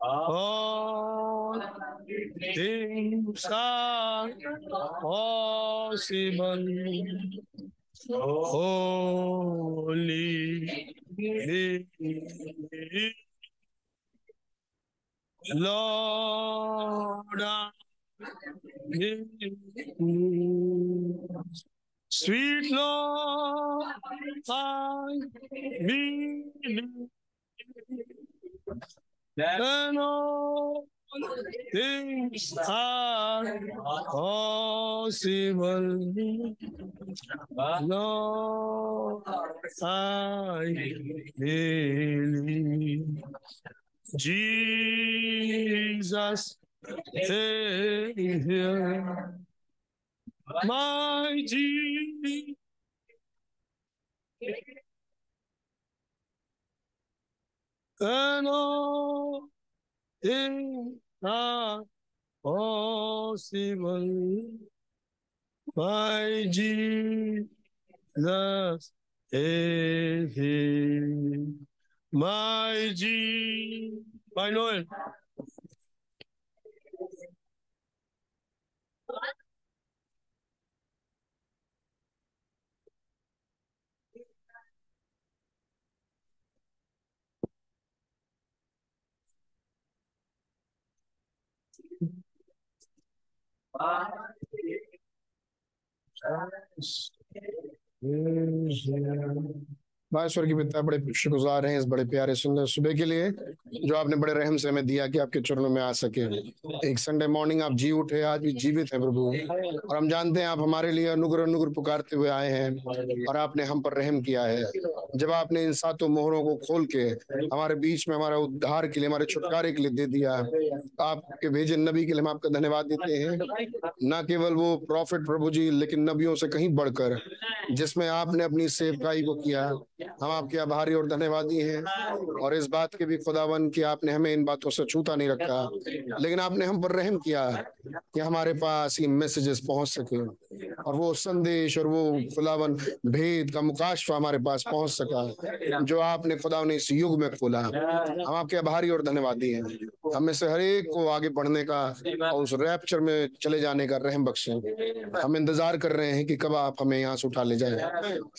[0.00, 1.62] All
[2.54, 4.30] things are
[5.00, 6.66] possible.
[8.10, 9.32] Holy
[15.54, 17.42] Lord,
[22.08, 23.86] Sweet Lord,
[24.48, 25.20] I
[25.50, 27.08] believe
[29.36, 30.86] that all
[31.72, 33.58] things are
[34.06, 36.14] possible.
[37.82, 39.22] Lord,
[39.82, 40.74] I
[41.38, 43.22] believe.
[44.16, 46.56] Jesus,
[47.22, 49.38] Savior,
[50.64, 52.56] my Jesus.
[58.02, 59.48] Eno
[60.22, 60.50] is
[61.22, 61.86] not
[62.42, 64.42] possible.
[65.76, 67.46] My Jesus
[69.30, 71.46] is here.
[72.10, 74.00] My Jesus,
[74.34, 74.88] my Lord.
[98.04, 98.88] Is
[100.12, 103.30] बाईश्वर की पिता बड़े शुक्रगुजार हैं इस बड़े प्यारे सुंदर सुबह के लिए,
[103.76, 106.24] जो आपने बड़े रहम से हमें दिया कि आपके चरणों में आ सके।
[106.88, 109.26] एक संडे मॉर्निंग आप जी उठे, आज भी जीवित हैं प्रभु।
[109.88, 113.64] और हम जानते हैं आप हमारे लिए अनुग्रह अनुग्रह पुकारते हुए आए हैं और आपने
[113.64, 114.64] हम पर रहम किया है।
[115.16, 117.02] जब आपने इन सातों मोहरों को खोल के
[117.46, 120.32] हमारे बीच में हमारा उद्धार के लिए, हमारे छुटकारे के लिए दे दिया,
[121.02, 123.38] आपके भेजे नबी के लिए हम आपका धन्यवाद देते हैं।
[124.04, 127.18] न केवल वो प्रॉफिट प्रभु जी, लेकिन नबियों से कहीं बढ़कर,
[127.72, 129.70] जिसमें आपने अपनी सेवकाई को किया
[130.22, 131.82] हम आपके आभारी और धन्यवादी हैं।
[132.42, 136.18] और इस बात के भी खुदावन कि आपने हमें इन बातों से छूता नहीं रखा।
[136.20, 137.48] लेकिन आपने हम पर रहम किया
[137.86, 140.20] कि हमारे पास ये मैसेजेस पहुँच सके।
[140.82, 142.02] और वो संदेश और वो
[142.34, 142.74] खुदावन
[143.06, 147.60] भेद का मुकाशफा हमारे पास पहुँच सका जो आपने खुदा ने इस युग में खोला।
[147.60, 149.62] हम आपके आभारी और धन्यवादी हैं।
[150.14, 151.82] हमें से हर एक को आगे बढ़ने का
[152.24, 154.52] और उस रैप्चर में चले जाने का रहम बख्शे।
[155.22, 157.90] हम इंतज़ार कर रहे हैं कि कब आप हमें यहाँ से उठा ले जाए।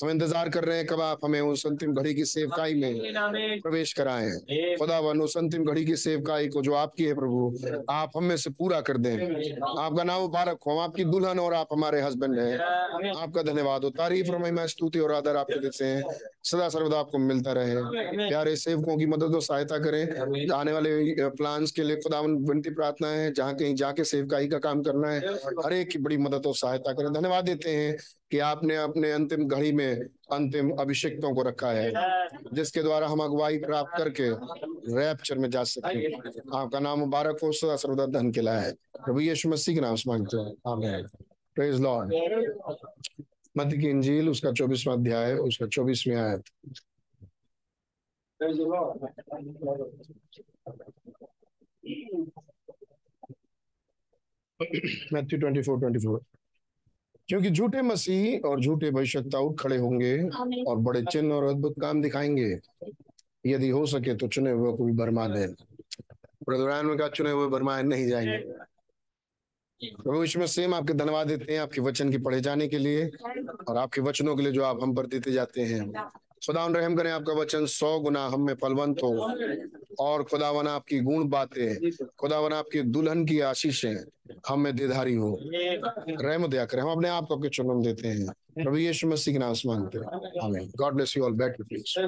[0.03, 3.94] हम इंतज़ार कर रहे हैं कब आप हमें उस अंतिम घड़ी की सेवकाई में प्रवेश
[3.94, 8.36] कराए खुदा खुदावन उस अंतिम घड़ी की सेवकाई को जो आपकी है प्रभु आप हमें
[8.38, 9.16] से पूरा कर दें।
[9.80, 12.59] आपका नाम मुबारक हो हम आपकी दुल्हन और आप हमारे हस्बैंड हैं।
[13.16, 16.03] आपका धन्यवाद हो। तारीफ़ और महिमा स्तुति और आदर आपको देते हैं।
[16.44, 17.76] सदा सर्वदा आपको मिलता रहे।
[18.30, 23.08] प्यारे सेवकों की मदद और सहायता करें। आने वाले प्लान्स के लिए खुदावन विनती प्रार्थना
[23.08, 25.20] है जहाँ कहीं जाके सेवकाई का काम करना है।
[25.66, 27.96] हर एक की बड़ी मदद और सहायता करें। धन्यवाद देते हैं
[28.31, 29.96] कि आपने अपने अंतिम घड़ी में
[30.31, 31.92] अंतिम अभिषेकों को रखा है
[32.54, 34.30] जिसके द्वारा हम अगुवाई प्राप्त करके
[34.96, 36.14] रैप्चर में जा सके।
[36.58, 40.10] आपका नाम मुबारक हो सदा सर्वदा धन के लाए प्रभु यीशु मसीह के नाम से
[40.10, 41.08] मांगते हैं। आमीन।
[41.56, 42.14] प्रेज लॉर्ड
[43.58, 46.44] मध्य की इंजील उसका चौबीसवां अध्याय उसका चौबीसवीं आयत।
[55.13, 56.22] Matthew twenty four twenty four.
[57.28, 60.18] क्योंकि झूठे मसीह और झूठे भविष्यता उठ खड़े होंगे
[60.63, 62.59] और बड़े चिन्ह और अद्भुत काम दिखाएँगे।
[63.46, 65.47] यदि हो सके तो चुने हुए को भी बरमा दे।
[66.46, 68.73] ब्रदरान में कहा चुने हुए बरमाए नहीं जाएँगे।
[69.86, 73.06] प्रभु इसमें सेम आपके धन्यवाद देते हैं आपके वचन के पढ़े जाने के लिए
[73.70, 75.92] और आपके वचनों के लिए जो आप हम पर देते जाते हैं।
[76.48, 79.12] खुदावन रहम करें आपका वचन, सौ गुना हम में फलवंत हो
[80.00, 83.96] और खुदावन आपकी गुण बातें खुदावन आपकी दुल्हन की आशीषें
[84.48, 88.78] हम में देधारी हो। रहम दया करें, हम अपने आप को चुनम देते हैं। प्रभु
[88.78, 90.06] यीशु मसीह के नाम से मांगते हैं।
[90.44, 92.00] आमीन। God bless you all back please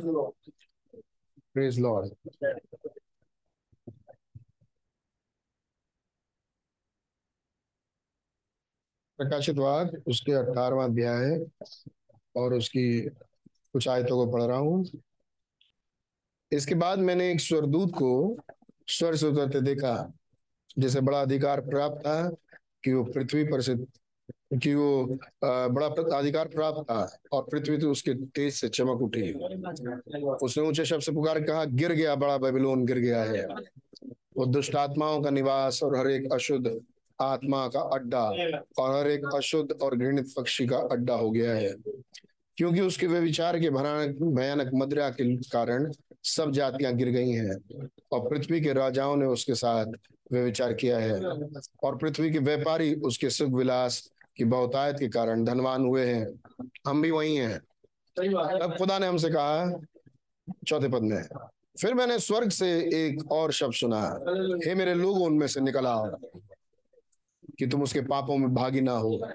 [1.54, 2.10] praise Lord
[9.20, 11.40] प्रकाशित वाद उसके अठारवा अध्याय है,
[12.36, 14.86] और उसकी कुछ आयतों को पढ़ रहा हूँ।
[16.52, 18.38] इसके बाद मैंने एक स्वरदूत को
[18.88, 20.14] स्वर से उतरते देखा,
[20.78, 22.30] जिसे बड़ा अधिकार प्राप्त था
[22.84, 23.76] कि वो पृथ्वी पर से,
[24.56, 25.88] कि वो बड़ा
[26.18, 31.12] अधिकार प्राप्त था, और पृथ्वी तो उसके तेज से चमक उठी। उसने ऊँचे शब्द से
[31.12, 33.46] पुकार कहा, गिर गया बड़ा बेबीलोन, गिर गया है।
[34.38, 36.68] वो दुष्ट आत्माओं का निवास और हर एक अशुद्ध
[37.20, 38.24] आत्मा का अड्डा,
[38.80, 41.74] और हर एक अशुद्ध और घृणित पक्षी का अड्डा हो गया है।
[42.58, 45.92] क्योंकि उसके वे विचार के भयानक मदिरा के कारण
[46.24, 47.56] सब जातियाँ गिर गई हैं,
[48.12, 49.86] और पृथ्वी के राजाओं ने उसके साथ
[50.32, 51.20] वे विचार किया है,
[51.84, 54.00] और पृथ्वी के व्यापारी उसके सुख विलास
[54.38, 56.28] की बहुतायत के कारण धनवान हुए हैं।
[56.88, 57.60] हम भी वही हैं।
[58.18, 59.80] अब खुदा ने हमसे कहा,
[60.68, 61.24] चौथे पद में,
[61.82, 64.02] फिर मैंने स्वर्ग से एक और शब्द सुना,
[64.66, 65.86] हे मेरे लोग, उनमें से निकल
[67.60, 69.28] कि तुम उसके पापों में भागी ना हो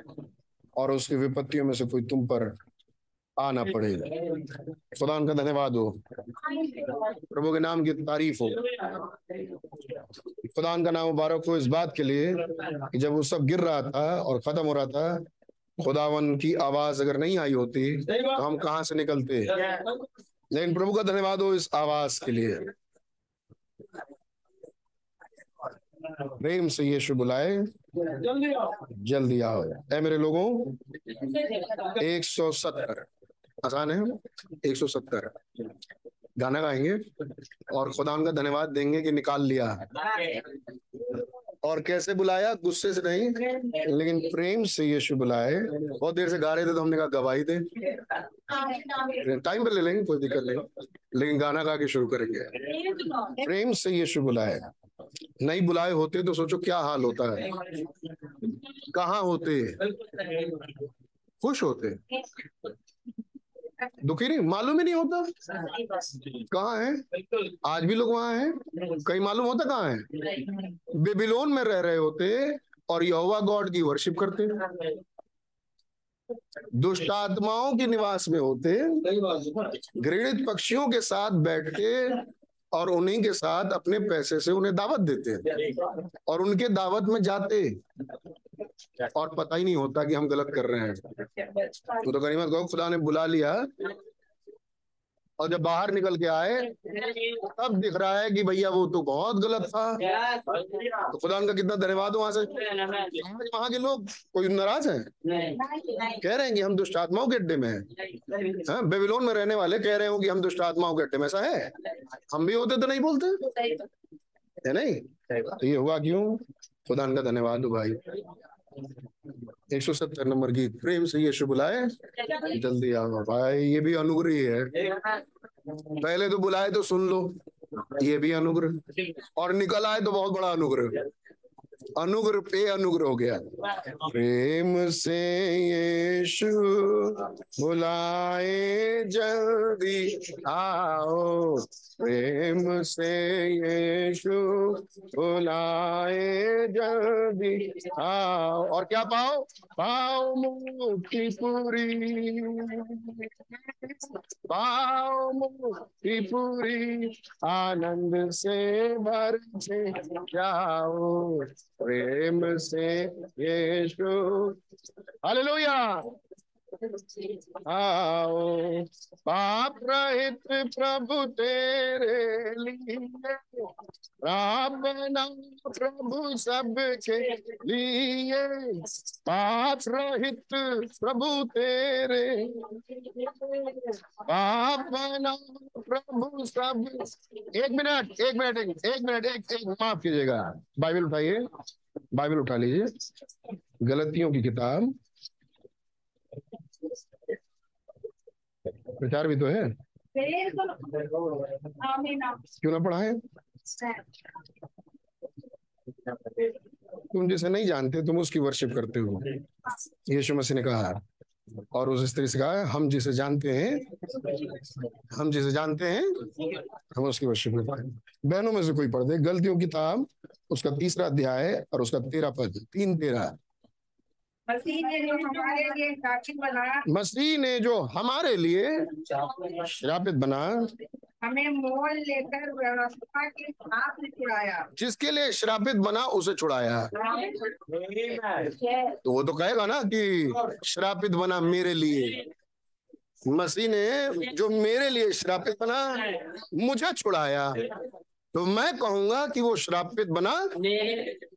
[0.77, 2.57] और उसकी विपत्तियों में से कोई तुम पर
[3.41, 3.95] आना पड़े।
[4.99, 5.91] खुदा उनका धन्यवाद हो।
[7.35, 8.49] प्रभु के नाम की तारीफ़ हो।
[10.47, 13.83] खुदा का नाम मुबारक हो इस बात के लिए कि जब वो सब गिर रहा
[13.83, 15.19] था और खत्म हो रहा था,
[15.85, 19.41] खुदावन की आवाज़ अगर नहीं आई होती तो हम कहाँ से निकलते?
[20.53, 22.55] लेकिन प्रभु का धन्यवाद हो इस आवाज़ के लिए।
[26.21, 27.57] प्रेम से यीशु बुलाए।
[28.93, 30.73] जल्दी आओ। ऐ मेरे लोगों
[32.03, 33.05] एक सौ सत्तर।
[33.65, 34.05] आसान है।
[34.71, 35.31] एक सौ सत्तर।
[36.39, 37.01] गाना गाएँगे
[37.73, 39.89] और खुदा उनका धन्यवाद देंगे कि निकाल लिया।
[41.65, 42.55] और कैसे बुलाया?
[42.55, 43.31] गुस्से से नहीं
[43.97, 47.45] लेकिन प्रेम से यीशु बुलाए। बहुत देर से गा रहे थे तो हमने कहा गवाही
[47.45, 47.59] दे।
[49.39, 50.87] टाइम पे ले लेंगे कोई दिक्कत नहीं।
[51.17, 52.41] लेकिन गाना गा के शुरू करेंगे।
[53.47, 54.61] प्रेम से यीशु बुलाए।
[55.43, 57.51] नहीं बुलाए होते तो सोचो क्या हाल होता है।
[58.95, 59.73] कहाँ होते?
[61.43, 61.99] खुश होते।
[64.05, 65.23] दुखी नहीं, मालूम ही नहीं होता।
[66.53, 67.03] कहाँ है?
[67.67, 68.53] आज भी लोग वहाँ हैं।
[69.01, 69.99] कहीं मालूम होता कहाँ है?
[70.97, 72.57] बेबीलोन में रह रहे होते
[72.89, 74.49] और यहोवा गॉड की वर्शिप करते।
[76.75, 78.75] दुष्ट आत्माओं के निवास में होते।
[80.01, 82.09] घृणित पक्षियों के साथ बैठ के
[82.73, 85.71] और उन्हीं के साथ अपने पैसे से उन्हें दावत देते हैं।
[86.29, 87.81] और उनके दावत में जाते।
[89.17, 92.65] और पता ही नहीं होता कि हम गलत कर रहे हैं। तो, तो गनीमत गौ
[92.65, 93.67] खुदा ने बुला लिया।
[95.41, 99.37] और जब बाहर निकल के आए तब दिख रहा है कि भैया वो तो बहुत
[99.37, 99.95] गलत था।
[101.09, 102.41] तो खुदा उनका कितना धन्यवाद वहाँ से।
[103.57, 104.99] वहाँ के लोग कोई नाराज़ है?
[106.21, 107.83] कह रहे हैं कि हम दुष्ट आत्माओं के अड्डे में हैं।
[108.71, 111.27] हाँ, बेबीलोन में रहने वाले कह रहे हो कि हम दुष्ट आत्माओं के अड्डे में
[111.27, 111.73] ऐसा है?
[112.35, 113.27] हम भी होते तो नहीं बोलते।
[114.67, 114.95] है नहीं?
[115.43, 116.37] तो ये हुआ क्यों?
[116.89, 117.91] खुदा उनका धन्यवाद भाई।
[119.73, 121.87] एक सौ सत्तर नंबर गीत प्रेम से यीशु बुलाए
[122.59, 124.65] जल्दी आओ भाई, ये भी अनुग्रह है।
[125.67, 127.21] पहले तो बुलाए तो सुन लो,
[128.03, 128.79] ये भी अनुग्रह।
[129.37, 130.89] और निकल आए तो बहुत बड़ा अनुग्रह।
[131.99, 133.39] अनुग्रह पे अनुग्रह हो गया।
[134.09, 136.51] प्रेम से यीशु
[137.61, 141.57] बुलाए, जल्दी आओ।
[142.03, 143.11] प्रेम से
[143.49, 144.33] यीशु
[145.17, 149.43] बुलाए, जल्दी आओ। और क्या पाओ?
[149.79, 152.11] पाओ मुक्ति पूरी।
[154.49, 157.07] पाओ मुक्ति पूरी।
[157.45, 159.41] आनंद से भर
[160.35, 161.41] जाओ।
[161.83, 163.05] प्रेम से
[163.41, 164.09] यीशु।
[165.27, 166.03] हालेलुया।
[167.69, 168.85] आओ
[169.17, 172.97] पाप रहित प्रभु तेरे लिए।
[174.73, 175.25] बना
[175.71, 178.35] प्रभु सबके लिए।
[179.03, 182.53] पाप रहित प्रभु तेरे
[184.23, 185.37] पाप बना
[185.79, 186.87] प्रभु सब
[187.57, 191.47] एक मिनट एक मिनट एक, एक मिनट एक, एक माफ़ कीजिएगा। बाइबल उठाइए
[192.15, 192.85] बाइबल उठा लीजिए।
[193.83, 194.95] गलतियों की किताब।
[198.99, 199.71] प्रचार भी तो है।
[202.61, 203.13] क्यों ना पढ़ाए?
[207.13, 209.23] तुम जिसे नहीं जानते, तुम उसकी वर्शिप करते हो।
[210.11, 211.01] यीशु मसीह ने कहा,
[211.73, 213.81] और उस स्त्री से कहा, हम जिसे जानते हैं,
[215.17, 216.05] हम जिसे जानते हैं,
[216.97, 220.07] हम उसकी वर्षिप करते हैं। बहनों में से कोई पढ़ दे, गलतियों किताब,
[220.51, 223.39] उसका तीसरा अध्याय और उसका तेरा पद, तीन तेरह
[224.51, 228.87] मसीह ने जो हमारे लिए श्रापित बना। मसीह ने जो हमारे लिए
[229.67, 230.67] श्रापित बना।
[231.25, 236.99] हमें मोल लेकर व्यवस्था के हाथ से छुड़ाया। जिसके लिए श्रापित बना उसे छुड़ाया। तो
[239.13, 240.33] वो तो कहेगा ना कि
[240.67, 242.31] श्रापित बना मेरे लिए।
[243.29, 245.97] मसीह ने जो मेरे लिए श्रापित बना
[246.55, 247.55] मुझे छुड़ाया।
[248.35, 250.35] तो मैं कहूँगा कि वो श्रापित बना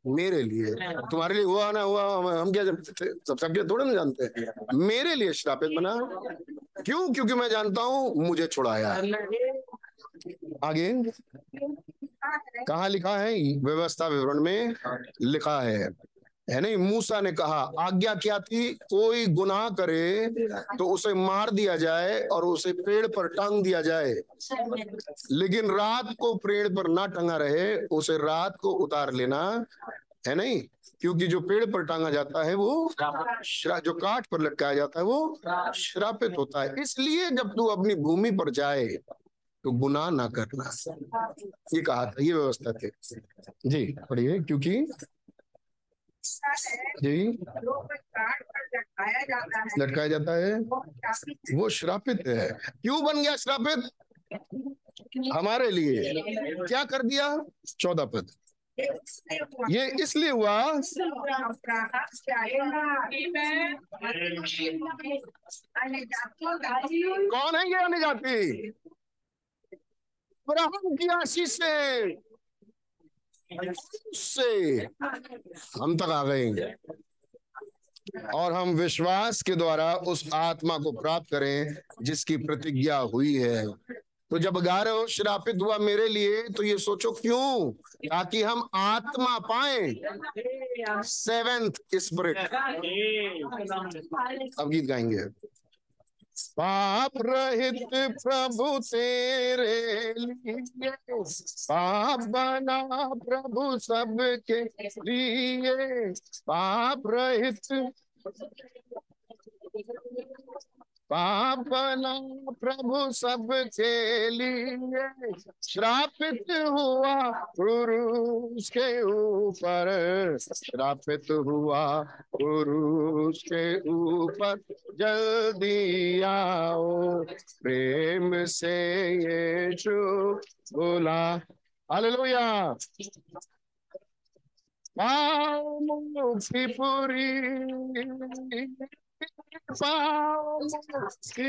[0.06, 0.74] मेरे लिए।
[1.10, 2.02] तुम्हारे लिए हुआ ना हुआ
[2.40, 5.94] हम क्या सब सब थोड़े ना जानते हैं। मेरे लिए श्रापित बना।
[6.82, 7.12] क्यों?
[7.12, 8.92] क्योंकि मैं जानता हूँ मुझे छुड़ाया।
[10.64, 10.92] आगे।
[12.64, 13.34] कहा लिखा है?
[13.58, 14.74] व्यवस्था विवरण में
[15.22, 15.88] लिखा है।
[16.50, 16.76] है नहीं?
[16.76, 18.72] मूसा ने कहा, आज्ञा क्या थी?
[18.74, 20.26] कोई गुनाह करे
[20.78, 24.14] तो उसे मार दिया जाए और उसे पेड़ पर टांग दिया जाए।
[25.32, 29.64] लेकिन रात को पेड़ पर ना टंगा रहे, उसे रात को उतार लेना,
[30.28, 30.62] है नहीं?
[31.00, 32.92] क्योंकि जो पेड़ पर टांगा जाता है वो
[33.44, 35.40] श्रा- जो काठ पर लटकाया जाता है वो
[35.74, 38.86] श्रापित होता है। इसलिए जब तू अपनी भूमि पर जाए
[39.64, 40.70] तो गुनाह ना करना।
[41.74, 42.90] ये कहा था, ये व्यवस्था थी।
[43.66, 44.86] जी, पढ़िए, क्योंकि
[47.02, 47.38] जी।
[49.78, 50.54] लटकाया जाता है।
[51.58, 53.90] वो श्रापित है। क्यों बन गया श्रापित?
[55.34, 56.12] हमारे लिए।
[56.66, 57.44] क्या कर दिया?
[57.80, 58.30] चौदह पद।
[59.70, 60.72] ये इसलिए हुआ।
[67.34, 68.72] कौन है ये जाति
[70.48, 72.06] अब्राहम की आशीष से।
[73.58, 74.88] उससे
[75.82, 76.74] हम तक आ गए
[78.34, 83.66] और हम विश्वास के द्वारा उस आत्मा को प्राप्त करें जिसकी प्रतिज्ञा हुई है।
[84.30, 87.72] तो जब गा रहे हो श्रापित हुआ मेरे लिए तो ये सोचो क्यों?
[88.06, 89.94] ताकि हम आत्मा पाए।
[91.02, 92.38] सेवेंथ स्पिरिट
[94.60, 95.24] अब गीत गाएँगे।
[96.56, 100.90] पाप रहित प्रभु तेरे लिए।
[101.68, 104.62] पाप बना प्रभु सबके
[105.08, 106.12] लिए।
[106.46, 107.92] पाप रहित
[111.14, 114.76] पाप बना प्रभु सबके लिए
[115.68, 124.56] श्रापित हुआ पुरुष के ऊपर। श्रापित हुआ पुरुष के ऊपर।
[124.98, 127.22] जल्दी आओ,
[127.62, 129.92] प्रेम से ये यीशु
[130.72, 131.36] बोला।
[131.92, 132.72] हालेलुया।
[135.00, 137.34] पाओ मुक्ति पूरी।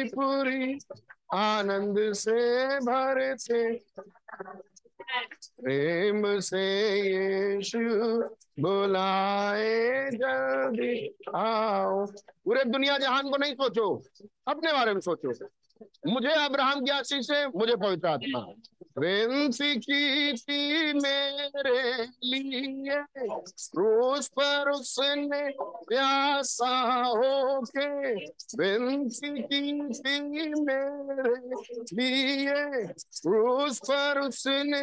[0.08, 0.78] पूरी
[1.34, 3.74] आनंद से भरते
[5.62, 6.64] प्रेम से
[7.02, 7.80] यीशु
[8.60, 14.04] बुलाए जल्दी आओ। पूरे दुनिया जहान को नहीं सोचो,
[14.48, 15.34] अपने बारे में सोचो।
[16.08, 18.40] मुझे अब्राहम की आशीष से मुझे पवित्र आत्मा।
[18.98, 23.04] विनती की मेरे लिए।
[23.72, 28.16] क्रूस पर उसने प्यासा होके
[28.60, 29.74] विनती की
[30.62, 31.36] मेरे
[31.94, 34.82] लिए। क्रूस पर उसने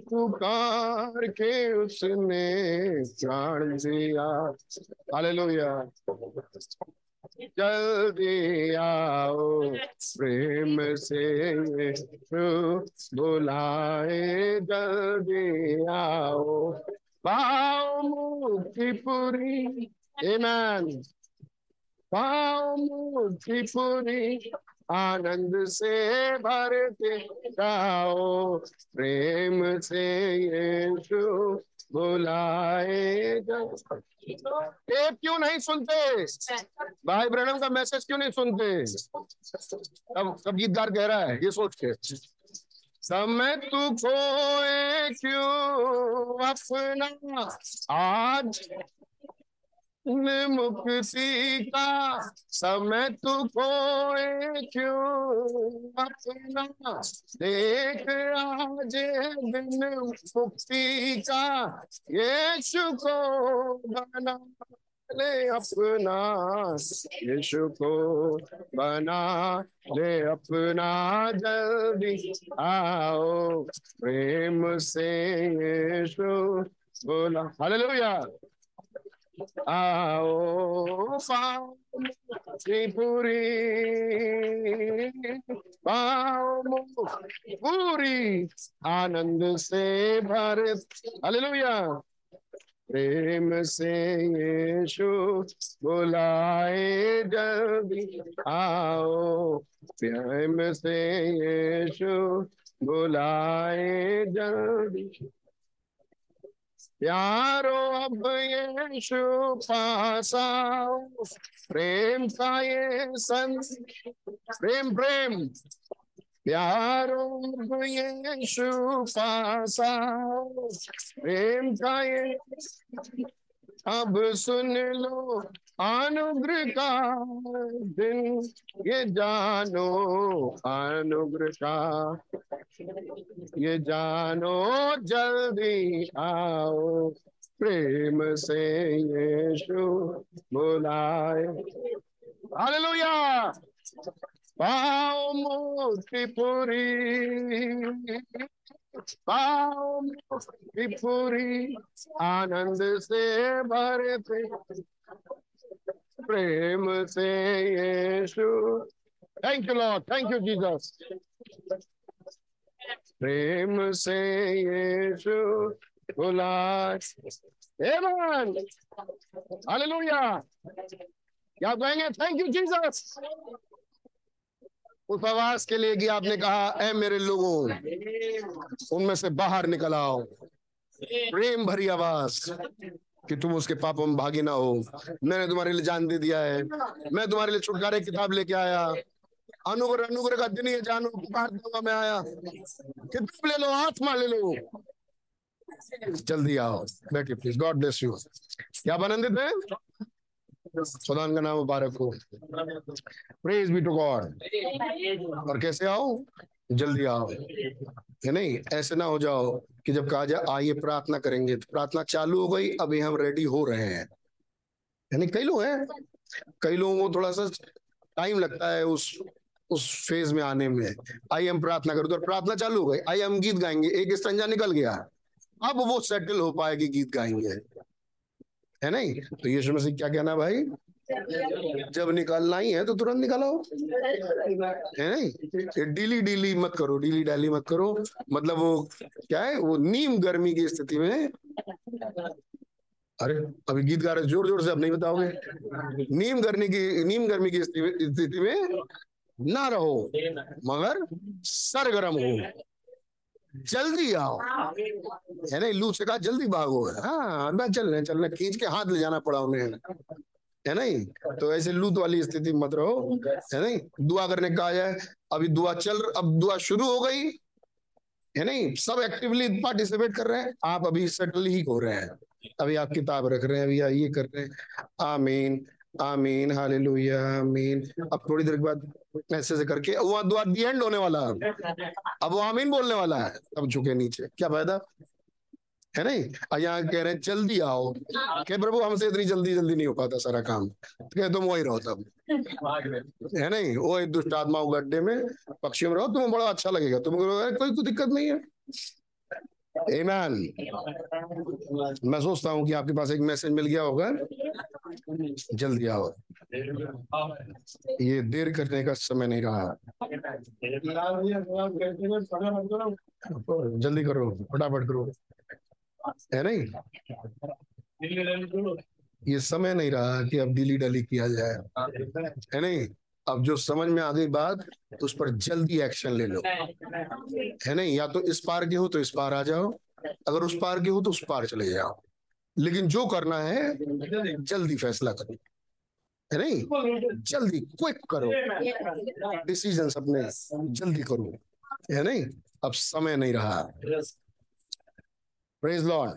[0.00, 4.56] पुकार के उसने प्राण दिया।
[5.14, 5.90] हालेलुया।
[7.40, 9.60] जल्दी आओ,
[10.18, 11.54] प्रेम से
[13.16, 16.72] बुलाए, जल्दी आओ।
[17.26, 19.90] पाओ मुक्ति पूरी।
[20.24, 21.06] Amen.
[22.14, 24.52] पाओ मुक्ति पूरी।
[24.94, 27.18] आनंद से भरते
[27.50, 28.58] जाओ,
[28.94, 30.04] प्रेम से
[30.36, 31.54] यीशु
[31.92, 36.24] बुलाए टेप क्यों नहीं सुनते?
[37.06, 38.70] भाई ब्रणम का मैसेज क्यों नहीं सुनते?
[40.20, 41.92] अब कब गीतकार कह रहा है, ये सोच के।
[43.02, 47.58] समय तू खोए क्यों अपना?
[47.90, 48.60] आज
[50.08, 52.18] मुक्ति का
[52.48, 57.00] समय तू खोए क्यों अपना?
[57.36, 58.00] देख
[58.36, 58.96] आज
[59.38, 61.66] दिन मुक्ति का
[62.10, 64.40] यीशु को बना
[65.12, 66.76] ले अपना।
[67.14, 68.36] यीशु को
[68.76, 73.62] बना ले अपना। जल्दी आओ,
[74.00, 76.60] प्रेम से यीशु
[77.06, 78.22] बोला। हालेलुया।
[79.68, 81.74] आओ पाओ
[82.64, 83.40] त्रिपुरी
[85.86, 86.62] पाओ
[87.62, 88.48] पूरी
[88.92, 89.84] आनंद से
[90.20, 91.74] भरत हालेलुया
[92.92, 95.10] प्रेम से यीशु
[95.84, 98.04] बुलाए जल्दी
[98.48, 99.58] आओ
[100.00, 100.98] प्रेम से
[101.38, 102.16] यीशु
[102.86, 105.08] बुलाए जल्दी
[107.02, 110.98] प्यारो अब यीशु पास आओ
[111.68, 113.58] प्रेम का ये सन
[114.28, 115.48] प्रेम प्रेम।
[116.44, 117.24] प्यारो
[117.62, 118.70] अब यीशु
[119.16, 120.68] पास आओ
[121.20, 122.36] प्रेम का ये
[123.86, 125.40] अब सुन लो,
[125.80, 127.14] अनुग्रह का
[127.74, 128.42] दिन,
[128.86, 132.18] ये जानो, अनुग्रह का।
[133.58, 137.08] ये जानो, जल्दी आओ,
[137.58, 139.98] प्रेम से यीशु
[140.54, 141.44] बुलाए।
[142.58, 143.48] हालेलुया!
[144.62, 147.12] पाओ मुक्ति पूरी।
[148.94, 151.76] पाओ मुक्ति पूरी
[152.20, 153.22] आनंद से
[153.72, 154.42] भरे थे
[156.26, 157.28] प्रेम से
[157.70, 158.48] यीशु
[159.44, 160.98] thank you Lord thank you Jesus
[163.20, 164.20] प्रेम से
[164.60, 165.40] यीशु
[166.16, 166.98] बुलाए
[167.80, 168.54] Amen.
[169.68, 170.42] Hallelujah.
[171.58, 173.18] क्या कहेंगे थैंक यू जीसस
[175.20, 177.70] आवाज़ के लिए आपने कहा, ऐ मेरे लोगों,
[178.92, 180.22] उनमें से बाहर निकल आओ।
[181.02, 182.50] प्रेम भरी आवाज़
[183.28, 184.84] कि तुम उसके पापों में भागी ना हो।
[185.24, 186.62] मैंने तुम्हारे लिए जान दे दिया है।
[187.12, 188.94] मैं तुम्हारे लिए छुटकारे किताब लेके आया।
[189.66, 194.26] अनुग्रह अनुग्रह का दिन ये जानो पुकार दूँगा मैं आया। किताब ले लो, आत्मा ले
[194.26, 194.54] लो।
[196.10, 198.12] जल्दी आओ, बैठिए प्लीज़ गॉड ब्लेस यू
[198.82, 199.50] क्या आनंदित है?
[200.78, 202.14] खुदान का नाम मुबारक हो।
[203.42, 204.24] प्रेज बी टू गॉड
[205.50, 206.24] और कैसे आओ?
[206.72, 207.30] जल्दी आओ।
[208.26, 208.58] है नहीं?
[208.74, 212.48] ऐसे ना हो जाओ कि जब कहा जाए, आइए, प्रार्थना करेंगे। तो प्रार्थना चालू हो
[212.48, 214.08] गई, अभी हम रेडी हो रहे हैं।
[215.12, 215.86] यानी कई लोग हैं।
[216.62, 217.50] कई लोगों को थोड़ा सा
[218.16, 219.18] टाइम लगता है उस
[219.70, 220.94] उस फ़ेज़ में आने में।
[221.32, 224.46] आई हम प्रार्थना करो। तो प्रार्थना चालू हो गई। आई हम गीत गाएँगे। एक स्टंजा
[224.46, 225.08] निकल गया।
[225.62, 227.82] अब वो सेटल हो पाएगी, गीत गाएँगे।
[228.82, 229.14] है नहीं?
[229.14, 230.64] तो यीशु मसीह क्या कहना भाई?
[231.92, 233.62] जब निकालना ही है तो तुरंत निकालो
[234.98, 235.94] है नहीं?
[235.94, 237.92] डीली डीली मत करो, डीली डाली मत करो।
[238.32, 238.88] मतलब वो
[239.28, 239.58] क्या है?
[239.58, 241.28] वो नीम गर्मी की स्थिति में
[243.18, 243.34] अरे,
[243.68, 247.50] अभी गीत गा रहे ज़ोर ज़ोर से अब नहीं बताओगे। नीम गर्मी की, नीम गर्मी
[247.50, 248.82] की स्थिति में
[249.38, 250.10] ना रहो,
[250.66, 251.04] मगर
[251.44, 252.30] सरगरम हो।
[253.56, 254.38] जल्दी आओ।
[255.52, 258.66] है। नहीं लू से कहा जल्दी भागो। हाँ मैं चल रहे चल रहे खींच के
[258.66, 259.72] हाथ ले जाना पड़ा उन्हें।
[260.68, 261.06] है नहीं?
[261.36, 263.20] तो ऐसे लूत वाली स्थिति मत रहो।
[263.54, 263.80] है नहीं?
[264.00, 264.96] दुआ करने कहा जाए
[265.32, 267.28] अभी दुआ चल अब दुआ शुरू हो गई।
[268.36, 268.74] है नहीं?
[268.74, 272.10] सब एक्टिवली पार्टिसिपेट कर रहे हैं। आप अभी सेटल ही हो रहे हैं।
[272.60, 274.50] अभी आप किताब रख रहे हैं अभी ये कर रहे हैं।
[275.00, 275.66] आमीन।
[276.00, 278.92] आमीन, हालेलुया, आमीन। अब थोड़ी देर के बाद
[279.34, 281.18] ऐसे से करके वहाँ दुआ दी एंड होने वाला।
[282.22, 284.80] अब वो आमीन बोलने वाला है। अब झुके नीचे। क्या फ़ायदा?
[285.98, 286.24] है नहीं?
[286.58, 290.18] यहाँ कह रहे हैं, जल्दी आओ। कह, प्रभु, हमसे इतनी जल्दी जल्दी नहीं हो पाता
[290.18, 290.68] सारा काम।
[291.02, 292.04] कह, तुम वही रहो तब।
[293.36, 293.76] है नहीं?
[293.76, 295.26] वो एक दुष्ट आत्मा गड्ढे में
[295.62, 298.40] पक्षियों में रहो। तुम्हें बड़ा अच्छा लगेगा। तुम्हें कोई कोई दिक्कत नहीं है।
[299.78, 300.32] Amen.
[302.04, 304.10] मैं सोचता हूँ कि आपके पास एक मैसेज मिल गया होगा।
[305.54, 306.14] जल्दी आओ।
[308.00, 309.76] ये देर करने का समय नहीं रहा।
[313.78, 315.12] जल्दी करो, फटाफट करो।
[316.34, 316.66] है नहीं?
[319.28, 321.54] ये समय नहीं रहा कि अब दिली डली किया जाए।
[322.54, 322.88] है नहीं?
[323.28, 324.60] अब जो समझ में आ गई बात
[325.00, 326.42] तो उस पर जल्दी एक्शन ले लो।
[327.66, 327.96] है नहीं?
[327.96, 329.72] या तो इस पार के हो तो इस पार आ जाओ।
[330.06, 332.02] अगर उस पार के हो तो उस पार चले जाओ।
[332.58, 333.76] लेकिन जो करना है,
[334.42, 335.36] जल्दी फैसला करो।
[336.30, 336.62] है नहीं?
[337.22, 338.30] जल्दी क्विक करो।
[339.44, 340.22] डिसीज़न अपने
[340.72, 341.32] जल्दी करो।
[341.92, 342.26] है नहीं?
[342.64, 343.62] अब समय नहीं रहा।
[345.62, 346.10] प्रेज लॉर्ड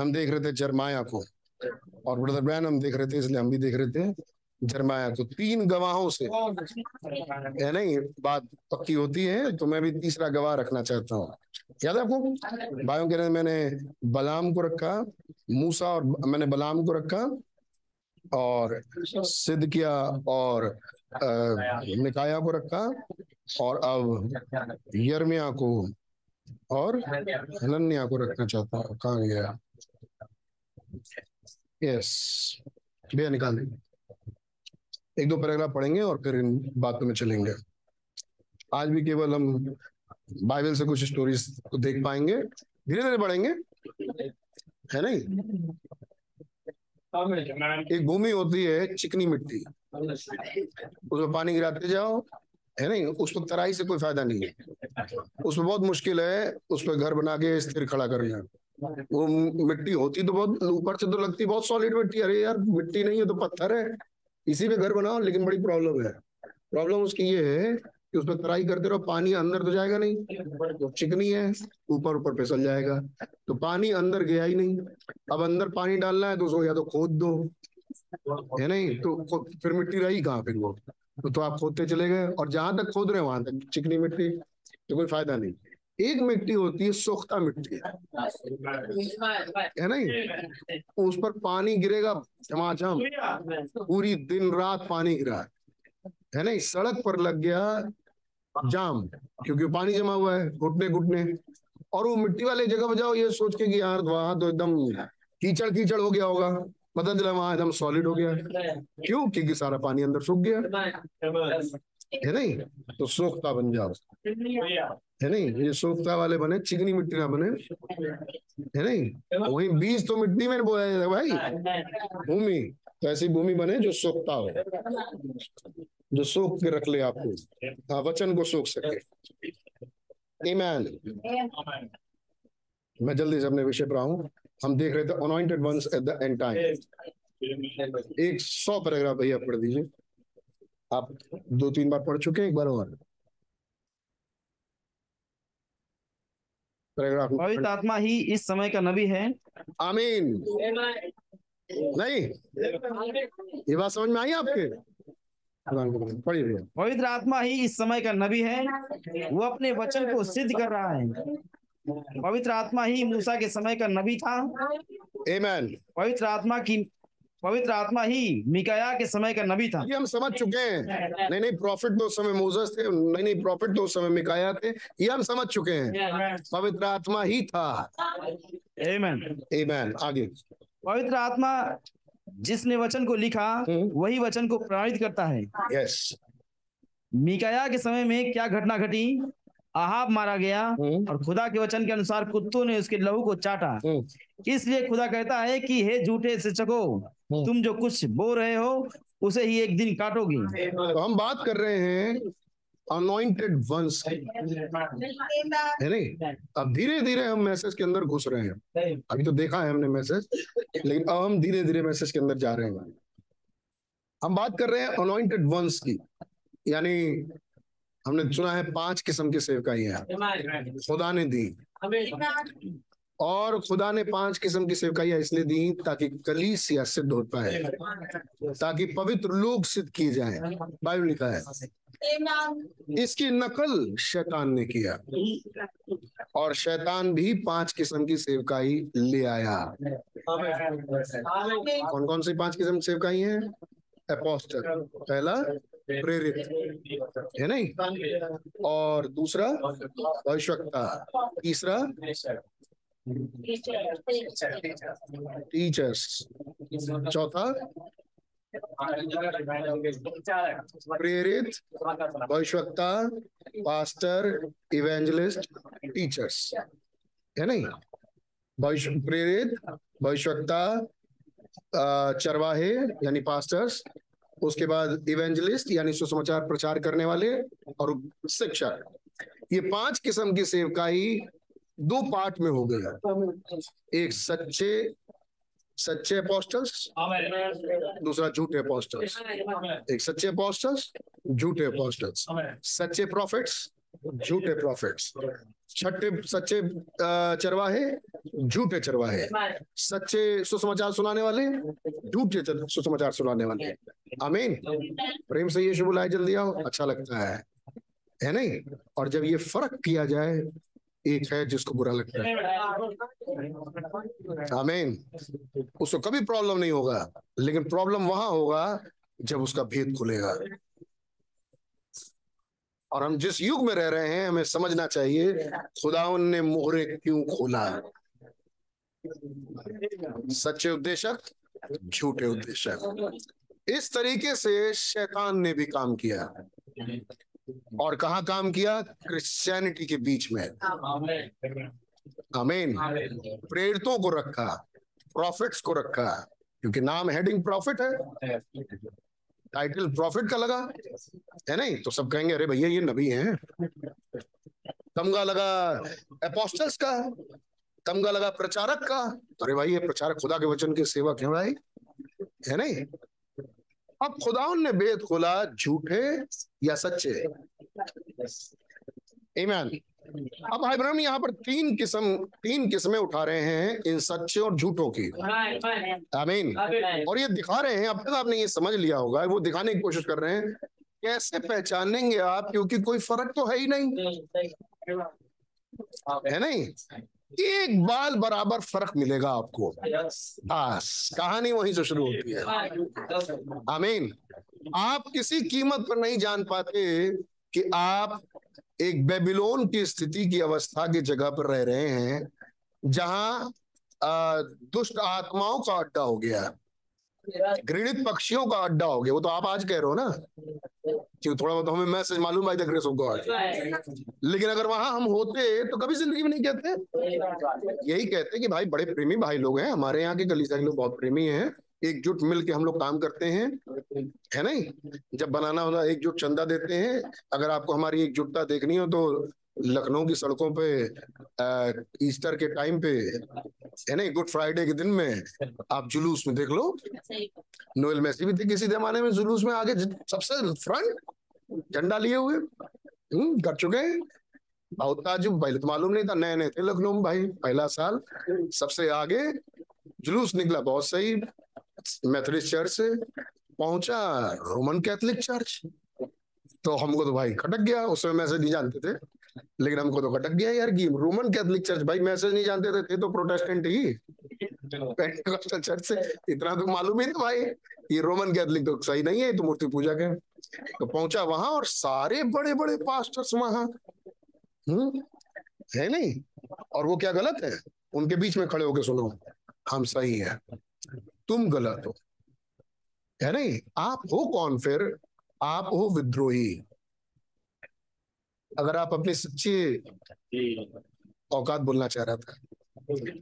[0.00, 1.24] हम देख रहे थे जरमाया को।
[2.06, 5.24] और ब्रदर ब्रैन हम देख रहे थे, इसलिए हम भी देख रहे थे। जरमाया तो
[5.24, 10.82] तीन गवाहों से। है नहीं बात पक्की होती है तो मैं भी तीसरा गवाह रखना
[10.82, 11.34] चाहता हूँ।
[11.84, 12.20] याद आपको?
[12.84, 13.56] भाइयों रहे मैंने
[14.04, 14.94] बलाम को रखा,
[15.50, 17.24] मूसा और मैंने बलाम को रखा
[18.34, 19.92] और सिद्ध किया
[20.28, 20.78] और
[21.22, 22.84] निकाया को रखा
[23.60, 24.32] और अब
[24.96, 25.70] यर्मिया को
[26.70, 29.58] और हनन्या को रखना चाहता हूँ। कहा गया?
[31.82, 32.58] यस,
[33.04, 33.85] भैया निकाल देंगे
[35.18, 37.52] एक दो पैराग्राफ पढ़ेंगे और फिर इन बातों में चलेंगे।
[38.74, 39.76] आज भी केवल हम
[40.42, 43.48] बाइबल से कुछ स्टोरीज को देख पाएँगे धीरे धीरे बढ़ेंगे।
[44.94, 45.20] है नहीं
[47.92, 49.64] एक भूमि होती है चिकनी मिट्टी।
[49.96, 52.18] उसमें पानी गिराते जाओ,
[52.76, 54.54] है नहीं उस पर तराई से कोई फ़ायदा नहीं है।
[55.44, 58.42] उसमें बहुत मुश्किल है उस पर घर बना के स्थिर खड़ा करना।
[59.12, 59.26] वो
[59.66, 63.18] मिट्टी होती तो बहुत, ऊपर से तो लगती बहुत सॉलिड मिट्टी। अरे यार, मिट्टी नहीं
[63.18, 63.96] है तो पत्थर है।
[64.46, 66.12] इसी पे घर बनाओ लेकिन बड़ी प्रॉब्लम है।
[66.70, 71.28] प्रॉब्लम उसकी ये है कि उसमें तराई करते रहो पानी अंदर तो जाएगा नहीं चिकनी
[71.28, 71.52] है
[71.90, 72.98] ऊपर ऊपर फिसल जाएगा।
[73.46, 74.78] तो पानी अंदर गया ही नहीं।
[75.32, 77.32] अब अंदर पानी डालना है तो उसको या तो खोद दो
[78.60, 78.98] है नहीं?
[79.00, 80.76] तो फिर मिट्टी रही कहाँ फिर वो?
[81.22, 84.28] तो, तो आप खोदते चले गए और जहाँ तक खोद रहे वहाँ तक। चिकनी मिट्टी
[84.28, 85.52] तो कोई फ़ायदा नहीं।
[86.00, 87.76] एक मिट्टी होती है, सोख्ता मिट्टी।
[89.80, 90.78] है नहीं?
[90.96, 93.00] उस पर पानी गिरेगा झमाझम
[93.78, 95.46] पूरी दिन रात पानी गिरा
[96.36, 96.58] है। नहीं?
[96.58, 97.90] सड़क पर लग गया
[98.66, 99.06] जाम,
[99.44, 101.34] क्योंकि पानी जमा हुआ है, घुटने घुटने।
[101.92, 104.76] और वो मिट्टी वाले जगह पर जाओ, ये सोच के कि यार वहाँ तो एकदम
[105.40, 106.50] कीचड़ कीचड़ हो गया होगा।
[106.96, 108.32] पता चला वहाँ एकदम सॉलिड हो गया।
[109.06, 109.28] क्यों?
[109.30, 110.58] क्योंकि सारा पानी अंदर सूख गया।
[112.14, 112.58] है नहीं?
[112.98, 113.92] तो सोखता बन जाओ।
[115.22, 115.64] है नहीं?
[115.64, 117.48] ये सोखता वाले बने, चिकनी मिट्टी ना बने।
[118.76, 119.10] है नहीं?
[119.54, 121.30] वही बीज तो मिट्टी में बोया जाता भाई।
[122.26, 124.50] भूमि तो ऐसी भूमि बने जो सोखता हो।
[126.14, 127.30] जो सोख के रख ले आपको।
[127.94, 130.86] हाँ वचन को सोख सके। ईमान
[133.02, 134.28] मैं जल्दी से अपने विषय पर आऊँ।
[134.64, 136.56] हम देख रहे थे anointed ones at the end time
[138.20, 139.88] एक सौ पैराग्राफ भैया पढ़ दीजिए।
[140.94, 141.18] आप
[141.52, 142.98] दो तीन बार पढ़ चुके हैं, एक बार और।
[147.00, 149.34] पवित्र आत्मा ही इस समय का नबी है।
[149.80, 150.44] आमीन।
[151.72, 152.20] नहीं?
[153.68, 154.68] ये बात समझ में आई आपके?
[156.76, 158.64] पवित्र आत्मा ही इस समय का नबी है।
[159.30, 161.12] वो अपने वचन को सिद्ध कर रहा है।
[162.22, 164.46] पवित्र आत्मा ही मूसा के समय का नबी था।
[165.96, 166.90] पवित्र आत्मा की
[167.46, 171.40] पवित्र आत्मा ही मिकाया के समय का नबी था। ये हम समझ चुके हैं। नहीं
[171.40, 174.68] नहीं प्रॉफिट तो उस समय मोजस थे नहीं नहीं प्रॉफिट तो उस समय मिकाया थे
[175.00, 177.66] ये हम समझ चुके हैं। पवित्र आत्मा ही था।
[178.22, 179.22] आमेन
[179.54, 180.26] आमेन आगे।
[180.86, 181.80] पवित्र आत्मा
[182.40, 186.14] जिसने वचन को लिखा हम्म। वही वचन को प्रमाणित करता है। यस
[187.14, 189.32] मिकाया के समय में क्या घटना घटी?
[189.76, 193.34] आहाब मारा गया हम्म। और खुदा के वचन के अनुसार कुत्तों ने उसके लहू को
[193.34, 198.54] चाटा। हम्म। इसलिए खुदा कहता है कि हे झूठे शिक्षको। तुम जो कुछ बोल रहे
[198.54, 198.88] हो
[199.22, 200.36] उसे ही एक दिन काटोगे।
[200.70, 202.32] तो हम बात कर रहे हैं
[202.86, 206.32] अनॉइंटेड वंस की। है नहीं?
[206.56, 209.88] अब धीरे धीरे हम मैसेज के अंदर घुस रहे हैं। अभी तो देखा है हमने
[209.88, 210.28] मैसेज
[210.86, 212.92] लेकिन अब हम धीरे धीरे मैसेज के अंदर जा रहे हैं।
[214.22, 215.98] हम बात कर रहे हैं अनॉइंटेड वंस की।
[216.68, 216.94] यानी
[218.04, 220.04] हमने सुना है पाँच किस्म की सेवकाइयाँ
[220.86, 221.46] खुदा ने दी।
[223.20, 227.62] और खुदा ने पाँच किस्म की सेवकाइयाँ इसलिए दी ताकि कलीसिया सिद्ध हो पाए
[228.42, 230.38] ताकि पवित्र लोग सिद्ध किए जाएँ।
[230.84, 231.42] बाइबल लिखा है
[233.02, 234.98] इसकी नकल शैतान ने किया
[236.36, 239.56] और शैतान भी पाँच किस्म की सेवकाई ले आया।
[240.30, 243.38] कौन कौन सी पाँच किस्म की सेवकाई है?
[244.08, 244.62] अपोस्टल
[244.96, 245.34] पहला
[245.90, 246.36] प्रेरित
[247.40, 247.66] है नहीं?
[248.64, 249.48] और दूसरा
[250.26, 250.84] भविष्यवक्ता
[251.42, 251.76] तीसरा
[255.52, 256.22] टीचर्स
[257.12, 257.52] चौथा?
[260.92, 261.50] प्रेरित
[262.30, 263.08] भविष्यवक्ता
[263.58, 265.40] पास्टर, इवेंजलिस्ट,
[265.86, 266.54] टीचर्स।
[267.38, 267.66] है नहीं?
[268.60, 269.54] भविष्य प्रेरित
[270.02, 270.86] भविष्यवक्ता
[272.18, 273.82] चरवाहे, यानी पास्टर्स
[274.42, 277.42] उसके बाद इवेंजलिस्ट यानी सुसमाचार प्रचार करने वाले,
[277.80, 278.84] और शिक्षक।
[279.52, 281.20] ये पाँच किस्म की सेवकाई
[281.80, 282.90] दो पार्ट में हो गया।
[283.94, 284.94] एक सच्चे
[285.78, 286.88] सच्चे अपोस्टल्स
[288.02, 289.18] दूसरा झूठे अपोस्टल्स
[289.90, 290.92] एक सच्चे अपोस्टल्स
[291.30, 292.26] झूठे अपोस्टल्स
[292.64, 293.70] सच्चे प्रॉफिट्स
[294.28, 295.12] झूठे प्रॉफिट्स
[295.68, 296.60] छठे, सच्चे
[297.42, 297.84] चरवाहे,
[298.44, 299.26] झूठे चरवाहे।
[299.76, 301.46] सच्चे सुसमाचार सुनाने वाले,
[302.10, 303.70] झूठे सुसमाचार सुनाने वाले।
[304.22, 304.54] आमीन।
[305.28, 307.42] प्रेम से ये यीशु बुलाए, जल्दी आओ। अच्छा लगता है।
[308.22, 308.60] है नहीं?
[308.96, 310.40] और जब ये फ़र्क किया जाए
[311.06, 312.34] एक है जिसको बुरा लगता है
[314.54, 314.96] आमीन
[315.80, 317.00] उसको कभी प्रॉब्लम नहीं होगा
[317.38, 318.62] लेकिन प्रॉब्लम वहाँ होगा
[319.20, 320.32] जब उसका भेद खुलेगा
[322.92, 325.50] और हम जिस युग में रह रहे हैं हमें समझना चाहिए
[325.82, 327.64] खुदावन ने मोहरे क्यों खोला
[330.34, 331.18] सच्चे उद्देशक
[331.84, 333.18] झूठे उद्देशक
[333.68, 336.32] इस तरीके से शैतान ने भी काम किया
[337.80, 338.80] और कहा काम किया?
[338.82, 340.44] क्रिश्चियनिटी के बीच में।
[342.36, 342.76] आमीन
[343.48, 344.46] प्रेरितों को रखा
[345.14, 346.10] प्रॉफिट्स को रखा,
[346.62, 348.38] क्योंकि नाम हेडिंग प्रॉफिट है।
[349.52, 350.58] टाइटल प्रॉफिट का लगा,
[351.50, 351.76] है नहीं?
[351.82, 353.36] तो सब कहेंगे, अरे भैया, ये नबी हैं।
[354.96, 355.48] तमगा लगा
[356.24, 356.92] अपोस्टल्स का,
[357.86, 361.28] तमगा लगा प्रचारक का। तो अरे भाई, ये प्रचारक खुदा के वचन के सेवक है
[361.28, 361.54] भाई,
[362.48, 362.84] है नहीं?
[364.00, 366.02] अब खुदाउन ने भेद खोला झूठे
[366.64, 367.12] या सच्चे?
[369.36, 369.68] ईमान
[370.52, 374.54] अब भाई ब्रह्म यहाँ पर तीन किस्म तीन किस्में उठा रहे हैं इन सच्चे और
[374.56, 375.08] झूठों की।
[376.16, 376.56] आमीन
[377.08, 379.80] और ये दिखा रहे हैं अब तक आपने ये समझ लिया होगा वो दिखाने की
[379.80, 380.52] कोशिश कर रहे हैं
[381.02, 382.50] कैसे पहचानेंगे आप?
[382.50, 383.86] क्योंकि कोई फ़र्क तो है ही नहीं।
[386.26, 386.66] है नहीं?
[387.32, 389.74] एक बाल बराबर फ़र्क मिलेगा आपको।
[390.46, 392.42] बस कहानी वहीं से शुरू होती है।
[393.70, 394.12] आमीन।
[394.74, 397.10] आप किसी कीमत पर नहीं जान पाते
[397.52, 398.22] कि आप
[398.80, 402.28] एक बेबीलोन की स्थिति की अवस्था की जगह पर रह रहे हैं
[402.84, 403.52] जहाँ
[404.72, 406.65] दुष्ट आत्माओं का अड्डा हो गया। है
[407.28, 410.08] घृणित पक्षियों का अड्डा हो गया, वो तो आप आज कह रहे हो ना।
[411.22, 413.20] कि थोड़ा बहुत हमें मैसेज मालूम द ग्रेस ऑफ़ गॉड
[414.24, 418.64] लेकिन अगर वहाँ हम होते तो कभी ज़िंदगी में नहीं कहते। यही कहते कि भाई,
[418.64, 421.50] बड़े प्रेमी भाई लोग हैं, हमारे यहाँ के कलीसिया के लोग बहुत प्रेमी हैं,
[421.84, 423.46] एकजुट मिल के हम लोग काम करते हैं,
[424.34, 424.62] है नहीं?
[425.14, 430.06] जब बनाना होता, एकजुट चंदा देते हैं, अगर आपको हमारी एकजुटता देखनी हो तो लखनऊ
[430.06, 430.66] की सड़कों पे
[432.06, 435.22] ईस्टर के टाइम पे, है नहीं, गुड फ्राइडे के दिन में
[435.72, 436.76] आप जुलूस में देख लो।
[437.78, 439.74] नोएल मैसी भी थे किसी जमाने में जुलूस में आगे
[440.10, 444.00] सबसे फ्रंट झंडा लिए हुए हम्म कर चुके हैं।
[444.72, 448.00] बहुत ताजुब, पहले तो मालूम नहीं था, नए नए थे लखनऊ में भाई, पहला साल,
[448.52, 449.20] सबसे आगे,
[450.00, 451.14] जुलूस निकला बहुत सही
[452.06, 452.94] मेथोडिस्ट चर्च से
[453.58, 453.98] पहुँचा
[454.38, 455.60] रोमन कैथोलिक चर्च
[456.64, 458.98] तो हमको तो भाई खटक गया, उस समय मैसेज नहीं जानते थे।
[459.60, 462.82] लेकिन हमको तो खटक गया यार कि रोमन कैथोलिक चर्च भाई मैसेज नहीं जानते थे,
[462.82, 463.94] थे तो प्रोटेस्टेंट ही।
[465.60, 467.40] चर्च से इतना तो मालूम ही था भाई।
[467.92, 470.14] ये रोमन कैथोलिक तो सही नहीं है तो मूर्ति पूजा के।
[470.78, 473.64] तो पहुँचा वहाँ और सारे बड़े बड़े पास्टर्स वहाँ।
[474.68, 475.02] हम्म
[475.76, 476.22] है नहीं?
[476.74, 477.60] और वो क्या गलत है?
[477.92, 479.18] उनके बीच में खड़े होके सुनो
[479.70, 480.40] हम सही है।
[481.28, 481.94] तुम गलत हो।
[483.22, 483.60] है नहीं?
[483.78, 484.96] आप हो कौन फिर?
[485.42, 486.62] आप हो विद्रोही।
[488.58, 489.54] अगर आप अपनी सच्ची
[491.32, 492.34] औकात बोलना चाह रहा था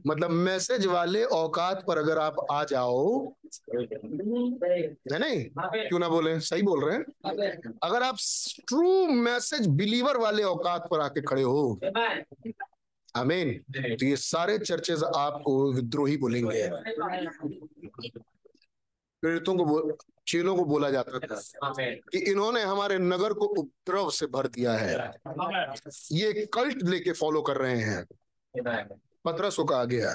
[0.07, 5.45] मतलब मैसेज वाले औकात पर अगर आप आ जाओ, है नहीं?
[5.87, 6.39] क्यों ना बोले?
[6.39, 7.03] सही बोल रहे हैं?
[7.83, 8.17] अगर आप
[8.67, 11.79] ट्रू मैसेज बिलीवर वाले औकात पर आके खड़े हो,
[13.15, 16.69] आमीन तो ये सारे चर्चेज आपको विद्रोही बोलेंगे।
[19.23, 19.63] प्रेरितों को
[20.27, 21.41] चेलों को बोला जाता था
[22.11, 24.93] कि इन्होंने हमारे नगर को उपद्रव से भर दिया है।
[26.11, 28.05] ये कल्ट लेके फॉलो कर रहे हैं।
[29.25, 30.13] पत्रस को कहा गया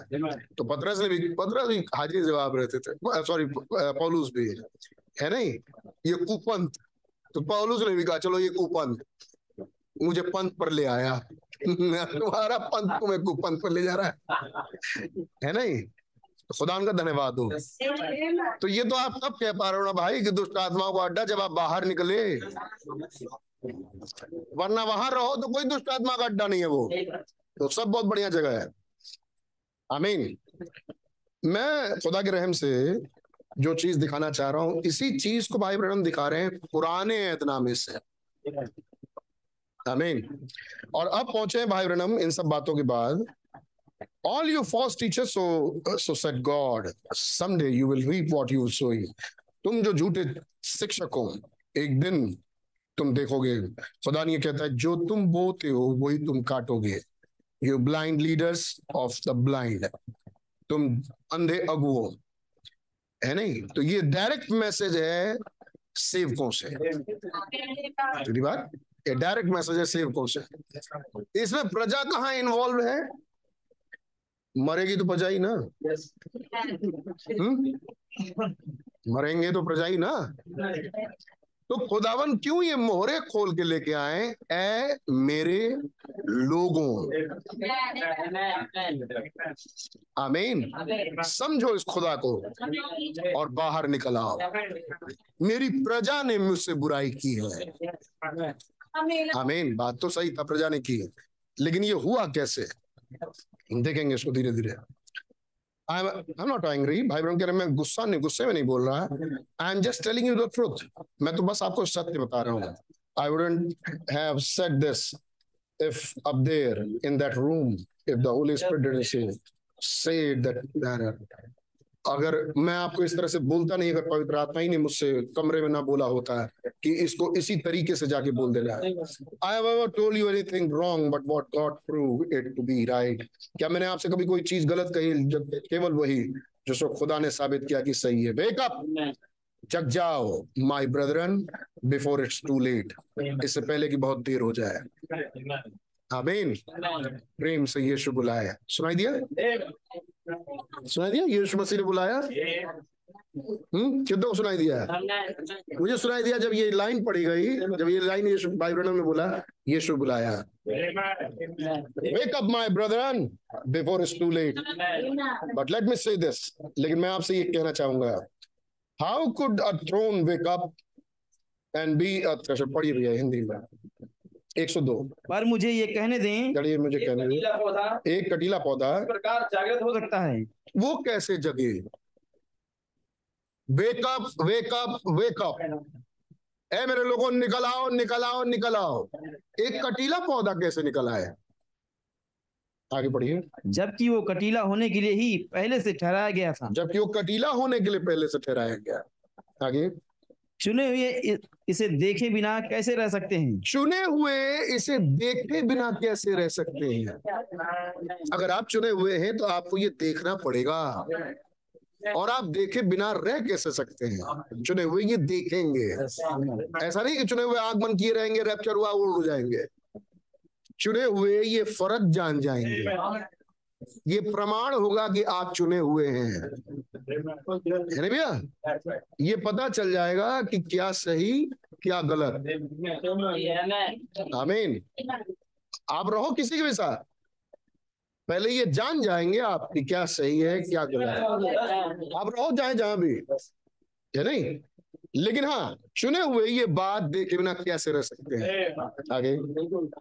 [0.58, 4.48] तो पत्रस ने भी पत्रस भी हाजिर जवाब रहते थे। सॉरी पौलुस भी
[5.22, 5.54] है। नहीं?
[6.06, 6.68] ये कुपंथ
[7.34, 8.96] तो पौलुस ने भी कहा चलो ये कुपंथ
[10.02, 11.18] मुझे पंथ पर ले आया।
[11.64, 14.14] तुम्हारा पंथ तुम्हें कुपंथ पर ले जा रहा है।
[15.44, 15.82] है नहीं?
[16.50, 17.48] तो खुदा का धन्यवाद हो।
[18.62, 21.02] तो ये तो आप कब कह पा रहे हो ना भाई कि दुष्ट आत्माओं का
[21.02, 22.36] अड्डा जब आप बाहर निकले।
[24.56, 26.90] वरना वहाँ रहो तो कोई दुष्ट आत्मा का अड्डा नहीं है वो।
[27.56, 28.66] तो सब बहुत बढ़िया जगह है।
[29.90, 30.36] आमीन।
[31.42, 32.70] मैं खुदा के रहम से
[33.58, 37.16] जो चीज़ दिखाना चाह रहा हूँ इसी चीज़ को भाई ब्रहण दिखा रहे हैं पुराने
[37.28, 37.98] ऐतनामे से।
[39.80, 40.48] आमीन।
[40.94, 43.24] और अब पहुँचे भाई ब्रहणम इन सब बातों के बाद।
[44.24, 48.92] All you false teachers, so so said god, someday you will reap what you sow.
[49.64, 50.24] तुम जो झूठे
[50.64, 51.40] शिक्षक हो,
[51.76, 52.34] एक दिन
[52.96, 53.60] तुम देखोगे,
[54.04, 57.00] खुदा ने कहता है, जो तुम बोते हो, वही तुम काटोगे।
[57.64, 59.86] You blind leaders of the blind
[60.68, 61.02] तुम
[61.32, 62.10] अंधे अगुओ।
[63.24, 63.62] है नहीं?
[63.62, 65.38] तो ये डायरेक्ट मैसेज है
[65.96, 66.68] सेवकों से।
[68.40, 68.70] बात,
[69.08, 70.40] ये डायरेक्ट मैसेज है सेवकों से।
[71.42, 73.08] इसमें प्रजा कहाँ इन्वॉल्व है?
[74.58, 75.52] मरेगी तो प्रजा ही ना
[77.40, 77.78] हम्म?
[79.08, 80.36] मरेंगे तो प्रजा ही ना?
[81.68, 84.36] तो खुदावन क्यों ये मोहरे खोल के लेके आए?
[84.52, 85.76] ए मेरे
[86.26, 87.06] लोगों।
[90.18, 90.72] आमीन।
[91.22, 92.42] समझो इस खुदा को
[93.38, 94.38] और बाहर निकल आओ।
[95.42, 97.72] मेरी प्रजा ने मुझसे बुराई की है।
[99.36, 101.12] आमीन। बात तो सही था प्रजा ने की
[101.60, 102.66] लेकिन ये हुआ कैसे?
[103.72, 104.74] देखेंगे इसको धीरे धीरे।
[105.88, 108.88] आई एम नॉट एंग्री भाई बहन कह रहे मैं गुस्सा नहीं, गुस्से में नहीं बोल
[108.88, 109.08] रहा।
[109.60, 110.84] I am just telling you the truth
[111.22, 112.74] मैं तो बस आपको सत्य बता रहा हूँ।
[113.20, 113.74] I wouldn't
[114.12, 115.10] have said this
[115.80, 117.68] if up there in that room,
[118.06, 119.20] if the holy spirit didn't say
[119.80, 120.58] say that
[122.04, 125.60] अगर मैं आपको इस तरह से बोलता नहीं अगर पवित्र आत्मा ही नहीं मुझसे कमरे
[125.62, 128.92] में ना बोला होता है कि इसको इसी तरीके से जाके बोल देना। है
[129.44, 133.22] I have told you anything wrong but what God prove it to be right
[133.58, 136.22] क्या मैंने आपसे कभी कोई चीज़ गलत कही जब केवल वही
[136.68, 138.32] जो सो खुदा ने साबित किया कि सही है?
[138.32, 139.14] वेकअप
[139.70, 141.46] जग जाओ my brethren
[141.84, 142.92] before it's too late
[143.44, 144.80] इससे पहले कि बहुत देर हो जाए।
[146.10, 146.54] आमीन।
[147.38, 149.12] प्रेम से यीशु बुलाया। सुनाई दिया?
[150.86, 151.24] सुनाई दिया?
[151.24, 152.16] यीशु मसीह ने बुलाया?
[153.36, 154.76] हम्म कितनों सुनाई दिया?
[155.80, 159.02] मुझे सुनाई दिया, जब ये लाइन पढ़ी गई, जब ये लाइन यीशु भाई ब्रदर ने
[159.02, 159.26] बोला,
[159.68, 160.32] यीशु बुलाया।
[160.68, 163.24] Wake up my brethren
[163.68, 164.58] before it's too late
[165.54, 166.38] but let me say this
[166.78, 168.18] लेकिन मैं आपसे ये कहना चाहूँगा।
[169.00, 170.72] How could a throne wake up
[171.74, 173.58] and be a thresher पढ़िए भैया, हिंदी में।
[174.56, 174.94] 102
[175.28, 179.94] पर मुझे ये कहने दें चलिए मुझे कहने दे। एक कटीला पौधा प्रकार जागृत हो
[179.94, 180.42] सकता है।
[180.76, 181.72] वो कैसे जगे?
[183.68, 185.56] वेकअप वेकअप वेकअप
[186.70, 189.04] ए मेरे लोगों निकल आओ निकल आओ निकल आओ।
[189.60, 191.34] एक कटीला पौधा कैसे निकल आया?
[192.90, 196.98] आगे बढ़िए जबकि वो कटीला होने के लिए ही पहले से ठहराया गया था। जबकि
[196.98, 199.02] वो कटीला होने के लिए पहले से ठहराया गया।
[199.66, 199.88] आगे।
[200.60, 203.60] चुने हुए इसे देखे बिना कैसे रह सकते हैं?
[203.60, 207.06] चुने हुए, इसे देखे बिना कैसे रह सकते हैं?
[208.32, 211.06] अगर आप चुने हुए हैं तो आपको ये देखना पड़ेगा।
[212.16, 214.62] और आप देखे बिना रह कैसे सकते हैं?
[214.62, 215.88] चुने हुए ये देखेंगे।
[216.86, 219.66] ऐसा नहीं कि चुने हुए आग बंद किए रहेंगे, रैप्चर हुआ उड़ जाएँगे।
[220.80, 222.84] चुने हुए ये फ़र्क जान जाएँगे।
[224.08, 226.42] ये प्रमाण होगा कि आप चुने हुए हैं।
[227.92, 228.40] है ना भैया?
[229.20, 231.46] ये पता चल जाएगा कि क्या सही
[231.82, 232.32] क्या गलत।
[234.34, 234.82] आमीन
[235.90, 236.96] आप रहो किसी के भी साथ।
[238.28, 241.22] पहले ये जान जाएँगे आप कि क्या सही है क्या गलत है।
[242.20, 243.14] आप रहो जाए जहाँ भी।
[244.16, 244.58] है नहीं?
[245.14, 249.14] लेकिन हाँ चुने हुए ये बात देखे बिना कैसे रह सकते हैं?
[249.14, 249.36] आगे।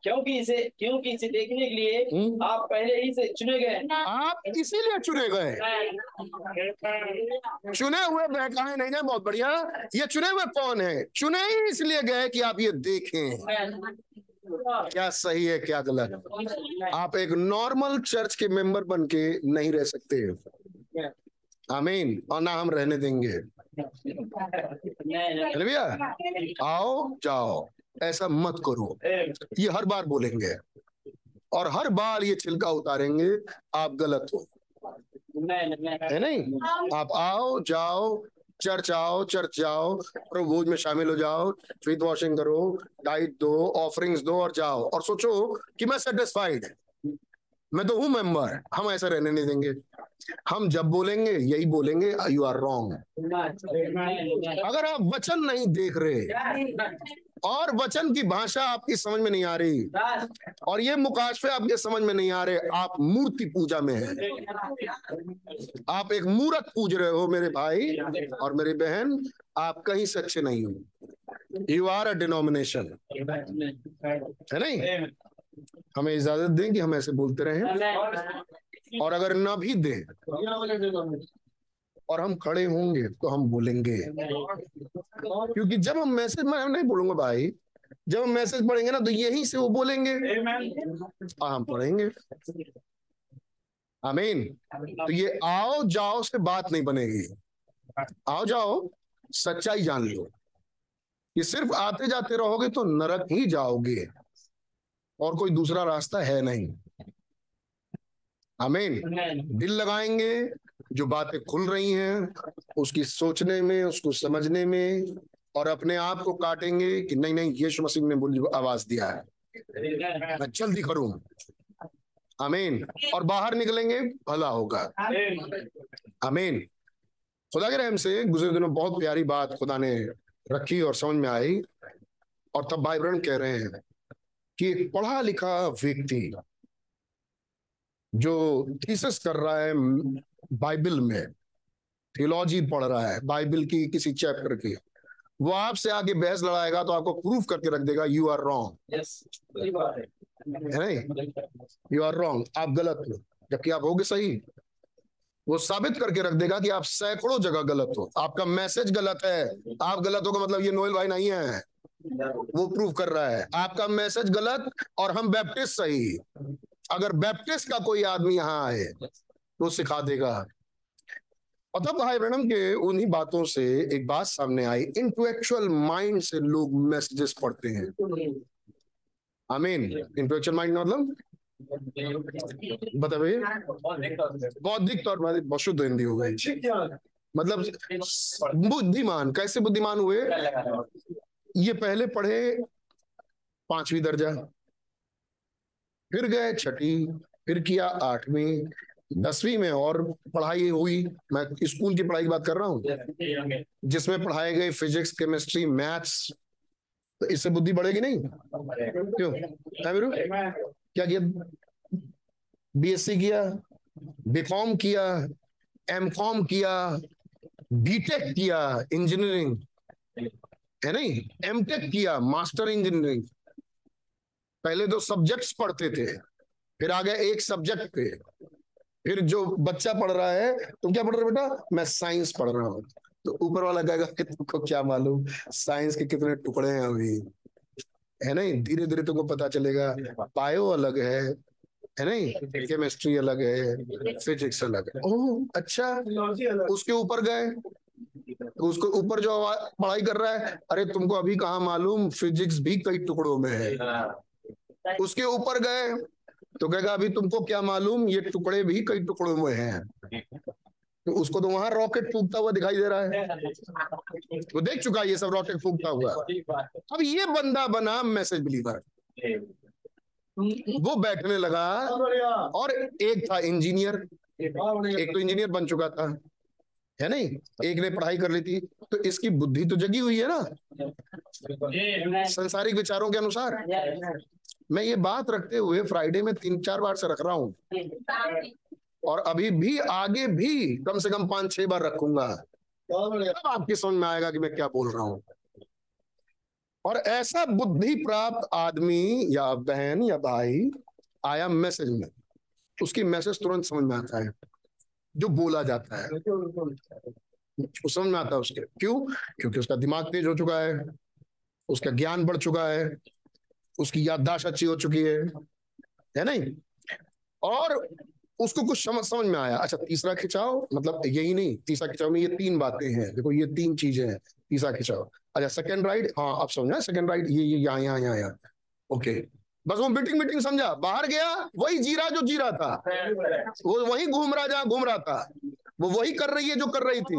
[0.04, 2.44] क्योंकि इसे क्योंकि इसे देखने के लिए हम्म?
[2.46, 5.56] आप पहले ही से चुने गए आप इसीलिए चुने गए
[7.74, 9.50] चुने हुए बहकाए नहीं ना बहुत बढ़िया।
[9.96, 11.04] ये चुने हुए कौन है?
[11.16, 13.38] चुने ही इसलिए गए कि आप ये देखें।
[14.90, 16.22] क्या सही है क्या गलत?
[16.94, 20.28] आप एक नॉर्मल चर्च के मेंबर बन के नहीं रह सकते।
[21.76, 23.38] आमीन और ना हम रहने देंगे।
[23.80, 25.84] ना भैया
[26.64, 27.68] आओ, जाओ।
[28.04, 28.98] ऐसा मत करो।
[29.60, 30.56] ये हर बार बोलेंगे
[31.52, 33.30] और हर बार ये छिलका उतारेंगे,
[33.76, 34.46] आप गलत हो।
[35.50, 36.60] है नहीं?
[36.94, 38.24] आप आओ, जाओ,
[38.62, 41.52] चर्च आओ, चर्च जाओ प्रभु भोज में शामिल हो जाओ
[41.86, 46.66] फेथ वॉशिंग करो डाइट दो ऑफरिंग्स दो और जाओ। और सोचो कि मैं सेटिस्फाइड
[47.72, 49.74] मैं तो हूँ मेंबर हम ऐसा रहने नहीं देंगे।
[50.50, 52.94] हम जब बोलेंगे, यही बोलेंगे यू आर रॉन्ग
[54.66, 56.22] अगर आप वचन नहीं देख रहे,
[57.44, 59.90] और वचन की भाषा आपकी समझ में नहीं आ रही,
[60.68, 64.14] और ये मुकाशफे आपके समझ में नहीं आ रहे, आप मूर्ति पूजा में हैं।
[65.90, 67.96] आप एक मूर्त पूज रहे हो, मेरे भाई
[68.42, 69.20] और मेरी बहन,
[69.58, 70.76] आप कहीं से अच्छे नहीं हो।
[71.70, 75.08] यू आर अ डिनोमिनेशन है नहीं?
[75.98, 77.64] हमें इजाज़त दें कि हम ऐसे बोलते रहें
[79.02, 80.04] और अगर ना भी दें
[82.10, 83.98] और हम खड़े होंगे तो हम बोलेंगे।
[85.54, 87.52] क्योंकि जब हम मैसेज मैं नहीं बोलूँगा भाई।
[88.10, 90.14] जब हम मैसेज पढ़ेंगे ना तो यहीं से वो बोलेंगे।
[91.44, 92.10] हम पढ़ेंगे।
[94.04, 94.44] आमीन
[94.76, 97.24] तो ये आओ जाओ से बात नहीं बनेगी।
[98.30, 98.90] आओ जाओ
[99.34, 100.30] सच्चाई जान लो।
[101.36, 104.08] ये सिर्फ़ आते जाते रहोगे तो नरक ही जाओगे।
[105.20, 106.74] और कोई दूसरा रास्ता है नहीं।
[108.62, 109.02] आमीन।
[109.58, 110.50] दिल लगाएँगे,
[110.94, 112.34] जो बातें खुल रही हैं,
[112.78, 115.16] उसकी सोचने में, उसको समझने में,
[115.56, 119.24] और अपने आप को काटेंगे कि नहीं नहीं, यीशु मसीह ने मुझे आवाज़ दिया है।
[120.40, 121.22] मैं जल्दी करूँ।
[122.42, 124.92] आमीन। और बाहर निकलेंगे, भला होगा।
[126.24, 126.60] आमीन।
[127.54, 130.08] खुदा के रहम से गुजरे दिनों बहुत प्यारी बात खुदा ने
[130.52, 131.62] रखी और समझ में आई,
[132.56, 133.82] और तब भाई कह रहे हैं
[134.60, 136.34] कि एक पढ़ा लिखा व्यक्ति
[138.16, 139.74] जो थीसिस कर रहा है
[140.54, 141.32] बाइबल में
[142.20, 144.78] थियोलॉजी पढ़ रहा है बाइबल की किसी चैप्टर की
[145.42, 149.02] वो आपसे आगे बहस लड़ाएगा तो आपको प्रूफ करके रख देगा यू आर रॉन्ग है।
[150.48, 150.98] नहीं?
[151.94, 153.14] यू आर रॉन्ग आप गलत हो।
[153.52, 154.42] जबकि आप होगे सही।
[155.48, 159.50] वो साबित करके रख देगा कि आप सैकड़ों जगह गलत हो। आपका मैसेज गलत है।
[159.82, 161.64] आप गलत हो का मतलब ये नोएल भाई नहीं है।
[162.02, 166.18] वो प्रूव कर रहा है। आपका मैसेज गलत और हम बैप्टिस्ट सही।
[166.92, 170.46] अगर बैप्टिस्ट का कोई आदमी यहाँ आए तो सिखा देगा।
[171.74, 173.64] और तब भाई ब्रहणम के उन्हीं बातों से
[173.96, 177.88] एक बात सामने आई। इंटेलेक्चुअल माइंड से लोग मैसेजेस पढ़ते हैं।
[179.50, 181.16] आमीन इंटेलेक्चुअल माइंड मतलब?
[182.96, 183.60] बता भैया
[184.62, 186.36] बौद्धिक तौर पर बहुत शुद्ध हिंदी हो गई।
[187.36, 187.66] मतलब
[188.56, 190.22] बुद्धिमान, कैसे बुद्धिमान हुए?
[191.58, 192.64] ये पहले पढ़े
[193.70, 194.32] पांचवी दर्जा,
[196.12, 197.06] फिर गए छठी,
[197.46, 198.64] फिर किया आठवीं,
[199.18, 200.02] दसवीं में और
[200.34, 202.84] पढ़ाई हुई। मैं स्कूल की पढ़ाई की बात कर रहा हूँ?
[203.86, 206.32] जिसमें पढ़ाए गए फिजिक्स, केमिस्ट्री, मैथ्स
[207.22, 208.18] तो इससे बुद्धि बढ़ेगी नहीं?
[208.18, 209.32] क्यों?
[210.96, 211.20] क्या किया?
[212.76, 213.44] बीएससी किया
[214.28, 215.04] बीकॉम किया
[215.90, 216.74] एमकॉम किया
[217.74, 218.60] बीटेक किया
[218.94, 219.58] इंजीनियरिंग
[220.82, 221.22] है नहीं?
[221.46, 223.24] एमटेक किया मास्टर इंजीनियरिंग
[224.64, 226.06] पहले दो सब्जेक्ट्स पढ़ते थे,
[226.80, 228.10] फिर आ गए एक सब्जेक्ट पे।
[229.06, 231.66] फिर जो बच्चा पढ़ रहा है, तुम क्या पढ़ रहे हो बेटा?
[231.74, 232.84] मैं साइंस पढ़ रहा हूँ।
[233.26, 235.26] तो ऊपर वाला कहेगा कि तुमको क्या मालूम?
[235.28, 237.16] साइंस के कितने टुकड़े हैं अभी?
[238.22, 238.62] है नहीं?
[238.64, 239.94] धीरे धीरे तुमको पता चलेगा
[240.36, 241.22] बायो अलग है।
[242.00, 242.34] है नहीं?
[242.66, 245.88] केमिस्ट्री अलग है फिजिक्स अलग है। ओह अच्छा।
[246.66, 247.46] उसके ऊपर गए।
[248.62, 249.32] उसको ऊपर जो
[249.82, 254.96] पढ़ाई कर रहा है, अरे तुमको अभी कहा मालूम, फिजिक्स भी कई टुकड़ों में है।
[254.98, 255.96] उसके ऊपर गए
[256.62, 259.82] तो कहेगा, अभी तुमको क्या मालूम, ये टुकड़े भी कई टुकड़ों में हैं।
[261.06, 263.08] तो उसको तो वहाँ रॉकेट फूकता हुआ दिखाई दे रहा है।
[264.56, 268.82] वो देख चुका है ये सब रॉकेट फूकता हुआ। अब ये बंदा बना मैसेज बिलीवर।
[270.82, 271.68] वो बैठने लगा,
[272.56, 273.96] और एक था इंजीनियर।
[274.42, 276.06] एक तो इंजीनियर बन चुका था।
[277.00, 277.30] है नहीं?
[277.66, 278.60] एक ने पढ़ाई कर ली थी
[278.92, 280.40] तो इसकी बुद्धि तो जगी हुई है ना?
[282.26, 283.56] संसारिक विचारों के अनुसार।
[284.72, 287.54] मैं ये बात रखते हुए फ्राइडे में तीन चार बार से रख रहा हूँ।
[289.06, 292.28] और अभी भी, आगे भी कम से कम पाँच छह बार रखूँगा।
[292.90, 295.22] तब आपकी समझ में आएगा कि मैं क्या बोल रहा हूँ।
[296.86, 300.70] और ऐसा बुद्धि प्राप्त आदमी या बहन या भाई
[301.26, 302.08] आया मैसेज में।
[302.78, 304.30] उसकी मैसेज तुरंत समझ में आता है।
[305.16, 306.08] जो बोला जाता है।
[307.58, 309.00] वो समझ में आता है उसके। क्यों?
[309.40, 310.84] क्योंकि उसका दिमाग तेज हो चुका है
[311.70, 312.90] उसका ज्ञान बढ़ चुका है
[313.80, 315.18] उसकी याददाश्त अच्छी हो चुकी है
[316.16, 316.52] है नहीं?
[317.44, 317.76] और
[318.40, 322.20] उसको कुछ समझ समझ में आया। अच्छा तीसरा खिंचाव मतलब यही नहीं तीसरा खिंचाव में
[322.22, 324.18] ये तीन बातें हैं। देखो ये तीन चीज़ें हैं
[324.50, 328.18] तीसरा खिंचाव। अच्छा सेकंड राइड हाँ आप समझा सेकंड राइड ये ये यहाँ यहाँ यहाँ
[328.18, 328.38] यहाँ।
[328.90, 329.14] ओके
[329.68, 332.84] बस वो मीटिंग मीटिंग समझा। बाहर गया वही जीरा जो जी रहा था।
[333.66, 335.28] वो वही घूम रहा जहाँ घूम रहा था।
[335.82, 337.16] वो वही कर रही है जो कर रही थी।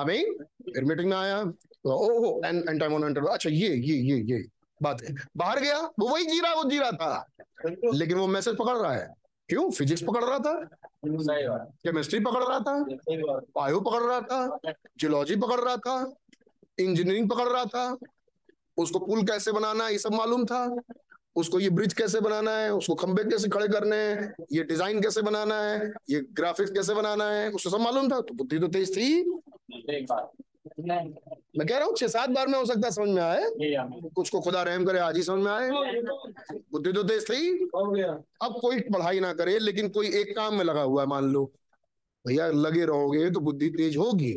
[0.00, 0.24] अभी
[0.72, 4.44] फिर मीटिंग में आया। तो ओहो एंड एंड टाइम ऑन अच्छा ये ये ये ये
[4.82, 7.26] बात है। बाहर गया वो वही जी रहा वो जी रहा था
[7.94, 9.08] लेकिन वो मैसेज पकड़ रहा है।
[9.48, 9.70] क्यों?
[9.70, 10.52] फिजिक्स पकड़ रहा था।
[11.84, 12.78] केमिस्ट्री पकड़ रहा था।
[13.56, 16.14] बायो पकड़ रहा था। जियोलॉजी पकड़ रहा था।
[16.78, 17.96] इंजीनियरिंग पकड़ रहा था।
[18.80, 20.64] उसको पुल कैसे बनाना है, ये सब मालूम था।
[21.36, 25.22] उसको ये ब्रिज कैसे बनाना है, उसको खंबे कैसे खड़े करने हैं, ये डिज़ाइन कैसे
[25.22, 28.96] बनाना है, ये ग्राफिक्स कैसे बनाना है उसको सब मालूम था। तो बुद्धि तो तेज
[28.96, 29.22] थी।
[30.78, 33.44] मैं कह रहा हूँ, छह सात बार में हो सकता समझ में आए।
[34.14, 35.68] कुछ को खुदा रहम करे, आज ही समझ में आए।
[36.72, 37.50] बुद्धि तो तेज थी।
[38.42, 41.44] अब कोई पढ़ाई ना करे, लेकिन कोई एक काम में लगा हुआ है, मान लो।
[42.24, 44.32] भैया, लगे रहोगे तो बुद्धि तेज होगी।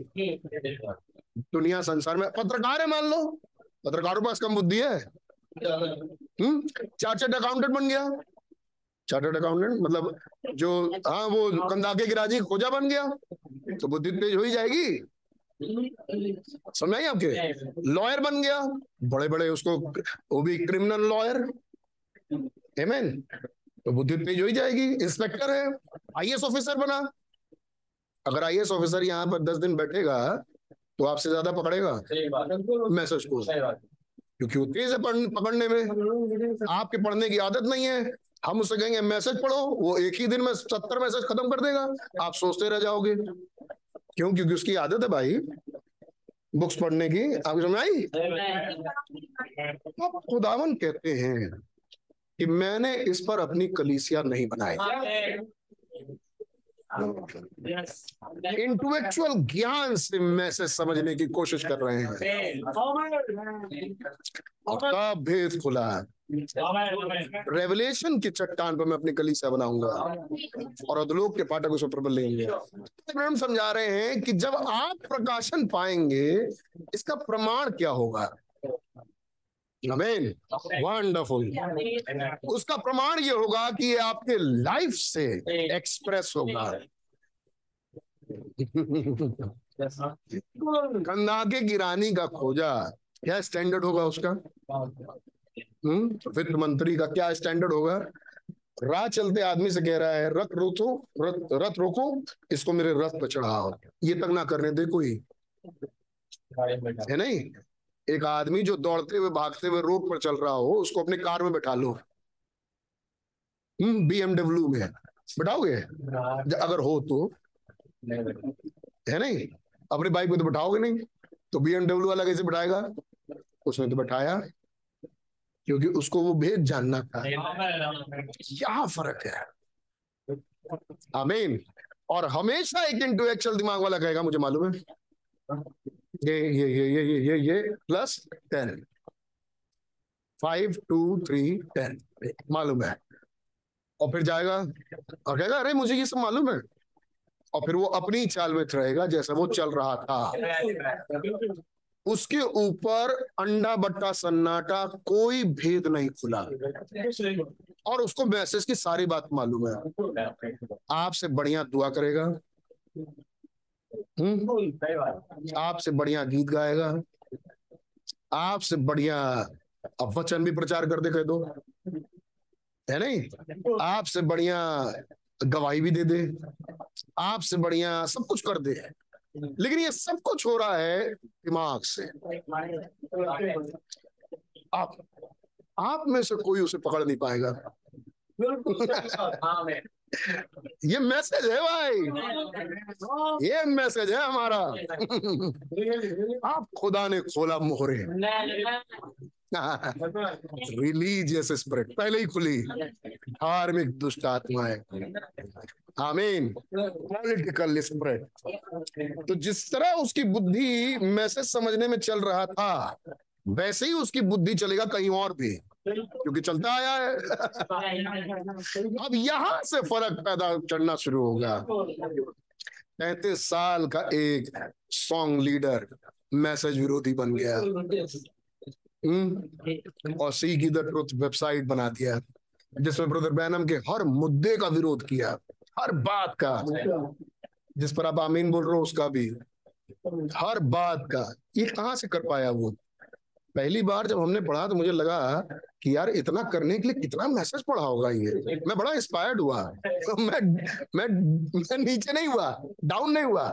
[1.53, 3.39] दुनिया संसार में पत्रकार है, मान लो।
[3.86, 4.97] पत्रकारों पास कम बुद्धि है?
[6.41, 6.61] हम्म?
[6.99, 8.09] चार्टर्ड अकाउंटेंट बन गया।
[9.07, 10.19] चार्टर्ड अकाउंटेंट मतलब
[10.55, 13.07] जो हाँ वो कंदाके की राज़ी खोजा बन गया।
[13.77, 15.03] तो बुद्धि तेज हो ही जाएगी।
[16.75, 17.27] समझ आई आपके?
[17.93, 18.59] लॉयर बन गया।
[19.03, 19.77] बड़े बड़े उसको,
[20.31, 21.51] वो भी क्रिमिनल लॉयर।
[22.79, 23.21] एमेन
[23.86, 25.71] तो बुद्धि तेज हो ही जाएगी। इंस्पेक्टर है।
[26.17, 27.11] आईएएस ऑफिसर बना।
[28.27, 30.43] अगर आईएएस ऑफिसर यहाँ पर दस दिन बैठेगा
[30.99, 31.91] तो आपसे ज़्यादा पकड़ेगा?
[32.91, 33.43] मैसेज को
[34.39, 35.81] क्योंकि वो तेज है पकड़ने में।
[36.71, 38.11] आपके पढ़ने की आदत नहीं है।
[38.45, 41.81] हम उससे कहेंगे मैसेज पढ़ो वो एक ही दिन में सत्तर मैसेज खत्म कर देगा।
[42.21, 44.33] आप सोचते रह जाओगे। क्यों?
[44.33, 45.37] क्योंकि उसकी आदत है भाई
[46.55, 48.01] बुक्स पढ़ने की। आपको समझ आई?
[49.77, 51.49] तो खुदावन कहते हैं
[52.39, 54.77] कि मैंने इस पर अपनी कलीसिया नहीं बनाई।
[58.61, 62.15] इंटेलेक्चुअल ज्ञान से मैसेज समझने की कोशिश कर रहे हैं।
[65.23, 66.05] भेद खुला है।
[67.49, 69.87] रेवलेशन की चट्टान पर मैं अपनी कली से बनाऊँगा।
[70.89, 72.45] और अधलोक के पाठक उस प्रबल लेंगे।
[73.19, 76.47] हम समझा रहे हैं कि जब आप प्रकाशन पाएँगे,
[76.93, 78.35] इसका प्रमाण क्या होगा?
[79.91, 80.34] अमेन
[80.84, 81.49] वंडरफुल
[82.47, 85.25] उसका प्रमाण ये होगा कि ये आपके लाइफ से
[85.75, 86.71] एक्सप्रेस होगा।
[91.01, 92.73] कंधा के गिरानी का खोजा
[93.23, 94.29] क्या स्टैंडर्ड होगा उसका?
[95.86, 97.97] हम्म वित्त मंत्री का क्या स्टैंडर्ड होगा?
[98.84, 102.05] राह चलते आदमी से कह रहा है रथ रोको रथ रथ रोको
[102.51, 103.73] इसको मेरे रथ पर चढ़ाओ।
[104.03, 105.11] ये तक ना करने दे कोई।
[106.59, 107.49] है नहीं?
[108.10, 111.43] एक आदमी जो दौड़ते हुए भागते हुए रोड पर चल रहा हो उसको अपने कार
[111.43, 111.99] में बैठा लो।
[113.82, 114.89] बीएमडब्ल्यू में
[115.39, 115.76] बैठाओगे?
[116.58, 117.32] अगर हो तो।
[119.10, 119.47] है नहीं?
[119.91, 120.99] अपने बाइक में तो बैठाओगे नहीं।
[121.51, 122.89] तो बीएमडब्ल्यू वाला कैसे बैठाएगा?
[123.66, 124.41] उसने तो बैठाया।
[125.66, 127.24] क्योंकि उसको वो भेद जानना था।
[128.51, 129.45] यहाँ फ़र्क है?
[131.16, 131.64] आमीन।
[132.10, 134.84] और हमेशा एक इंटेलेक्चुअल दिमाग वाला कहेगा मुझे मालूम है।
[135.51, 138.85] ये ये ये ये ये ये ये plus ten
[140.41, 142.01] five two three ten
[142.51, 142.95] मालूम है।
[144.01, 144.57] और फिर जाएगा
[145.27, 146.61] और कहेगा, अरे, मुझे ये सब मालूम है।
[147.53, 150.31] और फिर वो अपनी चाल में रहेगा जैसा वो चल रहा था।
[152.05, 156.41] उसके ऊपर अंडा, बट्टा, सन्नाटा कोई भेद नहीं खुला।
[157.85, 159.75] और उसको मैसेज की सारी बात मालूम है।
[160.91, 162.39] आपसे बढ़िया दुआ करेगा।
[165.57, 167.01] आपसे बढ़िया गीत गाएगा।
[168.33, 169.47] आपसे बढ़िया
[170.01, 171.55] वचन भी प्रचार कर दे कह दो।
[172.89, 173.29] है नहीं?
[173.81, 174.91] आपसे बढ़िया
[175.43, 176.37] गवाही भी दे दे।
[177.19, 178.89] आपसे बढ़िया सब कुछ कर दे।
[179.37, 182.03] लेकिन ये सब कुछ हो रहा है दिमाग से।
[184.73, 184.97] आप
[185.79, 187.51] आप में से कोई उसे पकड़ नहीं पाएगा।
[190.86, 191.99] ये मैसेज है भाई।
[193.47, 194.57] ये मैसेज है हमारा।
[196.49, 198.05] आप खुदा ने खोला मोहरे।
[200.82, 202.57] रिलीजियस स्पिरिट पहले ही खुली।
[203.30, 204.78] धार्मिक दुष्ट आत्माएँ
[206.01, 208.22] आमीन पॉलिटिकल स्पिरिट
[209.28, 212.97] तो जिस तरह उसकी बुद्धि मैसेज समझने में चल रहा था
[213.47, 217.15] वैसे ही उसकी बुद्धि चलेगा कहीं और भी। क्योंकि चलता आया है।
[219.05, 221.65] अब यहाँ से फ़र्क पैदा करना शुरू होगा
[222.97, 225.88] पैंतीस साल का एक सॉन्ग लीडर
[226.34, 227.57] मैसेज विरोधी बन गया।
[229.05, 230.13] हम्म?
[230.13, 230.69] और सी की
[231.17, 232.21] वेबसाइट बना दिया।
[232.81, 235.38] जिसमें ब्रदर बैनम के हर मुद्दे का विरोध किया।
[235.79, 236.63] हर बात का।
[237.77, 239.27] जिस पर आप आमीन बोल रहे हो, उसका भी।
[240.36, 242.75] हर बात का। ये कहाँ से कर पाया वो?
[243.56, 245.20] पहली बार जब हमने पढ़ा तो मुझे लगा
[245.84, 249.62] कि यार इतना करने के लिए कितना मैसेज पढ़ा होगा ये। मैं बड़ा इंस्पायर्ड हुआ।
[249.88, 250.39] तो मैं
[250.95, 251.08] मैं
[251.56, 252.47] मैं नीचे नहीं हुआ
[252.86, 253.45] डाउन नहीं हुआ।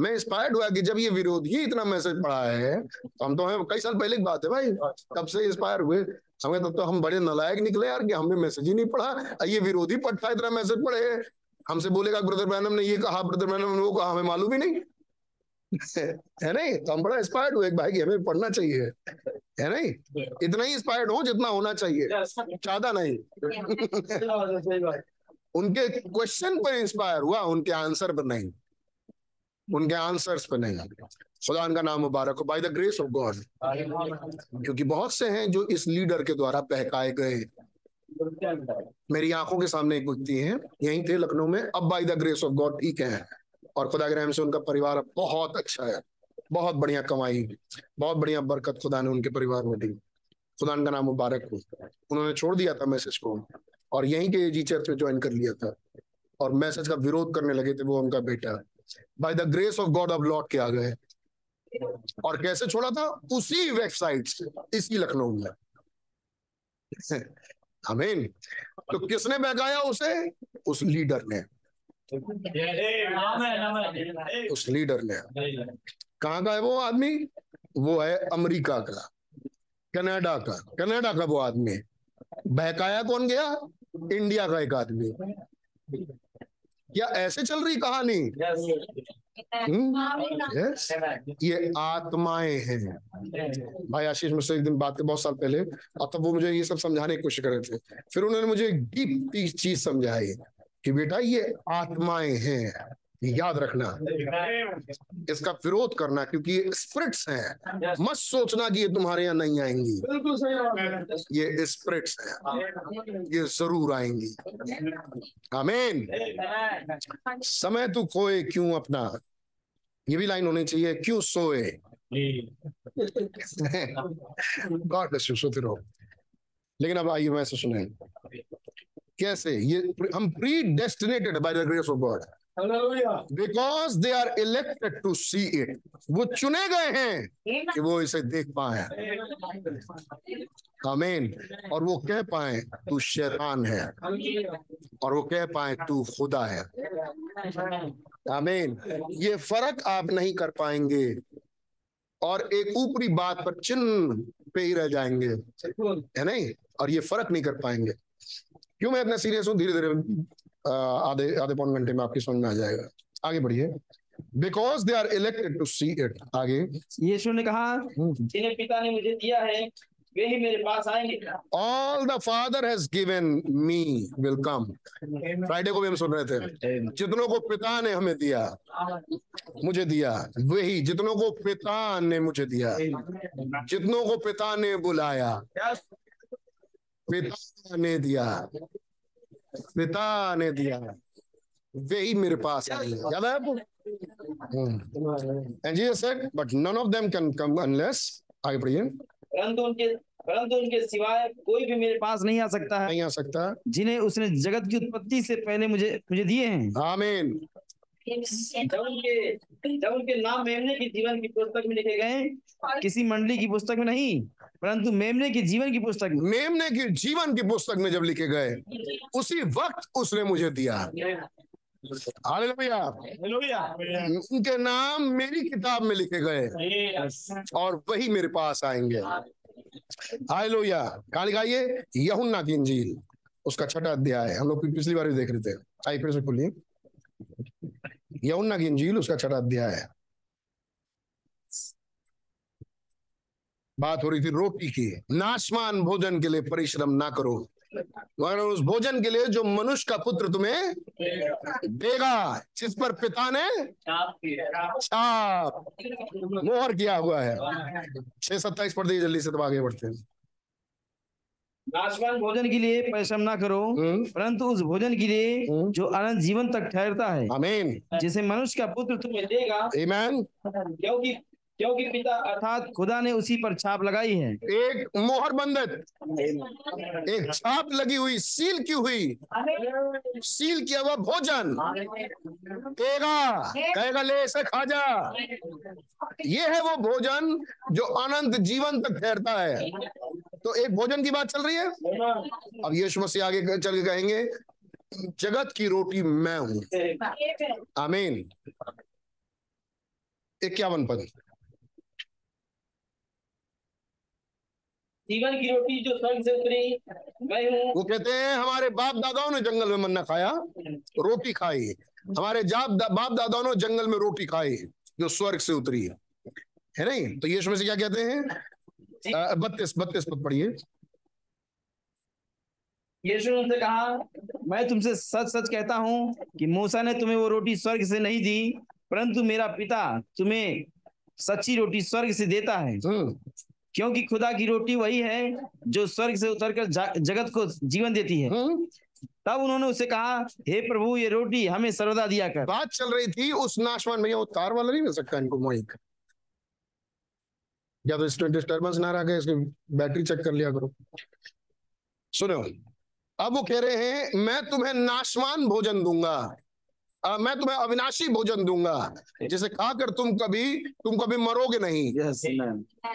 [0.00, 3.64] मैं इंस्पायर्ड हुआ कि जब ये विरोधी इतना मैसेज पढ़ा है तो हम तो हैं,
[3.64, 4.70] कई साल पहले की बात है भाई
[5.16, 6.04] तब से इंस्पायर हुए।
[6.44, 9.60] हमें तब तो हम बड़े नलायक निकले यार कि हमने मैसेज ही नहीं पढ़ा। ये
[9.60, 11.00] विरोधी पढ़ता इतना मैसेज पढ़े।
[11.66, 14.58] हमसे बोलेगा ब्रदर बैनम ने ये कहा ब्रदर बैनम ने वो कहा, हमें मालूम ही
[14.58, 14.80] नहीं।
[16.44, 16.76] है नहीं?
[16.76, 18.80] तो हम बड़ा इंस्पायर्ड हुए भाई कि हमें पढ़ना चाहिए।
[19.60, 19.94] है नहीं?
[20.42, 23.18] इतना ही इंस्पायर्ड हो जितना होना चाहिए। ज़्यादा नहीं।
[25.54, 28.52] उनके क्वेश्चन पर इंस्पायर हुआ, उनके आंसर पर नहीं।
[29.74, 30.78] उनके आंसर्स पर नहीं।
[31.46, 33.36] खुदा का नाम मुबारक हो। By the grace of God
[34.64, 37.44] क्योंकि बहुत से हैं जो इस लीडर के द्वारा बहकाए गए
[39.12, 42.44] मेरी आँखों के सामने एक व्यक्ति है, यहीं थे लखनऊ में। अब by the grace
[42.44, 43.37] of God ठीक है।
[43.78, 46.02] और खुदा के रहम से उनका परिवार बहुत अच्छा है।
[46.52, 47.56] बहुत बढ़िया कमाई
[47.98, 49.88] बहुत बढ़िया बरकत खुदा ने उनके परिवार में दी।
[50.60, 51.60] खुदा का नाम मुबारक हो।
[52.10, 53.46] उन्होंने छोड़ दिया था मैसेज को।
[53.92, 56.00] और यहीं के जी चर्च में ज्वाइन कर लिया था।
[56.40, 58.62] और मैसेज का विरोध करने लगे थे वो उनका बेटा।
[59.20, 60.92] By the grace of God अब लौट के आ गए।
[62.24, 63.20] और कैसे छोड़ा था?
[63.32, 65.50] उसी वेबसाइट से। इसी लखनऊ में।
[67.90, 68.26] आमीन
[68.78, 70.30] तो किसने बहकाया उसे?
[70.66, 71.57] उस लीडर ने।
[74.48, 75.14] उस लीडर ने।
[76.20, 77.24] कहाँ का है वो आदमी?
[77.76, 79.10] वो है अमेरिका का।
[79.94, 81.78] कनाडा का। कनाडा का वो आदमी।
[82.46, 83.68] बहकाया कौन गया?
[84.12, 85.12] इंडिया का एक आदमी।
[86.94, 88.32] क्या ऐसे चल रही कहानी?
[90.56, 90.92] यस
[91.42, 92.96] ये आत्माएँ हैं।
[93.90, 95.60] भाई आशीष मुझसे एक दिन बात के बहुत साल पहले।
[96.00, 98.72] और तब वो मुझे ये सब समझाने की कोशिश कर रहे थे। फिर उन्होंने मुझे
[98.72, 100.34] डीप चीज़ समझाई।
[100.84, 103.86] कि बेटा ये आत्माएँ हैं याद रखना।
[105.32, 109.96] इसका विरोध करना क्योंकि ये स्पिरिट्स हैं। मत सोचना कि ये तुम्हारे यहाँ नहीं आएँगी।
[111.38, 112.34] ये स्पिरिट्स हैं।
[113.34, 114.36] ये ज़रूर आएँगी।
[115.54, 116.06] आमीन।
[117.42, 119.18] समय तू खोए क्यों अपना?
[120.08, 121.62] ये भी लाइन होनी चाहिए क्यों सोए?
[124.86, 125.78] गॉड ब्लेस यू सोते रहो।
[126.80, 127.84] लेकिन अब आइए मैं सुने।
[129.20, 129.56] कैसे?
[129.56, 129.78] ये
[130.14, 130.30] हम
[130.62, 132.22] predestinated by the grace of God
[133.32, 137.28] because they are elected to see it वो चुने गए हैं
[137.74, 138.82] कि वो इसे देख पाए।
[140.88, 141.34] आमीन
[141.72, 143.86] और वो कह पाए तू शैतान है।
[145.02, 146.64] और वो कह पाए तू खुदा है।
[148.32, 148.76] आमीन
[149.10, 151.18] ये फ़र्क आप नहीं कर पाएँगे।
[152.22, 154.22] और एक ऊपरी बात पर चिन्ह
[154.54, 155.28] पे ही रह जाएँगे।
[156.18, 156.50] है नहीं?
[156.80, 157.92] और ये फ़र्क नहीं कर पाएँगे।
[158.80, 159.56] क्यों मैं इतना सीरियस हूँ?
[159.56, 159.88] धीरे धीरे
[160.68, 162.88] आधे आधे पौन घंटे में आपकी समझ में आ जाएगा।
[163.24, 163.66] आगे बढ़िए।
[164.36, 166.58] Because they are elected to see it आगे।
[167.02, 169.60] यीशु ने कहा जिन्हें पिता ने मुझे दिया है
[170.16, 171.20] वे ही मेरे पास आएँगे।
[171.54, 173.82] All the father has given me
[174.20, 174.64] will come
[175.46, 176.38] Friday को भी हम सुन रहे थे।
[176.90, 178.42] जितनों को पिता ने हमें दिया
[179.64, 185.30] मुझे दिया वही जितनों को पिता ने मुझे दिया। जितनों को पिता ने बुलाया
[187.10, 188.48] पिता ने दिया।
[189.56, 190.78] पिता ने दिया।
[191.76, 193.56] वही मेरे पास आएँगे याद है आपको?
[195.68, 200.56] And Jesus said but none of them can come unless आगे पढ़िए। परंतु उनके परंतु
[200.56, 204.28] उनके सिवाय कोई भी मेरे पास नहीं आ सकता है। नहीं आ सकता। जिन्हें उसने
[204.40, 207.48] जगत की उत्पत्ति से पहले मुझे मुझे दिए हैं। आमीन
[209.92, 212.24] उनके नाम मेमने की जीवन की पुस्तक में लिखे गए
[212.82, 214.22] किसी मंडली की पुस्तक में नहीं
[214.62, 218.54] परंतु मेमने की जीवन की पुस्तक मेमने की जीवन की पुस्तक में जब लिखे गए
[219.14, 220.90] उसी वक्त उसने मुझे दिया
[224.32, 226.48] उनके नाम मेरी किताब में लिखे गए
[227.54, 228.98] और वही मेरे पास आएँगे
[230.30, 232.96] हालेलुया कहा लिखा ये यहुन्ना की इंजील
[233.44, 235.56] उसका छठा अध्याय हम लोग पिछली बार भी देख रहे थे
[235.88, 236.50] आइए फिर से खोलिए
[238.24, 239.86] यहुन्ना की इंजील उसका छठा अध्याय है।
[243.78, 247.48] बात हो रही थी रोटी की। नाशमान भोजन के लिए परिश्रम ना करो।
[248.20, 250.74] मगर उस भोजन के लिए जो मनुष्य का पुत्र तुम्हें
[251.68, 253.72] देगा, जिस पर पिता ने
[254.82, 255.74] छाप,
[256.44, 257.36] मोहर किया हुआ है।
[258.22, 260.06] छह सत्ताईस पढ़ दीजिए, जल्दी से तब आगे बढ़ते हैं।
[261.74, 265.86] नाशवान भोजन के लिए परिश्रम ना करो हम्म, परंतु उस भोजन के लिए हम्म। जो
[265.86, 271.16] अनंत जीवन तक ठहरता है आमीन। जिसे मनुष्य का पुत्र तुम्हें देगा आमीन क्योंकि
[271.60, 275.70] क्योंकि पिता अर्थात खुदा ने उसी पर छाप लगाई है। एक मोहर बंधत
[277.10, 279.18] एक छाप लगी हुई सील की हुई
[280.24, 281.56] सील किया हुआ भोजन।
[282.78, 284.84] देगा कहेगा ले इसे खा जा।
[286.26, 287.38] ये है वो भोजन
[287.72, 289.70] जो अनंत जीवन तक ठहरता है।
[290.44, 291.66] तो एक भोजन की बात चल रही है?
[292.64, 294.24] अब यीशु मसीह आगे चल के कहेंगे
[295.20, 296.60] जगत की रोटी मैं हूँ।
[297.78, 298.28] आमीन।
[300.42, 301.06] इक्यावन पद।
[305.08, 306.80] जीवन की रोटी जो स्वर्ग से उतरी
[307.22, 310.30] मैं हूँ। वो कहते हैं हमारे बाप दादाओं ने जंगल में मन्ना खाया
[310.98, 311.72] रोटी खाई।
[312.18, 314.56] हमारे जाप दा, बाप दादाओं ने जंगल में रोटी खाई
[315.00, 315.96] जो स्वर्ग से उतरी है।
[316.74, 317.18] है नहीं?
[317.18, 318.22] तो यीशु मसीह क्या कहते हैं?
[319.06, 320.54] बत्तीस बत्तीस पद पढ़िए।
[323.04, 323.96] यीशु ने उनसे कहा
[324.48, 328.22] मैं तुमसे सच सच कहता हूँ कि मूसा ने तुम्हें वो रोटी स्वर्ग से नहीं
[328.22, 328.52] दी
[328.90, 329.82] परंतु मेरा पिता
[330.16, 330.64] तुम्हें
[331.18, 333.14] सच्ची रोटी स्वर्ग से देता है। हम्म,
[333.74, 335.36] क्योंकि खुदा की रोटी वही है
[335.68, 336.64] जो स्वर्ग से उतरकर
[336.98, 338.66] जगत को जीवन देती है। हम्म।
[339.26, 340.16] तब उन्होंने उसे कहा
[340.48, 344.16] हे प्रभु ये रोटी हमें सर्वदा दिया कर। बात चल रही थी उस नाशवान भैया
[344.16, 345.72] वो तार वाला नहीं मिल सकता इनको मोइक
[347.90, 349.34] या तो इसमें डिस्टर्बेंस ना रहा इसकी
[349.76, 350.72] बैटरी चेक कर लिया करो।
[352.12, 352.44] सुनो
[353.20, 356.36] अब वो कह रहे हैं मैं तुम्हें नाशवान भोजन दूँगा।
[357.04, 358.94] अ, मैं तुम्हें अविनाशी भोजन दूँगा।
[359.28, 362.22] जिसे खाकर तुम कभी तुम कभी मरोगे नहीं। यस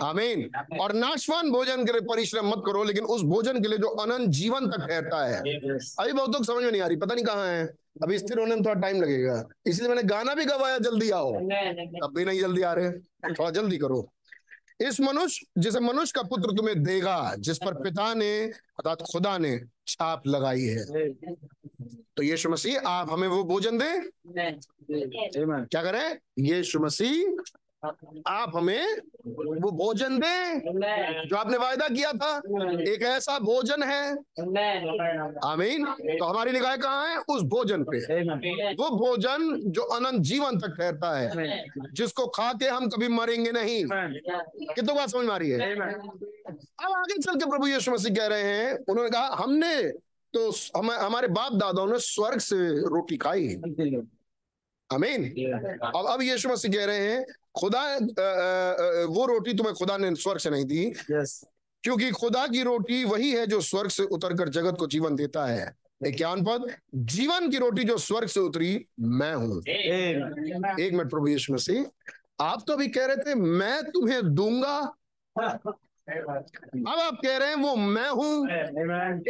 [0.04, 3.88] आमीन और नाशवान भोजन के लिए परिश्रम मत करो लेकिन उस भोजन के लिए जो
[3.88, 5.40] अनंत जीवन तक ठहरता है।
[6.00, 7.66] अभी बहुत लोग समझ में नहीं आ रही पता नहीं कहाँ है।
[8.04, 11.34] अभी स्थिर होने में थोड़ा टाइम लगेगा। इसलिए मैंने गाना भी गवाया जल्दी आओ।
[12.04, 12.92] अब भी नहीं जल्दी आ रहे
[13.34, 14.10] थोड़ा जल्दी करो।
[14.82, 19.60] इस मनुष्य जिसे मनुष्य का पुत्र तुम्हें देगा जिस पर पिता ने अर्थात खुदा ने
[19.88, 21.10] छाप लगाई है।
[22.18, 23.92] तो यीशु मसीह आप हमें वो भोजन दे?
[25.66, 26.18] क्या करें?
[26.40, 27.44] यीशु मसीह
[28.28, 30.60] आप हमें वो भोजन दें,
[31.28, 32.38] जो आपने वायदा किया था।
[32.94, 34.12] एक ऐसा भोजन है।
[35.44, 35.86] आमीन।
[36.20, 37.18] तो हमारी निगाह कहाँ है?
[37.18, 37.98] उस भोजन पे।
[38.74, 41.30] वो भोजन जो अनंत जीवन तक ठहरता है।
[41.94, 43.86] जिसको खा के हम कभी मरेंगे नहीं।
[44.76, 45.76] कितनों बात समझ में आ रही है?
[46.84, 49.84] अब आगे चल के प्रभु यीशु मसीह कह रहे हैं, उन्होंने कहा, हमने
[50.34, 53.48] तो हम, हमारे बाप दादाओं ने स्वर्ग से रोटी खाई।
[54.94, 55.30] अमीन
[55.86, 57.26] अब अब यीशु मसीह कह रहे हैं
[57.56, 57.84] खुदा
[59.06, 60.94] वो रोटी तुम्हें खुदा ने स्वर्ग से नहीं दी।
[61.84, 65.72] क्योंकि खुदा की रोटी वही है जो स्वर्ग से उतरकर जगत को जीवन देता है।
[66.08, 71.54] इक्यावन पद जीवन की रोटी जो स्वर्ग से उतरी मैं हूँ। एक मिनट प्रभु यीशु
[71.54, 71.86] मसीह
[72.42, 74.96] आप तो अभी कह रहे थे मैं तुम्हें दूँगा।
[76.08, 78.48] अब आप कह रहे हैं वो मैं हूँ।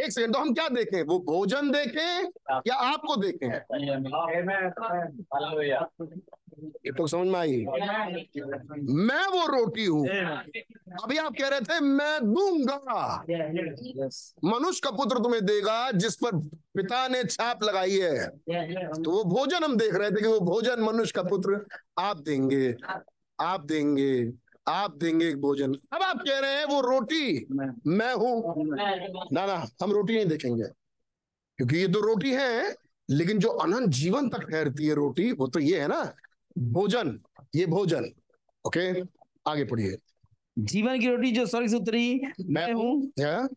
[0.04, 1.02] एक सेकंड तो हम क्या देखें?
[1.02, 2.30] वो भोजन देखें
[2.66, 3.48] या आपको देखें?
[6.86, 7.64] ये तो समझ में आई।
[8.78, 10.06] मैं वो रोटी हूँ।
[11.04, 13.24] अभी आप कह रहे थे मैं दूँगा।
[14.44, 16.36] मनुष्य का पुत्र तुम्हें देगा जिस पर
[16.76, 20.82] पिता ने छाप लगाई है। तो वो भोजन हम देख रहे थे कि वो भोजन
[20.82, 21.64] मनुष्य का पुत्र
[21.98, 22.74] आप देंगे
[23.40, 27.46] आप देंगे। आप देंगे एक भोजन। अब आप कह रहे हैं वो रोटी
[27.86, 28.64] मैं हूँ।
[29.32, 30.64] ना ना हम रोटी नहीं देखेंगे।
[31.58, 32.74] क्योंकि ये तो रोटी है
[33.08, 36.02] लेकिन जो अनंत जीवन तक ठहरती है रोटी वो तो ये है ना
[36.58, 37.18] भोजन
[37.56, 38.10] ये भोजन।
[38.64, 38.90] ओके?
[39.46, 39.96] आगे पढ़िए।
[40.56, 43.12] जीवन की रोटी जो स्वर्ग से उतरी मैं हूँ।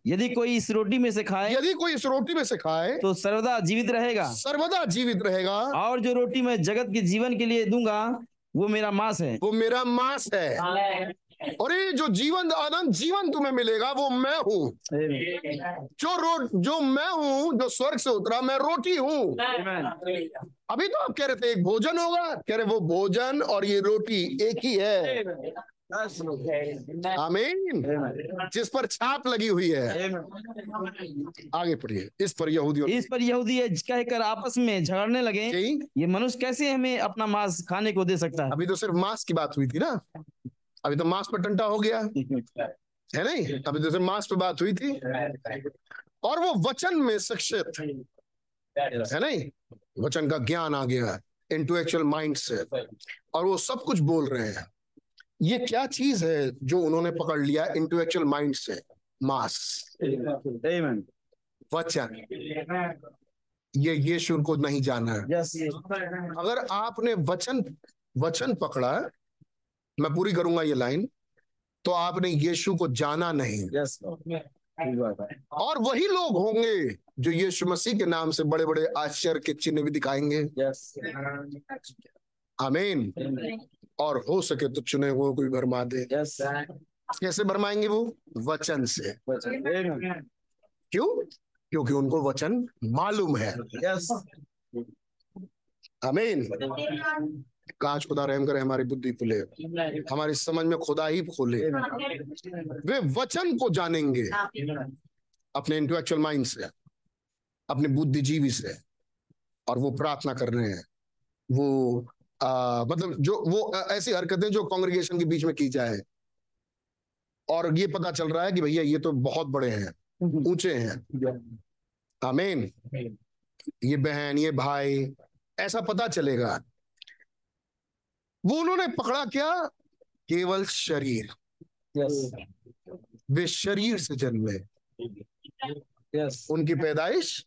[0.08, 3.14] यदि कोई इस रोटी में से खाए यदि कोई इस रोटी में से खाए तो
[3.14, 7.66] सर्वदा जीवित रहेगा। सर्वदा जीवित रहेगा। और जो रोटी मैं जगत के जीवन के लिए
[7.66, 8.00] दूँगा
[8.58, 10.58] वो मेरा मांस है। वो मेरा मांस है।
[11.62, 17.10] और ये जो जीवन अनंत जीवन तुम्हें मिलेगा वो मैं हूँ। जो रो जो मैं
[17.10, 19.36] हूँ जो स्वर्ग से उतरा मैं रोटी हूँ।
[20.70, 23.80] अभी तो आप कह रहे थे एक भोजन होगा। कह रहे वो भोजन और ये
[23.80, 25.24] रोटी एक ही है।
[27.20, 27.84] आमीन
[28.54, 30.10] जिस पर छाप लगी हुई है।
[31.56, 35.46] आगे पढ़िए। इस पर यहूदियों इस पर यहूदी कहकर आपस में झगड़ने लगे।
[35.98, 38.52] ये मनुष्य कैसे हमें अपना मांस खाने को दे सकता है?
[38.52, 40.02] अभी तो सिर्फ़ मांस की बात हुई थी ना।
[40.86, 42.00] अभी तो मांस पर टंटा हो गया।
[43.16, 43.64] है नहीं?
[43.64, 44.92] अभी तो सिर्फ़ मांस पे बात हुई थी।
[46.24, 47.66] और वो वचन में शिक्षित।
[48.80, 49.50] है नहीं?
[50.00, 51.22] वचन का ज्ञान आ गया
[51.52, 52.58] इंटेलेक्चुअल माइंड से
[53.34, 54.77] और वो सब कुछ बोल रहे हैं।
[55.42, 58.82] ये क्या चीज़ है जो उन्होंने पकड़ लिया इंटेलेक्चुअल माइंड से?
[59.24, 61.02] मास Amen.
[61.74, 62.16] वचन
[63.76, 65.56] ये यीशु को नहीं जाना है। Yes.
[66.40, 67.64] अगर आपने वचन
[68.18, 69.10] वचन पकड़ा
[70.00, 71.10] मैं पूरी करूँगा ये लाइन
[71.86, 74.04] तो आपने यीशु को जाना नहीं। Yes.
[75.52, 79.82] और वही लोग होंगे जो यीशु मसीह के नाम से बड़े बड़े आश्चर्य के चिन्ह
[79.82, 80.98] भी दिखाएँगे। Yes.
[84.00, 86.42] और हो सके तो चुने हुए कोई भरमा दे। Yes.
[87.22, 88.18] कैसे भरमाएँगे वो?
[88.38, 89.14] वचन से.
[90.92, 91.26] क्यों?
[91.70, 94.24] क्योंकि उनको वचन मालूम है। Yes.
[96.04, 96.48] आमीन
[97.80, 99.36] काश खुदा रहम करे हमारी बुद्धि खुले।
[100.12, 101.70] हमारी समझ में खुदा ही खोले।
[102.92, 104.30] वे वचन को जानेंगे।
[105.56, 106.64] अपने इंटेलेक्चुअल माइंड से
[107.70, 108.76] अपने बुद्धिजीवी से।
[109.68, 110.84] और वो प्रार्थना कर रहे हैं।
[111.52, 112.00] वो
[112.44, 116.00] आ, मतलब जो वो ऐसी हरकतें जो कांग्रेगेशन के बीच में की जाए।
[117.50, 121.60] और ये पता चल रहा है कि भैया ये तो बहुत बड़े हैं ऊँचे हैं।
[122.22, 122.72] आमीन।
[123.84, 125.16] ये बहन ये भाई
[125.60, 126.64] ऐसा पता चलेगा।
[128.46, 129.66] वो उन्होंने पकड़ा क्या?
[130.30, 131.30] केवल शरीर।
[131.98, 132.32] Yes.
[133.32, 134.60] वे शरीर से जन्मे।
[136.14, 136.50] Yes.
[136.50, 137.46] उनकी पैदाइश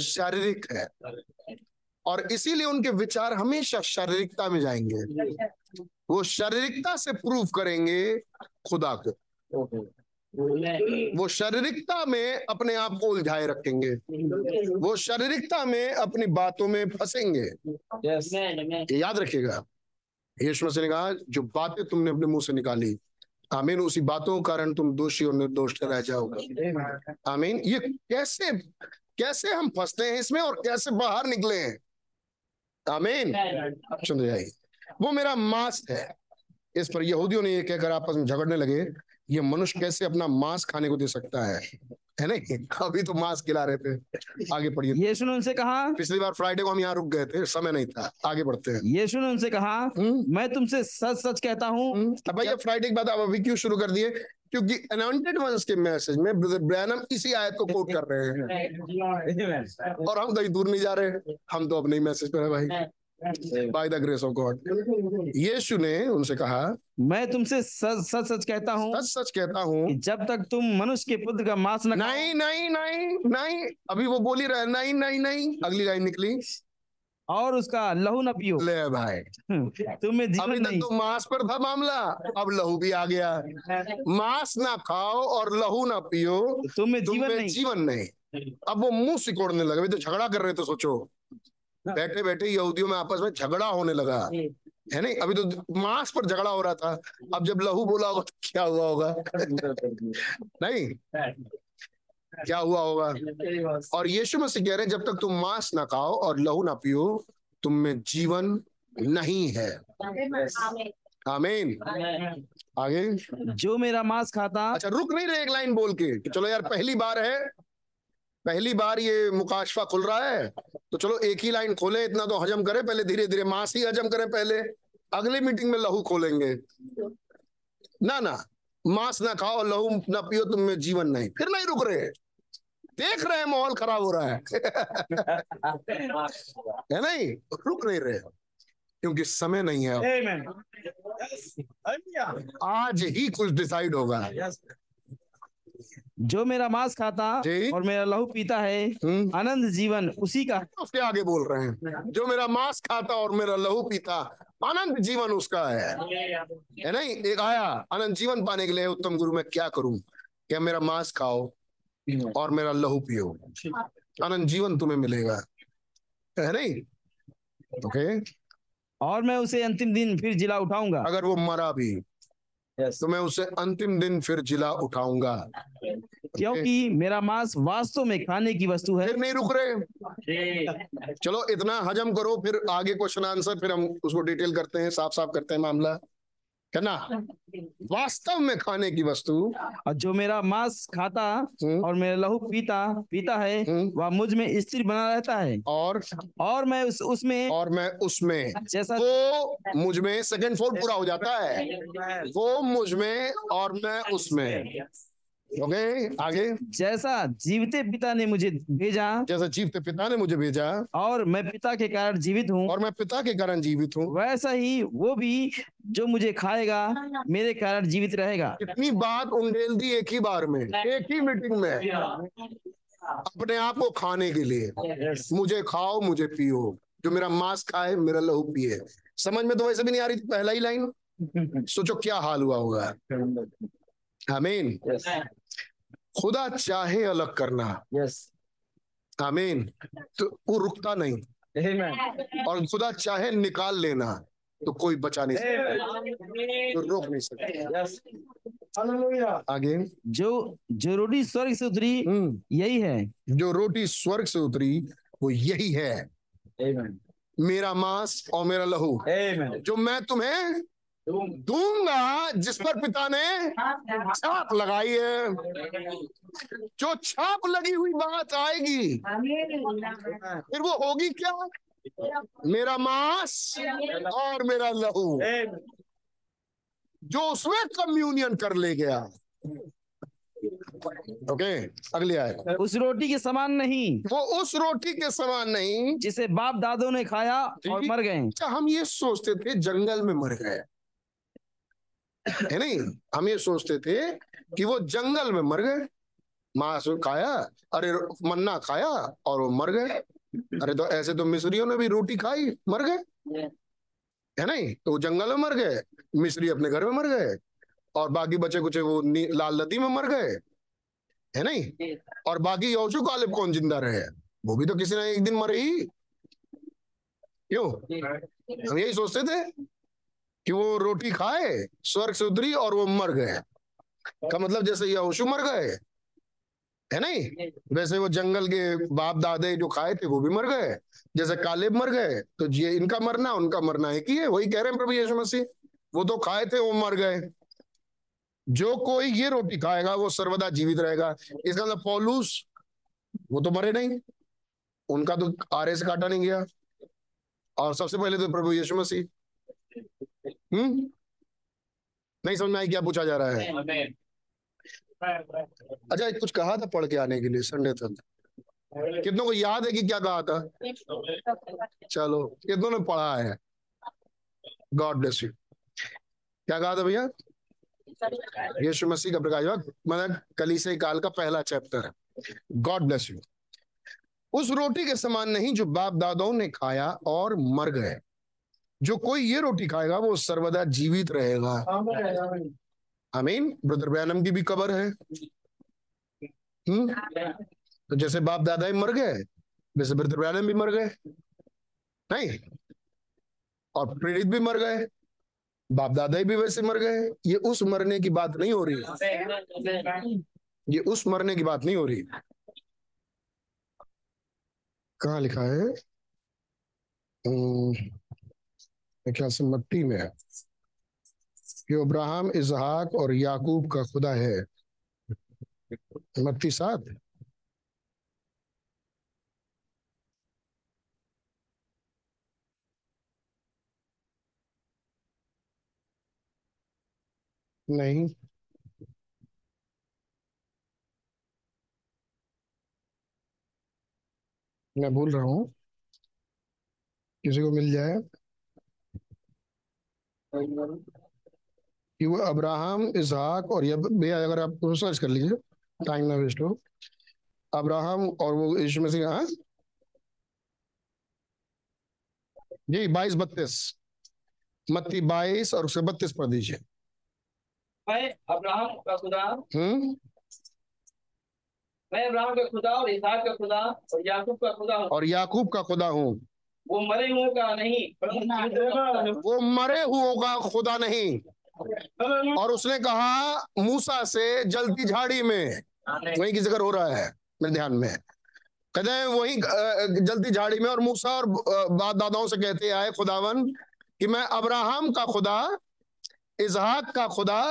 [0.00, 0.86] शारीरिक है।
[2.08, 5.02] और इसीलिए उनके विचार हमेशा शारीरिकता में जाएँगे।
[6.10, 8.18] वो शारीरिकता से प्रूव करेंगे
[8.68, 9.10] खुदा को।
[11.16, 13.90] वो शारीरिकता में अपने आप को उलझाए रखेंगे।
[14.74, 17.46] वो शारीरिकता में अपनी बातों में फंसेंगे।
[18.94, 19.64] याद रखिएगा,
[20.42, 22.96] यीशु मसीह ने कहा, जो बातें तुमने अपने मुँह से निकाली,
[23.52, 26.70] आमीन, उसी बातों के कारण तुम दोषी और निर्दोष रह जाओगे।
[27.30, 28.50] आमीन, ये कैसे
[29.18, 31.78] कैसे हम फंसते हैं इसमें और कैसे बाहर निकले हैं?
[32.88, 33.32] आमीन।
[34.06, 34.50] सुन जाएगी
[35.00, 36.14] वो मेरा मांस है।
[36.76, 38.84] इस पर यहूदियों ने ये कहकर आपस में झगड़ने लगे।
[39.30, 41.60] ये मनुष्य कैसे अपना मांस खाने को दे सकता है?
[42.20, 42.66] है नहीं?
[42.82, 43.94] अभी तो मांस खिला रहे थे।
[44.54, 47.44] आगे पढ़िए। यीशु ने उनसे कहा पिछली बार फ्राइडे को हम यहाँ रुक गए थे
[47.46, 51.40] समय नहीं था। आगे बढ़ते हैं। यीशु ने उनसे कहा हम्म। मैं तुमसे सच सच
[51.40, 54.10] कहता हूँ। हम्म, अब भैया फ्राइडे के बाद आप अभी क्यों शुरू कर दिए?
[54.50, 59.96] क्योंकि अनॉइंटेड वंस के मैसेज में ब्रदर ब्रैनम इसी आयत को कोट कर रहे हैं।
[60.08, 62.66] और हम कहीं दूर नहीं जा रहे हम तो अपने ही मैसेज पर है भाई।
[63.22, 64.58] By the grace of God
[65.36, 69.88] यीशु ने उनसे कहा मैं तुमसे सच सच सच कहता हूँ सच सच कहता हूँ।
[70.00, 74.18] जब तक तुम मनुष्य के पुत्र का मांस न नहीं नहीं नहीं नहीं। अभी वो
[74.18, 76.40] बोल रहा नहीं नहीं नहीं। अगली लाइन निकली।
[77.28, 79.20] और उसका लहू न पियो। ले भाई।
[79.94, 82.00] तुम्हें जीवन अभी तक नहीं। तो मांस पर था मामला।
[82.38, 83.42] अब लहू भी आ गया।
[84.08, 88.08] मांस ना खाओ और लहू ना पियो। तुम्हें जीवन तुम्हें नहीं। जीवन नहीं।
[88.68, 91.10] अब वो मुँह सिकोड़ने लगे। तो झगड़ा कर रहे थे सोचो।
[91.94, 94.30] बैठे बैठे यहूदियों में आपस में झगड़ा होने लगा।
[94.94, 95.16] है नहीं?
[95.16, 95.44] अभी तो
[95.80, 96.98] मांस पर झगड़ा हो रहा था।
[97.34, 99.14] अब जब लहू बोला होगा तो क्या हुआ होगा?
[100.62, 100.94] नहीं?
[102.44, 103.06] क्या हुआ होगा?
[103.98, 106.74] और यीशु मसीह कह रहे हैं जब तक तुम मांस ना खाओ और लहू ना
[106.74, 107.24] पियो
[107.62, 108.60] तुम में जीवन
[109.02, 109.70] नहीं है।
[111.28, 111.78] आमीन।
[112.78, 113.12] आगे
[113.54, 116.94] जो मेरा मांस खाता अच्छा रुक नहीं रहे एक लाइन बोल के चलो यार पहली
[116.94, 117.50] बार है।
[118.48, 120.48] पहली बार ये मुकाशफा खुल रहा है
[120.92, 123.82] तो चलो एक ही लाइन खोले इतना तो हजम करें पहले धीरे धीरे मांस ही
[123.82, 124.58] हजम करें पहले
[125.12, 126.54] अगली मीटिंग में लहू खोलेंगे।
[128.02, 128.44] ना ना
[128.86, 132.06] मांस ना खाओ लहू ना पियो तुम में जीवन नहीं फिर नहीं रुक रहे।
[132.98, 134.40] देख रहे हैं माहौल खराब हो रहा है।
[136.92, 137.36] है नहीं?
[137.66, 138.18] रुक नहीं रहे
[139.02, 139.96] क्योंकि समय नहीं है.
[142.64, 144.30] आज ही कुछ डिसाइड होगा.
[146.20, 147.42] जो मेरा मांस खाता
[147.74, 151.64] और मेरा लहू पीता है हम्म। आनंद जीवन उसी का। है। उसके आगे बोल रहे
[151.64, 155.96] हैं जो मेरा मांस खाता और मेरा लहू पीता आनंद जीवन उसका है।
[156.78, 157.10] है नहीं?
[157.10, 159.98] एक आया आनंद जीवन पाने के लिए उत्तम गुरु मैं क्या करूँ?
[160.48, 161.52] क्या मेरा मांस खाओ
[162.36, 163.38] और मेरा लहू पियो?
[164.24, 165.42] आनंद जीवन तुम्हें मिलेगा।
[166.38, 166.80] है नहीं?
[167.86, 168.20] ओके।
[169.00, 172.02] और मैं उसे अंतिम दिन फिर जिला उठाऊँगा। अगर वो मरा भी
[172.80, 173.00] Yes.
[173.00, 175.50] तो मैं उसे अंतिम दिन फिर जिला उठाऊँगा।
[175.84, 180.66] क्योंकि मेरा मांस वास्तव में खाने की वस्तु है। फिर नहीं रुक रहे।
[181.24, 185.12] चलो इतना हजम करो फिर आगे क्वेश्चन आंसर फिर हम उसको डिटेल करते हैं साफ़
[185.12, 185.98] साफ़ करते हैं मामला।
[186.76, 187.08] है ना
[187.82, 189.54] वास्तव में खाने की वस्तु।
[189.86, 194.60] और जो मेरा मांस खाता हम्म, और मेरा लहू पीता पीता है हम्म, वह मुझमें
[194.60, 196.00] स्थिर बना रहता है। और?
[196.40, 201.38] और मैं उस उसमें और मैं उसमें। जैसा वो मुझमें सेकंड फोर पूरा हो जाता
[201.38, 201.64] है।
[202.24, 204.80] वो मुझमें और मैं उसमें।
[205.50, 211.24] ओके आगे। जैसा जीवते पिता ने मुझे भेजा जैसा जीवते पिता ने मुझे भेजा। और
[211.24, 214.82] मैं पिता के कारण जीवित हूँ और मैं पिता के कारण जीवित हूँ। वैसा ही
[214.82, 215.50] वो भी
[215.86, 216.94] जो मुझे खाएगा
[217.28, 221.56] मेरे कारण जीवित रहेगा। कितनी बात उंडेल दी एक ही बार में एक ही मीटिंग
[221.56, 221.70] में।
[223.02, 224.70] अपने आप को खाने के लिए।
[225.32, 228.78] मुझे खाओ मुझे पियो। जो मेरा मांस खाए मेरा लहू पिए।
[229.16, 230.92] समझ में तो वैसे भी नहीं आ रही थी पहला ही लाइन?
[231.68, 232.94] सोचो क्या हाल हुआ होगा।
[234.32, 234.78] आमीन
[236.20, 238.32] खुदा चाहे अलग करना। यस
[239.22, 239.72] आमीन
[240.18, 241.18] तो वो रुकता नहीं।
[241.58, 242.46] Amen.
[242.48, 244.14] और खुदा चाहे निकाल लेना
[244.66, 245.74] तो कोई बचा नहीं सकता।
[246.74, 249.42] तो रोक नहीं सकता। Yes.
[249.50, 254.88] आगे। जो जो रोटी स्वर्ग से उतरी हम्म। यही है। जो रोटी स्वर्ग से उतरी
[255.22, 256.10] वो यही है।
[256.62, 256.94] Amen.
[257.40, 259.02] मेरा मांस और मेरा लहू।
[259.58, 260.62] जो मैं तुम्हें
[261.08, 265.34] दूँगा जिस पर पिता ने छाप लगाई है।
[266.80, 268.96] जो छाप लगी हुई बात आएगी
[270.48, 271.32] फिर वो होगी क्या?
[272.46, 273.54] मेरा मांस
[274.14, 275.20] और मेरा लहू।
[277.02, 278.98] जो उसमें कम्युनियन कर ले गया।
[281.32, 281.52] ओके
[281.96, 286.54] अगली आए उस रोटी के समान नहीं। वो उस रोटी के समान नहीं। जिसे बाप
[286.54, 290.60] दादों ने खाया और मर गए। अच्छा हम ये सोचते थे जंगल में मर गए।
[292.28, 292.78] है नहीं?
[293.14, 294.12] हम ये सोचते थे
[294.56, 295.86] कि वो जंगल में मर गए।
[296.54, 297.32] मांस खाया,
[297.74, 297.92] अरे
[298.28, 298.88] मन्ना खाया
[299.26, 299.98] और वो मर गए।
[300.62, 302.98] अरे तो ऐसे तो मिस्रियों ने भी रोटी खाई, मर गए।
[304.36, 304.74] है नहीं?
[304.74, 305.80] तो वो जंगल में मर गए,
[306.16, 307.36] मिस्री अपने घर में मर गए
[307.94, 309.00] और बाकी बचे कुछ वो
[309.34, 310.30] लाल नदी में मर गए।
[311.34, 311.96] है नहीं?
[312.26, 314.02] और बाकी यौशु कालिब कौन ज़िंदा रहे?
[314.46, 315.84] वो भी तो किसी ने एक दिन मरे ही।
[317.50, 317.70] क्यों?
[318.70, 319.50] हम यही सोचते थे।
[320.48, 323.40] कि वो रोटी खाए, स्वर्ग से उतरी और वो मर गए।
[324.24, 325.68] का मतलब जैसे यहोशू मर गए,
[326.92, 327.50] है नहीं?
[327.72, 330.76] वैसे वो जंगल के बाप दादे जो खाए थे, वो भी मर गए।
[331.16, 334.70] जैसे कालेब मर गए तो ये इनका मरना, उनका मरना ही है, वही कह रहे
[334.70, 335.44] हैं प्रभु यीशु मसीह।
[335.94, 337.20] वो तो खाए थे, वो मर गए।
[338.48, 342.44] जो कोई ये रोटी खाएगा, वो सर्वदा जीवित रहेगा। इसका मतलब पौलूस,
[343.32, 344.00] वो तो मरे नहीं।
[344.88, 346.44] उनका तो आरे से काटा नहीं गया।
[347.58, 349.04] और सबसे पहले तो प्रभु यीशु मसीह।
[350.54, 350.90] हम्म।
[352.24, 353.86] नहीं, समझ में आई क्या पूछा जा रहा है?
[355.92, 358.02] अच्छा कुछ कहा था पढ़ के आने के लिए, संडे तक
[359.04, 360.38] कितनों को याद है कि क्या कहा था?
[361.90, 363.36] चलो, कितनों ने पढ़ा है?
[364.74, 367.08] गॉड ब्लेस यू क्या कहा था भैया?
[368.62, 369.44] यीशु मसीह का प्रकाश
[369.88, 371.92] मतलब कलीसिया काल का पहला चैप्टर है।
[372.52, 373.20] गॉड ब्लेस यू
[374.32, 377.94] उस रोटी के समान नहीं जो बाप दादाओं ने खाया और मर गए।
[378.82, 381.52] जो कोई ये रोटी खाएगा, वो सर्वदा जीवित रहेगा।
[383.14, 384.92] आमीन। ब्रदर बैनम की भी कबर है।
[386.68, 386.94] हम्म?
[387.88, 389.22] तो जैसे बाप दादा ही मर गए,
[389.78, 391.10] वैसे ब्रदर बैनम भी मर गए।
[392.12, 392.38] नहीं?
[393.74, 394.86] और प्रेरित भी मर गए।
[395.72, 398.76] बाप दादा भी वैसे मर गए। ये उस मरने की बात नहीं हो रही।
[400.68, 402.02] ये उस मरने की बात नहीं हो रही।
[405.00, 405.74] कहा लिखा है?
[409.12, 410.10] क्या से मट्टी में है।
[411.60, 414.34] कि अब्राहम इजहाक और याकूब का खुदा है।
[416.18, 416.94] मट्टी साथ?
[427.68, 428.08] नहीं।
[434.76, 435.52] मैं भूल रहा हूँ।
[437.24, 437.94] किसी को मिल जाए।
[440.34, 445.36] कि वो अब्राहम इसहाक और यब भैया अगर आप सर्च कर लीजिए
[445.86, 446.60] टाइम ना वेस्ट हो।
[447.54, 449.26] अब्राहम और वो यीशु मसीह हाँ?
[452.70, 453.78] जी बाईस बत्तीस।
[454.70, 456.58] मत्ती बाईस और उसके बत्तीस पढ़ दीजिए।
[457.88, 459.22] मैं अब्राहम का खुदा।
[459.56, 459.96] हम्म?
[461.92, 463.60] मैं अब्राहम का खुदा और इसहाक का खुदा
[463.94, 466.27] और याकूब का खुदा हूँ। और याकूब का खुदा हूँ।
[466.70, 467.76] वो मरे हुओं का नहीं।
[469.22, 471.20] वो मरे हुओं का खुदा नहीं।
[472.34, 477.06] और उसने कहा मूसा से जलती झाड़ी में वही की ज़िक्र हो रहा है
[477.42, 477.88] मेरे ध्यान में।
[478.74, 479.36] कहते हैं वही
[480.02, 483.44] जलती झाड़ी में और मूसा और बाप दादाओं से कहते आए खुदावन
[484.00, 485.38] कि मैं अब्राहम का खुदा
[486.38, 487.42] इजहाक का खुदा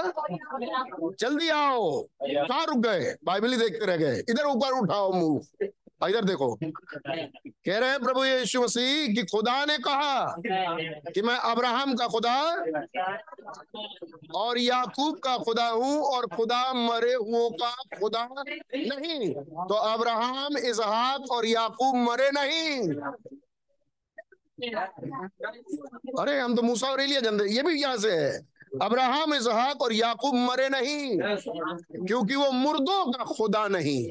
[1.20, 3.14] जल्दी आओ। कहा रुक गए?
[3.26, 5.68] बाइबल ही देखते रह गए। इधर ऊपर उठाओ मुँह।
[6.02, 10.36] इधर देखो। कह रहे हैं प्रभु यीशु मसीह कि खुदा ने कहा
[11.14, 12.36] कि मैं अब्राहम का खुदा
[14.36, 21.32] और याकूब का खुदा हूँ और खुदा मरे हुओं का खुदा नहीं। तो अब्राहम, इसहाक
[21.32, 22.80] और याकूब मरे नहीं।
[26.20, 28.32] अरे, हम तो मूसा और एलिया जानते ये भी यहाँ से है।
[28.82, 31.18] अब्राहम, इसहाक और याकूब मरे नहीं,
[32.06, 34.02] क्योंकि वो मुर्दों का खुदा नहीं।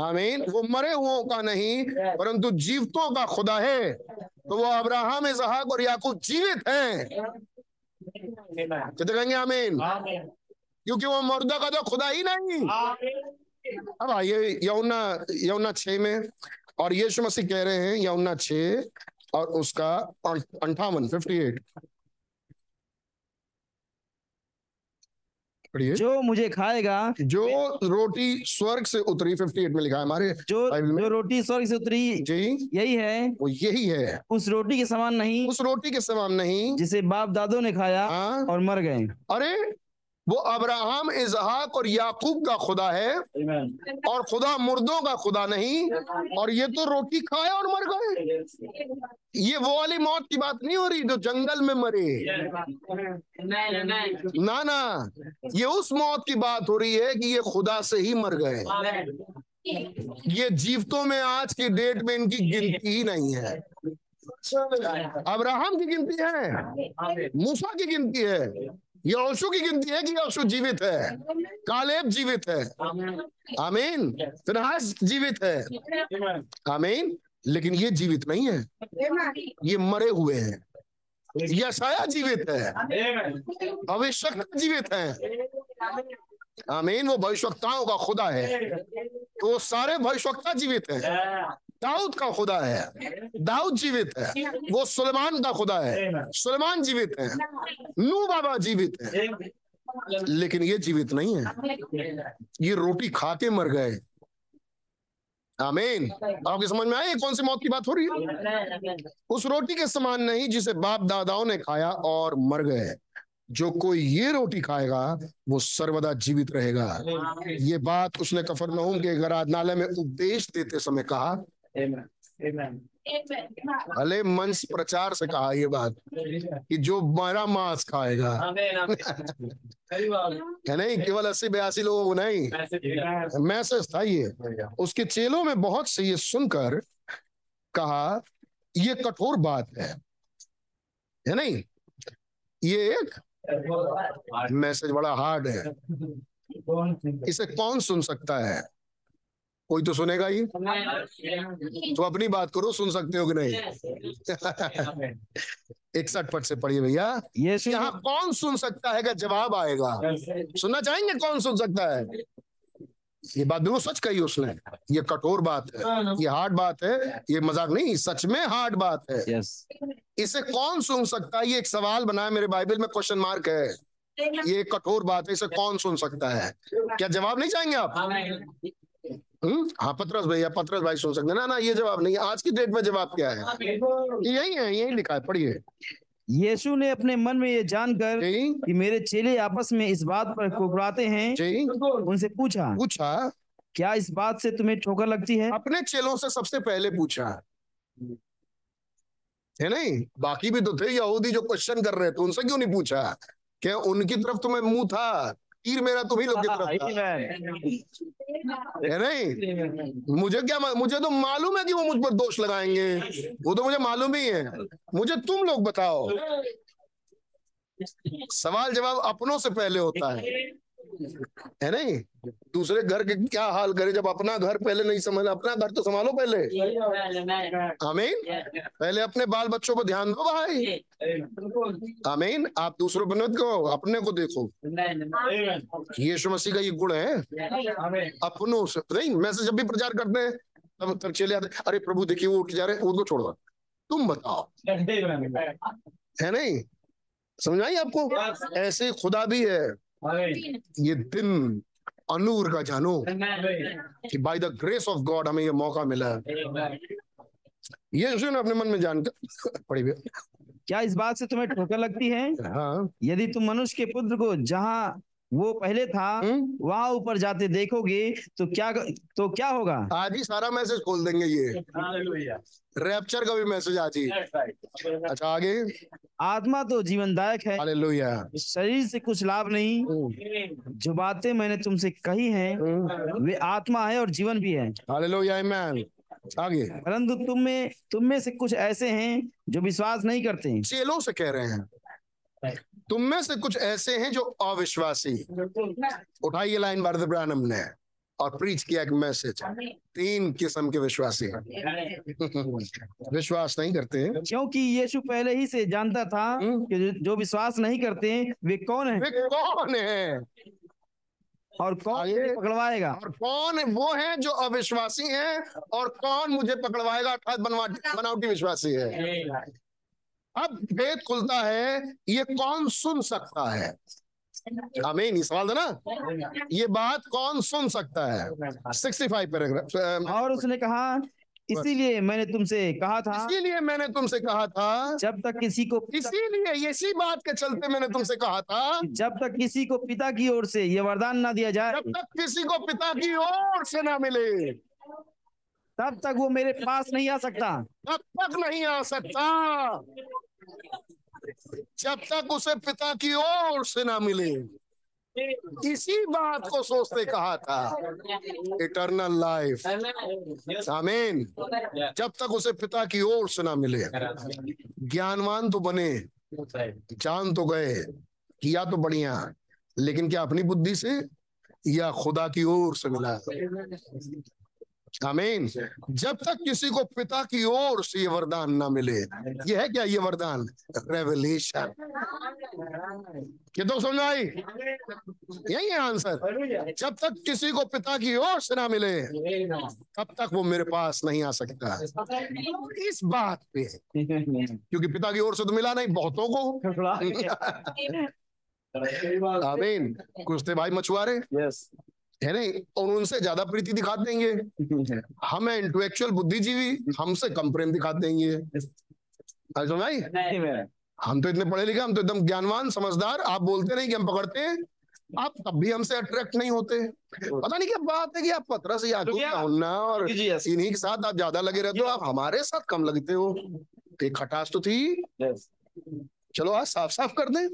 [0.00, 1.84] आमीन। वो मरे हुओं का नहीं
[2.16, 7.08] परंतु जीवतों का खुदा है। तो वो अब्राहम इसहाक और याकूब जीवित हैं।
[8.02, 9.78] कहते कहेंगे आमीन?
[10.86, 12.60] क्योंकि वो मुर्दा का तो खुदा ही नहीं।
[14.00, 16.28] अब आइए यमुना यमुना छह में।
[16.78, 18.82] और यीशु मसीह कह रहे हैं यमुना छह
[19.34, 19.96] और उसका
[20.62, 21.62] अंठावन फिफ्टी एट
[25.76, 27.46] पढ़िए। जो मुझे खाएगा जो
[27.84, 30.70] रोटी स्वर्ग से उतरी 58 में लिखा है हमारे जो
[31.00, 35.14] जो रोटी स्वर्ग से उतरी जी। यही है। वो यही है। उस रोटी के समान
[35.14, 38.44] नहीं। उस रोटी के समान नहीं। जिसे बाप दादो ने खाया आ?
[38.44, 39.85] और मर गए। अरे
[40.26, 43.16] वो अब्राहम इजहाक और याकूब का खुदा है
[44.08, 45.90] और खुदा मुर्दों का खुदा नहीं
[46.38, 48.40] और ये तो रोटी खाए और मर गए।
[49.40, 52.08] ये वो वाली मौत की बात नहीं हो रही जो जंगल में मरे।
[54.40, 55.10] ना ना
[55.54, 58.64] ये उस मौत की बात हो रही है कि ये खुदा से ही मर गए।
[60.30, 63.54] ये जीवतों में आज की डेट में इनकी गिनती ही नहीं है।
[65.26, 68.68] अब्राहम की गिनती है मूसा की गिनती है।
[69.06, 71.16] यहोशू की गिनती है कि यहोशू जीवित है।
[71.68, 72.64] कालेब जीवित है।
[73.60, 75.62] आमीन। फिनहास जीवित है।
[76.70, 78.66] आमीन। लेकिन ये जीवित नहीं है।
[79.64, 80.64] ये मरे हुए हैं।
[81.36, 82.72] यशाया जीवित है।
[83.84, 85.12] भविष्यवक्ता जीवित है।
[86.70, 91.00] आमीन। वो भविष्यताओं का खुदा है। तो वो सारे भविष्यता जीवित हैं।
[91.82, 92.92] दाऊद का खुदा है।
[93.40, 97.34] दाऊद जीवित है। वो सुलेमान का खुदा है। सुलेमान जीवित है।
[97.98, 99.26] नू बाबा जीवित है।
[100.28, 101.44] लेकिन ये जीवित नहीं है।
[102.60, 103.98] ये रोटी खा के मर गए।
[105.60, 106.10] आमीन।
[106.48, 108.96] आपके समझ में आए कौन सी मौत की बात हो रही है?
[109.30, 112.94] उस रोटी के समान नहीं जिसे बाप दादाओं ने खाया और मर गए।
[113.50, 115.18] जो कोई ये रोटी खाएगा,
[115.48, 117.02] वो सर्वदा जीवित रहेगा।
[117.48, 121.44] ये बात उसने कफरनहूम के गराधनालय में उपदेश देते समय कहा
[123.98, 125.96] भले मंच प्रचार से कहा ये बात
[126.68, 128.54] कि जो मेरा मांस खाएगा।
[130.70, 131.02] है नहीं?
[131.02, 132.50] केवल अस्सी बयासी लोगों को नहीं।
[133.40, 134.32] मैसेज था ये।
[134.78, 136.80] उसके चेलों में बहुत से ये सुनकर
[137.74, 138.22] कहा
[138.76, 139.92] ये कठोर बात है।
[141.28, 141.62] है नहीं?
[142.64, 143.20] ये एक
[144.50, 145.64] मैसेज बड़ा हार्ड है।
[147.28, 148.75] इसे कौन सुन सकता है?
[149.68, 150.44] कोई तो सुनेगा ही।
[151.94, 153.54] तो अपनी बात करो सुन सकते हो कि नहीं।
[156.00, 160.00] इकसठ पट से पढ़िए भैया। यहाँ कौन सुन सकता है का जवाब आएगा?
[160.56, 162.06] सुनना चाहेंगे कौन सुन सकता है?
[163.36, 164.54] ये बात बिल्कुल सच कही उसने।
[164.90, 165.82] ये कठोर बात है।
[166.22, 169.66] ये हार्ड बात है। ये मज़ाक नहीं सच में हार्ड बात है। यस
[170.18, 171.48] इसे कौन सुन सकता है?
[171.48, 173.66] ये एक सवाल बना है मेरे बाइबल में क्वेश्चन मार्क है।
[174.46, 176.54] ये कठोर बात है इसे कौन सुन सकता है?
[176.74, 177.94] क्या जवाब नहीं चाहेंगे आप?
[179.46, 179.68] हम्म?
[179.80, 182.70] हाँ पत्रस भैया पत्रस भाई सुन सकते ना ना ये जवाब नहीं आज की डेट
[182.70, 183.42] में जवाब क्या है?
[184.26, 185.58] यही है यही लिखा है पढ़िए।
[186.28, 188.20] यीशु ने अपने मन में ये जानकर
[188.66, 193.30] कि मेरे चेले आपस में इस बात पर कुकराते हैं। उनसे पूछा पूछा।
[193.74, 195.50] क्या इस बात से तुम्हें ठोकर लगती है?
[195.50, 197.42] अपने चेलों से सबसे पहले पूछा।
[199.62, 200.04] है नहीं?
[200.20, 203.02] बाकी भी तो थे यहूदी जो क्वेश्चन कर रहे थे उनसे क्यों नहीं पूछा?
[203.62, 205.34] क्या उनकी तरफ़ तुम्हें मुँह था?
[205.66, 206.90] तीर मेरा तुम्ही लोग की तरफ़
[208.84, 210.16] है नहीं?
[210.16, 212.96] मुझे क्या मुझे तो मालूम है कि वो मुझ पर दोष लगाएँगे।
[213.44, 214.50] वो तो मुझे मालूम ही है।
[214.94, 216.08] मुझे तुम लोग बताओ।
[218.32, 220.22] सवाल जवाब अपनों से पहले होता है।
[221.62, 222.02] है नहीं?
[222.26, 225.82] दूसरे घर के क्या हाल करे जब अपना घर पहले नहीं समझ अपना घर तो
[225.82, 226.38] संभालो पहले।
[227.88, 228.14] आमीन।
[228.80, 230.84] पहले अपने बाल बच्चों पर ध्यान दो भाई।
[232.06, 233.30] आमीन। आप दूसरों पर मत
[233.72, 234.50] अपने को देखो।
[236.00, 237.20] यीशु मसीह का ये गुण है।
[238.24, 240.32] अपनों से नहीं मैसेज जब भी प्रचार करते हैं,
[240.80, 243.38] तब तब चले आते अरे प्रभु, देखिए, वो उठ जा रहे उनको छोड़ो।
[243.90, 244.48] तुम बताओ।
[246.22, 246.64] है नहीं?
[247.40, 248.16] समझ आई आपको?
[248.56, 249.85] ऐसे खुदा भी है।
[250.80, 251.62] ये दिन
[252.12, 253.04] अनूर का जानो
[254.10, 256.78] कि by the grace of God हमें ये मौका मिला। है
[257.94, 259.82] ये यीशु ने अपने मन में जानकर पड़ी
[260.68, 262.32] क्या इस बात से तुम्हें ठोकर लगती है?
[262.32, 265.02] हाँ। यदि तुम मनुष्य के पुत्र को जहाँ
[265.32, 266.58] वो पहले था हम्म?
[266.60, 268.70] वहाँ ऊपर जाते देखोगे तो क्या
[269.16, 269.76] तो क्या होगा?
[269.92, 271.52] आज ही सारा मैसेज खोल देंगे ये।
[272.78, 275.54] रैप्चर का भी मैसेज आज ही। अच्छा आगे?
[276.20, 279.84] आत्मा तो जीवनदायक है। हालेलुया। शरीर से कुछ लाभ नहीं।
[280.68, 282.56] जो बातें मैंने तुमसे कही हैं
[283.20, 285.84] वे आत्मा है और जीवन भी है। हालेलुया आमेन
[286.40, 291.00] आगे। परंतु तुम में तुम में से कुछ ऐसे हैं जो विश्वास नहीं करते। चेलों
[291.00, 291.68] से कह रहे हैं।
[292.88, 295.26] तुम में से कुछ ऐसे हैं जो अविश्वासी
[296.22, 297.62] उठाई ये लाइन भारत ब्रानम ने
[298.20, 299.42] और प्रीच किया एक मैसेज।
[299.94, 301.26] तीन किस्म के विश्वासी
[303.12, 307.58] विश्वास नहीं करते हैं। क्योंकि यीशु पहले ही से जानता था हम्म। कि जो- विश्वास
[307.58, 309.00] नहीं करते हैं वे कौन है?
[309.00, 310.18] वे कौन है?
[311.60, 312.92] और कौन। उन्हें पकड़वाएगा?
[312.92, 315.40] और कौन वो है जो अविश्वासी है
[315.72, 317.10] और कौन मुझे पकड़वाएगा?
[317.10, 318.90] अर्थात बनवा बनावटी विश्वासी है।
[320.36, 323.74] अब भेद खुलता है ये कौन सुन सकता है?
[324.86, 325.66] आमीन सवाल ना?
[326.52, 328.30] ये बात कौन सुन सकता है?
[328.72, 331.00] सिक्सटी फाइव पैराग्राफ और उसने कहा
[331.50, 336.68] इसीलिए मैंने तुमसे कहा था इसीलिए मैंने तुमसे कहा था जब तक किसी को इसीलिए
[336.70, 340.46] इसी बात के चलते मैंने तुमसे कहा था जब तक किसी को पिता की ओर
[340.46, 343.98] से ये वरदान ना दिया जाए जब तक किसी को पिता की ओर से ना
[343.98, 344.52] मिले।
[345.78, 349.26] तब तक वो मेरे पास नहीं आ सकता। तब तक नहीं आ सकता।
[351.78, 354.66] जब तक उसे पिता की ओर से ना मिले।
[355.72, 357.76] इसी बात को सोचते कहा था।
[358.64, 359.66] इटर्नल लाइफ
[360.70, 361.24] आमीन
[361.96, 363.84] जब तक उसे पिता की ओर से ना मिले।
[364.88, 366.02] ज्ञानवान तो बने।
[366.92, 367.74] जान तो गए।
[368.42, 369.32] किया तो बढ़िया।
[369.78, 371.02] लेकिन क्या अपनी बुद्धि से?
[371.68, 373.18] या खुदा की ओर से मिला?
[375.04, 378.98] आमीन जब तक किसी को पिता की ओर से ये वरदान ना मिले
[379.48, 380.46] ये है क्या ये वरदान?
[380.90, 381.72] रेवलेशन
[383.58, 384.22] ये तो समझ आई?
[385.50, 388.94] यही है आंसर जब तक किसी को पिता की ओर से ना मिले
[389.96, 391.74] तब तक वो मेरे पास नहीं आ सकता।
[392.88, 396.40] इस बात पे क्योंकि पिता की ओर से तो मिला नहीं बहुतों को।
[399.46, 401.16] आमीन कुछ थे भाई मछुआरे?
[401.34, 401.70] यस
[402.22, 404.30] है नहीं और उनसे ज़्यादा प्रीति दिखा देंगे।
[405.26, 408.36] हम है इंटेलेक्चुअल बुद्धिजीवी हमसे कम प्रेम दिखा देंगे।
[409.58, 410.00] समझ आई
[410.98, 414.06] हम तो इतने पढ़े लिखे हम तो एकदम ज्ञानवान समझदार आप बोलते नहीं कि हम
[414.06, 414.56] पकड़ते हैं
[415.18, 416.78] आप तब भी हमसे अट्रैक्ट नहीं होते।
[417.22, 419.30] पता नहीं क्या बात है कि आप पत्र से याकूब क्या?
[419.32, 423.32] और इन्हीं के साथ आप ज़्यादा लगे रहते हो आप हमारे साथ कम लगते हो।
[424.00, 425.02] तो एक खटास तो थी।
[426.34, 427.48] चलो आज साफ़ साफ़ कर दें।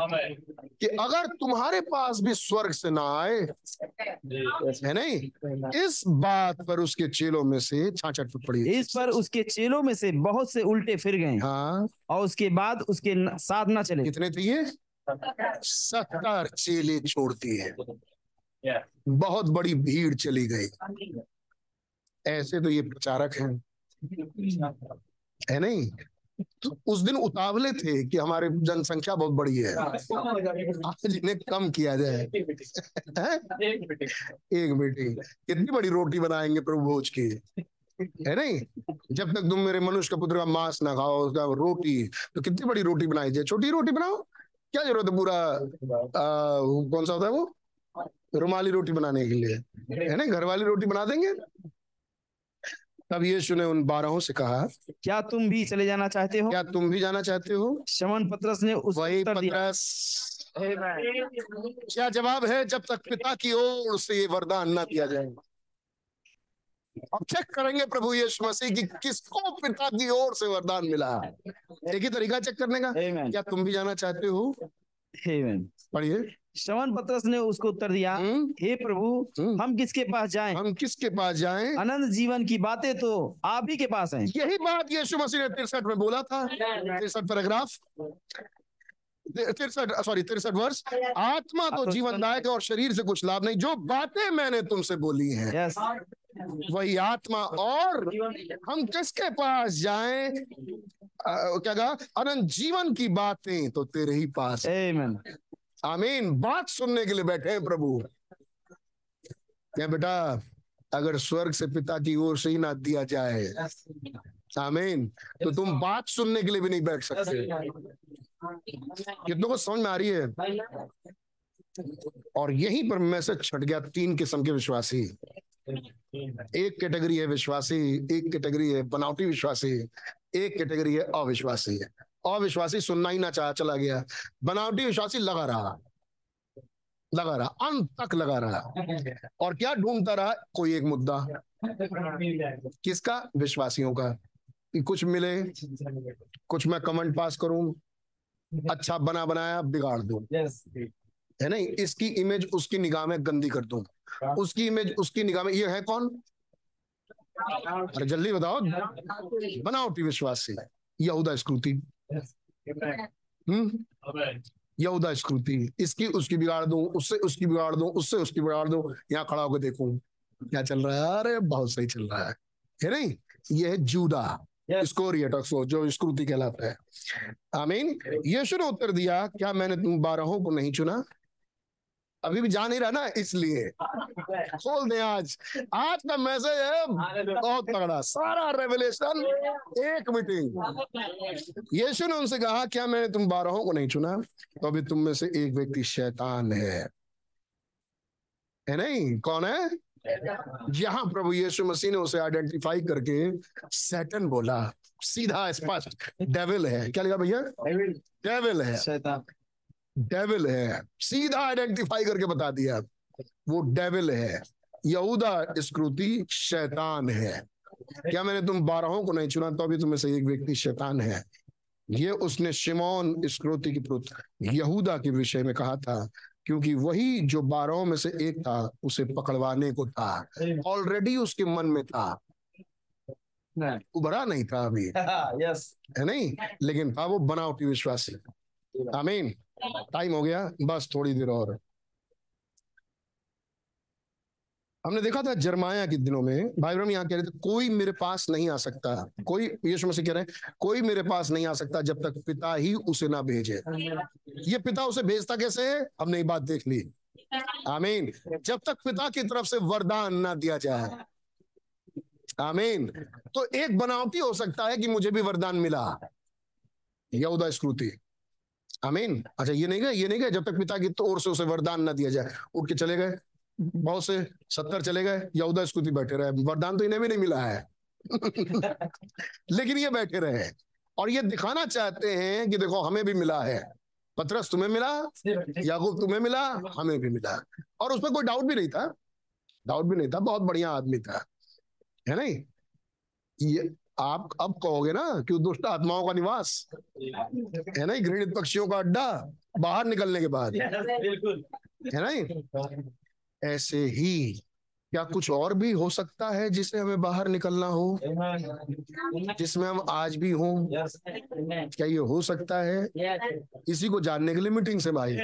[0.00, 3.40] कि अगर तुम्हारे पास भी स्वर्ग से ना आए
[4.84, 5.30] है नहीं?
[5.86, 10.12] इस बात पर उसके चेलों में से छाछट पड़ी इस पर उसके चेलों में से
[10.12, 14.40] बहुत से उल्टे फिर गए। हाँ। और उसके बाद उसके साथ ना चले। कितने थे
[14.40, 14.66] ये?
[15.62, 17.76] सत्तर चेले छोड़ती है।
[19.08, 20.68] बहुत बड़ी भीड़ चली गई।
[22.26, 23.62] ऐसे तो ये प्रचारक हैं।
[25.50, 25.90] है नहीं?
[26.62, 31.96] तो उस दिन उतावले थे कि हमारे जनसंख्या बहुत बड़ी है। आज इन्हें कम किया
[31.96, 32.22] जाए।
[34.52, 37.40] एक मीटिंग कितनी बड़ी रोटी बनाएँगे प्रभु भोज की?
[38.00, 38.60] है नहीं?
[39.12, 42.68] जब तक तुम मेरे मनुष्य का पुत्र का मांस ना खाओ उसका रोटी तो कितनी
[42.68, 43.44] बड़ी रोटी बनाई जाए?
[43.44, 44.16] छोटी रोटी बनाओ।
[44.72, 45.34] क्या ज़रूरत है पूरा?
[45.34, 46.60] आ,
[46.90, 47.50] कौन सा होता है वो?
[48.34, 49.54] रुमाली रोटी बनाने के लिए।
[49.92, 51.34] है ना घर वाली रोटी बना देंगे?
[53.10, 56.50] तब यीशु ने उन बारहों से कहा क्या तुम भी चले जाना चाहते हो?
[56.50, 57.84] क्या तुम भी जाना चाहते हो?
[57.88, 60.50] शमन पत्रस ने उस वही उत्तर दिया। पत्रस।
[61.94, 65.26] क्या जवाब है जब तक पिता की ओर से ये वरदान ना दिया जाए?
[67.14, 71.10] अब चेक करेंगे प्रभु यीशु मसीह की किसको पिता की ओर से वरदान मिला।
[71.94, 72.92] एक ही तरीका चेक करने का।
[73.30, 74.54] क्या तुम भी जाना चाहते हो.
[75.94, 80.54] पढ़िए। श्रवण पत्रस ने उसको उत्तर दिया हम्म, हे प्रभु हम्म। हम किसके पास जाएँ?
[80.54, 81.76] हम किसके पास जाएँ?
[81.76, 85.48] अनंत जीवन की बातें तो आप ही के पास हैं। यही बात यीशु मसीह ने
[85.48, 87.76] तिरसठ में बोला था। तिरसठ पैराग्राफ।
[89.26, 90.82] तिरसठ सॉरी तिरसठ वर्ष।
[91.16, 95.28] आत्मा तो जीवनदायक है और शरीर से कुछ लाभ नहीं। जो बातें मैंने तुमसे बोली
[95.28, 95.70] हैं।
[96.70, 98.04] वही आत्मा और
[98.70, 100.30] हम किसके पास जाएँ?
[101.26, 101.96] क्या कहा?
[102.16, 104.66] अनंत जीवन की बातें तो तेरे ही पास।
[105.84, 108.02] आमीन। बात सुनने के लिए बैठे हैं प्रभु।
[109.74, 110.40] क्या बेटा
[110.94, 113.52] अगर स्वर्ग से पिता की ओर से ही ना दिया जाए।
[114.58, 115.06] आमीन।
[115.42, 117.46] तो तुम बात सुनने के लिए भी नहीं बैठ सकते।
[119.26, 120.34] कितनों को समझ में आ रही है?
[122.36, 125.02] और यहीं पर मैसेज छट गया तीन किस्म के विश्वासी।
[126.14, 129.72] एक कैटेगरी है विश्वासी, एक कैटेगरी है बनावटी विश्वासी,
[130.34, 131.80] एक कैटेगरी है अविश्वासी।
[132.26, 134.04] अविश्वासी सुनना ही ना चाह चला गया।
[134.44, 135.78] बनावटी विश्वासी लगा रहा।
[137.14, 138.60] लगा रहा, अंत तक लगा रहा।
[139.40, 140.34] और क्या ढूंढता रहा?
[140.54, 141.26] कोई एक मुद्दा।
[142.84, 143.30] किसका?
[143.36, 144.08] विश्वासियों का।
[144.72, 145.42] कि कुछ मिले,
[146.48, 147.74] कुछ मैं कमेंट पास करूँ।
[148.70, 150.26] अच्छा बना बनाया बिगाड़ दूँ।
[151.42, 153.84] है ना इसकी इमेज उसकी निगाह में गंदी कर दूँ।
[154.38, 156.08] उसकी इमेज उसकी निगाह में ये है कौन?
[157.40, 158.60] अरे जल्दी बताओ।
[159.64, 160.56] बनावटी विश्वासी
[161.00, 161.72] यहूदा स्क्रूति
[163.46, 163.84] हम्म।
[164.78, 169.24] यहूदा स्क्रूति इसकी उसकी बिगाड़ दूँ उससे उसकी बिगाड़ दूँ उससे उसकी बिगाड़ दूँ। यहाँ
[169.30, 169.98] खड़ा होकर देखूँ
[170.40, 171.18] क्या चल रहा है?
[171.20, 172.34] अरे बहुत सही चल रहा है।
[172.80, 173.16] है नहीं?
[173.52, 174.84] ये है जूदा। Yes.
[174.84, 176.76] स्कोरियटक्स जो स्क्रूति कहलाता है।
[177.54, 177.88] आमीन।
[178.26, 181.02] यीशु ने उत्तर दिया क्या मैंने तुम बारहों को नहीं चुना?
[182.24, 183.68] अभी भी जा नहीं रहा ना इसलिए।
[184.56, 185.36] खोल दे आज।
[185.74, 186.86] आज का मैसेज है
[187.40, 189.22] बहुत तगड़ा। सारा रेवलेशन
[189.78, 194.16] एक मीटिंग यीशु ने उनसे कहा क्या मैंने तुम बारहों को नहीं चुना?
[194.60, 196.88] तो अभी तुम में से एक व्यक्ति शैतान है।
[198.68, 199.20] है नहीं?
[199.20, 199.70] कौन है?
[200.70, 203.30] जहाँ प्रभु यीशु मसीह ने उसे आइडेंटिफाई करके
[203.76, 204.72] सैटन बोला।
[205.02, 207.40] सीधा स्पष्ट डेविल है। क्या लिखा भैया?
[208.26, 209.22] डेविल है। शैतान।
[210.00, 212.78] डेविल है। सीधा आइडेंटिफाई करके बता दिया।
[213.48, 214.42] वो डेविल है।
[214.86, 217.42] यहूदा स्क्रूति शैतान है।
[218.10, 219.50] क्या मैंने तुम बारहों को नहीं चुना?
[219.50, 221.24] तो अभी तुम्हें से एक व्यक्ति शैतान है।
[221.90, 226.08] ये उसने शिमोन स्क्रूति की पुत्र यहूदा के विषय में कहा था
[226.44, 230.26] क्योंकि वही जो बारहों में से एक था उसे पकड़वाने को था।
[230.66, 232.18] ऑलरेडी उसके मन में था।
[233.94, 234.88] उभरा नहीं था अभी।
[235.44, 236.36] यस है नहीं?
[236.62, 238.16] लेकिन था वो बनावटी विश्वासी।
[238.94, 239.34] आमीन
[239.64, 241.58] टाइम हो गया, बस थोड़ी देर और।
[244.86, 247.92] हमने देखा था जरमाया के दिनों में, भाई ब्रह्म यहाँ कह रहे थे, कोई मेरे
[247.92, 251.52] पास नहीं आ सकता। कोई यीशु मसीह कह रहे हैं, कोई मेरे पास नहीं आ
[251.52, 253.62] सकता जब तक पिता ही उसे ना भेजे।
[254.50, 255.70] ये पिता उसे भेजता कैसे?
[255.70, 256.92] है हमने ये बात देख ली।
[257.68, 258.12] आमीन।
[258.42, 261.04] जब तक पिता की तरफ़ से वरदान ना दिया जाए।
[262.40, 262.86] आमीन।
[263.34, 265.98] तो एक बनावटी हो सकता है कि मुझे भी वरदान मिला।
[267.14, 267.98] यहूदा स्क्रूति
[268.84, 271.44] आमीन। अच्छा ये नहीं गए ये नहीं गए जब तक पिता की ओर से उसे
[271.44, 273.12] वरदान ना दिया जाए। उठ के चले गए।
[273.60, 277.40] बहुत से सत्तर चले गए यहूदा स्कूती बैठे रहे। वरदान तो इन्हें भी नहीं मिला
[277.40, 277.68] है।
[279.50, 280.50] लेकिन ये बैठे रहे।
[280.98, 283.72] और ये दिखाना चाहते हैं कि देखो हमें भी मिला है।
[284.16, 285.02] पत्रस तुम्हें मिला
[285.64, 286.46] याकूब तुम्हें मिला
[286.78, 287.44] हमें भी मिला।
[287.80, 288.94] और उसमें कोई डाउट भी नहीं था।
[289.66, 291.24] डाउट भी नहीं था बहुत बढ़िया आदमी था।
[292.08, 292.42] है नहीं?
[293.42, 296.66] ये आप अब कहोगे ना कि दुष्ट आत्माओं का निवास
[297.02, 302.42] है नहीं घृणित पक्षियों का अड्डा बाहर निकलने के बाद। है नहीं
[303.44, 304.40] ऐसे ही
[304.92, 307.98] क्या कुछ और भी हो सकता है जिसे हमें बाहर निकलना हो?
[309.38, 310.66] जिसमें हम आज भी हों?
[311.68, 312.86] क्या ये हो सकता है?
[313.68, 315.16] इसी को जानने के लिए मीटिंग से भाई।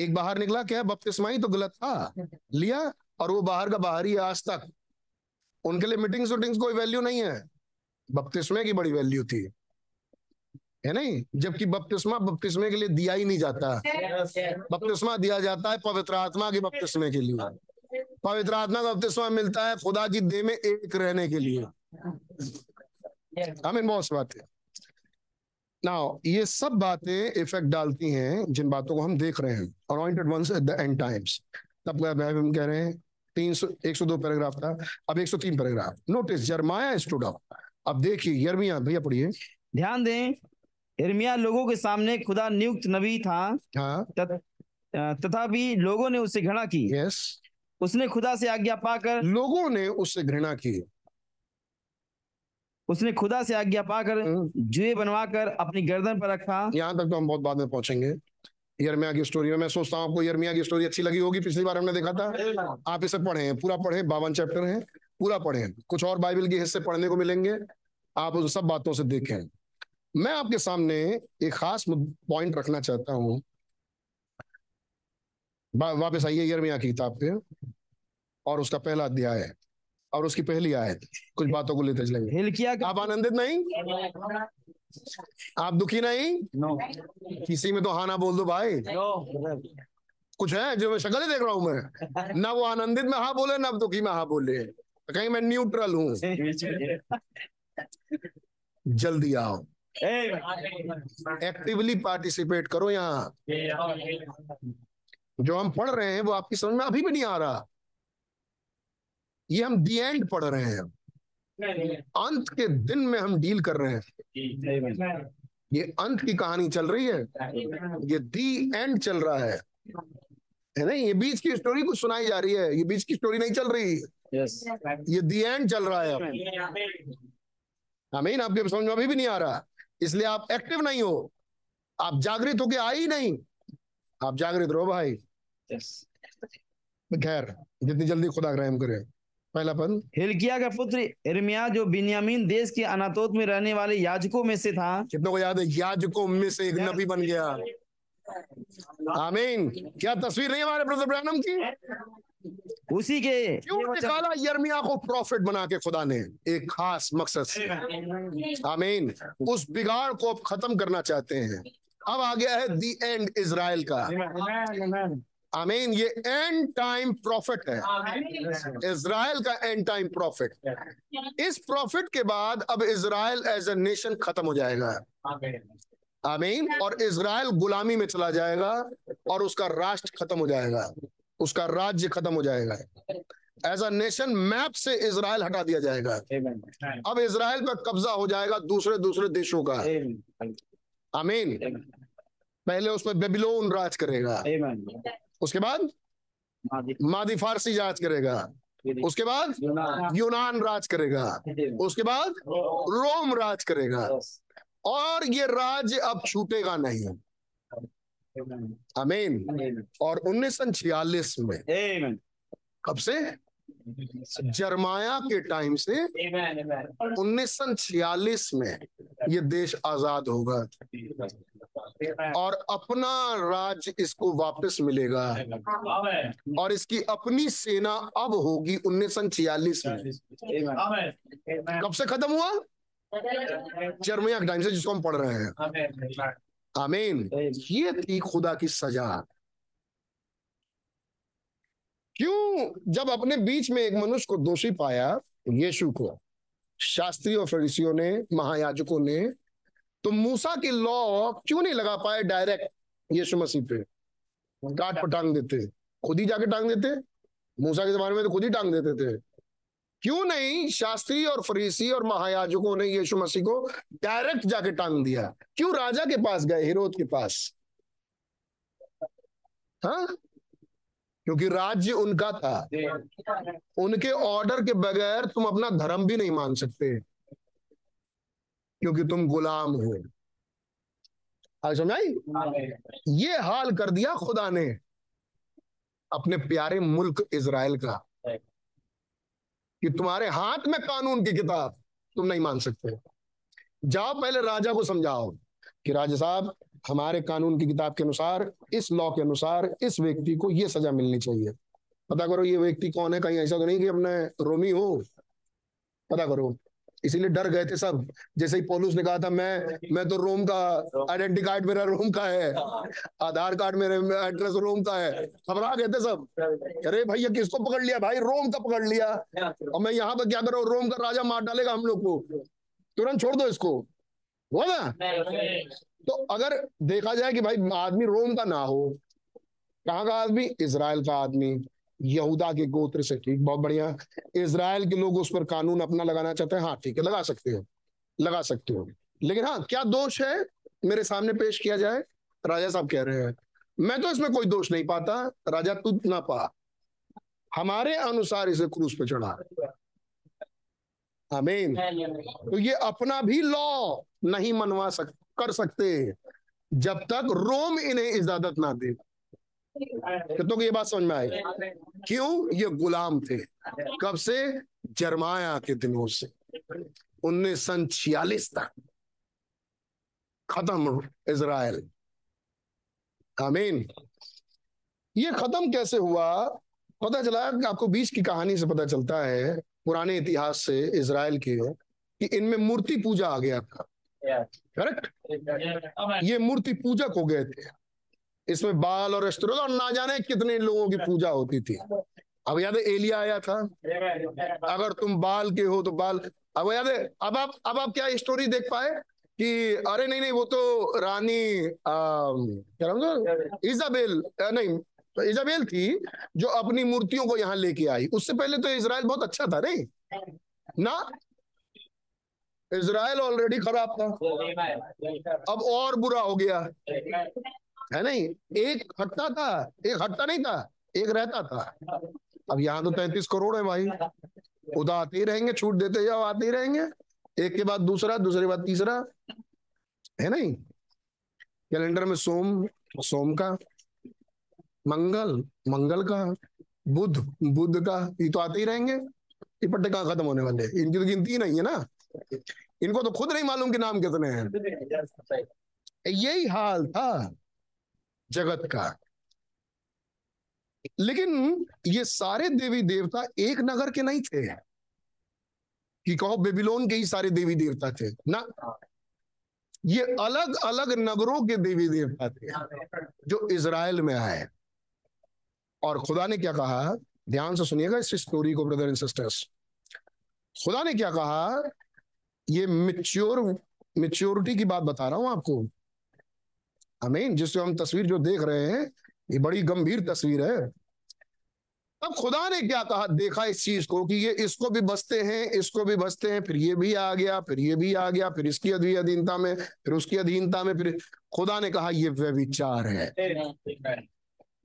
[0.00, 0.82] एक बाहर निकला क्या?
[0.82, 2.12] बपतिस्मा ही तो गलत था।
[2.54, 4.66] लिया और वो बाहर का बाहर ही आज तक।
[5.64, 7.42] उनके लिए मीटिंग शूटिंग कोई वैल्यू नहीं है।
[8.10, 9.50] बपतिस्मे की बड़ी वैल्यू थी।
[10.86, 11.24] है नहीं?
[11.36, 13.74] जबकि बपतिस्मा बपतिस्मे के लिए दिया ही नहीं जाता।
[14.72, 17.38] बपतिस्मा दिया जाता है पवित्र आत्मा के बपतिस्मे के लिए।
[18.24, 21.66] पवित्र आत्मा का बपतिस्मा मिलता है खुदा की देह में एक रहने के लिए।
[23.66, 24.40] हमें बहुत बातें।
[25.84, 30.32] नाउ ये सब बातें इफ़ेक्ट डालती हैं जिन बातों को हम देख रहे हैं। Anointed
[30.32, 31.40] ones at the end times
[31.86, 33.02] तब हम कह रहे हैं?
[33.38, 34.76] तीन सौ एक सौ दो पैराग्राफ था
[35.10, 36.00] अब एक सौ तीन paragraph.
[36.10, 37.40] Notice Jeremiah stood up
[37.86, 39.30] अब देखिए यर्मिया भैया पढ़िए।
[39.76, 44.06] ध्यान दें लोगों के सामने खुदा नियुक्त नबी था। हाँ।
[44.94, 47.40] तथापि लोगों ने उससे घृणा की। यस
[47.80, 50.80] उसने खुदा से आज्ञा पाकर लोगों ने उससे घृणा की।
[52.88, 57.16] उसने खुदा से आज्ञा पाकर हम्म। जुए बनवाकर अपनी गर्दन पर रखा। यहाँ तक तो
[57.16, 58.12] हम बहुत बाद में पहुँचेंगे।
[58.78, 61.64] यर्मिया की स्टोरी में मैं सोचता हूँ आपको यरमिया की स्टोरी अच्छी लगी होगी पिछली
[61.64, 64.80] बार हमने देखा था। आप इसे पढ़े हैं पूरा पढ़े बावन चैप्टर है
[65.20, 67.58] पूरा पढ़े। कुछ और बाइबल के हिस्से पढ़ने को मिलेंगे
[68.16, 69.38] आप उस सब बातों से देखें।
[70.16, 70.94] मैं आपके सामने
[71.42, 73.40] एक खास पॉइंट रखना चाहता हूँ।
[75.74, 77.30] वापस आइए यरमिया की किताब पे
[78.46, 79.52] और उसका पहला अध्याय है।
[80.12, 81.00] और उसकी पहली आयत
[81.36, 83.58] कुछ बातों को लेते चलेंगे। हिलकिया आप आनंदित नहीं?
[85.58, 86.38] आप दुखी नहीं?
[86.56, 86.78] नो
[87.46, 88.80] किसी में तो हाँ ना बोल दो भाई।
[90.38, 90.76] कुछ है?
[90.76, 93.70] जो मैं शक्ल ही देख रहा हूँ मैं। ना वो आनंदित में हाँ बोले ना
[93.78, 94.58] दुखी में हाँ बोले।
[95.08, 96.14] कहीं मैं न्यूट्रल हूँ।
[98.86, 99.56] जल्दी आओ।
[101.44, 103.34] एक्टिवली पार्टिसिपेट करो यहाँ।
[105.40, 107.66] जो हम पढ़ रहे हैं वो आपकी समझ में अभी भी नहीं आ रहा।
[109.50, 110.82] ये हम दी एंड पढ़ रहे हैं।
[112.26, 114.02] अंत के दिन में हम डील कर रहे हैं।
[115.72, 117.20] ये अंत की कहानी चल रही है।
[118.12, 119.60] ये दी एंड चल रहा है।
[120.78, 120.92] है ना?
[120.92, 123.68] ये बीच की स्टोरी कुछ सुनाई जा रही है। ये बीच की स्टोरी नहीं चल
[123.68, 123.92] रही।
[125.14, 126.14] ये दी एंड चल रहा है
[128.14, 129.66] आमीन आपके समझ में अभी भी नहीं आ रहा।
[130.02, 131.32] इसलिए आप एक्टिव नहीं हो।
[132.00, 133.38] आप जागृत होके आई नहीं।
[134.22, 135.14] आप जागृत रहो भाई।
[137.22, 137.54] खैर
[137.84, 139.17] जितनी जल्दी खुदा रहम करे।
[139.54, 144.44] पहला पद हिलकिया का पुत्र इर्मिया जो बिन्यामीन देश के अनातोत में रहने वाले याजकों
[144.44, 145.66] में से था। कितनों को याद है?
[145.66, 147.44] याजकों में से एक नबी बन गया।
[149.18, 149.70] आमीन।
[150.00, 151.56] क्या तस्वीर नहीं हमारे ब्रदर ब्रैनम की?
[152.92, 154.28] उसी के। क्यों निकाला?
[154.38, 156.18] यर्मिया को प्रॉफिट बना के खुदा ने।
[156.48, 157.68] एक खास मकसद से।
[158.68, 159.14] आमीन।
[159.48, 161.58] उस बिगाड़ को अब खत्म करना चाहते हैं।
[162.08, 164.08] अब आ गया है दी एंड इज़राइल का।
[165.58, 167.76] आमीन ये एंड टाइम प्रॉफिट है।
[168.90, 170.52] इज़राइल का एंड टाइम प्रॉफिट
[171.40, 174.90] इस प्रॉफिट के बाद अब इज़राइल एज ए नेशन खत्म हो जाएगा।
[176.24, 178.72] आमीन और इज़राइल गुलामी में चला जाएगा
[179.30, 180.92] और उसका राष्ट्र खत्म हो जाएगा।
[181.40, 182.74] उसका राज्य खत्म हो जाएगा।
[183.66, 186.14] एज अ नेशन मैप से इज़राइल हटा दिया जाएगा।
[187.06, 189.74] अब इज़राइल पर कब्जा हो जाएगा दूसरे दूसरे देशों का।
[191.12, 191.56] आमीन।
[192.66, 194.42] पहले उसमें बेबीलोन राज करेगा।
[195.40, 195.88] उसके बाद?
[197.02, 198.36] मादी। फारसी राज करेगा।
[199.04, 199.54] उसके बाद?
[200.16, 201.24] यूनान। राज करेगा।
[201.80, 202.34] उसके बाद?
[202.48, 204.08] रोम। राज करेगा।
[204.86, 207.06] और ये राज्य अब छूटेगा नहीं।
[208.96, 211.58] अमीन और उन्नीस सौ छियालीस में
[212.84, 213.20] कब से?
[213.88, 216.04] जरमाया के टाइम से
[217.18, 218.78] उन्नीस सौ छियालीस में
[219.28, 220.58] ये देश आज़ाद होगा।
[222.36, 225.36] और अपना राज इसको वापस मिलेगा।
[226.58, 230.12] और इसकी अपनी सेना अब होगी उन्नीस में।
[231.80, 232.52] कब से खत्म हुआ?
[234.04, 235.52] जर्मिया के टाइम से, जिसको हम पढ़ रहे हैं।
[236.78, 237.30] आमीन।
[237.70, 239.26] ये थी खुदा की सजा।
[242.16, 242.72] क्यों?
[242.88, 246.18] जब अपने बीच में एक मनुष्य को दोषी पाया, यीशु को
[246.80, 249.32] शास्त्री और फरीसियों ने, महायाजकों ने
[250.04, 252.68] तो मूसा की लॉ क्यों नहीं लगा पाए डायरेक्ट
[253.12, 253.82] यीशु मसीह पे?
[254.64, 255.66] काट पर टांग देते।
[256.06, 257.00] खुद ही जाके टांग देते।
[257.62, 259.22] मूसा के जमाने में तो खुद ही टांग देते थे।
[260.02, 260.68] क्यों नहीं?
[260.68, 266.04] शास्त्री और फरीसी और महायाजकों ने यीशु मसीह को डायरेक्ट जाके टांग दिया। क्यों राजा
[266.04, 267.54] के पास गए हिरोद के पास?
[269.84, 270.16] हाँ?
[271.24, 272.68] क्योंकि राज्य उनका था।
[273.78, 277.00] उनके ऑर्डर के बगैर तुम अपना धर्म भी नहीं मान सकते।
[278.80, 280.02] क्योंकि तुम गुलाम हो।
[281.64, 282.06] आज समझाई?
[283.08, 284.78] ये हाल कर दिया खुदा ने
[286.12, 288.08] अपने प्यारे मुल्क इज़राइल का
[289.82, 291.82] कि तुम्हारे हाथ में कानून की किताब
[292.16, 293.00] तुम नहीं मान सकते।
[293.84, 295.30] जाओ पहले राजा को समझाओ
[295.84, 296.54] कि राजा साहब,
[296.88, 300.92] हमारे कानून की किताब के अनुसार, इस लॉ के अनुसार, इस व्यक्ति को ये सजा
[300.92, 301.52] मिलनी चाहिए।
[302.10, 303.20] पता करो ये व्यक्ति कौन है?
[303.20, 305.02] कहीं ऐसा तो नहीं कि अपने रोमी हो।
[306.10, 306.56] पता करो।
[307.04, 308.06] इसीलिए डर गए थे सब।
[308.38, 312.10] जैसे ही पोलूस ने कहा था, मैं मैं तो रोम का आइडेंटिटी कार्ड मेरा रोम
[312.10, 312.52] का है।
[313.22, 316.26] आधार कार्ड मेरे एड्रेस रोम का है। घबरा गए थे सब।
[316.86, 318.18] अरे भैया, किसको पकड़ लिया भाई?
[318.18, 319.08] रोम का पकड़ लिया।
[319.74, 320.64] और मैं यहाँ पर क्या करूँ?
[320.64, 322.44] रोम का राजा मार डालेगा हम लोग को।
[322.96, 323.78] तुरंत छोड़ दो इसको।
[324.52, 324.90] हुआ ना?
[326.06, 328.98] तो अगर देखा जाए कि भाई आदमी रोम का ना हो,
[329.86, 330.44] कहाँ का आदमी?
[330.60, 331.54] इसराइल का आदमी।
[332.00, 333.40] यहूदा के गोत्र से, ठीक?
[333.40, 333.96] बहुत बढ़िया।
[334.34, 337.50] इसराइल के लोग उस पर कानून अपना लगाना चाहते हैं। हाँ ठीक है, लगा सकते
[337.50, 337.64] हो।
[338.18, 338.86] लगा सकते हो।
[339.22, 340.44] लेकिन हाँ क्या दोष है
[340.84, 342.02] मेरे सामने पेश किया जाए?
[342.44, 343.34] राजा साहब कह रहे हैं,
[343.78, 345.14] मैं तो इसमें कोई दोष नहीं पाता।
[345.48, 346.54] राजा, तू ना पा।
[347.52, 349.36] हमारे अनुसार इसे क्रूज पे चढ़ा।
[351.30, 356.12] आमीन। तो ये अपना भी लॉ नहीं मनवा सक, कर सकते।
[356.72, 358.94] जब तक रोम इन्हें इजाज़त ना दे।
[359.84, 361.28] कितनों को ये बात समझ में आई?
[362.06, 362.54] क्यों?
[362.54, 363.38] ये गुलाम थे।
[364.02, 364.60] कब से?
[364.86, 366.28] जरमाया के दिनों से।
[367.22, 368.70] उन्नीस सन छियालीस तक।
[370.50, 371.90] खत्म इज़राइल।
[373.42, 373.88] आमीन।
[375.16, 376.48] ये खत्म कैसे हुआ?
[377.00, 381.38] पता चला कि आपको बीच की कहानी से पता चलता है पुराने इतिहास से इसराइल
[381.38, 383.86] के कि इनमें मूर्ति पूजा आ गया था।
[384.24, 386.10] Correct yeah.
[386.10, 386.22] yeah.
[386.22, 387.87] ये मूर्ति पूजक हो गए थे।
[388.48, 391.78] इसमें बाल और अस्त्रोत और ना जाने कितने लोगों की पूजा होती थी।
[392.46, 393.58] अब याद है, एलिया आया था।
[394.66, 396.20] अगर तुम बाल के हो तो बाल।
[396.56, 398.90] अब याद है, अब आप अब आप क्या स्टोरी देख पाए
[399.38, 404.78] कि, अरे नहीं नहीं, वो तो रानी क्या नाम इजाबेल नहीं
[405.16, 405.86] इजाबेल थी
[406.36, 409.84] जो अपनी मूर्तियों को यहाँ लेके आई। उससे पहले तो इसराइल बहुत अच्छा था, नहीं?
[410.78, 411.10] ना?
[412.72, 414.06] इसराइल ऑलरेडी खराब था।
[415.52, 416.60] अब और बुरा हो गया।
[417.94, 421.76] है नहीं, एक हटता था, एक हटता नहीं था, एक रहता था।
[422.50, 423.86] अब यहाँ तो तैतीस करोड़ है भाई।
[424.76, 426.82] उधर आते ही रहेंगे, छूट देते जाओ, आते ही रहेंगे।
[427.44, 429.04] एक के बाद दूसरा, दूसरे बाद तीसरा।
[430.20, 430.54] है नहीं?
[431.70, 432.68] कैलेंडर में सोम
[433.00, 433.50] सोम का।
[434.86, 436.24] मंगल मंगल का।
[436.88, 440.98] बुध बुध का। ये तो आते ही रहेंगे। ये पट्टे कहाँ खत्म होने वाले इनकी
[440.98, 441.86] तो गिनती ही नहीं है ना।
[442.82, 444.46] इनको तो खुद नहीं मालूम कि नाम कितने हैं।
[446.06, 447.34] यही हाल था।
[448.32, 448.98] जगत का।
[451.00, 454.54] लेकिन ये सारे देवी देवता एक नगर के नहीं थे।
[456.06, 458.46] कि कहो बेबीलोन के ही सारे देवी देवता थे। ना।
[459.86, 462.50] ये अलग अलग नगरों के देवी देवता थे
[463.28, 464.46] जो इज़राइल में आए।
[465.82, 466.94] और खुदा ने क्या कहा?
[467.30, 469.44] ध्यान से सुनिएगा इस स्टोरी को ब्रदर एंड सिस्टर्स
[470.64, 471.62] खुदा ने क्या कहा?
[472.50, 473.58] ये मिच्योर
[473.98, 475.68] मिच्योरिटी की बात बता रहा हूँ आपको।
[477.02, 478.82] अमीन जिससे हम तस्वीर जो देख रहे हैं
[479.28, 480.70] ये बड़ी गंभीर तस्वीर है।
[482.02, 483.06] अब खुदा ने क्या कहा?
[483.06, 486.56] देखा इस चीज़ को कि ये इसको भी बसते हैं इसको भी बसते हैं फिर
[486.56, 489.94] ये भी आ गया फिर ये भी आ गया फिर इसकी अधी अधीनता में फिर
[489.94, 490.96] उसकी अधीनता में फिर
[491.36, 493.12] खुदा ने कहा ये व्यविचार है।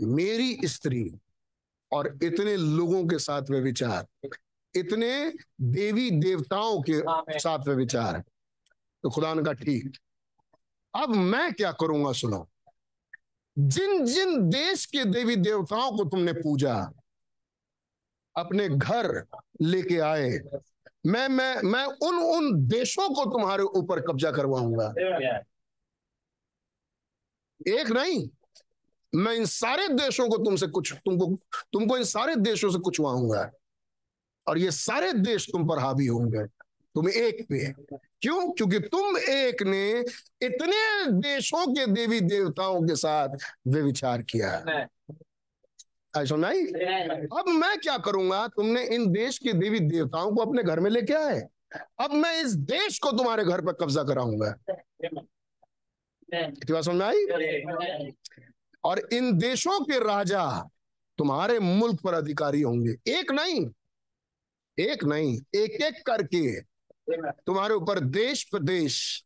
[0.01, 1.03] मेरी स्त्री
[1.91, 4.29] और इतने लोगों के साथ व्यविचार
[4.75, 5.11] इतने
[5.61, 6.99] देवी देवताओं के
[7.39, 8.23] साथ व्यविचार
[9.03, 9.97] तो खुदा ने कहा ठीक।
[10.93, 12.47] अब मैं क्या करूँगा सुनो।
[13.57, 16.75] जिन जिन देश के देवी देवताओं को तुमने पूजा,
[18.35, 19.23] अपने घर
[19.61, 20.29] लेके आए,
[21.05, 24.93] मैं मैं मैं उन उन देशों को तुम्हारे ऊपर कब्जा करवाऊँगा।
[27.67, 28.29] एक नहीं,
[29.13, 31.25] मैं इन सारे देशों को तुमसे कुछ, तुमको
[31.73, 33.49] तुमको इन सारे देशों से कुचवाऊँगा
[34.47, 36.45] और ये सारे देश तुम पर हावी होंगे।
[36.95, 37.71] तुम एक पे
[38.23, 38.51] क्यों?
[38.51, 39.89] क्योंकि तुम एक ने
[40.41, 43.29] इतने देशों के देवी देवताओं के साथ
[43.67, 44.51] वे विचार किया
[46.13, 46.65] ऐसा नहीं
[47.37, 48.47] अब मैं क्या करूँगा?
[48.47, 51.41] तुमने इन देश के देवी देवताओं को अपने घर में लेके आए।
[51.99, 54.55] अब मैं इस देश को तुम्हारे घर पर कब्जा कराऊँगा।
[56.33, 58.11] समझ में आई?
[58.83, 60.45] और इन देशों के राजा
[61.17, 63.65] तुम्हारे मुल्क पर अधिकारी होंगे। एक नहीं
[64.77, 66.72] एक नहीं एक एक करके
[67.09, 69.23] तुम्हारे ऊपर देश पर देश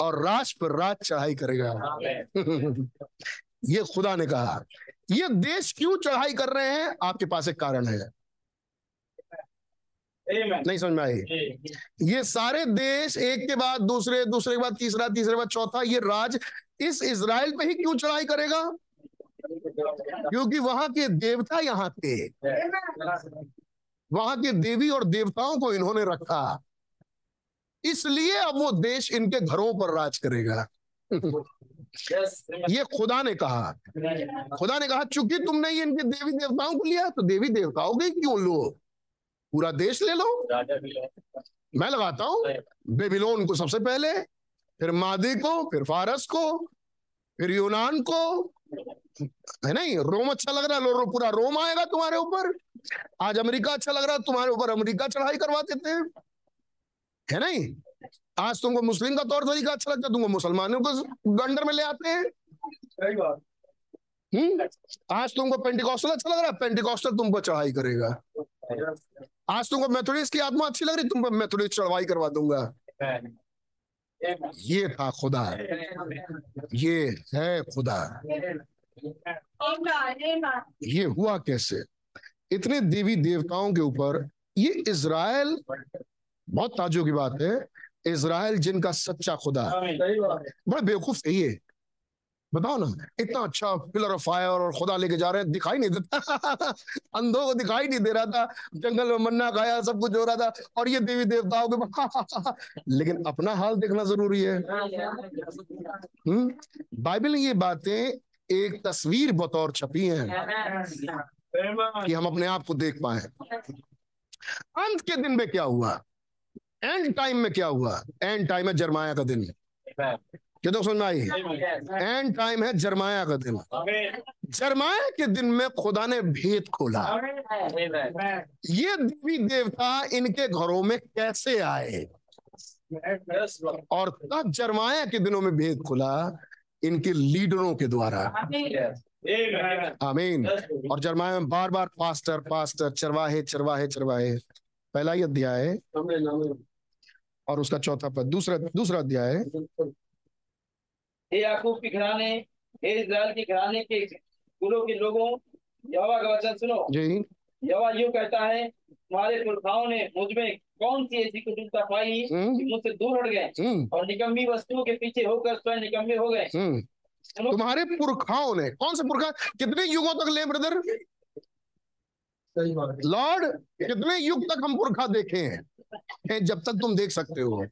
[0.00, 1.98] और राज पर राज चढ़ाई करेगा।
[3.64, 4.64] ये खुदा ने कहा।
[5.10, 6.96] ये देश क्यों चढ़ाई कर रहे हैं?
[7.02, 7.98] आपके पास एक कारण है।
[10.26, 11.22] नहीं समझ में आई?
[12.02, 15.82] ये सारे देश एक के बाद दूसरे दूसरे के बाद तीसरा तीसरे के बाद चौथा
[15.82, 16.38] ये राज
[16.80, 18.62] इस इज़राइल पे ही क्यों चढ़ाई करेगा?
[20.30, 22.28] क्योंकि वहाँ के देवता यहाँ थे।
[24.10, 26.62] वहाँ के देवी और देवताओं को इन्होंने रखा।
[27.84, 30.66] इसलिए अब वो देश इनके घरों पर राज करेगा।
[32.70, 33.72] ये खुदा ने कहा।
[34.56, 38.10] खुदा ने कहा चूँकि तुमने ये इनके देवी देवताओं को लिया तो देवी देवताओं के
[38.10, 38.76] क्यों लो?
[39.52, 40.28] पूरा देश ले लो।
[41.78, 42.44] मैं लगाता हूँ।
[42.90, 44.12] बेबीलोन को सबसे पहले
[44.80, 46.56] फिर मादी को फिर फारस को
[47.38, 48.52] फिर यूनान को।
[49.66, 49.96] है नहीं?
[49.98, 52.52] रोम अच्छा लग रहा है। लो पूरा रोम आएगा तुम्हारे ऊपर।
[53.22, 56.04] आज अमेरिका अच्छा लग रहा है। तुम्हारे ऊपर अमेरिका चढ़ाई करवा देते हैं।
[57.32, 57.74] है नहीं
[58.38, 61.82] आज तुमको मुस्लिम का तौर तरीका अच्छा लगता है तुमको मुसलमानों को अंडर में ले
[61.82, 62.24] आते हैं?
[64.34, 64.68] हम्म?
[65.10, 66.52] आज तुमको पेंटिकॉस्टल अच्छा लग रहा है?
[66.52, 68.22] पेंटिकॉस्टल तुमको चढ़ाई करेगा।
[69.48, 71.08] आज तुमको मेथोडिस्ट की आत्मा अच्छी लग रही?
[71.08, 72.74] तुमको मेथोडिस्ट चढ़ाई करवा दूँगा।
[74.58, 75.44] ये था खुदा।
[76.74, 78.20] ये है खुदा।
[80.82, 81.82] ये हुआ कैसे?
[82.52, 84.28] इतने देवी देवताओं के ऊपर
[84.58, 85.56] ये इज़राइल
[86.50, 87.66] बहुत ताजुब की बात है।
[88.12, 89.62] इसराइल जिनका सच्चा खुदा
[90.68, 91.58] बड़ा बेवकूफ़ सही है
[92.54, 95.90] बताओ ना इतना अच्छा पिलर ऑफ़ फायर और खुदा लेके जा रहे हैं दिखाई नहीं
[95.90, 96.18] देता।
[97.16, 98.44] अंधों को दिखाई नहीं दे रहा था।
[98.74, 101.76] जंगल में मन्ना खाया सब कुछ हो रहा था और ये देवी देवताओं के
[102.88, 104.56] लेकिन अपना हाल देखना ज़रूरी है।
[106.28, 106.50] हम्म
[107.02, 108.18] बाइबल ये बातें
[108.50, 110.26] एक तस्वीर बतौर छपी हैं
[112.06, 113.20] कि हम अपने आप को देख पाए।
[114.78, 116.02] अंत के दिन में क्या हुआ?
[116.84, 118.02] एंड टाइम में क्या हुआ?
[118.22, 119.52] एंड टाइम है जरमाया का दिन।
[120.62, 121.18] क्या तो में आई
[122.02, 123.58] एंड टाइम है जरमाया का दिन।
[124.44, 127.20] जरमाया के दिन में खुदा ने भेद खोला।
[128.70, 132.06] ये देवी देवता इनके घरों में कैसे आए?
[133.90, 136.38] और तब जरमाया के दिनों में भेद खुला
[136.82, 138.20] इनके लीडरों के द्वारा।
[140.02, 140.46] आमीन।
[140.90, 144.36] और जरमाया में बार बार पास्टर पास्टर, चरवाहे चरवाहे चरवाहे।
[144.94, 146.69] पहला ही अध्याय। है
[147.48, 149.44] और उसका चौथा पद दूसरा दूसरा अध्याय है।
[151.32, 152.36] हे याकूब के घराने
[152.84, 155.38] हे इस्राएल के घराने के कुलों के लोगों
[155.90, 157.24] यहोवा का वचन सुनो। जी।
[157.64, 162.64] यहोवा यूँ कहता है तुम्हारे पुरखाओं ने मुझमें कौन सी ऐसी कुटिलता पाई हम्म। कि
[162.64, 163.64] मुझसे दूर हट गए?
[163.64, 166.80] हम्म। और निकम्मी वस्तुओं के पीछे होकर स्वयं निकम्मे हो गए। हम्म।
[167.50, 170.74] तुम्हारे पुरखाओं ने कौन से पुरखा कितने युगों तक ले ब्रदर?
[173.06, 175.69] लॉर्ड कितने युग तक हम पुरखा देखे हैं?
[176.30, 177.66] हैं जब तक तुम देख सकते हो।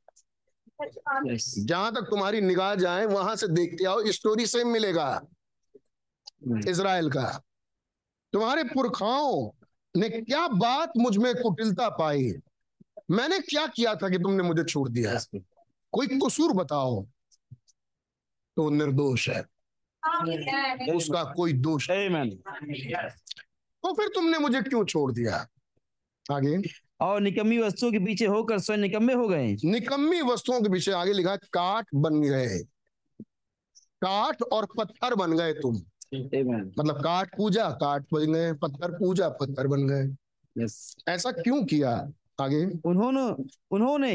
[1.58, 5.20] जहाँ तक तुम्हारी निगाह जाए वहाँ से देखते आओ स्टोरी सेम मिलेगा
[6.68, 7.26] इज़राइल का।
[8.32, 9.50] तुम्हारे पुरखाओं
[9.94, 12.32] ने क्या बात मुझमें कुटिलता पाई?
[13.10, 15.18] मैंने क्या किया था कि तुमने मुझे छोड़ दिया?
[15.92, 17.02] कोई कसूर बताओ।
[18.56, 19.40] तो निर्दोष है।
[20.94, 22.30] उसका कोई दोष आमीन
[23.84, 25.46] तो फिर तुमने मुझे क्यों छोड़ दिया?
[26.32, 26.56] आगे।
[27.00, 31.12] और निकम्मी वस्तुओं के पीछे होकर स्वयं निकम्मे हो गए। निकम्मी वस्तुओं के पीछे आगे
[31.12, 32.58] लिखा काठ बन गए।
[34.02, 35.76] काठ और पत्थर बन गए तुम।
[36.14, 41.90] मतलब काठ पूजा काठ बन गए पत्थर पूजा पत्थर बन गए। यस ऐसा क्यों किया
[42.40, 42.64] आगे?
[42.84, 43.22] उन्होंने
[43.70, 44.12] उन्होंने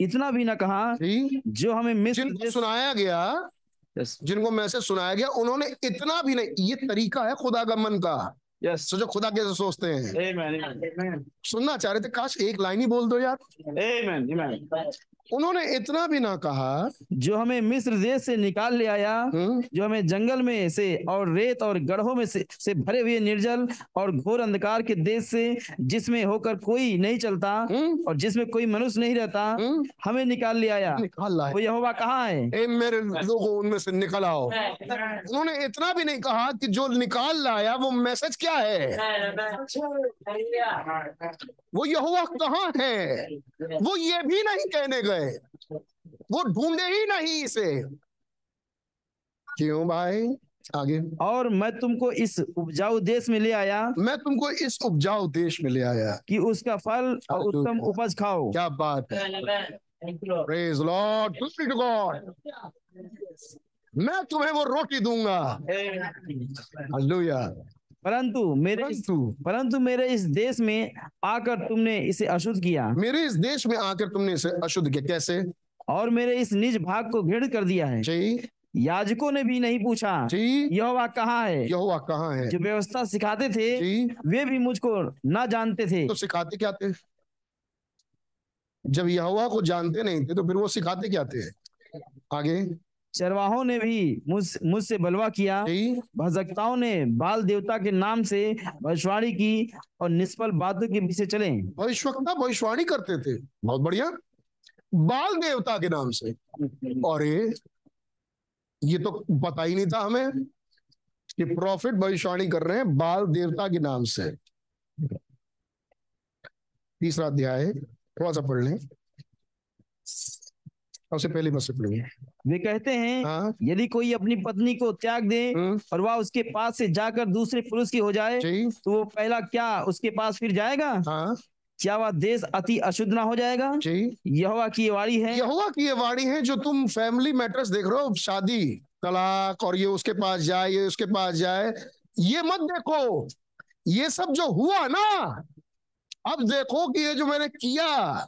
[0.00, 3.50] इतना भी ना कहा जी। जो हमें मिस्र जिनको देश सुनाया गया
[3.98, 8.16] जिनको मैसेज सुनाया गया उन्होंने इतना भी नहीं ये तरीका है खुदा का मन का।
[8.64, 12.86] यस सोचो खुदा कैसे सोचते हैं। आमीन सुनना चाह रहे थे काश एक लाइन ही
[12.86, 14.40] बोल दो यार। Amen.
[14.40, 14.90] आमीन
[15.32, 19.84] उन्होंने इतना भी ना कहा। जो हमें मिस्र देश से निकाल ले आया हम्म, जो
[19.84, 23.66] हमें जंगल में से और रेत और गढ़ों में से, से भरे हुए निर्जल
[23.96, 25.44] और घोर अंधकार के देश से
[25.80, 30.56] जिसमें होकर कोई नहीं चलता हम्म, और जिसमें कोई मनुष्य नहीं रहता हम्म, हमें निकाल
[30.56, 32.48] ले आया। निकाल वो यहोवा कहाँ है?
[32.62, 37.42] ए मेरे लोगों उनमें से निकल आओ। उन्होंने इतना भी नहीं कहा कि जो निकाल
[37.42, 38.86] लाया वो मैसेज क्या है?
[41.74, 43.26] वो यहोवा कहाँ है?
[43.62, 45.15] वो ये भी नहीं कहने गए।
[46.32, 47.82] वो ढूंढे ही नहीं इसे।
[49.58, 50.28] क्यों भाई?
[50.76, 55.62] आगे। और मैं तुमको इस उपजाऊ देश में ले आया। मैं तुमको इस उपजाऊ देश
[55.62, 61.36] में ले आया। कि उसका फल और उत्तम उपज खाओ। क्या बात है। प्रेज लॉर्ड
[61.40, 62.34] टू गॉड
[63.96, 65.40] मैं तुम्हें वो रोटी दूँगा।
[66.82, 67.54] हालेलुया
[68.06, 70.92] परंतु मेरे परंतु परंतु मेरे इस देश में
[71.24, 75.44] आकर तुमने इसे अशुद्ध किया। मेरे इस देश में आकर तुमने इसे अशुद्ध किया। कैसे?
[75.88, 79.78] और मेरे इस निज भाग को घृण कर दिया है। जी। याजकों ने भी नहीं
[79.84, 81.68] पूछा जी। यहोवा कहाँ है?
[81.70, 82.48] यहोवा कहाँ है?
[82.48, 86.92] जो व्यवस्था सिखाते थे जी। वे भी मुझको ना जानते थे। तो सिखाते क्या थे?
[88.86, 91.48] जब यहोवा को जानते नहीं थे तो फिर वो सिखाते क्या थे?
[92.32, 92.85] आगे।
[93.16, 95.62] चरवाहों ने भी मुझ मुझसे बलवा किया।
[96.16, 98.40] भजकताओं ने बाल देवता के नाम से
[98.82, 104.10] भविष्यवाणी की और निष्फल बातों के पीछे चले। भविष्यवक्ता भविष्यवाणी करते थे। बहुत बढ़िया।
[104.94, 106.34] बाल देवता के नाम से।
[107.04, 107.52] और ये
[108.82, 110.44] ये तो पता ही नहीं था हमें
[111.36, 114.30] कि प्रॉफिट भविष्यवाणी कर रहे हैं बाल देवता के नाम से।
[117.00, 117.72] तीसरा अध्याय
[118.20, 118.78] थोड़ा सा पढ़ लें।
[120.06, 122.02] सबसे पहले बस से पढ़ेंगे
[122.46, 126.42] वे कहते हैं हाँ। यदि कोई अपनी पत्नी को त्याग दे हम्म, और वह उसके
[126.42, 128.38] पास से जाकर दूसरे पुरुष की हो जाए
[128.84, 130.90] तो वो पहला क्या उसके पास फिर जाएगा?
[131.08, 131.36] हाँ।
[131.78, 133.72] क्या वह देश अति अशुद्ध ना हो जाएगा?
[133.76, 137.68] जी। यहोवा की ये वाणी है। यहोवा की ये वाणी है जो तुम फैमिली मैटर्स
[137.68, 138.64] देख रहे हो शादी
[139.02, 141.72] तलाक और ये उसके पास जाए ये उसके पास जाए
[142.18, 143.28] ये मत देखो।
[143.88, 145.44] ये सब जो हुआ ना
[146.26, 148.26] अब देखो कि ये जो मैंने किया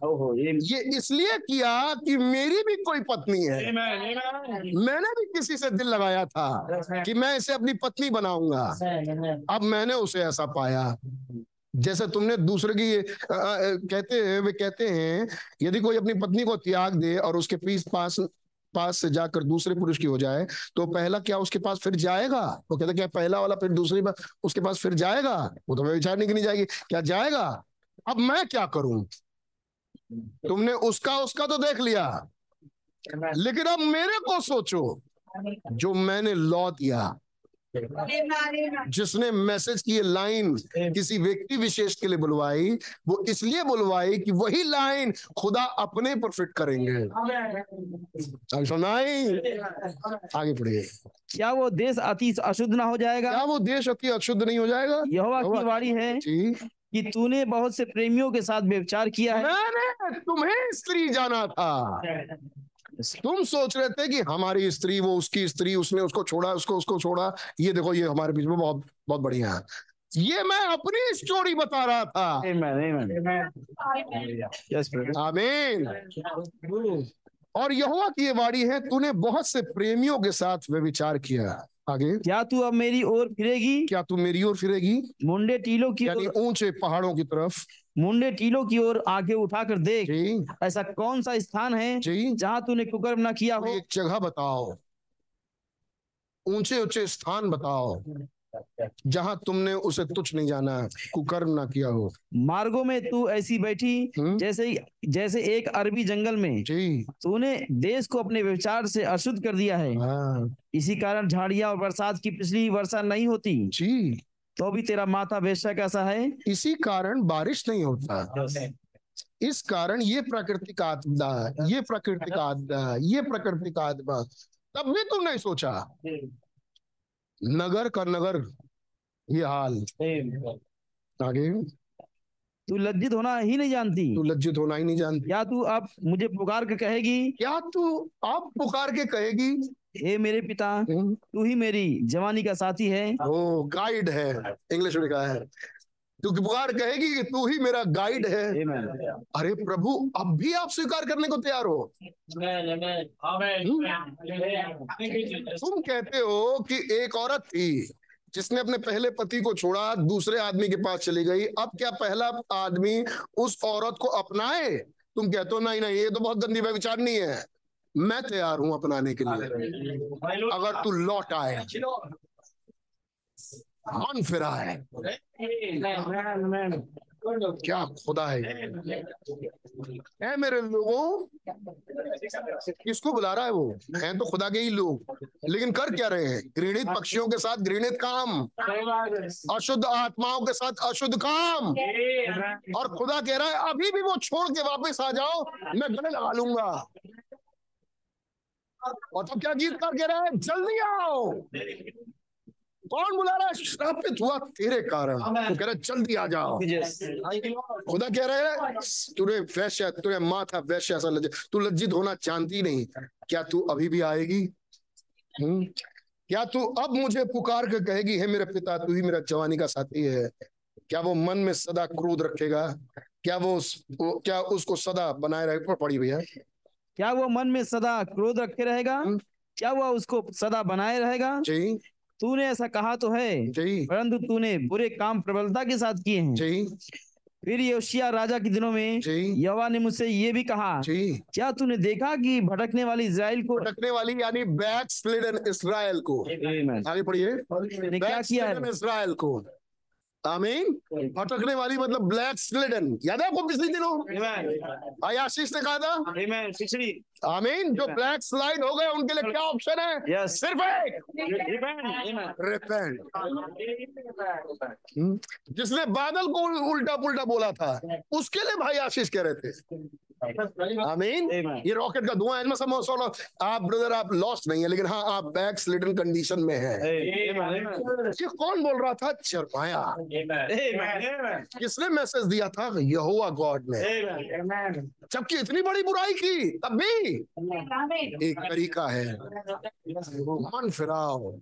[0.63, 3.67] ये इसलिए किया कि मेरी भी कोई पत्नी है।
[4.87, 6.67] मैंने भी किसी से दिल लगाया था
[7.03, 8.73] कि मैं इसे अपनी पत्नी बनाऊँगा।
[9.55, 10.97] अब मैंने उसे ऐसा पाया।
[11.77, 15.29] जैसे तुमने दूसरे की अ, अ, कहते हैं वे कहते हैं
[15.63, 18.17] यदि कोई अपनी पत्नी को त्याग दे और उसके पीस पास
[18.75, 20.47] पास से जाकर दूसरे पुरुष की हो जाए
[20.77, 22.63] तो पहला क्या उसके पास फिर जाएगा?
[22.71, 25.55] वो कहते क्या पहला वाला फिर दूसरी बार उसके पास फिर जाएगा?
[25.69, 27.65] वो तो विचारने की नहीं जाएगी। क्या जाएगा?
[28.07, 29.07] अब मैं क्या करूँ?
[30.49, 32.31] तुमने उसका उसका तो देख लिया।
[33.37, 35.01] लेकिन अब मेरे को सोचो
[35.73, 37.19] जो मैंने लॉ दिया
[38.89, 42.71] जिसने मैसेज की लाइन किसी व्यक्ति विशेष के लिए बुलवाई
[43.09, 46.97] वो इसलिए बुलवाई कि वही लाइन खुदा अपने पर फिट करेंगे।
[50.39, 50.83] आगे पढ़िए।
[51.29, 53.31] क्या वो देश अति अशुद्ध ना हो जाएगा?
[53.31, 55.03] क्या वो देश अति अशुद्ध नहीं हो जाएगा?
[55.09, 56.55] यहोवा की वाणी है। जी।
[56.93, 62.01] कि तूने बहुत से प्रेमियों के साथ व्यभिचार किया है। मैंने तुम्हें स्त्री जाना था।
[63.03, 66.99] तुम सोच रहे थे कि हमारी स्त्री वो उसकी स्त्री उसने उसको छोड़ा उसको उसको
[66.99, 69.63] छोड़ा। ये देखो ये हमारे बीच में बहुत बहुत बढ़िया है।
[70.17, 72.41] ये मैं अपनी स्टोरी बता रहा था.
[75.19, 75.87] आमीन।
[77.55, 82.19] और यहोवा की ये वाणी है तूने बहुत से प्रेमियों के साथ व्यभिचार किया आगे।
[82.19, 83.87] क्या तू अब मेरी ओर फिरेगी?
[83.87, 85.03] क्या तू मेरी ओर फिरेगी?
[85.25, 87.65] मुंडे टीलों की यानी ऊँचे पहाड़ों की तरफ़।
[87.99, 90.11] मुंडे टीलों की ओर आगे उठाकर देख।
[90.63, 93.67] ऐसा कौन सा स्थान है जहाँ तूने कुकर्म ना किया हो?
[93.67, 94.75] एक जगह बताओ।
[96.47, 98.03] ऊँचे ऊँचे स्थान बताओ।
[99.07, 104.13] जहाँ तुमने उसे तुच्छ नहीं जाना कुकर्म ना किया हो। मार्गों में तू ऐसी बैठी
[104.19, 104.39] हम्म?
[104.39, 106.65] जैसे जैसे एक अरबी जंगल में
[107.23, 111.77] तूने देश को अपने व्यवचार से अशुद्ध कर दिया है। हाँ। इसी कारण झाड़ियाँ और
[111.77, 114.21] बरसात की पिछली वर्षा नहीं होती। जी।
[114.57, 118.47] तो भी तेरा माथा वेश्या कैसा है। इसी कारण बारिश नहीं होता।
[119.43, 124.23] इस कारण ये प्राकृतिक आपदा ये प्राकृतिक आपदा ये प्राकृतिक आपदा
[124.75, 125.97] तब भी तुम नहीं सोचा
[127.45, 128.55] नगर का नगर
[129.31, 129.85] ये हाल।
[131.23, 131.63] आगे।
[132.69, 135.89] तू लज्जित होना ही नहीं जानती। तू लज्जित होना ही नहीं जानती। क्या तू आप
[136.05, 137.31] मुझे पुकार के कहेगी?
[137.31, 139.75] क्या तू आप पुकार के कहेगी?
[139.97, 144.97] हे मेरे पिता हम्म, तू ही मेरी जवानी का साथी है। ओ गाइड है। इंग्लिश
[144.97, 145.47] में लिखा है।
[146.23, 148.47] तू पुकार कहेगी कि तू ही मेरा गाइड है।
[149.37, 151.93] अरे प्रभु अब भी आप स्वीकार करने को तैयार हो।
[155.61, 157.69] तुम कहते हो कि एक औरत थी
[158.35, 162.31] जिसने अपने पहले पति को छोड़ा दूसरे आदमी के पास चली गई। अब क्या पहला
[162.53, 163.05] आदमी
[163.37, 164.77] उस औरत को अपनाए?
[165.17, 167.45] तुम कहते हो नहीं नहीं ये तो बहुत गंदी विचार नहीं है।
[167.95, 169.47] मैं तैयार हूँ अपनाने के लिए।
[170.51, 171.65] अगर तू लौट आए
[173.89, 174.87] मन फिरा है?
[177.25, 178.41] क्या खुदा है
[180.23, 181.27] है मेरे लोगों?
[182.73, 183.75] किसको बुला रहा है वो?
[183.97, 185.17] हैं तो खुदा के ही लोग।
[185.49, 186.41] लेकिन कर क्या रहे हैं?
[186.57, 188.49] घृणित पक्षियों के साथ घृणित काम,
[189.55, 191.69] अशुद्ध आत्माओं के साथ अशुद्ध काम।
[192.77, 195.45] और खुदा कह रहा है, अभी भी वो छोड़ के वापस आ जाओ,
[195.75, 196.87] मैं गले लगा लूँगा।
[199.15, 201.33] और तब क्या गीत कर कह रहा है, जल्दी आओ।
[202.91, 203.55] कौन बुला रहा है?
[203.55, 206.59] श्रापित हुआ तेरे कारण। वो कह रहा है जल्दी आ जाओ।
[207.91, 208.75] खुदा कह रहा है
[209.17, 212.87] तूने वैश्य तूने माथा वैश्य ऐसा लज्जित तू लज्जित होना जानती नहीं।
[213.29, 214.49] क्या तू अभी भी आएगी?
[215.43, 215.65] हम्म?
[216.29, 219.67] क्या तू अब मुझे पुकार कर कहेगी है मेरे पिता तू ही मेरा जवानी का
[219.67, 220.31] साथी है।
[220.89, 222.79] क्या वो मन में सदा क्रोध रखेगा?
[223.25, 226.21] क्या वो, उस, वो क्या उसको सदा बनाए रहे पड़ी भैया।
[226.97, 228.97] क्या वो मन में सदा क्रोध रखे रहेगा?
[228.97, 229.21] हम्म।
[229.57, 231.41] क्या वह उसको सदा बनाए रहेगा?
[231.41, 231.79] जी।
[232.21, 233.31] तूने ऐसा कहा तो है
[233.87, 236.65] परंतु तूने बुरे काम प्रबलता के साथ किए हैं।
[237.45, 239.01] फिर योशिया राजा के दिनों में
[239.39, 243.91] यवा ने मुझसे ये भी कहा क्या तूने देखा कि भटकने वाली इसराइल को भटकने
[243.91, 246.21] वाली यानी बैक स्लिडन इसराइल को
[246.91, 247.37] आगे पढ़िए।
[247.99, 248.69] क्या किया है?
[248.71, 249.39] इसराइल को।
[250.29, 250.73] आमीन।
[251.15, 253.93] भटकने वाली मतलब ब्लैक स्लेडन। याद है आपको पिछले दिनों?
[255.09, 255.93] आई आशीष ने कहा था?
[257.27, 260.27] आमीन जो ब्लैक स्लाइड हो गए उनके लिए क्या ऑप्शन है?
[260.29, 260.95] सिर्फ़ एक।
[262.41, 263.01] रिपेंट
[265.51, 266.41] जिसने बादल को
[266.71, 267.81] उल्टा पुल्टा बोला था
[268.13, 269.51] उसके लिए भाई आशीष कह रहे थे।
[270.25, 271.31] आमीन?
[271.67, 273.13] ये रॉकेट का धुआँ है सब सोलो
[273.43, 276.97] आप ब्रदर आप लॉस्ट नहीं है लेकिन हाँ आप बैक स्लिडन कंडीशन में है।
[278.11, 279.13] ये कौन बोल रहा था?
[279.13, 279.97] चरमाया।
[281.59, 282.71] किसने मैसेज दिया था?
[282.79, 284.01] यहोवा गॉड ने।
[285.13, 287.15] जबकि इतनी बड़ी बुराई की तब भी।
[288.31, 289.13] एक तरीका है।
[290.29, 291.33] मन फिराओ।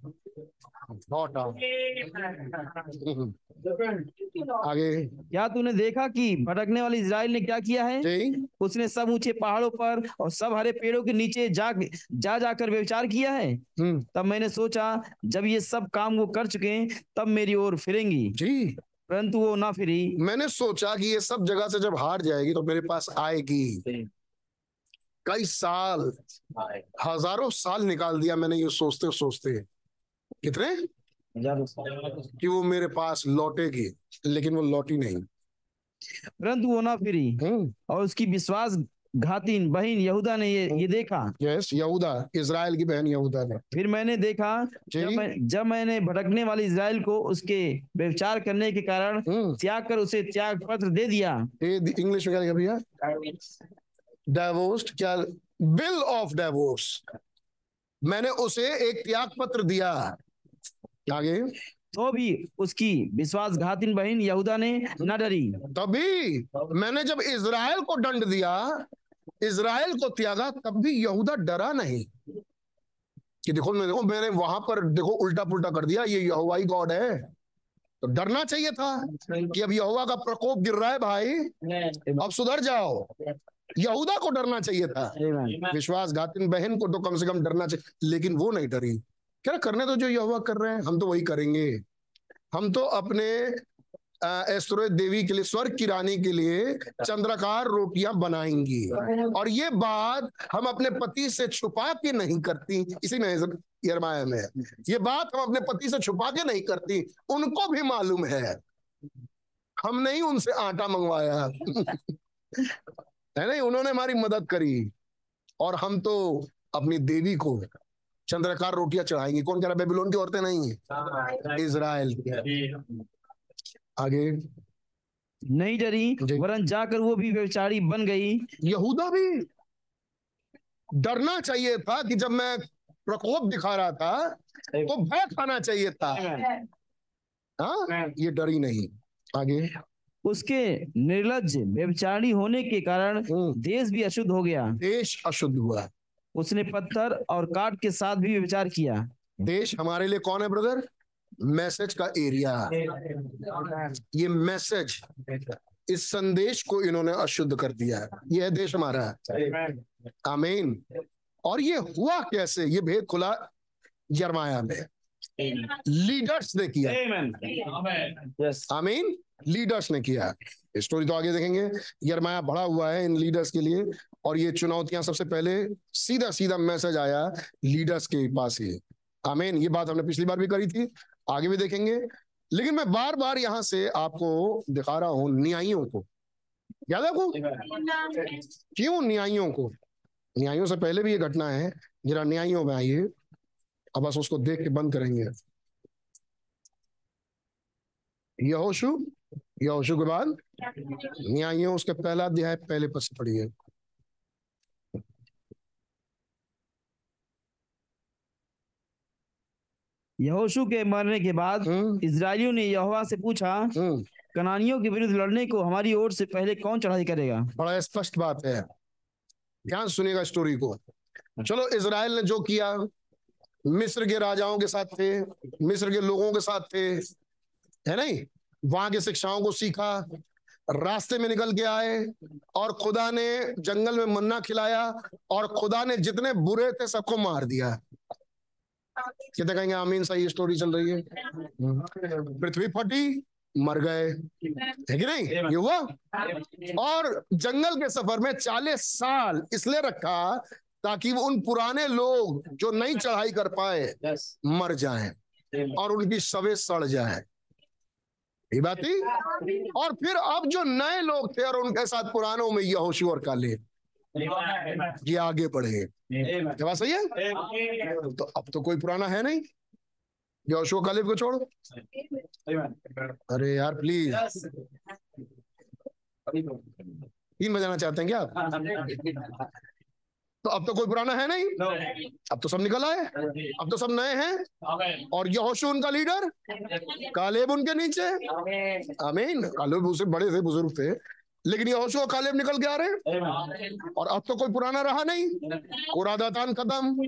[4.67, 8.01] आगे। क्या तूने देखा कि भटकने वाली इज़राइल ने क्या किया है?
[8.03, 11.73] जी। उसने सब ऊँचे पहाड़ों पर और सब हरे पेड़ों के नीचे जा
[12.13, 16.47] जा जाकर व्यविचार किया है। हम्म। तब मैंने सोचा जब ये सब काम वो कर
[16.47, 18.77] चुके हैं तब मेरी ओर फिरेंगी। जी।
[19.09, 22.63] परंतु वो ना फिरी। मैंने सोचा कि ये सब जगह से जब हार जाएगी तो
[22.63, 23.81] मेरे पास आएगी।
[25.27, 26.13] कई साल
[27.07, 29.51] हज़ारों साल निकाल दिया मैंने ये सोचते सोचते
[30.43, 30.77] कितने?
[32.41, 33.97] कि वो मेरे पास लौटेगी
[34.27, 35.23] लेकिन वो लौटी नहीं।
[36.29, 38.77] परंतु वो ना फिरी हम्म। और उसकी विश्वास
[39.17, 41.33] घातीन बहन यहूदा ने ये ये देखा?
[41.43, 46.45] यस यहूदा इज़राइल की बहन यहूदा ने। फिर मैंने देखा जब, मैं, जब मैंने भटकने
[46.45, 51.07] वाले इज़राइल को उसके व्यवचार करने के कारण हम्म। त्याग कर उसे त्याग पत्र दे
[51.07, 52.81] दिया इंग्लिश में क्या लिखा भैया?
[54.29, 55.17] डाइवोर्स्ड क्या?
[55.63, 57.03] बिल ऑफ़ डाइवोर्स
[58.05, 60.17] मैंने उसे एक त्याग पत्र दिया।
[61.13, 61.41] आगे
[61.95, 64.71] तो भी उसकी विश्वासघातीन बहन यहूदा ने
[65.01, 66.39] न डरी। तभी
[66.73, 68.53] मैंने जब इज़राइल को दंड दिया
[69.43, 72.05] इज़राइल को त्यागा तब भी यहूदा डरा नहीं।
[73.45, 76.93] कि देखो मैं देखो मैंने वहाँ पर देखो उल्टा पुल्टा कर दिया ये यहोवाई गॉड
[76.93, 77.19] है।
[78.03, 78.91] तो डरना चाहिए था
[79.31, 81.35] कि अब यहोवा का प्रकोप गिर रहा है भाई।
[82.23, 83.07] अब सुधर जाओ।
[83.79, 85.13] यहूदा को डरना चाहिए था।
[85.75, 88.99] विश्वासघातीन बहन को तो कम से कम डरना चाहिए लेकिन वो नहीं डरी।
[89.45, 90.83] क्या करने तो जो यहोवा कर रहे हैं?
[90.83, 91.81] हम तो वही करेंगे।
[92.55, 93.55] हम तो अपने
[94.25, 98.91] ऐश्वर्य देवी के लिए, स्वर्ग की रानी के लिए चंद्रकार रोटियाँ बनाएँगी।
[99.39, 103.43] और ये बात हम अपने पति से छुपा के नहीं करती। इसी में
[103.85, 104.43] यरमाया में
[104.89, 108.57] ये बात हम अपने पति से छुपा के नहीं करती। उनको भी मालूम है।
[109.83, 111.45] हम नहीं उनसे आटा मंगवाया।
[113.39, 113.61] है नहीं?
[113.61, 114.91] उन्होंने हमारी मदद करी।
[115.61, 117.63] और हम तो अपनी देवी को
[118.29, 121.65] चंद्रकार रोटियाँ चढ़ाएँगी। कौन कह रहा बेबीलोन की औरतें नहीं है?
[121.65, 122.73] इज़राइल की।
[123.99, 124.31] आगे।
[125.41, 128.33] नहीं डरी वरन जाकर वो भी व्यवचारी बन गई।
[128.65, 129.47] यहूदा भी
[130.95, 132.57] डरना चाहिए था कि जब मैं
[133.07, 134.29] प्रकोप दिखा रहा था
[134.75, 136.13] तो भय खाना चाहिए था।
[137.59, 138.87] हाँ ये डरी नहीं।
[139.37, 139.69] आगे।
[140.25, 140.61] उसके
[141.01, 145.89] निर्लज व्यवचारी होने के कारण हम्म, देश भी अशुद्ध हो गया। देश अशुद्ध हुआ।
[146.37, 149.09] उसने पत्थर और काट के साथ भी विचार किया।
[149.41, 150.83] देश हमारे लिए कौन है ब्रदर
[151.43, 152.71] मैसेज का एरिया
[154.17, 155.01] ये मैसेज
[155.91, 159.05] इस संदेश को इन्होंने अशुद्ध कर दिया है। ये है देश हमारा।
[160.29, 160.83] आमीन
[161.45, 162.65] और ये हुआ कैसे?
[162.65, 163.35] ये भेद खुला
[164.13, 164.85] जरमाया में।
[165.89, 166.93] लीडर्स ने किया।
[168.73, 169.17] आमीन
[169.49, 170.35] लीडर्स ने किया।
[170.79, 171.71] स्टोरी तो आगे देखेंगे।
[172.05, 173.85] यरमाया बढ़ा हुआ है इन लीडर्स के लिए
[174.25, 177.33] और ये चुनौतियाँ सबसे पहले सीधा सीधा मैसेज आया
[177.65, 178.81] लीडर्स के पास ही।
[179.27, 180.89] आमीन ये बात हमने पिछली बार भी करी थी।
[181.31, 182.01] आगे भी देखेंगे।
[182.53, 186.07] लेकिन मैं बार बार यहाँ से आपको दिखा रहा हूँ न्यायियों को।
[186.91, 187.33] याद है आपको?
[188.77, 189.73] क्यों न्यायियों को?
[190.39, 191.73] न्यायियों से पहले भी ये घटना है।
[192.07, 193.09] जरा न्यायियों में आइए।
[193.97, 195.27] अब बस उसको देख के बंद करेंगे।
[198.43, 199.07] यहोशु
[199.63, 200.37] यहोशु के बाद
[201.21, 203.49] न्यायियों उसके पहला अध्याय पहले पद से पढ़िए।
[210.21, 214.05] यहोशू के मरने के बाद हम्म। इजरायलियों ने यहोवा से पूछा हम्म।
[214.35, 217.41] कनानियों के विरुद्ध लड़ने को हमारी ओर से पहले कौन चढ़ाई करेगा?
[217.57, 218.63] बड़ा स्पष्ट बात है।
[219.67, 220.77] ध्यान सुनेगा स्टोरी को।
[221.47, 222.77] चलो इसराइल ने जो किया
[223.67, 225.21] मिस्र के राजाओं के साथ थे
[225.67, 226.87] मिस्र के लोगों के साथ थे
[227.91, 228.25] है नहीं?
[228.65, 229.99] वहाँ की शिक्षाओं को सीखा
[230.71, 232.07] रास्ते में निकल के आए
[232.55, 237.45] और खुदा ने जंगल में मन्ना खिलाया और खुदा ने जितने बुरे थे सबको मार
[237.45, 237.71] दिया।
[238.99, 240.05] कितने कहेंगे आमीन?
[240.05, 241.03] सही स्टोरी चल रही है।
[242.41, 243.23] पृथ्वी फटी
[243.55, 244.09] मर गए।
[244.91, 245.25] है कि नहीं?
[245.29, 245.79] ये हुआ?
[246.79, 250.45] और जंगल के सफ़र में चालीस साल इसलिए रखा
[250.87, 253.95] ताकि वो उन पुराने लोग जो नहीं चढ़ाई कर पाए
[254.47, 255.11] मर जाएँ
[255.79, 257.23] और उनकी शवे सड़ जाए।
[258.53, 259.01] ये बात थी?
[259.77, 263.49] और फिर अब जो नए लोग थे और उनके साथ पुरानों में यहोशू और काले
[265.07, 265.85] ये आगे बढ़े।
[266.45, 267.05] बात सही है?
[268.13, 269.41] तो अब तो कोई पुराना है नहीं।
[270.47, 271.39] यहोशू कालेब को छोड़ो।
[273.35, 274.15] अरे यार प्लीज़
[277.41, 278.31] तीन बजाना चाहते हैं क्या आप?
[280.47, 281.45] तो अब तो कोई पुराना है नहीं।
[282.33, 283.05] अब तो सब निकल आए।
[283.61, 286.29] अब तो सब नए हैं। और यहोशू उनका लीडर?
[287.15, 288.07] कालेब उनके नीचे?
[289.07, 291.16] आमीन। कालेब उसे बड़े थे बुज़ुर्ग थे।
[291.47, 293.19] लेकिन यहोशू और कालेब निकल के आ रहे
[293.97, 295.29] और अब तो कोई पुराना रहा नहीं।
[295.95, 297.03] कुरादातान खत्म।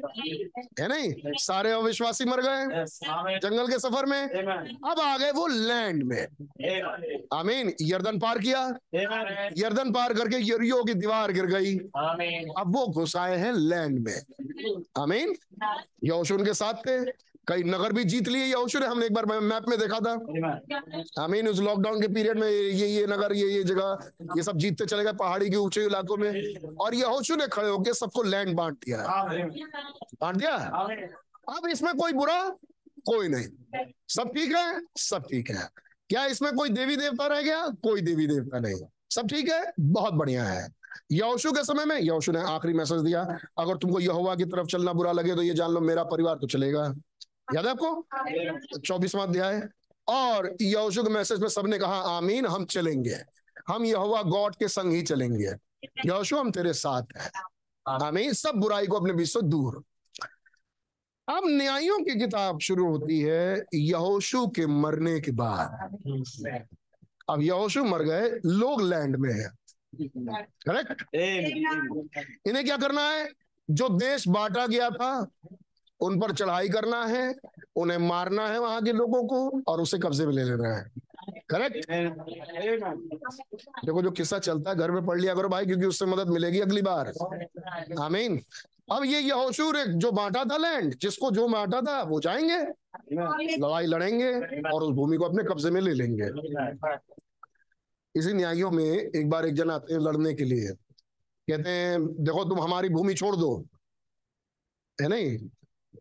[0.81, 1.15] है नहीं?
[1.39, 2.85] सारे अविश्वासी मर गए।
[3.39, 4.23] जंगल के सफ़र में।
[4.91, 6.23] अब आ गए वो लैंड में।
[7.35, 8.67] आमीन। यर्दन पार किया।
[9.59, 11.77] यर्दन पार करके यरियो की दीवार गिर गई।
[12.59, 14.23] अब वो घुस आए हैं लैंड में।
[14.99, 15.35] आमीन।
[16.05, 19.69] यहोशू उनके साथ थे। कई नगर भी जीत लिए यहोशू ने हमने एक बार मैप
[19.69, 20.13] में देखा था।
[21.23, 24.87] आमीन उस लॉकडाउन के पीरियड में ये ये नगर ये ये जगह ये सब जीतते
[24.87, 26.29] चले गए पहाड़ी के ऊँचे इलाकों में।
[26.77, 28.99] और ये यहोशू ने खड़े होकर सबको लैंड बांट दिया
[30.21, 30.55] बांट दिया
[31.49, 32.41] अब इसमें कोई बुरा
[33.07, 34.81] कोई नहीं। सब ठीक है?
[34.99, 35.69] सब ठीक है।
[36.11, 37.67] क्या इसमें कोई देवी देवता रह गया?
[37.83, 39.73] कोई देवी देवता नहीं। सब ठीक है?
[39.81, 40.67] बहुत बढ़िया है।
[41.13, 43.21] यहोशू के समय में यहोशू ने आखिरी मैसेज दिया
[43.59, 46.47] अगर तुमको यहोवा की तरफ़ चलना बुरा लगे तो ये जान लो मेरा परिवार तो
[46.47, 46.89] चलेगा।
[47.55, 48.07] याद है आपको?
[48.79, 49.69] चौबीसवा अध्याय।
[50.09, 53.17] और यहोशू के मैसेज में सबने कहा आमीन हम चलेंगे।
[53.69, 55.53] हम यहोवा गॉड के संग ही चलेंगे।
[56.07, 57.31] यहोशू हम तेरे साथ हैं।
[57.89, 59.83] आमीन। सब बुराई को अपने बीच से दूर।
[61.29, 65.99] अब न्यायों की किताब शुरू होती है यहोशु के मरने के बाद।
[67.31, 69.51] अब यहोशू मर गए लोग लैंड में है।
[70.69, 71.05] करेक्ट
[72.49, 73.29] इन्हें क्या करना है?
[73.71, 75.27] जो देश बांटा गया था
[76.01, 77.35] उन पर चढ़ाई करना है,
[77.77, 80.91] उन्हें मारना है वहाँ के लोगों को और उसे कब्जे में ले लेना है।
[81.51, 81.91] करेक्ट
[83.87, 86.61] देखो, जो किस्सा चलता है, घर में पढ़ लिया करो भाई, क्योंकि उससे मदद मिलेगी
[86.61, 87.13] अगली बार।
[88.01, 88.43] आमीन।
[88.93, 92.59] अब ये यहोशू ने जो बांटा था लैंड जिसको जो बांटा था, वो जाएँगे,
[93.57, 94.33] लड़ाई लड़ेंगे
[94.69, 96.27] और उस भूमि को अपने कब्जे में ले लेंगे।
[98.17, 100.69] इसी न्यायियों में एक बार एक जन आते हैं लड़ने के लिए।
[101.49, 103.65] कहते हैं, देखो, तुम हमारी भूमि छोड़ दो।
[105.01, 105.39] है नहीं?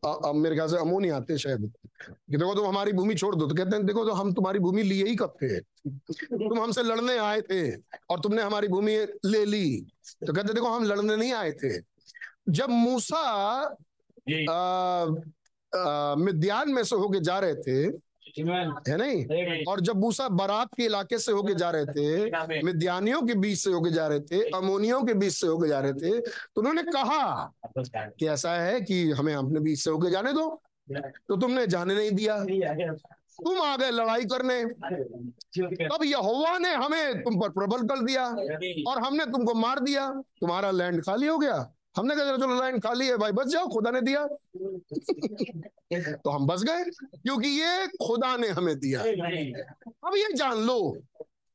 [0.06, 3.48] अब मेरे ख्याल से अमो नहीं आते शायद। कि देखो तुम हमारी भूमि छोड़ दो
[3.48, 7.18] तो कहते हैं देखो तो हम तुम्हारी भूमि लिए ही कब थे तुम हमसे लड़ने
[7.18, 7.62] आए थे
[8.10, 8.96] और तुमने हमारी भूमि
[9.26, 9.82] ले ली।
[10.28, 11.78] तो कहते देखो हम लड़ने नहीं आए थे।
[12.50, 13.76] जब मूसा
[16.18, 17.90] मिद्यान में से होके जा रहे थे
[18.90, 19.66] है नहीं?
[19.66, 23.72] और जब मूसा बारात के इलाके से होके जा रहे थे मिद्यानियों के बीच से
[23.72, 27.54] होके जा रहे थे अमोनियों के बीच से होके जा रहे थे तो उन्होंने कहा
[27.80, 30.62] कि ऐसा है कि हमें अपने बीच से होके जाने दो।
[31.28, 32.44] तो तुमने जाने नहीं दिया।
[33.44, 34.64] तुम आ गए लड़ाई करने।
[35.88, 38.26] तब यहोवा ने हमें तुम पर प्रबल कर दिया
[38.92, 40.10] और हमने तुमको मार दिया।
[40.42, 43.92] तुम्हारा लैंड खाली हो गया। हमने कहा चलो लैंड खाली है भाई बच जाओ खुदा
[43.92, 44.28] ने दिया।
[46.16, 46.84] तो हम बच गए
[47.18, 49.02] क्योंकि ये खुदा ने हमें दिया।
[50.08, 51.02] अब ये जान लो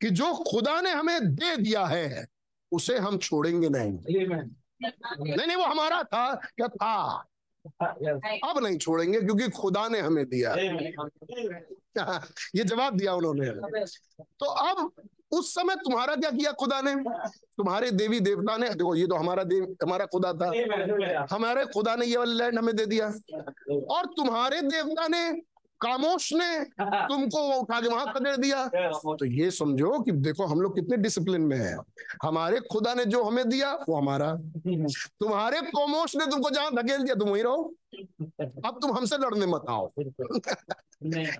[0.00, 2.26] कि जो खुदा ने हमें दे दिया है
[2.72, 7.24] उसे हम छोड़ेंगे नहीं। नहीं नहीं वो हमारा था क्या था?
[8.44, 10.54] अब नहीं छोड़ेंगे क्योंकि खुदा ने हमें दिया।
[12.56, 13.50] ये जवाब दिया उन्होंने।
[14.22, 14.92] तो अब
[15.32, 16.94] उस समय तुम्हारा क्या किया खुदा ने?
[17.56, 18.68] तुम्हारे देवी देवता ने?
[18.68, 20.52] देखो ये तो हमारा देव हमारा खुदा था।
[21.34, 23.06] हमारे खुदा ने ये वाला लैंड हमें दे दिया।
[23.90, 25.42] और तुम्हारे देवता ने
[25.80, 28.66] कामोश ने तुमको उठा के वहाँ खदेड़ दिया।
[29.16, 31.76] तो ये समझो कि देखो हम लोग कितने डिसिप्लिन में है।
[32.22, 34.34] हमारे खुदा ने जो हमें दिया वो हमारा।
[35.20, 37.74] तुम्हारे कामोश ने तुमको जहाँ धकेल दिया तुम वही रहो।
[38.40, 39.92] अब तुम हमसे लड़ने मत आओ।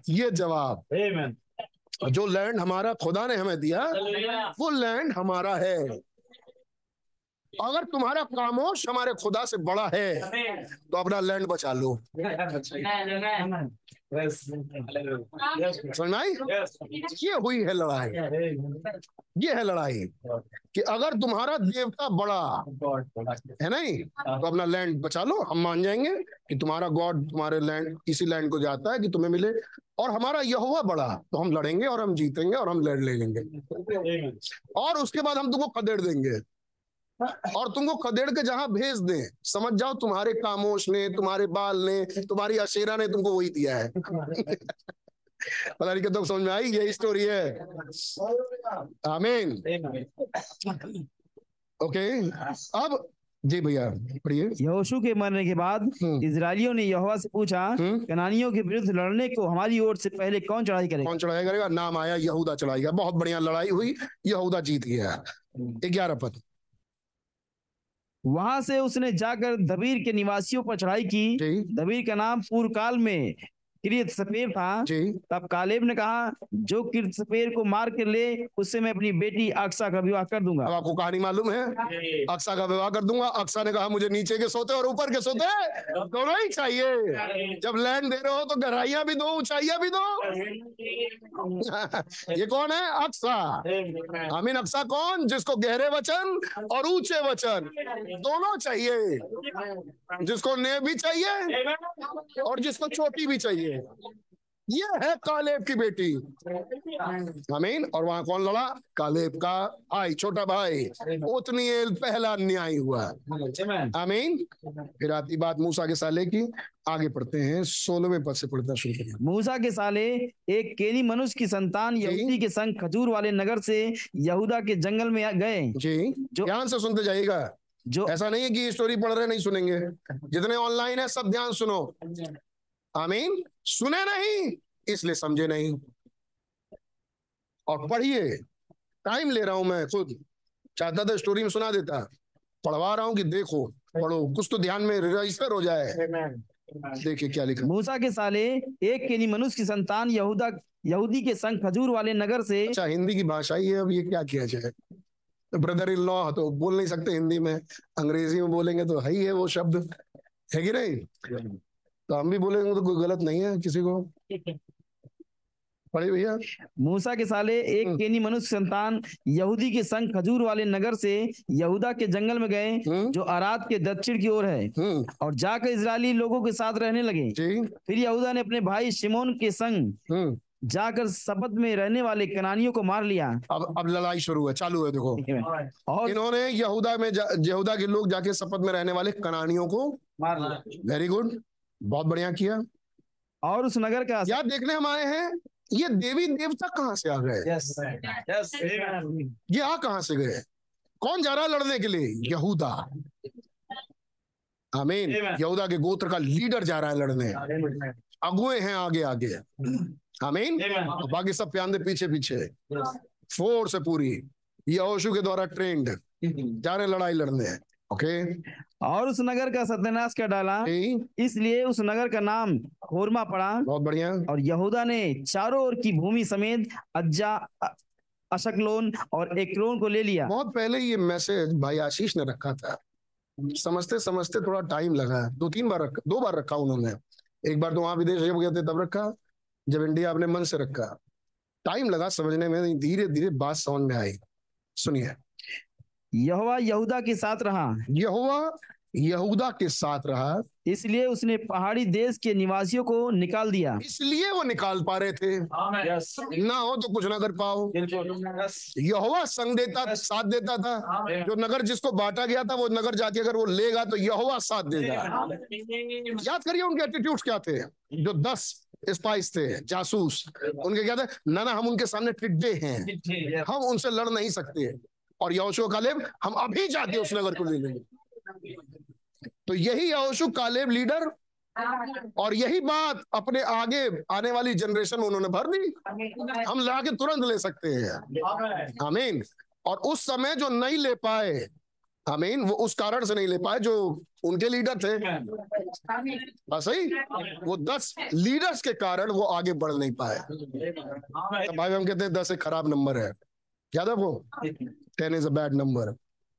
[0.09, 0.83] ये जवाब।
[2.11, 3.85] जो लैंड हमारा खुदा ने हमें दिया
[4.59, 6.01] वो लैंड हमारा है।
[7.61, 10.15] अगर तुम्हारा कामोश हमारे खुदा से बड़ा है
[10.65, 11.95] तो अपना लैंड बचा लो।
[16.15, 16.33] आई
[17.23, 18.11] ये हुई है लड़ाई।
[19.39, 20.05] ये है लड़ाई
[20.75, 22.41] कि अगर तुम्हारा देवता बड़ा
[23.63, 26.15] है नहीं तो अपना लैंड बचा लो। हम मान जाएँगे
[26.49, 29.53] कि तुम्हारा गॉड तुम्हारे लैंड इसी लैंड को जाता है कि तुम्हें मिले।
[29.99, 33.41] और हमारा यहोवा बड़ा तो हम लड़ेंगे और हम जीतेंगे और हम लड़ ले लेंगे।
[34.77, 36.39] और उसके बाद हम तुमको खदेड़ देंगे।
[37.57, 42.05] और तुमको खदेड़ के जहाँ भेज दे। समझ जाओ तुम्हारे कामोश ने तुम्हारे बाल ने
[42.23, 43.89] तुम्हारी अशेरा ने तुमको वही दिया है।
[45.71, 46.71] पता नहीं तो समझ में आई?
[46.73, 47.59] यही स्टोरी है।
[49.09, 49.53] आमीन
[51.81, 52.07] ओके
[52.79, 53.09] अब
[53.45, 53.89] जी भैया
[54.25, 55.91] पढ़िए। यहोशू के मरने के बाद
[56.25, 60.65] इसराइलियों ने यहोवा से पूछा कनानियों के विरुद्ध लड़ने को हमारी ओर से पहले कौन
[60.65, 61.05] चढ़ाई करेगा?
[61.05, 61.69] कौन चढ़ाई करेगा?
[61.71, 63.95] नाम आया यहूदा चढ़ाई बहुत बढ़िया लड़ाई हुई
[64.27, 65.23] यहूदा जीत गया।
[65.59, 66.41] ग्यारह पद।
[68.25, 71.37] वहाँ से उसने जाकर दबीर के निवासियों पर चढ़ाई की।
[71.75, 73.35] दबीर का नाम पूर्व काल में
[73.85, 74.85] किरियत सफेर था।
[75.31, 78.25] तब कालेब ने कहा जो किरत सफेर को मार कर ले
[78.57, 81.63] उससे मैं अपनी बेटी अक्सा का विवाह कर दूँगा। अब आपको कहानी मालूम है?
[82.31, 85.21] अक्सा का विवाह कर दूँगा। अक्सा ने कहा मुझे नीचे के सोते और ऊपर के
[85.21, 85.47] सोते।
[86.09, 90.05] दोनों ही चाहिए जब लैंड दे रहे हो तो गहराइया भी दो ऊंचाइया भी दो।
[92.39, 93.05] ये कौन है?
[93.05, 93.35] अक्सा।
[94.39, 95.27] अमीन अक्सा कौन?
[95.27, 96.39] जिसको गहरे वचन
[96.73, 97.71] और ऊँचे वचन
[98.21, 99.19] दोनों चाहिए।
[100.23, 103.72] जिसको ने भी चाहिए और जिसको चोटी भी चाहिए।
[104.71, 106.15] ये है कालेब की बेटी।
[107.55, 108.81] अमीन। और वहाँ कौन लड़ा?
[108.97, 110.85] कालेब का भाई छोटा भाई।
[111.29, 113.05] उतनी पहला न्याय हुआ।
[113.97, 114.47] अमीन।
[114.81, 116.53] फिर आती बात मूसा के साले की।
[116.89, 120.15] आगे पढ़ते हैं। सोलहवें पद से पढ़ना शुरू करें। मूसा के साले
[120.49, 125.11] एक केनी मनुष्य की संतान यहूदी के संग खजूर वाले नगर से यहूदा के जंगल
[125.11, 127.57] में गए। जी। जो- ध्यान से सुनते जाइएगा।
[127.89, 129.81] जो ऐसा नहीं है कि स्टोरी पढ़ रहे नहीं सुनेंगे।
[130.13, 131.95] जितने ऑनलाइन है सब ध्यान सुनो।
[132.95, 134.53] आमीन। सुने नहीं
[134.87, 135.73] इसलिए समझे नहीं।
[137.67, 138.37] और पढ़िए।
[139.05, 140.15] टाइम ले रहा हूँ मैं खुद।
[140.77, 142.01] चाहता था स्टोरी में सुना देता।
[142.65, 143.67] पढ़वा रहा हूँ कि देखो
[143.97, 145.95] पढ़ो। कुछ तो ध्यान में रजिस्टर हो जाए।
[147.05, 148.45] देखिए क्या लिखा। मूसा के साले
[148.83, 150.51] एक केनी मनुष्य की संतान यहूदा
[150.87, 154.03] यहूदी के संग खजूर वाले नगर से अच्छा हिंदी की भाषा ही है अब ये
[154.03, 154.71] क्या किया जाए?
[155.53, 159.25] ब्रदर इन लॉ तो बोल नहीं सकते हिंदी में। अंग्रेज़ी में बोलेंगे तो है ही
[159.25, 159.95] है वो शब्द।
[160.55, 161.57] है कि नहीं?
[162.13, 164.01] तो हम भी बोलेंगे तो कोई गलत नहीं है किसी को।
[165.95, 166.37] पढ़े भैया।
[166.81, 171.13] मूसा के साले एक हम्म। केनी मनुष्य संतान यहूदी के संग खजूर वाले नगर से
[171.51, 175.35] यहूदा के जंगल में गए हम्म। जो अराद के दक्षिण की ओर है। हम्म। और
[175.35, 177.29] जाकर इजरायली लोगों के साथ रहने लगे।
[177.87, 182.83] फिर यहूदा ने अपने भाई शिमोन के संग जाकर शपथ में रहने वाले कनानियों को
[182.83, 185.17] मार लिया। अब अब लड़ाई शुरू है चालू है। देखो
[185.93, 190.41] और इन्होंने यहूदा में यहूदा के लोग जाके शपथ में रहने वाले कनानियों को मार
[190.41, 191.41] लिया। वेरी गुड
[191.83, 192.61] बहुत बढ़िया किया।
[193.43, 195.31] और उस नगर का क्या देखने हम आए हैं
[195.73, 197.39] ये देवी देवता कहाँ से आ गए?
[197.51, 197.75] यस
[198.31, 198.55] यस
[199.51, 200.41] ये आ कहाँ से गए?
[201.01, 202.31] कौन जा रहा है लड़ने के लिए?
[202.31, 202.69] यहूदा।
[204.73, 205.11] आमीन।
[205.41, 207.33] यहूदा के गोत्र का लीडर जा रहा है लड़ने।
[208.23, 209.35] अगुए हैं आगे आगे।
[210.25, 212.47] आमीन। और बाकी सब प्यादे पीछे पीछे।
[213.37, 214.23] फोर्स है पूरी।
[214.69, 215.89] यहोशू के द्वारा ट्रेंड
[216.25, 218.13] जा रहे हैं लड़ाई लड़ने। ओके।
[218.87, 220.65] और उस नगर का सत्यानाश कर डाला?
[221.19, 222.57] इसलिए उस नगर का नाम
[222.93, 227.35] होरमा पड़ा। बहुत बढ़िया। और यहूदा ने चारों ओर की भूमि समेत अज्जा
[228.31, 232.77] अशकलोन और एक्रोन को ले लिया। बहुत पहले ये मैसेज भाई आशीष ने रखा था।
[233.39, 236.93] समझते समझते थोड़ा टाइम लगा। दो तीन बार रखा दो बार रखा उन्होंने।
[237.51, 239.13] एक बार तो वहाँ विदेश जब गए थे तब रखा।
[239.69, 240.97] जब इंडिया अपने मन से रखा।
[241.65, 244.19] टाइम लगा समझने में धीरे धीरे बात समझ में आई।
[244.77, 245.11] सुनिए।
[246.15, 248.57] यहोवा यहूदा के साथ रहा। यहोवा
[248.97, 254.43] यहूदा के साथ रहा। इसलिए उसने पहाड़ी देश के निवासियों को निकाल दिया। इसलिए वो
[254.43, 255.39] निकाल पा रहे थे।
[256.43, 257.73] ना हो तो कुछ ना कर पाओ।
[258.79, 263.21] यहोवा संग देता साथ देता था। जो नगर जिसको बांटा गया था वो नगर जाके
[263.21, 264.95] अगर वो लेगा तो यहोवा साथ देगा।
[266.23, 267.59] याद करिए उनके एटीट्यूड क्या थे?
[268.03, 270.25] जो दस स्पाइस थे जासूस
[270.67, 271.09] उनके क्या थे?
[271.29, 274.92] ना ना हम उनके सामने टिड्डे हैं। हम उनसे लड़ नहीं सकते।
[275.23, 278.55] और यहोशू कालेब हम अभी जाके उस नगर को ले लेंगे।
[279.49, 281.11] तो यही यहोशू कालेब लीडर
[282.17, 285.73] और यही बात अपने आगे आने वाली जनरेशन में उन्होंने भर दी।
[286.43, 289.23] हम ला के तुरंत ले सकते हैं। आमीन
[289.67, 291.49] और उस समय जो नहीं ले पाए
[292.07, 293.75] आमीन वो उस कारण से नहीं ले पाए जो
[294.25, 294.97] उनके लीडर थे।
[296.51, 296.87] बस सही?
[297.45, 302.13] वो दस लीडर्स के कारण वो आगे बढ़ नहीं पाए। तो भाई हम कहते हैं
[302.13, 303.13] दस एक खराब नंबर है।
[303.73, 304.13] याद वो
[304.45, 305.95] ten is a bad number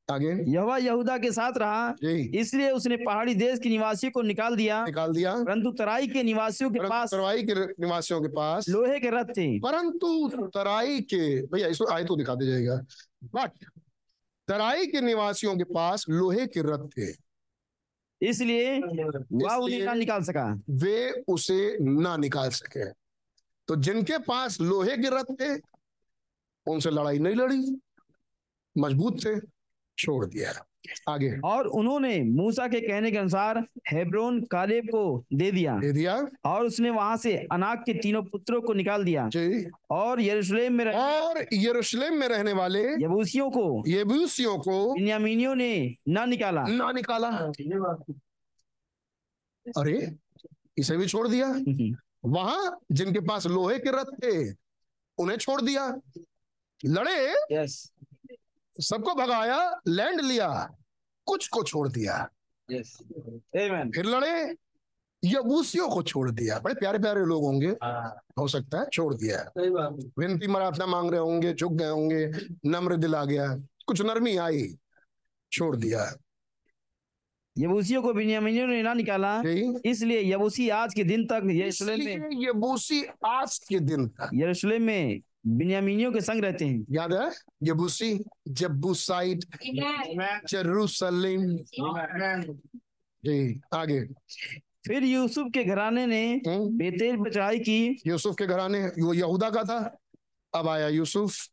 [0.08, 0.32] आगे?
[0.52, 1.96] यहोवा यहूदा के साथ रहा
[2.36, 6.70] इसलिए उसने पहाड़ी देश के निवासियों को निकाल दिया निकाल दिया। परंतु तराई के निवासियों
[6.72, 11.68] के पास तराई के निवासियों के पास लोहे के रथ थे। परंतु तराई के भैया
[11.68, 12.76] इसको आए तो दिखा दे जाएगा।
[13.34, 13.52] बट
[14.48, 17.12] तराई के निवासियों के पास लोहे के रथ थे।
[18.22, 22.90] इसलिए वह उन्हें ना निकाल सका। वे उसे ना निकाल सके।
[23.68, 25.56] तो जिनके पास लोहे के रथ थे
[26.68, 27.82] उनसे लड़ाई नहीं लड़ी?
[28.78, 29.40] मज़बूत थे
[29.98, 30.66] छोड़ दिया।
[31.10, 36.28] आगे। और उन्होंने मूसा के कहने के अनुसार हेब्रोन कालेब को दे दिया। दे दिया।
[36.46, 40.86] और उसने वहाँ से अनाक के तीनों पुत्रों को निकाल दिया। जी। और यरूशलेम में
[40.86, 46.92] रह- और यरूशलेम में रहने वाले यबूसियों को यबूसियों को बिन्यामीनियों ने ना निकाला। ना
[46.92, 47.28] निकाला।
[49.78, 50.16] अरे
[50.78, 51.56] इसे भी छोड़ दिया।
[52.26, 54.56] वहाँ जिनके पास लोहे के रथ थे
[55.18, 56.00] उन्हें छोड़ दिया।
[56.86, 57.92] लड़े यस
[58.80, 60.48] सबको भगाया लैंड लिया
[61.26, 62.30] कुछ को छोड़ दिया।
[62.72, 62.98] यस
[63.58, 64.56] आमेन फिर लड़े
[65.24, 67.68] यबूसियों को छोड़ दिया। बड़े प्यारे प्यारे लोग होंगे।
[68.40, 69.38] हो। सकता है छोड़ दिया।
[70.20, 72.26] विनती मराठना मांग रहे होंगे झुक गए होंगे
[72.66, 73.48] नम्र दिल आ गया।
[73.88, 74.76] कुछ नरमी आई
[75.52, 76.14] छोड़ दिया।
[77.58, 79.42] यबूसियों को बिन्यामीनियों ने ना निकाला।
[79.86, 85.22] इसलिए यबूसी आज के दिन तक यरूशलेम में यबूसी आज के दिन तक। यरूशलेम में
[85.48, 87.32] बिन्यामीनियों के संग रहते हैं। याद है?
[87.64, 89.40] यबूसी जबूसाइट
[90.50, 91.58] जरूसलिम।
[93.26, 94.04] जी आगे।
[94.88, 99.50] फिर यूसुफ के घराने ने हम्म, बेतेल पर चढ़ाई की। यूसुफ के घराने वो यहूदा
[99.50, 99.98] का था?
[100.56, 101.48] अब आया यूसुफ।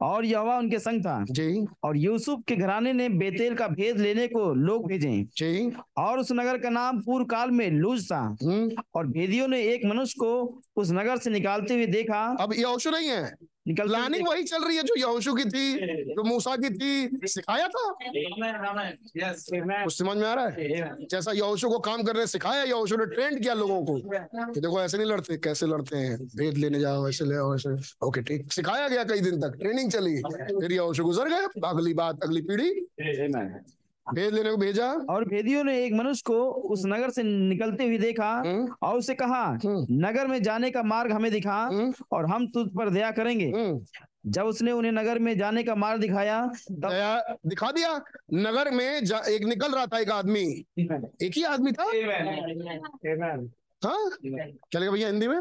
[0.00, 4.26] और यवा उनके संग था। जी। और यूसुफ के घराने ने बेतेल का भेद लेने
[4.26, 8.70] को लोग भेजे। जी। और उस नगर का नाम पूर्व काल में लूज था। हम्म,
[8.94, 13.08] और भेदियों ने एक मनुष्य को उस नगर से निकालते हुए देखा। अब ये नहीं
[13.08, 13.34] है।
[13.68, 15.66] निकलते हुए प्लानिंग वही चल रही है जो यहोशू की थी
[16.14, 17.82] जो मूसा की थी। सिखाया था?
[19.84, 21.06] कुछ समझ में आ रहा है?
[21.10, 23.96] जैसा यहोशू को काम करने सिखाया यहोशू ने ट्रेंड किया लोगों को
[24.52, 26.18] कि देखो ऐसे नहीं लड़ते कैसे लड़ते हैं?
[26.36, 27.76] भेद लेने जाओ ऐसे ले आओ ऐसे।
[28.06, 30.16] ओके ठीक। सिखाया गया कई दिन तक। ट्रेनिंग चली।
[30.60, 32.70] फिर यहोशू गुजर गए। अगली बात अगली पीढ़ी।
[34.14, 36.38] भेद लेने को भेजा। और भेदियों ने एक मनुष्य को
[36.72, 40.82] उस नगर से निकलते हुए देखा हम्म, और उसे कहा हम्म। नगर में जाने का
[40.82, 43.52] मार्ग हमें दिखा हम्म, और हम तुझ पर दया करेंगे।
[44.26, 47.94] जब उसने उन्हें नगर में जाने का मार्ग दिखाया तब दया दिखा दिया।
[48.34, 50.44] नगर में जा, एक निकल रहा था एक आदमी।
[51.22, 51.84] एक ही आदमी था?
[53.84, 54.10] हाँ?
[54.24, 55.40] क्या लगा भैया हिंदी में?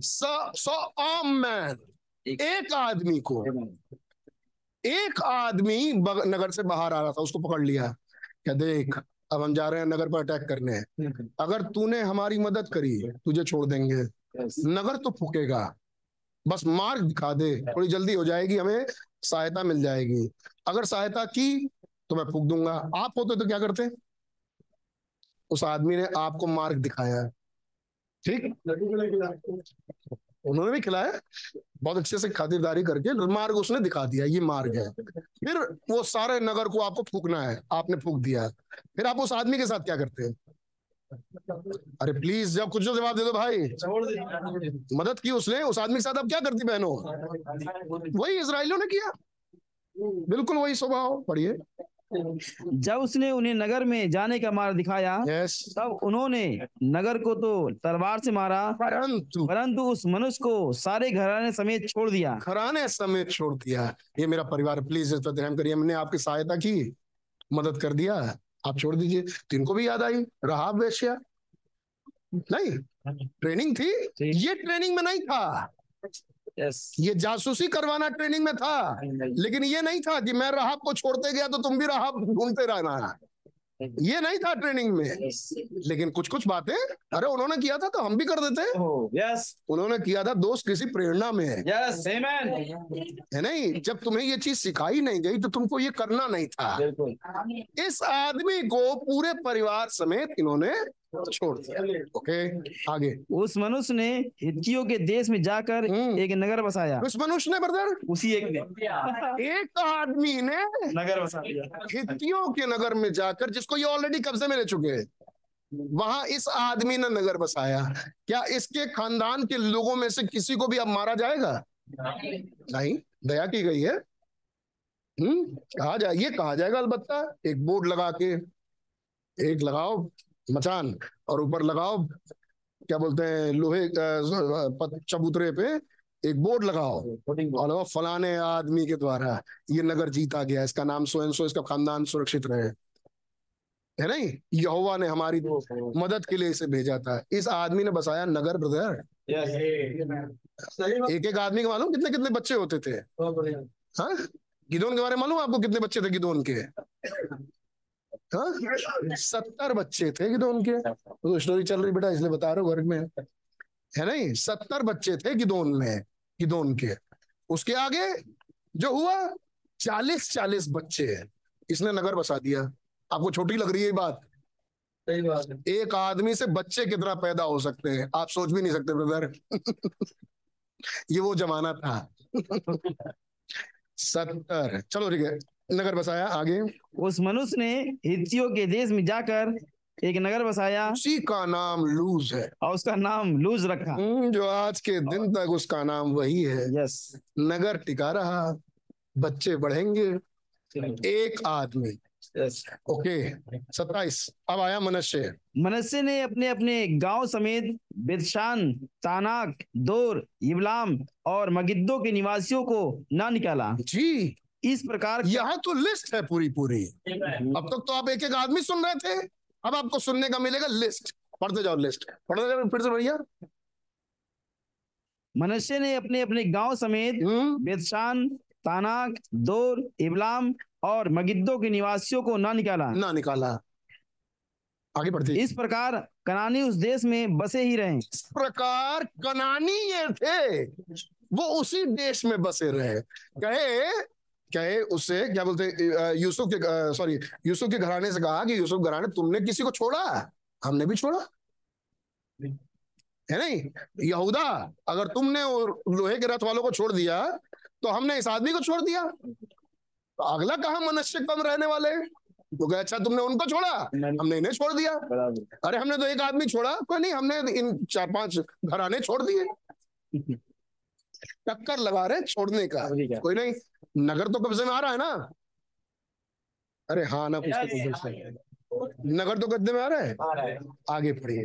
[0.00, 0.70] सो
[1.02, 1.78] आम मैन
[2.26, 3.44] एक आदमी को।
[4.84, 7.88] एक आदमी नगर से बाहर आ रहा था उसको पकड़ लिया।
[8.44, 8.98] क्या देख
[9.32, 10.78] अब हम जा रहे हैं नगर पर अटैक करने।
[11.40, 14.02] अगर तूने हमारी मदद करी तुझे छोड़ देंगे।
[14.70, 15.74] नगर तो फूकेगा।
[16.46, 18.86] बस मार्ग दिखा दे। थोड़ी जल्दी हो जाएगी हमें
[19.22, 20.28] सहायता मिल जाएगी।
[20.68, 21.66] अगर सहायता की
[22.10, 23.88] तो मैं फूक दूँगा। आप होते तो क्या करते?
[25.50, 27.28] उस आदमी ने आपको मार्ग दिखाया।
[28.24, 28.54] ठीक?
[30.46, 31.20] उन्होंने भी खिलाया,
[31.82, 36.40] बहुत अच्छे से खातिरदारी करके मार्ग उसने दिखा दिया, ये मार्ग है। फिर वो सारे
[36.40, 38.48] नगर को आपको फूकना है, आपने फूक दिया।
[38.96, 40.36] फिर आप उस आदमी के साथ क्या करते हैं?
[42.02, 43.58] अरे प्लीज़ जब कुछ जवाब दे दो भाई।
[44.98, 46.96] मदद की उसने, उस आदमी के साथ अब क्या करती बहनों?
[48.22, 49.12] वही इसराइलियों ने किया।
[50.28, 51.58] बिल्कुल वही स्वभाव, पढ़िए।
[52.74, 57.70] जब उसने उन्हें नगर में जाने का मार्ग दिखाया यस तब उन्होंने नगर को तो
[57.70, 63.30] तलवार से मारा परंतु परंतु उस मनुष्य को सारे घराने समेत छोड़ दिया। घराने समेत
[63.30, 66.96] छोड़ दिया। ये मेरा परिवार प्लीज़ इस पर ध्यान करिए। हमने आपकी सहायता की
[67.52, 68.14] मदद कर दिया।
[68.66, 71.16] आप छोड़ दीजिए। तो इनको भी याद आई रहा वेश्या।
[72.34, 72.78] नहीं
[73.26, 73.90] ट्रेनिंग थी।
[74.22, 75.73] ये ट्रेनिंग में नहीं था।
[77.00, 81.32] ये जासूसी करवाना ट्रेनिंग में था। लेकिन ये नहीं था कि मैं राहब को छोड़ते
[81.32, 83.18] गया तो तुम भी राहब ढूंढते रहना।
[83.82, 85.30] ये नहीं था ट्रेनिंग में।
[85.86, 88.62] लेकिन कुछ कुछ बातें अरे उन्होंने किया था तो हम भी कर देते।
[89.18, 92.04] यस उन्होंने किया था दोस्त किसी प्रेरणा में। है यस
[93.34, 93.80] है नहीं?
[93.82, 96.76] जब तुम्हें ये चीज़ सिखाई नहीं गई तो तुमको ये करना नहीं था।
[97.86, 100.74] इस आदमी को पूरे परिवार समेत इन्होंने
[101.32, 102.38] छोड़ दिया। ओके
[102.92, 104.08] आगे। उस मनुष्य ने
[104.42, 108.44] हित्तियों के देश में जाकर हम्म। एक नगर बसाया। उस मनुष्य ने ब्रदर उसी एक
[108.44, 108.60] ने।
[109.50, 114.46] एक आदमी ने नगर बसा दिया। हित्तियों के नगर में जाकर जिसको ये ऑलरेडी कब्जे
[114.46, 115.06] में ले चुके हैं
[115.72, 117.80] वहाँ इस आदमी ने नगर बसाया।
[118.26, 121.64] क्या इसके खानदान के लोगों में से किसी को भी अब मारा जाएगा?
[122.72, 123.94] नहीं। दया की गई है।
[125.18, 128.32] हम्म कहा जाए ये कहा जाएगा अलबत्ता। एक बोर्ड लगा के
[129.52, 130.10] एक लगाओ।
[130.50, 130.96] मचान।
[131.28, 132.06] और ऊपर लगाओ
[132.88, 133.88] क्या बोलते हैं लोहे
[135.08, 135.66] चबूतरे पे
[136.28, 137.00] एक बोर्ड लगाओ।
[137.58, 139.40] और फलाने आदमी के द्वारा
[139.70, 142.68] ये नगर जीता गया। इसका नाम सो सो इसका खानदान सुरक्षित रहे।
[143.98, 144.32] है नहीं?
[144.54, 145.40] यहोवा ने हमारी
[145.96, 149.02] मदद के लिए इसे भेजा था। इस आदमी ने बसाया नगर ब्रदर।
[151.10, 151.90] एक एक आदमी के मालूम?
[151.92, 152.96] कितने कितने बच्चे होते थे?
[153.98, 154.16] हाँ?
[154.70, 156.54] गिदोन के बारे में मालूम आपको कितने बच्चे थे गिदोन के?
[159.16, 162.98] सत्तर बच्चे थे के तो स्टोरी चल रही बेटा इसलिए बता रहा हूँ घर में।
[163.98, 164.34] है नहीं?
[164.34, 166.00] सत्तर बच्चे थे गिदोन में
[166.40, 166.88] गिदोन के
[167.48, 168.14] उसके आगे
[168.76, 169.34] जो हुआ
[169.80, 171.24] चालीस चालीस बच्चे
[171.70, 172.60] इसने नगर बसा दिया।
[173.12, 174.20] आपको छोटी लग रही है ये बात?
[175.68, 178.10] एक आदमी से बच्चे कितना पैदा हो सकते हैं?
[178.16, 179.32] आप सोच भी नहीं सकते ब्रदर
[181.10, 182.14] ये वो जमाना था।
[183.96, 186.60] सत्तर। चलो ठीक है। नगर बसाया आगे।
[186.98, 189.58] उस मनुष्य ने हित्तियों के देश में जाकर
[190.04, 194.46] एक नगर बसाया। उसी का नाम लूज है। और उसका नाम लूज रखा। हम्म, जो
[194.46, 198.56] आज के दिन तक उसका नाम वही है। यस। नगर टिका रहा
[199.18, 200.18] बच्चे बढ़ेंगे।
[201.08, 201.98] एक आदमी।
[202.90, 203.30] ओके
[203.72, 211.50] सत्ताईस। अब आया मनुष्य मनुष्य ने अपने अपने गाँव समेत बेदशान तानाक दोर इबलाम और
[211.50, 216.84] मगिद्दो के निवासियों को ना निकाला। जी। इस प्रकार यहाँ तो लिस्ट है पूरी पूरी
[216.84, 219.18] अब तक तो आप एक एक आदमी सुन रहे थे।
[219.64, 223.18] अब आपको सुनने का मिलेगा लिस्ट पढ़ते जाओ लिस्ट पढ़ते जाओ फिर से बढ़िया
[225.34, 228.28] मनुष्य ने अपने अपने गाँव समेत हम्म। बेदशान
[228.64, 230.52] तानाक दोर इबलाम
[230.84, 233.48] और मगिद्दो के निवासियों को ना निकाला। ना निकाला।
[234.94, 235.96] आगे बढ़ते इस प्रकार
[236.26, 240.64] कनानी उस देश में बसे ही रहे। इस प्रकार कनानी ये थे।
[241.34, 243.00] वो उसी देश में बसे रहे।
[243.40, 243.90] कहे
[244.56, 245.64] कहे उससे क्या बोलते
[246.20, 250.30] यूसुफ के सॉरी यूसुफ के घराने से कहा कि यूसुफ घराने तुमने किसी को छोड़ा?
[250.62, 251.18] हमने भी छोड़ा।
[253.28, 253.70] है नहीं?
[254.04, 254.46] यहूदा
[254.88, 255.42] अगर तुमने
[255.96, 257.20] लोहे के रथ वालों को छोड़ दिया
[257.82, 261.90] तो हमने इस आदमी को छोड़ दिया। तो अगला कहा मनुष्य कम रहने वाले
[262.52, 264.92] तो कहे अच्छा तुमने उनको छोड़ा हमने इन्हें छोड़ दिया।
[265.64, 269.44] अरे हमने तो एक आदमी छोड़ा कोई नहीं हमने इन चार पाँच घराने छोड़ दिए।
[271.46, 272.88] टक्कर लगा रहे छोड़ने का।
[273.20, 273.52] कोई नहीं
[273.98, 275.10] नगर तो कब्जे में आ रहा है ना?
[276.88, 280.58] अरे हाँ ना कुछ तो नगर तो कब्जे में आ रहा है?
[280.90, 281.44] आगे पढ़िए।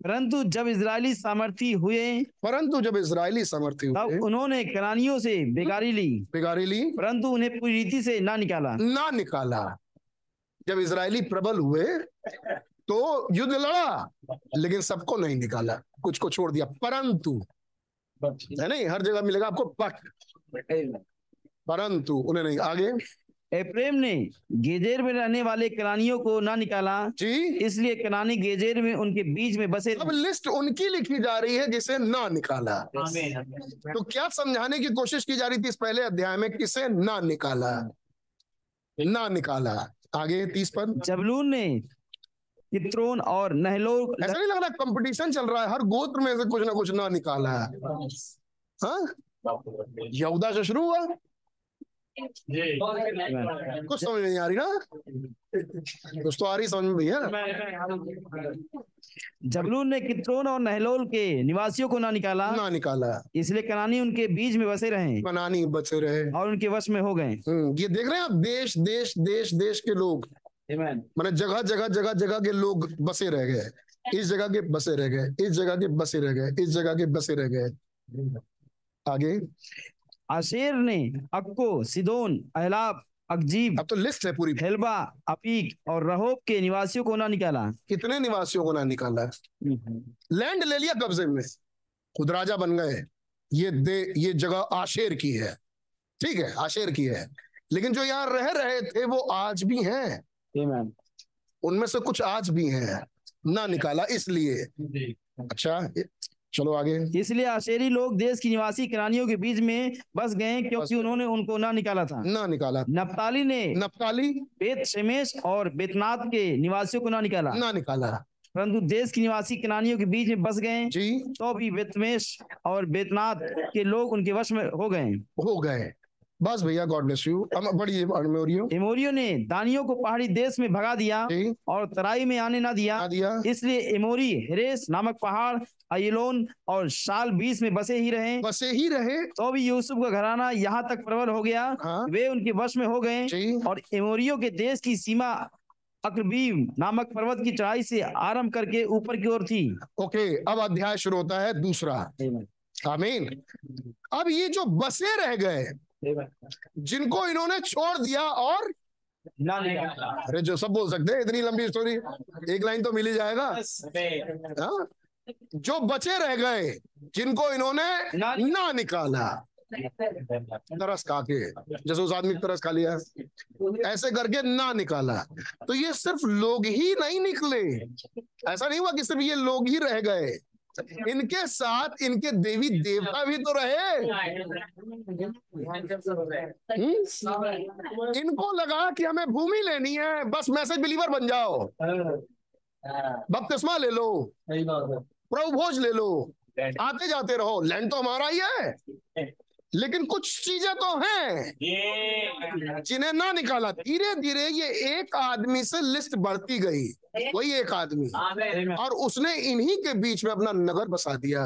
[0.00, 5.92] परंतु जब इजरायली सामर्थी हुए परंतु जब इजरायली समर्थी हुए। तब उन्होंने कनानियों से बेगारी
[5.92, 9.64] ली। बिगाड़ी ली। परंतु उन्हें पूरी रीति से ना निकाला। ना निकाला।
[10.68, 11.84] जब इजरायली प्रबल हुए
[12.88, 14.10] तो युद्ध लड़ा
[14.56, 17.40] लेकिन सबको नहीं निकाला। कुछ को छोड़ दिया। परंतु
[18.26, 19.92] है नहीं हर जगह मिलेगा आपको बट
[21.68, 22.92] परंतु उन्हें नहीं आगे।
[23.52, 28.94] एप्रेम ने गेजेर में रहने वाले कनानियों को ना निकाला। जी। इसलिए कनानी गेजेर में
[28.94, 34.04] उनके बीच में बसे। अब लिस्ट उनकी लिखी जा रही है जिसे ना निकाला। तो
[34.04, 37.90] क्या समझाने की कोशिश की जा रही थी इस पहले अध्याय में किसे ना निकाला?
[38.98, 41.82] ना निकाला। आगे तीस पर। जबलून ने
[42.72, 45.70] कित्रोन और नहलो ऐसा नहीं लग रहा कंपटीशन चल रहा है?
[45.70, 47.80] हर गोत्र में से कुछ ना कुछ ना निकाला है।
[48.84, 49.06] हाँ?
[50.14, 51.06] यहूदा से शुरू हुआ?
[52.16, 54.80] कुछ समझ नहीं आ रही ना?
[56.22, 57.20] कुछ तो आ रही समझ में भैया
[59.44, 64.26] जबलून ने कित्रोन और नहलोल के निवासियों को ना निकाला ना निकाला। इसलिए कनानी उनके
[64.26, 67.88] बीच में बसे रहे। कनानी बसे रहे। और उनके वश में हो गए। हम्म, ये
[67.88, 70.28] देख रहे हैं आप देश देश देश देश के लोग।
[70.68, 75.08] माने जगह जगह जगह जगह के लोग बसे रह गए। इस जगह के बसे रह
[75.08, 77.70] गए इस जगह के बसे रह गए इस जगह के बसे रह गए।
[79.06, 79.40] आगे।
[80.30, 84.94] आशेर ने अक्को सिदोन अहलाब अकजीब अब तो लिस्ट है पूरी। हेलबा
[85.28, 89.24] अपीक और रहोब के निवासियों को ना निकाला। कितने निवासियों को ना निकाला?
[90.32, 91.42] लैंड ले लिया कब्जे में।
[92.14, 93.02] खुद राजा बन गए।
[93.52, 95.54] ये दे ये जगह आशेर की है।
[96.20, 97.28] ठीक है आशेर की है।
[97.72, 100.22] लेकिन जो यहाँ रह रहे थे वो आज भी हैं।
[101.62, 103.00] उनमें से कुछ आज भी हैं।
[103.46, 104.64] ना निकाला इसलिए।
[105.40, 105.92] अच्छा
[106.54, 110.94] चलो आगे। इसलिए आशेरी लोग देश की निवासी किरानियों के बीच में बस गए क्योंकि
[110.94, 114.28] उन्होंने उनको ना निकाला था। ना निकाला। नप्ताली ने नप्ताली?
[114.32, 118.24] बेत शेमेश और बेतनाथ के निवासियों को ना निकाला। ना निकाला।
[118.54, 122.86] परंतु देश की निवासी कनानियों के बीच में बस गए। जी। तो भी बेतमेश और
[122.86, 123.36] बेतनाथ
[123.72, 125.92] के लोग उनके वश में हो गए। हो गए।
[126.42, 130.72] बस भैया गॉड ब्लेस यू हम बड़ी मेमोरियो एमोरियो ने दानियों को पहाड़ी देश में
[130.72, 135.18] भगा दिया जी। और तराई में आने ना दिया। आ दिया। इसलिए एमोरी हेरेस नामक
[135.22, 135.58] पहाड़
[135.92, 140.10] अयलोन और साल बीस में बसे ही रहे। बसे ही रहे। तो भी यूसुफ का
[140.10, 143.26] घराना यहाँ तक प्रबल हो गया। हाँ। वे उनके वश में हो गए।
[143.68, 145.32] और एमोरियो के देश की सीमा
[146.04, 149.62] अक्रबीम नामक पर्वत की चढ़ाई से आरंभ करके ऊपर की ओर थी।
[149.98, 151.94] ओके अब अध्याय शुरू होता है दूसरा।
[152.88, 153.26] आमीन।
[154.12, 155.64] अब ये जो बसे रह गए
[156.78, 158.72] जिनको इन्होंने छोड़ दिया और
[160.28, 161.92] अरे जो सब बोल सकते हैं इतनी लंबी स्टोरी
[162.54, 163.50] एक लाइन तो मिल ही जाएगा।
[164.60, 164.86] हाँ?
[165.54, 169.46] जो बचे रह गए जिनको इन्होंने ना- निकाला।
[170.52, 171.50] तरस खा के
[171.88, 172.98] जैसे उस आदमी तरस खा लिया।
[173.90, 175.16] ऐसे करके ना निकाला।
[175.66, 177.76] तो ये सिर्फ़ लोग ही नहीं निकले।
[178.52, 180.38] ऐसा नहीं हुआ कि सिर्फ़ ये लोग ही रह गए।
[181.08, 184.06] इनके साथ इनके देवी देवता भी तो रहे।
[186.72, 187.04] हम्म?
[188.18, 191.72] इनको लगा कि हमें भूमि लेनी है बस मैसेज बिलीवर बन जाओ।
[193.30, 194.32] बपतिस्मा ले लो।
[195.30, 196.32] प्रभु भोज ले लो।
[196.80, 198.76] आते जाते रहो। लैंड तो हमारा ही है।
[199.74, 201.52] लेकिन कुछ चीज़ें तो हैं।
[202.82, 206.86] जिन्हें ना निकाला धीरे धीरे ये एक आदमी से लिस्ट बढ़ती गई।
[207.34, 208.08] वही एक आदमी।
[208.76, 211.44] और उसने इन्हीं के बीच में अपना नगर बसा दिया।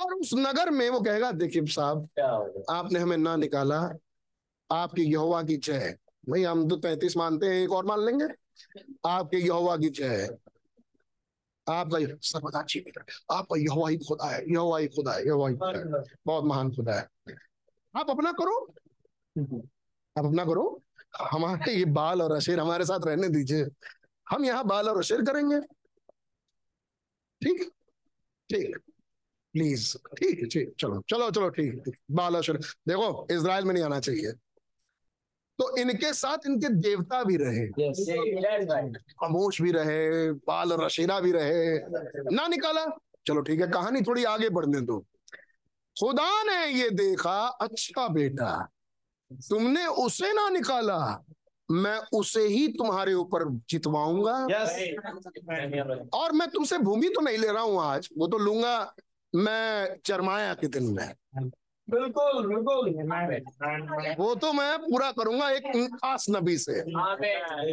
[0.00, 2.08] और उस नगर में वो कहेगा देखिए साहब
[2.70, 3.80] आपने हमें ना निकाला
[4.70, 5.96] आपकी यहोवा की जय।
[6.28, 8.24] भाई हम तो तैतीस मानते हैं एक और मान लेंगे।
[9.06, 10.36] आपके यहोवा की जय।
[11.68, 12.98] आपका सर्वदा जीवित।
[13.32, 16.70] आपका यहोवा ही खुदा है, यहोवा ही खुदा है, यहोवा ही खुदा है। बहुत महान
[16.70, 17.08] खुदा है।
[17.96, 18.74] आप अपना करो।
[20.18, 20.82] आप अपना करो।
[21.30, 23.66] हमारे ये बाल और अशेर हमारे साथ रहने दीजिए।
[24.30, 25.60] हम यहाँ बाल और अशेर करेंगे।
[27.42, 27.70] ठीक?
[28.48, 28.76] ठीक।
[29.52, 34.32] प्लीज़। ठीक ठीक। चलो चलो चलो, ठीक। बाल अशेर। देखो इसराइल में नहीं आना चाहिए।
[35.58, 37.66] तो इनके साथ इनके देवता भी रहे।
[39.12, 41.78] खामोश भी रहे बाल रशीला भी रहे।
[42.34, 42.86] ना निकाला?
[43.26, 44.98] चलो ठीक है कहानी थोड़ी आगे बढ़ने दो।
[45.96, 48.50] खुदा ने ये देखा अच्छा बेटा
[49.30, 51.24] तुमने उसे ना निकाला
[51.68, 54.70] मैं उसे ही तुम्हारे ऊपर जितवाऊँगा। Yes.
[56.14, 58.94] और मैं तुमसे भूमि तो नहीं ले रहा हूँ आज वो तो लूँगा
[59.34, 61.50] मैं चरमाया के दिन में।
[61.88, 62.88] बिल्कुल बिल्कुल।
[64.18, 66.80] वो तो मैं पूरा करूँगा एक खास नबी से।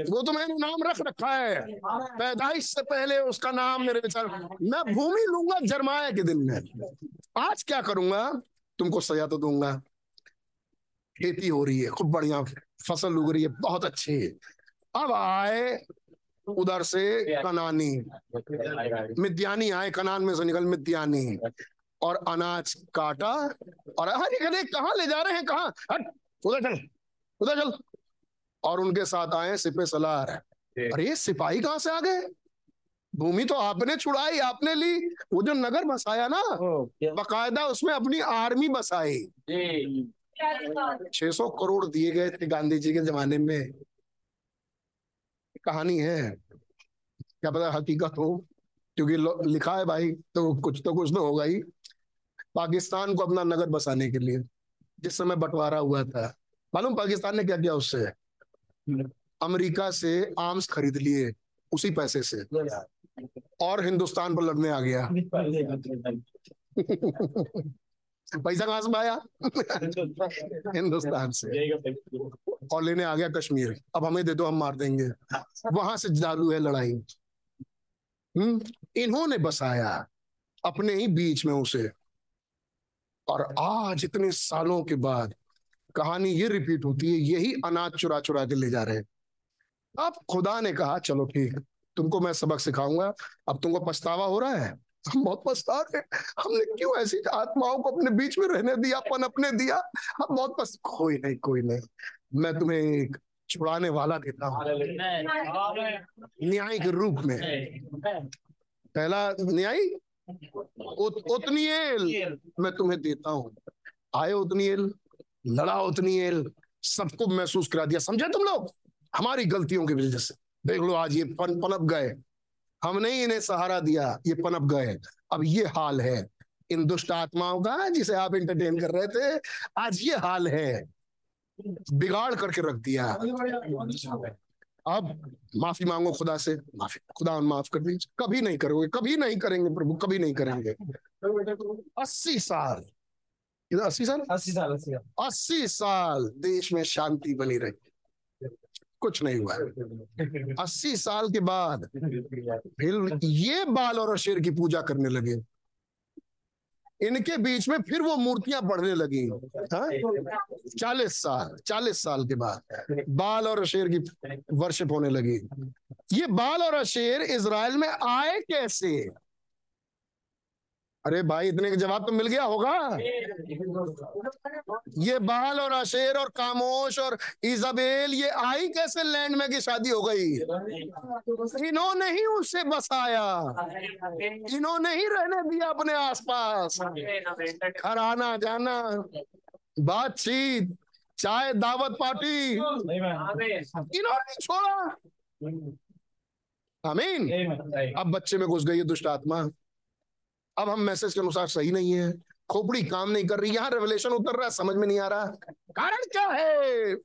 [0.03, 1.79] वो तो मैंने नाम रख रखा है।
[2.17, 4.27] पैदाइश से पहले उसका नाम मेरे विचार
[4.61, 6.59] मैं भूमि लूँगा जरमाया के दिन में।
[7.37, 8.41] आज क्या करूँगा?
[8.79, 9.81] तुमको सजा तो दूँगा।
[11.15, 12.41] खेती हो रही है खूब बढ़िया
[12.87, 14.15] फ़सल उग रही है बहुत अच्छी।
[14.95, 15.85] अब आए
[16.47, 17.03] उधर से
[17.43, 17.91] कनानी।
[19.19, 21.25] मिद्यानी आए कनान में से निकल मिद्यानी।
[22.03, 23.33] और अनाज काटा
[23.99, 25.45] और अरे कहाँ ले जा रहे हैं?
[25.45, 25.71] कहा?
[25.91, 26.07] हट
[26.43, 26.79] उधर चल
[27.41, 27.71] उधर चल।
[28.63, 32.21] और उनके साथ आए सिपे सलार। अरे सिपाही कहाँ से आ गए?
[33.13, 34.97] भूमि तो आपने छुड़ाई आपने ली।
[35.33, 36.41] वो जो नगर बसाया ना
[37.13, 39.19] बकायदा उसमें अपनी आर्मी बसाई।
[41.13, 43.71] छह सौ करोड़ दिए गए थे गांधी जी के जमाने में।
[45.65, 48.35] कहानी है। क्या पता हकीकत हो
[48.97, 49.15] क्योंकि
[49.51, 51.61] लिखा है भाई तो कुछ तो कुछ तो होगा ही।
[52.55, 54.37] पाकिस्तान को अपना नगर बसाने के लिए,
[54.99, 56.37] जिस समय बंटवारा हुआ था।
[56.75, 58.05] मालूम पाकिस्तान ने क्या किया उससे?
[59.41, 61.33] अमेरिका से आर्म्स खरीद लिए
[61.71, 62.43] उसी पैसे से।
[63.61, 65.09] और हिंदुस्तान पर लड़ने आ गया।
[68.37, 69.21] पैसा कहाँ से आया
[70.75, 71.71] हिंदुस्तान से।
[72.67, 75.09] और लेने आ गया कश्मीर। अब हमें दे दो, हम मार देंगे।
[75.73, 77.03] वहाँ से चालू है लड़ाई।
[78.37, 78.61] हम्म
[78.95, 80.07] इन्होंने बसाया
[80.65, 81.91] अपने ही बीच में उसे।
[83.27, 85.33] और आज इतने सालों के बाद
[85.95, 89.05] कहानी ये रिपीट होती है यही अनाज चुरा चुरा के ले जा रहे हैं।
[89.99, 91.59] अब खुदा ने कहा चलो ठीक
[91.97, 93.13] तुमको मैं सबक सिखाऊँगा।
[93.49, 94.73] अब तुमको पछतावा हो रहा है?
[95.07, 96.01] हम बहुत पछता रहे
[96.39, 99.77] हमने क्यों ऐसी आत्माओं को अपने बीच में रहने दिया अपन अपने दिया?
[100.21, 101.81] हम बहुत पस कोई नहीं कोई नहीं।
[102.35, 103.17] मैं तुम्हें एक
[103.49, 104.63] छुड़ाने वाला देता हूँ।
[106.43, 107.39] न्याय के रूप में।
[108.95, 109.89] पहला न्याय?
[110.29, 112.03] उत, उतनील
[112.59, 113.55] मैं तुम्हें देता हूँ।
[114.15, 114.93] आए उतनील
[115.47, 116.51] लड़ा उतनील
[116.83, 118.71] सबको महसूस करा दिया। समझे तुम लोग?
[119.15, 120.33] हमारी गलतियों की वजह से।
[120.67, 122.15] देख लो आज ये पन पनप गए।
[122.83, 124.97] हमने ही इन्हें सहारा दिया ये पनप गए।
[125.31, 126.29] अब ये हाल है।
[126.69, 129.41] इन दुष्ट आत्माओं का जिसे आप इंटरटेन कर रहे थे
[129.77, 130.89] आज ये हाल है।
[131.93, 133.17] बिगाड़ करके रख दिया।
[134.87, 139.37] अब माफ़ी मांगो खुदा से। माफ़ी खुदा माफ़ कर दीजिए। कभी नहीं करोगे कभी नहीं
[139.37, 140.71] करेंगे प्रभु कभी नहीं करेंगे।
[142.01, 142.83] अस्सी साल।
[143.71, 144.77] इधर अस्सी साल अस्सी साल।
[145.25, 148.47] अस्सी साल देश में शांति बनी रही।
[148.99, 149.55] कुछ नहीं हुआ।
[150.63, 151.85] अस्सी साल के बाद
[152.65, 155.35] फिर ये बाल और अशेर की पूजा करने लगे।
[157.01, 159.27] इनके बीच में फिर वो मूर्तियाँ बढ़ने लगी।
[159.73, 159.89] हाँ?
[160.79, 162.61] चालीस साल चालीस साल के बाद
[163.09, 163.97] बाल और अशेर की
[164.53, 165.35] वर्षिप होने लगी।
[166.13, 169.09] ये बाल और अशेर इसराइल में आए कैसे?
[171.05, 172.97] अरे भाई इतने का जवाब तो मिल गया होगा।
[174.97, 179.89] ये बाल और अशेर और कामोश और इजाबेल ये आई कैसे लैंड में की शादी
[179.89, 180.27] हो गई?
[181.67, 183.25] इन्होंने ही उसे बसाया।
[184.55, 188.75] इन्होंने ही रहने दिया अपने आसपास। घर आना जाना
[189.79, 190.75] बातचीत
[191.17, 194.95] चाय दावत पार्टी। इन्होंने छोड़ा।
[196.83, 199.43] अमीन अब बच्चे में घुस गई है दुष्ट आत्मा।
[200.57, 202.13] अब हम मैसेज के अनुसार सही नहीं है।
[202.49, 205.25] खोपड़ी काम नहीं कर रही, यहाँ रेवलेशन उतर रहा है, समझ में नहीं आ रहा।
[205.71, 206.95] कारण क्या है?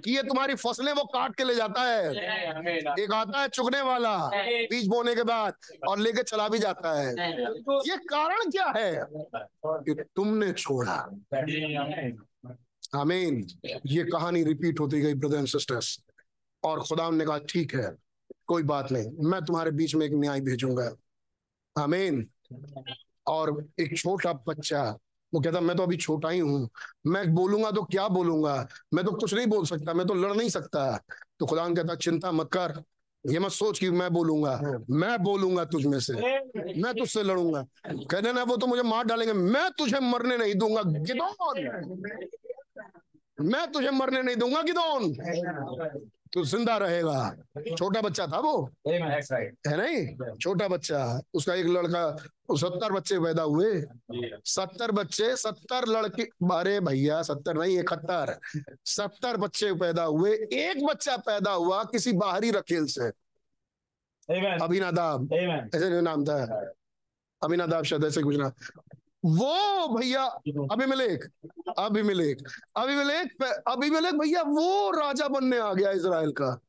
[0.00, 2.10] कि ये तुम्हारी फ़सलें वो काट के ले जाता है।
[3.00, 4.30] एक आता है चुगने वाला,
[4.70, 5.54] बीज बोने के बाद,
[5.88, 7.12] और लेके चला भी जाता है।
[7.90, 9.04] ये कारण क्या है?
[9.66, 10.96] कि तुमने छोड़ा।
[12.94, 13.46] आमीन।
[13.86, 15.98] ये कहानी रिपीट होती गई ब्रदर एंड सिस्टर्स
[16.64, 17.96] और खुदा ने कहा, ठीक है,
[18.46, 20.90] कोई बात नहीं, मैं तुम्हारे बीच में एक न्याय भेजूँगा।
[21.80, 22.26] आमीन।
[23.26, 24.98] और एक छोटा बच्चा,
[25.34, 26.68] वो कहता, मैं तो अभी छोटा ही हूँ।
[27.06, 28.68] मैं बोलूँगा तो क्या बोलूँगा?
[28.94, 31.00] मैं तो कुछ नहीं बोल सकता, मैं तो लड़ नहीं सकता।
[31.38, 32.82] तो खुदा कहता, चिंता मत कर,
[33.24, 36.12] ये मत सोच कि मैं बोलूँगा। मैं बोलूँगा तुझ में से।
[36.82, 40.82] मैं तुझसे लड़ूँगा। कहने ना वो तो मुझे मार डालेंगे। मैं तुझे मरने नहीं दूँगा,
[40.82, 41.58] गिदौन।
[43.40, 45.12] मैं तुझे मरने नहीं दूँगा, गिदौन।
[46.32, 48.52] तो ज़िंदा रहेगा। छोटा बच्चा था वो।
[48.88, 50.36] है नहीं?
[50.36, 52.02] छोटा बच्चा। उसका एक लड़का
[52.56, 53.70] सत्तर बच्चे पैदा हुए।
[54.46, 56.22] सत्तर बच्चे सत्तर लड़के।
[56.54, 58.38] अरे भैया सत्तर नहीं इकहत्तर।
[58.86, 63.10] सत्तर बच्चे पैदा हुए। एक बच्चा पैदा हुआ किसी बाहरी रखेल से।
[64.62, 65.32] अभिनादाब.
[65.32, 66.38] ऐसे नाम था।
[67.42, 68.52] अभिनादाब शायद ऐसे कुछ ना।
[69.24, 70.24] वो भैया
[70.72, 71.24] अभिमलेख
[71.78, 72.42] अभिमलेख
[72.76, 76.60] अभिमलेख अभिमलेख भैया वो राजा बनने आ गया इजराइल का।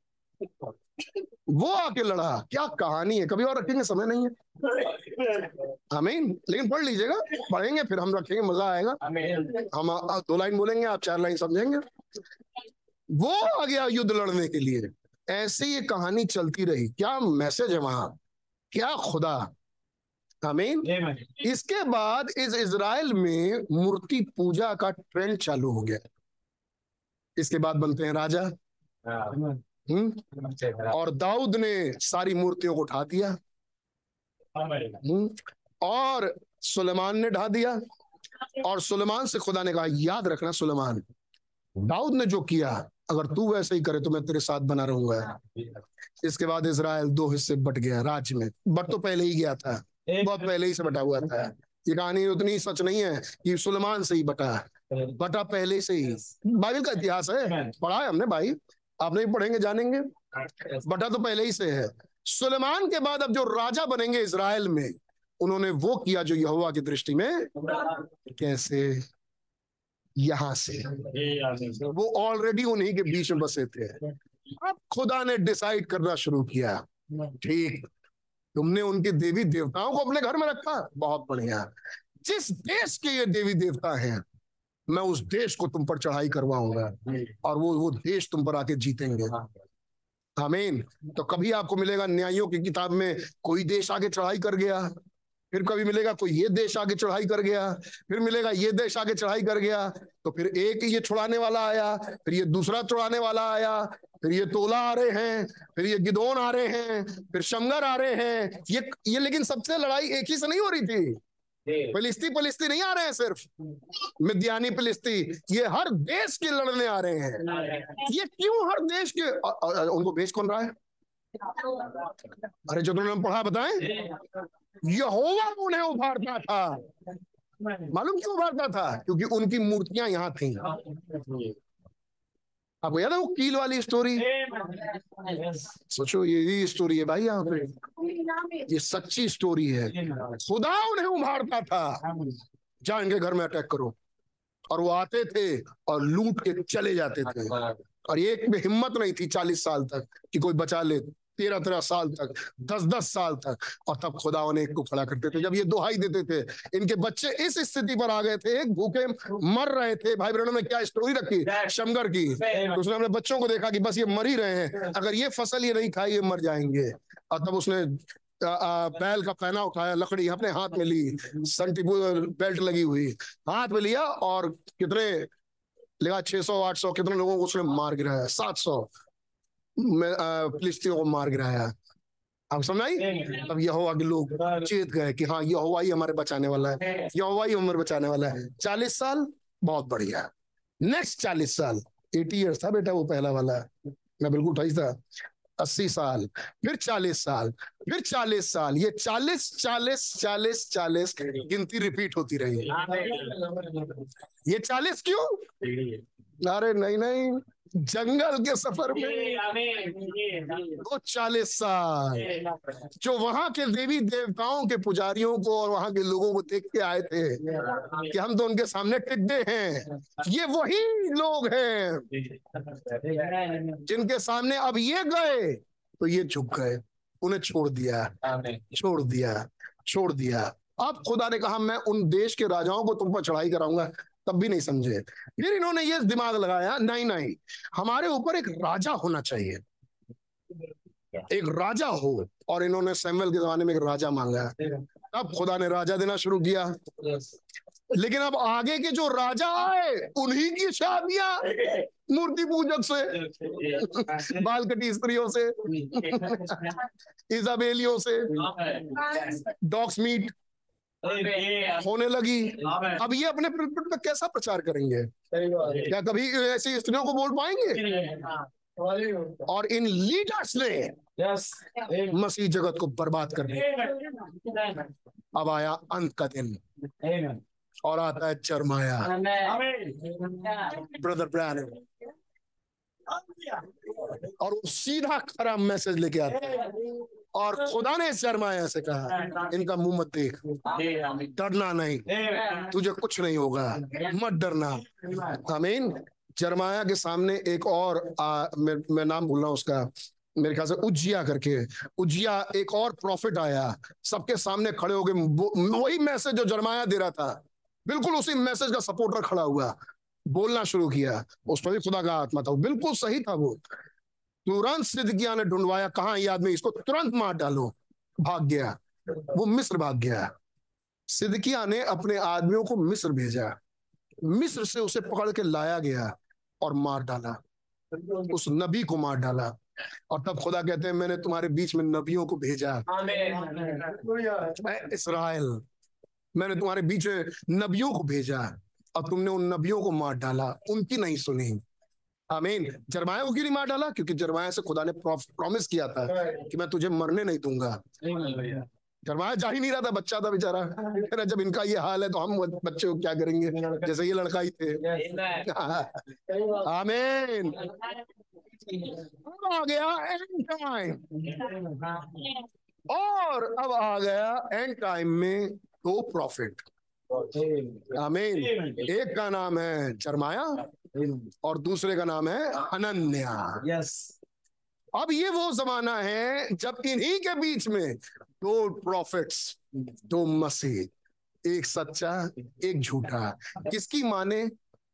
[1.50, 3.26] वो आके लड़ा। क्या कहानी है?
[3.28, 3.84] कभी और रखेंगे?
[3.84, 4.32] समय नहीं है।
[5.94, 7.16] आमीन। लेकिन पढ़ लीजिएगा
[7.52, 8.92] पढ़ेंगे फिर हम रखेंगे मज़ा आएगा।
[9.76, 9.90] हम
[10.28, 11.78] दो लाइन बोलेंगे आप चार लाइन समझेंगे।
[13.10, 14.92] वो आ गया युद्ध लड़ने के लिए।
[15.28, 18.18] ऐसे ये कहानी चलती रही। क्या मैसेज है वहाँ?
[18.72, 19.54] क्या खुदा?
[20.46, 20.84] आमीन
[21.46, 26.10] इसके बाद इस इज़राइल में मूर्ति पूजा का ट्रेंड चालू हो गया।
[27.38, 28.42] इसके बाद बनते हैं राजा।
[29.92, 30.12] हम्म।
[30.82, 33.38] और दाऊद ने सारी मूर्तियों को उठा दिया।
[34.96, 35.30] हम्म।
[35.82, 37.82] और सुलेमान ने ढा दिया।
[38.66, 41.04] और सुलेमान से खुदा ने कहा याद रखना सुलेमान
[41.78, 45.40] दाऊद ने जो किया अगर तू वैसे ही करे तो मैं तेरे साथ बना रहूँगा।
[46.24, 49.84] इसके बाद इसराइल दो हिस्से बट गया राज्य में। बट तो पहले ही गया था।
[50.10, 51.58] बहुत पहले ही से बटा हुआ था।
[51.88, 56.16] ये कहानी उतनी सच नहीं है कि सुलेमान से ही बटा। बटा पहले से ही।
[56.48, 58.56] बाइबल का इतिहास है। पढ़ा है हमने भाई।
[59.02, 60.00] आप नहीं पढ़ेंगे, जानेंगे।
[60.88, 61.88] बटा तो पहले ही से है।
[62.26, 64.94] सुलेमान के बाद अब जो राजा बनेंगे इसराइल में,
[65.40, 67.48] उन्होंने वो किया जो यहोवा की दृष्टि में
[68.40, 69.04] कैसे?
[70.18, 70.84] यहाँ से।
[71.84, 76.88] वो ऑलरेडी उन्हीं के बीच में बसे थे। अब खुदा ने डिसाइड करना शुरू किया।
[77.14, 77.88] ठीक।
[78.56, 81.72] तुमने उनके देवी देवताओं को अपने घर में रखा। बहुत बढ़िया।
[82.26, 84.24] जिस देश के ये देवी देवता हैं,
[84.90, 86.94] मैं उस देश को तुम पर चढ़ाई करवाऊँगा
[87.44, 89.26] और वो वो देश तुम पर आके जीतेंगे।
[90.44, 90.82] आमीन।
[91.18, 94.90] तो कभी आपको मिलेगा न्यायों की किताब में, कोई देश आगे चढ़ाई कर गया?
[95.54, 97.72] फिर कभी मिलेगा कोई ये देश आगे चढ़ाई कर गया
[98.10, 99.88] फिर मिलेगा ये देश आगे चढ़ाई कर गया
[100.26, 103.74] तो फिर एक ये छुड़ाने वाला आया फिर ये दूसरा छुड़ाने वाला आया
[104.22, 105.46] फिर ये तोला आ रहे हैं
[105.76, 109.78] फिर ये गिदोन आ रहे हैं फिर शमगर आ रहे हैं ये ये लेकिन सबसे
[109.78, 111.14] लड़ाई एक ही से नहीं हो रही थी।
[111.94, 113.42] फिलिस्ती फिलिस्ती नहीं आ रहे हैं सिर्फ़।
[114.22, 115.20] मिद्यानी फिलिस्ती
[115.52, 119.30] ये हर देश के लड़ने आ रहे हैं। ये क्यों हर देश के
[119.90, 120.70] उनको भेज कौन रहा है?
[122.72, 123.80] अरे जो तुमने पढ़ा बताएँ।
[124.86, 126.68] यहोवा उन्हें उभारता था।
[127.62, 128.96] मालूम क्यों उभारता था?
[128.98, 130.56] क्योंकि उनकी मूर्तियाँ यहाँ थी।
[132.84, 134.20] आपको याद है वो कील वाली स्टोरी
[135.90, 137.58] सोचो, ये ये स्टोरी है भाई यहाँ पे।
[138.74, 139.90] ये सच्ची स्टोरी है।
[140.36, 142.16] खुदा उन्हें उभारता था।
[142.84, 143.94] जा इनके घर में अटैक करो।
[144.72, 147.48] और वो आते थे और लूट के चले जाते थे।
[148.10, 151.00] और एक में हिम्मत नहीं थी चालीस साल तक कि कोई बचा ले।
[151.42, 152.34] तेरह तेरह साल तक
[152.72, 153.58] दस दस साल तक
[153.88, 156.40] और तब खुदा उन्हें एक को खड़ा करते थे जब ये दुहाई देते थे
[156.78, 159.06] इनके बच्चे इस स्थिति पर आ गए थे एक भूखे
[159.52, 161.44] मर रहे थे। भाई बहनों ने क्या स्टोरी रखी?
[161.70, 162.26] शमगर की।
[162.76, 165.66] उसने अपने बच्चों को देखा कि बस ये मर ही रहे हैं। अगर ये फ़सल
[165.66, 166.90] ये नहीं खाई ये मर जाएँगे।
[167.32, 167.86] और तब उसने
[168.44, 171.18] बैल का पहना उठाया लकड़ी अपने हाथ में ली।
[171.50, 173.08] संटी बेल्ट लगी हुई
[173.50, 175.06] हाथ में लिया और कितने
[176.04, 178.26] लगा 600 800 कितने लोगों को उसने मार गिराया?
[178.28, 178.90] 700
[179.78, 181.74] फिलिस्तीनों को मार गिराया।
[182.52, 182.98] आप समझ आई
[183.50, 184.32] अब यहोवा के लोग
[184.66, 188.30] चेत गए कि हाँ यहोवा ही हमारे बचाने वाला है। यहोवा ही हमारे बचाने वाला
[188.30, 189.26] है। चालीस साल
[189.64, 190.30] बहुत बढ़िया।
[190.82, 191.82] नेक्स्ट चालीस साल
[192.16, 193.54] एटी ईयर था बेटा वो पहला वाला।
[194.22, 195.02] मैं बिल्कुल ठीक था।
[195.60, 196.26] अस्सी साल
[196.66, 202.68] फिर चालीस साल फिर चालीस साल। ये चालीस चालीस चालीस चालीस गिनती रिपीट होती रही।
[204.48, 205.26] ये चालीस क्यों?
[206.56, 207.32] अरे नहीं नहीं।
[207.76, 209.04] जंगल के सफ़र में।
[210.78, 212.20] दो चालीस साल।
[213.02, 216.80] जो वहाँ के देवी देवताओं के पुजारियों को और वहाँ के लोगों को देख के
[216.82, 222.00] आए थे कि हम तो उनके सामने टिड्डे हैं। ये वही लोग हैं
[223.86, 226.78] जिनके सामने अब ये गए तो ये झुक गए।
[227.22, 228.06] उन्हें छोड़ दिया
[228.76, 229.50] छोड़ दिया
[229.88, 230.42] छोड़ दिया।
[230.82, 233.92] अब खुदा ने कहा मैं उन देश के राजाओं को तुम पर चढ़ाई कराऊँगा।
[234.28, 235.00] तब भी नहीं समझे।
[235.42, 237.36] फिर इन्होंने ये दिमाग लगाया नहीं नहीं
[237.76, 239.58] हमारे ऊपर एक राजा होना चाहिए।
[241.32, 244.54] एक राजा हो और इन्होंने सैमुअल के जमाने में एक राजा मांगा।
[245.14, 246.76] तब खुदा ने राजा देना शुरू किया।
[247.98, 251.38] लेकिन अब आगे के जो राजा आए उन्हीं की शादियाँ
[252.12, 255.48] मूर्ति पूजक से बाल कटी स्त्रियों से
[257.38, 258.18] इजाबेलियों से
[259.68, 260.32] डॉग्स मीट
[261.86, 262.50] होने लगी।
[263.02, 265.04] अब ये अपने पिलपिट पे कैसा प्रचार करेंगे?
[265.90, 267.72] क्या कभी ऐसी स्त्रियों को बोल पाएँगे?
[269.46, 274.74] और इन लीडर्स ने मसीह जगत को बर्बाद कर दिया।
[275.42, 276.58] अब आया अंत का दिन।
[277.86, 279.00] और आता है चरमाया।
[281.02, 281.58] ब्रदर ब्रैन
[284.42, 286.58] और वो सीधा खरा मैसेज लेके आता है।
[287.34, 290.40] और खुदा ने शर्माया से कहा इनका मुँह मत देख।
[291.38, 292.00] डरना नहीं।
[292.72, 293.78] तुझे कुछ नहीं होगा।
[294.24, 294.70] मत डरना।
[295.56, 295.94] आमीन।
[296.38, 299.90] जरमाया के सामने एक और आ, मैं, मैं नाम भूल रहा हूँ उसका।
[300.38, 301.66] मेरे ख्याल से उज्जिया करके।
[301.98, 305.14] उज्जिया एक और प्रॉफिट आया। सबके सामने खड़े हो गए।
[305.80, 307.44] वही मैसेज जो जरमाया दे रहा था।
[307.88, 309.76] बिल्कुल उसी मैसेज का सपोर्टर खड़ा हुआ।
[310.28, 313.60] बोलना शुरू किया। उस पर भी खुदा का आत्मा था बिल्कुल सही था वो।
[314.50, 316.54] तुरंत सिद्धिकिया ने ढूंढवाया, कहा आदमी?
[316.54, 317.76] इसको तुरंत मार डालो।
[318.22, 320.38] भाग गया। वो मिस्र भाग गया।
[321.08, 323.60] सिद्धिकिया ने अपने आदमियों को मिस्र भेजा।
[324.24, 326.18] मिस्र से उसे पकड़ के लाया गया
[326.62, 327.42] और मार डाला।
[328.34, 329.58] उस नबी को मार डाला।
[330.12, 332.84] और तब खुदा कहते हैं, मैंने तुम्हारे बीच में नबियों को भेजा।
[334.94, 335.62] इसराइल,
[336.38, 338.60] मैंने तुम्हारे बीच में नबियों को भेजा।
[338.96, 341.62] और तुमने उन नबियों को मार डाला। उनकी नहीं सुनी।
[342.32, 343.90] आमीन जरमाया को क्यों नहीं मार डाला?
[343.90, 346.06] क्योंकि जरमाया से खुदा ने प्रॉमिस किया था
[346.44, 347.82] कि मैं तुझे मरने नहीं दूँगा।
[349.04, 352.10] जरमाया जा ही नहीं रहा था बच्चा था बेचारा। रहा, जब इनका ये हाल है
[352.10, 353.50] तो हम बच्चे को क्या करेंगे?
[353.88, 354.74] जैसे ये लड़का ही थे.
[356.72, 357.54] आमीन
[359.28, 360.92] अब आ गया एंड टाइम
[362.90, 366.62] और अब आ गया एंड टाइम में दो प्रॉफिट
[368.00, 368.38] आमीन
[368.90, 370.44] एक का नाम है जरमाया
[371.44, 374.12] और दूसरे का नाम है अनन्या। Yes.
[374.96, 377.96] अब ये वो जमाना है जब इन्हीं के बीच में
[378.42, 379.58] दो प्रॉफिट्स
[380.06, 382.30] दो मसीह एक सच्चा
[382.64, 384.50] एक झूठा। किसकी माने?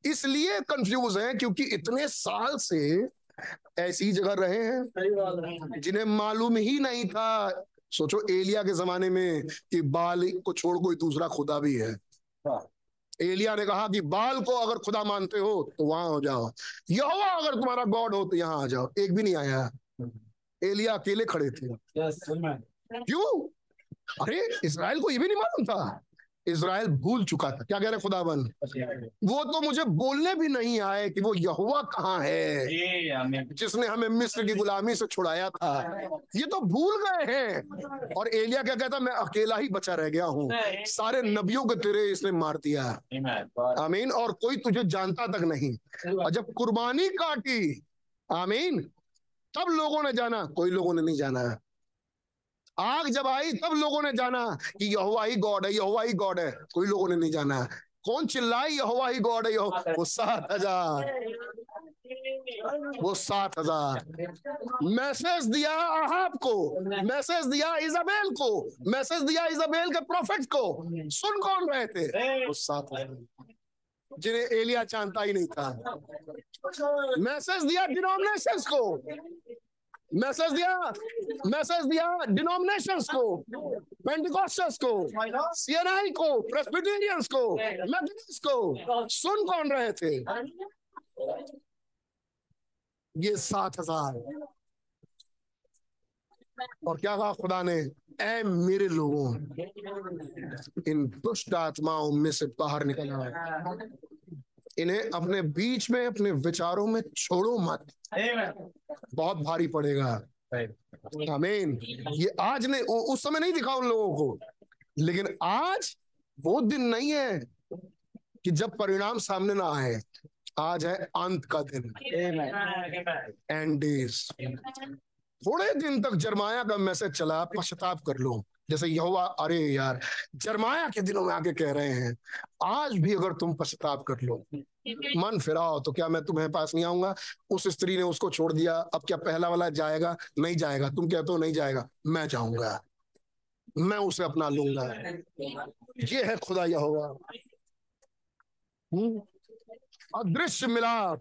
[0.06, 3.07] इसलिए कंफ्यूज हैं क्योंकि इतने साल से
[3.80, 9.82] ऐसी जगह रहे हैं जिन्हें मालूम ही नहीं था। सोचो एलिया के जमाने में कि
[9.82, 11.94] बाल को छोड़ कोई दूसरा खुदा भी है।
[13.22, 16.52] एलिया ने कहा कि बाल को अगर खुदा मानते हो तो वहाँ हो जाओ।
[16.89, 19.72] यहोवा अगर तुम्हारा गॉड हो तो यहाँ आ जाओ। एक भी नहीं आया।
[20.64, 22.15] एलिया अकेले खड़े थे। Yes.
[22.94, 23.48] क्यों?
[24.22, 26.06] अरे इसराइल को ये भी नहीं मालूम था।
[26.48, 28.44] इसराइल भूल चुका था। क्या कह रहे खुदाबन
[29.24, 34.44] वो तो मुझे बोलने भी नहीं आए कि वो यहुआ कहाँ है जिसने हमें मिस्र
[34.44, 35.74] की गुलामी से छुड़ाया था।
[36.36, 40.26] ये तो भूल गए हैं। और एलिया क्या कहता मैं अकेला ही बचा रह गया
[40.26, 40.49] हूँ।
[40.88, 42.84] सारे नबियों के तेरे इसने मार दिया।
[43.84, 45.76] आमीन। और कोई तुझे जानता तक नहीं।
[46.15, 47.82] और जब कुर्बानी काटी
[48.30, 48.82] आमीन
[49.53, 51.44] तब लोगों ने जाना कोई लोगों ने नहीं जाना।
[52.80, 54.45] आग जब आई, तब लोगों ने जाना
[54.80, 57.68] कि यहोवा ही गॉड है, यहोवा ही गॉड है। कोई लोगों ने नहीं जाना।
[58.06, 61.26] कौन चिल्लाई यहोवा ही गॉड है यहोवा वो सात हज़ार।
[63.02, 64.06] वो सात हज़ार।
[64.84, 66.56] मैसेज दिया अहाब को,
[67.04, 68.49] मैसेज दिया इजाबेल को,
[68.88, 70.64] मैसेज दिया इजाबेल के प्रोफेट को।
[71.12, 72.45] सुन कौन रहे थे?
[72.48, 73.45] वो सात हज़ार।
[74.12, 75.70] जिन्हें एलिया जानता ही नहीं था।
[77.20, 78.82] मैसेज दिया डिनोमिनेशंस को।
[80.18, 80.77] मैसेज दिया
[81.45, 84.91] मैसेज दिया डिनोमिनेशंस को पेंटिकॉस्टर्स को
[85.56, 90.15] सीएनआई को प्रेस्बिटेरियंस को मेथडिस्ट को सुन कौन रहे थे?
[93.15, 94.14] ये सात हज़ार।
[96.88, 97.77] और क्या कहा खुदा ने?
[98.22, 99.34] ऐ मेरे लोगों,
[100.88, 103.31] इन दुष्ट आत्माओं में से बाहर निकल आए
[104.80, 107.88] इन्हें अपने बीच में अपने विचारों में छोड़ो मत।
[109.16, 110.22] बहुत भारी पड़ेगा।
[111.34, 111.80] आमीन
[112.12, 114.40] ये आज नहीं उस समय नहीं दिखा उन लोगों को।
[114.99, 115.98] लेकिन आज
[116.40, 117.40] वो दिन नहीं है
[118.44, 120.02] कि जब परिणाम सामने ना आए।
[120.60, 121.94] आज है अंत का दिन।
[123.52, 124.32] एंड डेज़
[125.41, 129.99] थोड़े दिन तक जरमाया का मैसेज चला पश्चाताप कर लो। जैसे यहोवा, अरे यार,
[130.35, 132.18] जरमाया के दिनों में आके कह रहे हैं,
[132.64, 134.45] आज भी अगर तुम पश्चाताप कर लो,
[135.18, 137.15] मन फिराओ तो क्या मैं तुम्हें पास नहीं आऊँगा?
[137.49, 140.18] उस स्त्री ने उसको छोड़ दिया, अब क्या पहला वाला जाएगा?
[140.39, 142.84] नहीं जाएगा। तुम कहते हो नहीं जाएगा, मैं जाऊँगा।
[143.77, 144.94] मैं उसे अपना लूँगा।
[146.03, 147.07] ये है खुदा यहोवा।
[148.94, 149.22] हम्म?
[150.15, 151.17] अदृश्य मिला।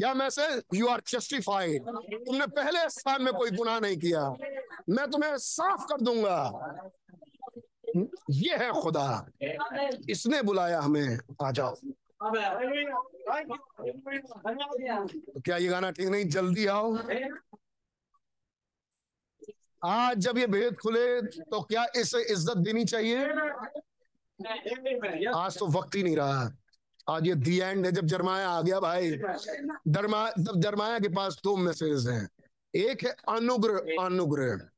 [0.00, 4.36] या मैं से यू आर जस्टिफाइड तुमने पहले स्थान में कोई गुनाह नहीं किया।
[4.88, 6.52] मैं तुम्हें साफ़ कर दूँगा।
[8.32, 9.26] ये है खुदा।
[10.10, 12.30] इसने बुलाया हमें। आ जाओ। तो
[15.40, 16.28] क्या ये गाना ठीक नहीं?
[16.28, 16.98] जल्दी आओ।
[19.82, 23.24] आज जब ये भेद खुले तो क्या इसे इज़्ज़त देनी चाहिए?
[25.34, 26.56] आज तो वक्त ही नहीं रहा।
[27.08, 31.56] आज ये दी एंड है जब जरमाया आ गया भाई। जब जरमाया के पास दो
[31.56, 32.28] मैसेज हैं।
[32.74, 34.68] एक है अनुग्रह अनुग्रह।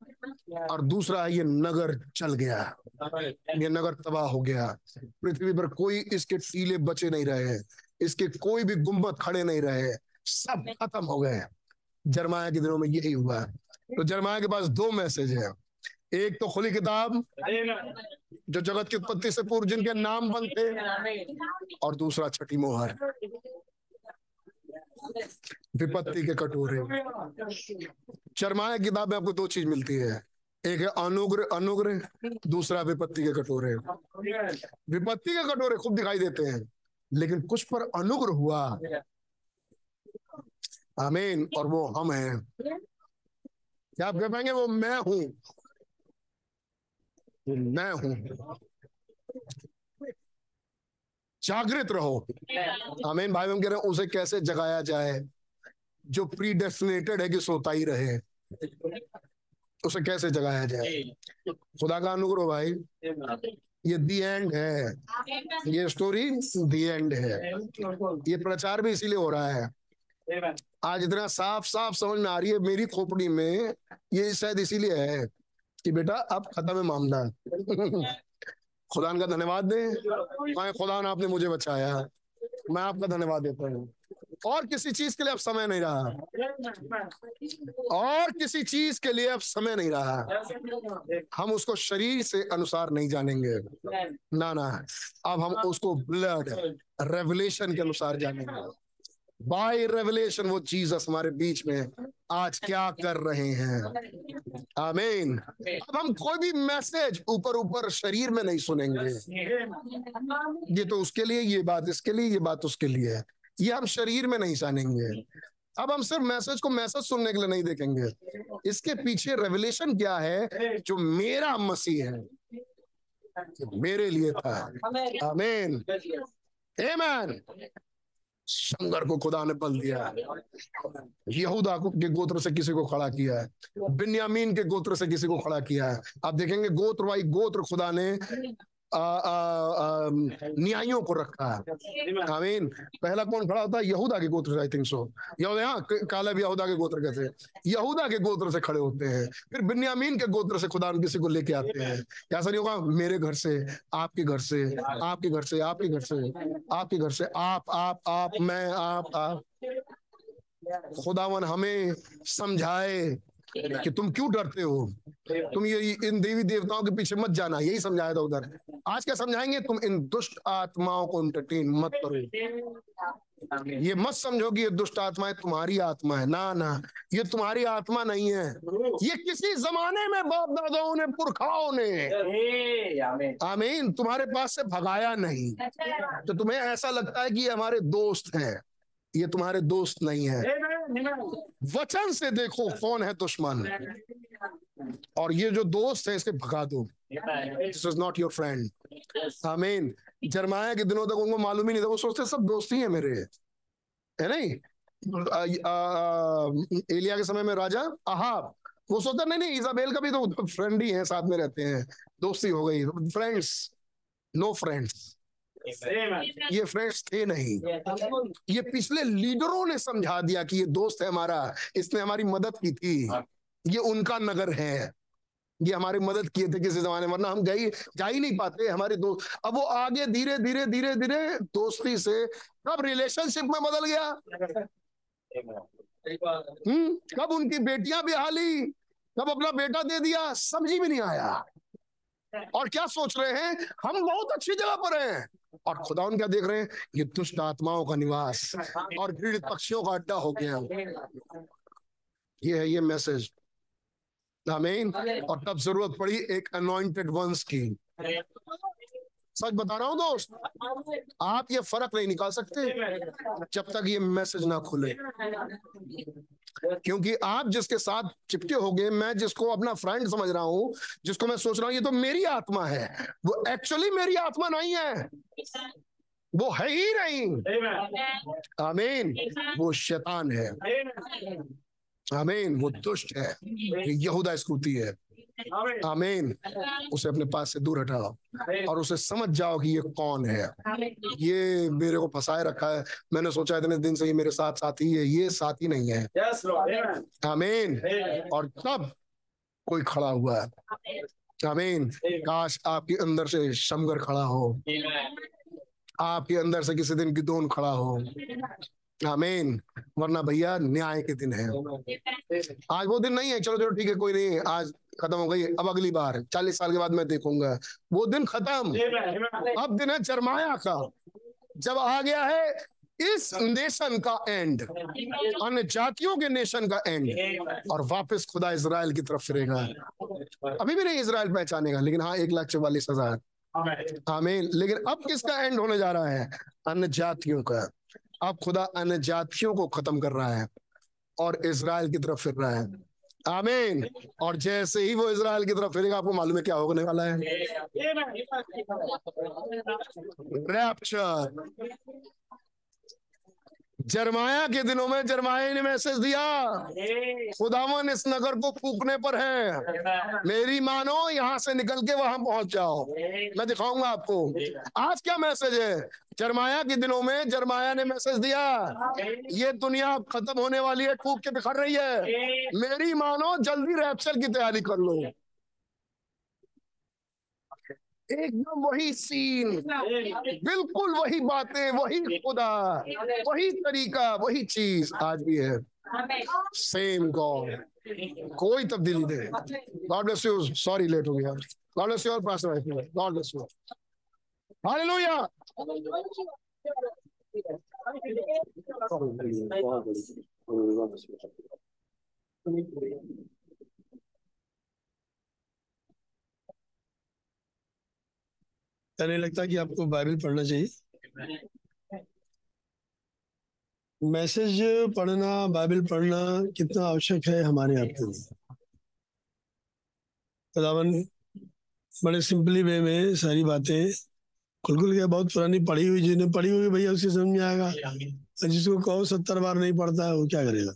[0.71, 2.77] और दूसरा है ये नगर चल गया।
[3.59, 4.67] ये नगर तबाह हो गया।
[4.99, 7.59] पृथ्वी पर कोई इसके टीले बचे नहीं रहे।
[8.01, 9.93] इसके कोई भी गुंबद खड़े नहीं रहे।
[10.27, 11.43] सब खत्म हो गए।
[12.07, 13.53] जरमाया के दिनों में यही हुआ। है
[13.97, 15.53] तो जरमाया के पास दो मैसेज है।
[16.15, 17.25] एक तो खुली किताब
[18.51, 22.97] जो जगत की उत्पत्ति से पूर्व जिनके नाम बंद थे और दूसरा छठी मोहर।
[25.77, 26.79] विपत्ति के कटोरे।
[28.37, 30.13] चरमाया किताब में आपको दो चीज़ मिलती है।
[30.65, 33.75] एक है अनुग्रह अनुग्रह दूसरा विपत्ति के कटोरे।
[34.91, 36.61] विपत्ति के कटोरे खूब दिखाई देते हैं
[37.13, 38.61] लेकिन कुछ पर अनुग्रह हुआ।
[41.01, 42.37] आमीन और वो हम हैं।
[43.97, 44.51] क्या आप कह पाएँगे?
[44.51, 45.23] वो मैं हूँ।
[47.49, 48.15] मैं हूँ।
[51.43, 52.27] जागृत रहो।
[53.07, 55.29] आमीन भाई हम कह रहे हैं, उसे कैसे जगाया जाए?
[56.07, 58.19] जो प्री डेस्टिनेटेड है कि सोता ही रहे।
[59.87, 61.03] उसे कैसे जगाया जाए?
[61.53, 62.73] खुदा का अनुग्रह भाई।
[63.87, 64.95] ये दी एंड है।
[65.67, 67.53] ये स्टोरी दी एंड है।
[68.29, 69.71] ये प्रचार भी इसीलिए हो रहा है।
[70.85, 73.75] आज इतना साफ़ साफ़ समझ में आ रही है, मेरी खोपड़ी में
[74.13, 75.29] ये शायद इसीलिए है
[75.85, 77.25] कि बेटा, अब खत्म है मामला।
[78.93, 79.95] खुदा का धन्यवाद दें।
[80.73, 82.07] खुदा ने आपने मुझे बचाया।
[82.71, 83.93] मैं आपका धन्यवाद देता हूँ।
[84.47, 86.01] और किसी चीज़ के लिए अब समय नहीं रहा।
[87.97, 90.43] और किसी चीज़ के लिए अब समय नहीं रहा।
[91.37, 93.59] हम उसको शरीर से अनुसार नहीं जानेंगे।
[94.35, 94.85] ना ना।
[95.27, 98.82] अब हम उसको ब्लड रेवलेशन के अनुसार जानेंगे।
[99.47, 101.91] बाय रेवलेशन वो जीसस हमारे बीच में
[102.31, 103.83] आज क्या कर रहे हैं।
[104.79, 109.09] आमीन अब हम कोई भी मैसेज ऊपर ऊपर शरीर में नहीं सुनेंगे।
[110.75, 113.23] ये तो उसके लिए, ये बात इसके लिए, ये बात उसके लिए है।
[113.61, 115.23] ये हम शरीर में नहीं जानेंगे
[115.77, 118.09] अब हम सिर्फ़ मैसेज को मैसेज सुनने के लिए नहीं देखेंगे।
[118.69, 120.49] इसके पीछे रेवलेशन क्या है?
[120.79, 122.25] जो मेरा मसीह है।
[123.77, 124.55] मेरे लिए था।
[125.25, 125.85] आमीन
[126.85, 127.41] आमीन
[128.49, 130.15] शंकर को खुदा ने बल दिया है।
[131.29, 133.51] यहूदा के गोत्र से किसी को खड़ा किया है।
[133.91, 137.91] बिन्यामीन के गोत्र से किसी को खड़ा किया है। आप देखेंगे गोत्र वाई गोत्र खुदा
[137.91, 138.19] ने
[140.59, 142.67] न्यायों को रखा है। आमीन
[143.03, 143.87] पहला कौन खड़ा होता है?
[143.87, 145.01] यहूदा के गोत्र से आई थिंक सो
[145.41, 147.29] यहूदा हाँ काले भी यहूदा के गोत्र कैसे
[147.71, 151.29] यहूदा के गोत्र से खड़े होते हैं। फिर बिन्यामीन के गोत्र से खुदा किसी को
[151.29, 152.77] लेके आते हैं। कैसा नहीं होगा?
[152.79, 154.65] मेरे घर से आपके घर से
[155.03, 156.33] आपके घर से आपके घर से
[156.73, 159.43] आपके घर से आप आप आप मैं आप आप।
[161.05, 161.95] खुदावन हमें
[162.27, 163.19] समझाए
[163.57, 164.93] कि तुम क्यों डरते हो?
[165.33, 168.47] तुम ये इन देवी देवताओं के पीछे मत जाना यही समझाया था उधर।
[168.89, 169.61] आज क्या समझाएँगे?
[169.61, 172.15] तुम इन दुष्ट आत्माओं को एंटरटेन मत करो।
[173.73, 176.83] ये मत समझो कि ये दुष्ट आत्माएँ तुम्हारी आत्मा है। ना ना
[177.15, 178.47] ये तुम्हारी आत्मा नहीं है।
[179.03, 182.07] ये किसी जमाने में बाप दादाओं ने पुरखाओं ने।
[183.45, 185.55] आमीन। तुम्हारे पास से भगाया नहीं।
[186.27, 188.63] तो तुम्हें ऐसा लगता है कि ये हमारे दोस्त हैं।
[189.17, 190.41] ये तुम्हारे दोस्त नहीं है।
[191.77, 193.65] वचन से देखो कौन है दुश्मन।
[195.17, 198.71] और ये जो दोस्त है इसे भगा दो। This is not your friend
[199.47, 199.95] आमीन
[200.25, 202.89] जरमाया के दिनों तक उनको मालूम ही नहीं था। वो सोचते सब दोस्त ही है
[202.89, 203.15] मेरे।
[204.19, 204.51] है नहीं?
[206.97, 208.55] एलिया के समय में राजा अहाब।
[208.91, 211.87] वो सोचता नहीं नहीं इजाबेल का भी तो फ्रेंड ही है साथ में रहते हैं।
[212.21, 213.73] दोस्ती हो गई। फ्रेंड्स
[214.35, 215.17] नो फ्रेंड्स
[216.53, 217.61] ये फ्रेंड्स थे नहीं।
[218.51, 222.73] ये पिछले लीडरों ने समझा दिया कि ये दोस्त है हमारा। इसने हमारी मदद की
[222.73, 223.09] थी।
[223.67, 224.93] ये उनका नगर है।
[225.61, 228.97] ये हमारी मदद किए थे किसी जमाने वरना हम गई जा ही नहीं पाते हमारे
[228.97, 232.27] दोस्त अब वो आगे धीरे धीरे धीरे धीरे दोस्ती से,
[232.67, 234.07] कब रिलेशनशिप में बदल गया?
[236.67, 238.67] हम्म कब उनकी बेटियाँ भी हाली,
[239.17, 241.45] कब अपना बेटा दे दिया, समझी भी नहीं आया।
[242.55, 243.53] और क्या सोच रहे हैं?
[243.85, 245.29] हम बहुत अच्छी जगह पर हैं।
[245.67, 248.53] और खुदा क्या देख रहे हैं, ये दुष्ट आत्माओं का निवास
[248.99, 250.59] और घृणित पक्षियों का अड्डा हो गया।
[252.43, 253.31] ये है, ये मैसेज
[254.51, 254.93] आमीन
[255.29, 257.65] और तब ज़रूरत पड़ी एक अनॉइंटेड वंस की।
[259.35, 260.29] सच बता रहा हूँ दोस्त
[261.23, 262.67] आप ये फ़र्क नहीं निकाल सकते
[263.53, 264.95] जब तक ये मैसेज ना खुले।
[266.85, 271.27] क्योंकि आप जिसके साथ चिपके हो गए मैं जिसको अपना फ्रेंड समझ रहा हूँ जिसको
[271.27, 275.09] मैं सोच रहा हूँ ये तो मेरी आत्मा है वो एक्चुअली मेरी आत्मा नहीं है।
[276.33, 277.27] वो है ही नहीं।
[278.61, 279.15] आमीन
[279.59, 280.51] वो शैतान है।
[282.13, 283.37] आमीन वो दुष्ट है।
[283.93, 284.95] यहूदा स्कूती है।
[285.87, 286.37] आमीन।
[286.93, 288.17] उसे अपने पास से दूर हटाओ
[288.69, 290.51] और उसे समझ जाओ कि ये कौन है।
[291.19, 292.85] ये मेरे को फंसाए रखा है।
[293.15, 296.09] मैंने सोचा इतने दिन से ये मेरे साथ साथी है ये साथी नहीं है।
[297.27, 297.79] आमीन।
[298.33, 298.93] और तब
[299.67, 300.51] कोई खड़ा हुआ है।
[301.47, 304.63] आमीन। काश आपके अंदर से शमगर खड़ा हो।
[306.01, 307.99] आपके अंदर से किसी दिन गिदोन खड़ा हो।
[309.07, 309.61] आमीन।
[309.99, 311.47] वरना भैया न्याय के दिन है।
[312.73, 315.43] आज वो दिन नहीं है। चलो चलो ठीक है कोई नहीं। आज खत्म हो गई।
[315.45, 317.59] अब अगली बार। चालीस साल के बाद मैं देखूँगा।
[317.93, 318.75] वो दिन खत्म.
[319.63, 320.77] अब दिन है जरमाया का।
[321.59, 322.55] जब आ गया है
[323.01, 327.09] इस नेशन का एंड अन्य जातियों के नेशन का एंड
[327.73, 329.61] और वापस खुदा इसराइल की तरफ़ फिरेगा।
[330.61, 333.19] अभी भी नहीं इसराइल पहचानेगा लेकिन हाँ एक लाख चौवालीस हज़ार.
[334.11, 336.31] आमीन। लेकिन अब किसका एंड होने जा रहा है?
[336.69, 337.69] अन्य जातियों का।
[338.23, 340.49] अब खुदा अन्य जातियों को खत्म कर रहा है
[341.21, 342.73] और इसराइल की तरफ़ फिर रहा है।
[343.29, 343.89] आमीन।
[344.23, 347.21] और जैसे ही वो इसराइल की तरफ़ फिरेगा आपको मालूम है क्या होने वाला है?
[350.51, 351.35] रैप्चर
[353.87, 356.21] जरमाया के दिनों में जरमाया ने मैसेज दिया।
[357.39, 359.59] खुदावन इस नगर को फूकने पर है।
[360.27, 362.85] मेरी मानो यहाँ से निकल के वहाँ पहुँच जाओ।
[363.39, 364.35] मैं दिखाऊँगा आपको।
[364.77, 365.89] आज क्या मैसेज है?
[366.19, 368.43] जरमाया के दिनों में जरमाया ने मैसेज दिया।
[369.31, 372.03] ये दुनिया खत्म होने वाली है फूक के बिखर रही है।
[372.55, 375.03] मेरी मानो जल्दी रैप्चर की तैयारी कर लो।
[378.13, 379.51] एकदम वही सीन।
[380.45, 382.51] बिल्कुल वही बातें, वही खुदा,
[383.29, 385.59] वही तरीका, वही चीज़ आज भी है।
[386.55, 387.51] सेम गॉड
[388.39, 391.33] कोई तब्दीली नहीं। God bless you sorry late हो गया।
[391.79, 392.61] गॉड ब्लेस यू और pastor
[392.95, 393.47] God bless you
[394.67, 395.17] hallelujah
[408.99, 410.69] क्या नहीं लगता कि आपको बाइबल पढ़ना चाहिए।
[414.01, 414.61] मैसेज
[414.97, 416.21] पढ़ना, बाइबल पढ़ना
[416.57, 418.35] कितना आवश्यक है हमारे आपके लिए।
[420.55, 420.93] खुदावन
[421.93, 423.93] बड़े सिंपली वे में सारी बातें
[424.65, 427.67] खुल खुल के बहुत पुरानी पढ़ी हुई, जिन्हें पढ़ी हुई भैया उसकी समझ में आएगा।
[427.67, 430.73] और जिसको कहो सत्तर बार नहीं पढ़ता है, वो क्या करेगा?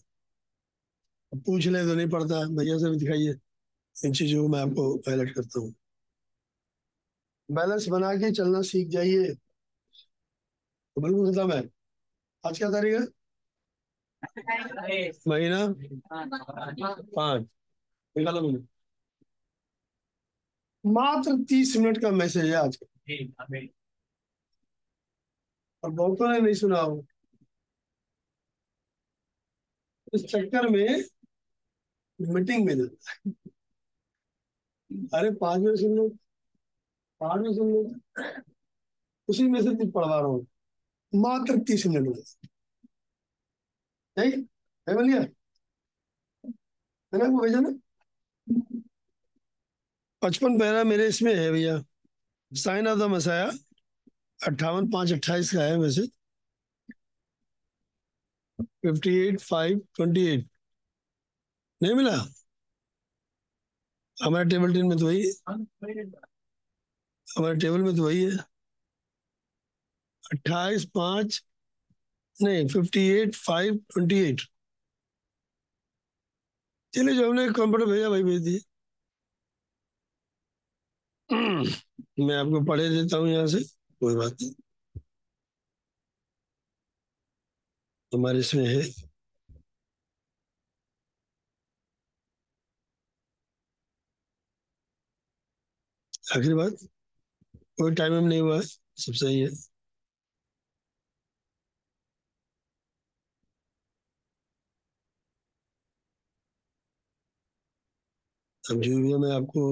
[1.47, 3.35] पूछ ले तो नहीं पढ़ता। भैया से भी दिखाइए
[3.97, 5.75] इन चीज़ों को, मैं आपको हाईलाइट करता हूँ।
[7.51, 9.35] बैलेंस बना के चलना सीख जाइए।
[10.97, 11.63] तो बिल्कुल खत्म है।
[12.47, 13.07] आज क्या तारीख है?
[15.29, 15.67] महीना?
[17.17, 17.47] पाँच।
[18.17, 18.69] निकालो मिनट
[20.85, 23.45] मात्र तीस मिनट का मैसेज है आज। का
[25.85, 27.05] और बहुतों ने नहीं सुना। हो
[30.15, 31.05] इस चक्कर में
[32.21, 33.31] मीटिंग में जाता।
[35.19, 36.09] अरे पाँच मिनट सुन लो।
[37.21, 37.83] पाँच मिनट सुन लो
[39.29, 40.47] उसी में से कुछ पढ़वा रहा हूँ।
[41.15, 42.23] मात्र तीस मिनट में।
[44.19, 44.33] नहीं,
[44.89, 45.21] है बोलिए
[47.13, 47.71] है ना वो भेजा ना?
[50.23, 51.79] पचपन पैरा मेरे इसमें है भैया।
[52.53, 53.51] साइन ऑफ़ द मसाया,
[54.41, 56.07] अट्ठावन पाँच अट्ठाईस का है वैसे।
[58.63, 60.49] Fifty eight five twenty eight.
[61.81, 62.17] नहीं मिला?
[64.17, 65.23] हमारे टेबल टेन में तो वही
[67.27, 68.37] हमारे टेबल में तो वही है।
[70.23, 71.43] अट्ठाईस पाँच,
[72.37, 74.43] नहीं fifty eight five twenty eight
[76.93, 78.61] चलिए जो हमने कंप्यूटर भेजा भाई भेज दिए।
[81.31, 83.63] मैं आपको पढ़े देता हूँ यहाँ से,
[84.01, 84.55] कोई बात नहीं।
[88.13, 88.83] हमारे इसमें है।
[96.37, 96.87] आखिरी बात?
[97.79, 99.49] कोई टाइम में नहीं हुआ, सब सही है।
[108.65, 109.63] अब जो भी मैं आपको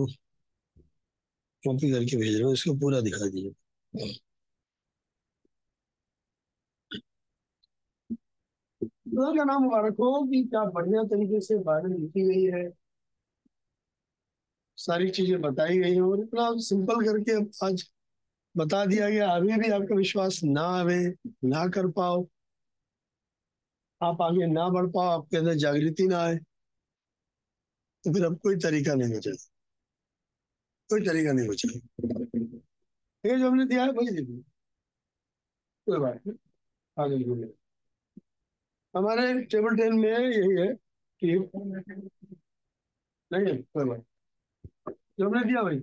[1.63, 3.53] कॉपी करके भेज रहा हूँ, इसको पूरा दिखा दीजिए।
[9.37, 10.23] का नाम मुबारक हो?
[10.27, 12.69] कि क्या बढ़िया तरीके से बाइबल लिखी गई है।
[14.79, 17.33] सारी चीज़ें बताई गई हैं और इतना सिंपल करके
[17.67, 17.83] आज
[18.55, 20.99] बता दिया गया, अभी भी आपका विश्वास ना आवे,
[21.45, 22.27] ना कर पाओ।
[24.01, 26.37] आप आगे ना बढ़ पाओ, आपके अंदर जागृति ना आए
[28.05, 29.31] तो फिर अब कोई तरीका नहीं बचा
[30.91, 31.69] कोई तरीका नहीं बचा
[33.25, 34.25] ये जो हमने दिया है वही
[35.87, 36.37] कोई बात नहीं,
[36.97, 37.17] आगे
[38.95, 40.67] हमारे टेबल टेन में यही है
[41.23, 41.27] कि
[43.31, 44.03] नहीं कोई बात
[45.19, 45.79] जो हमने दिया वही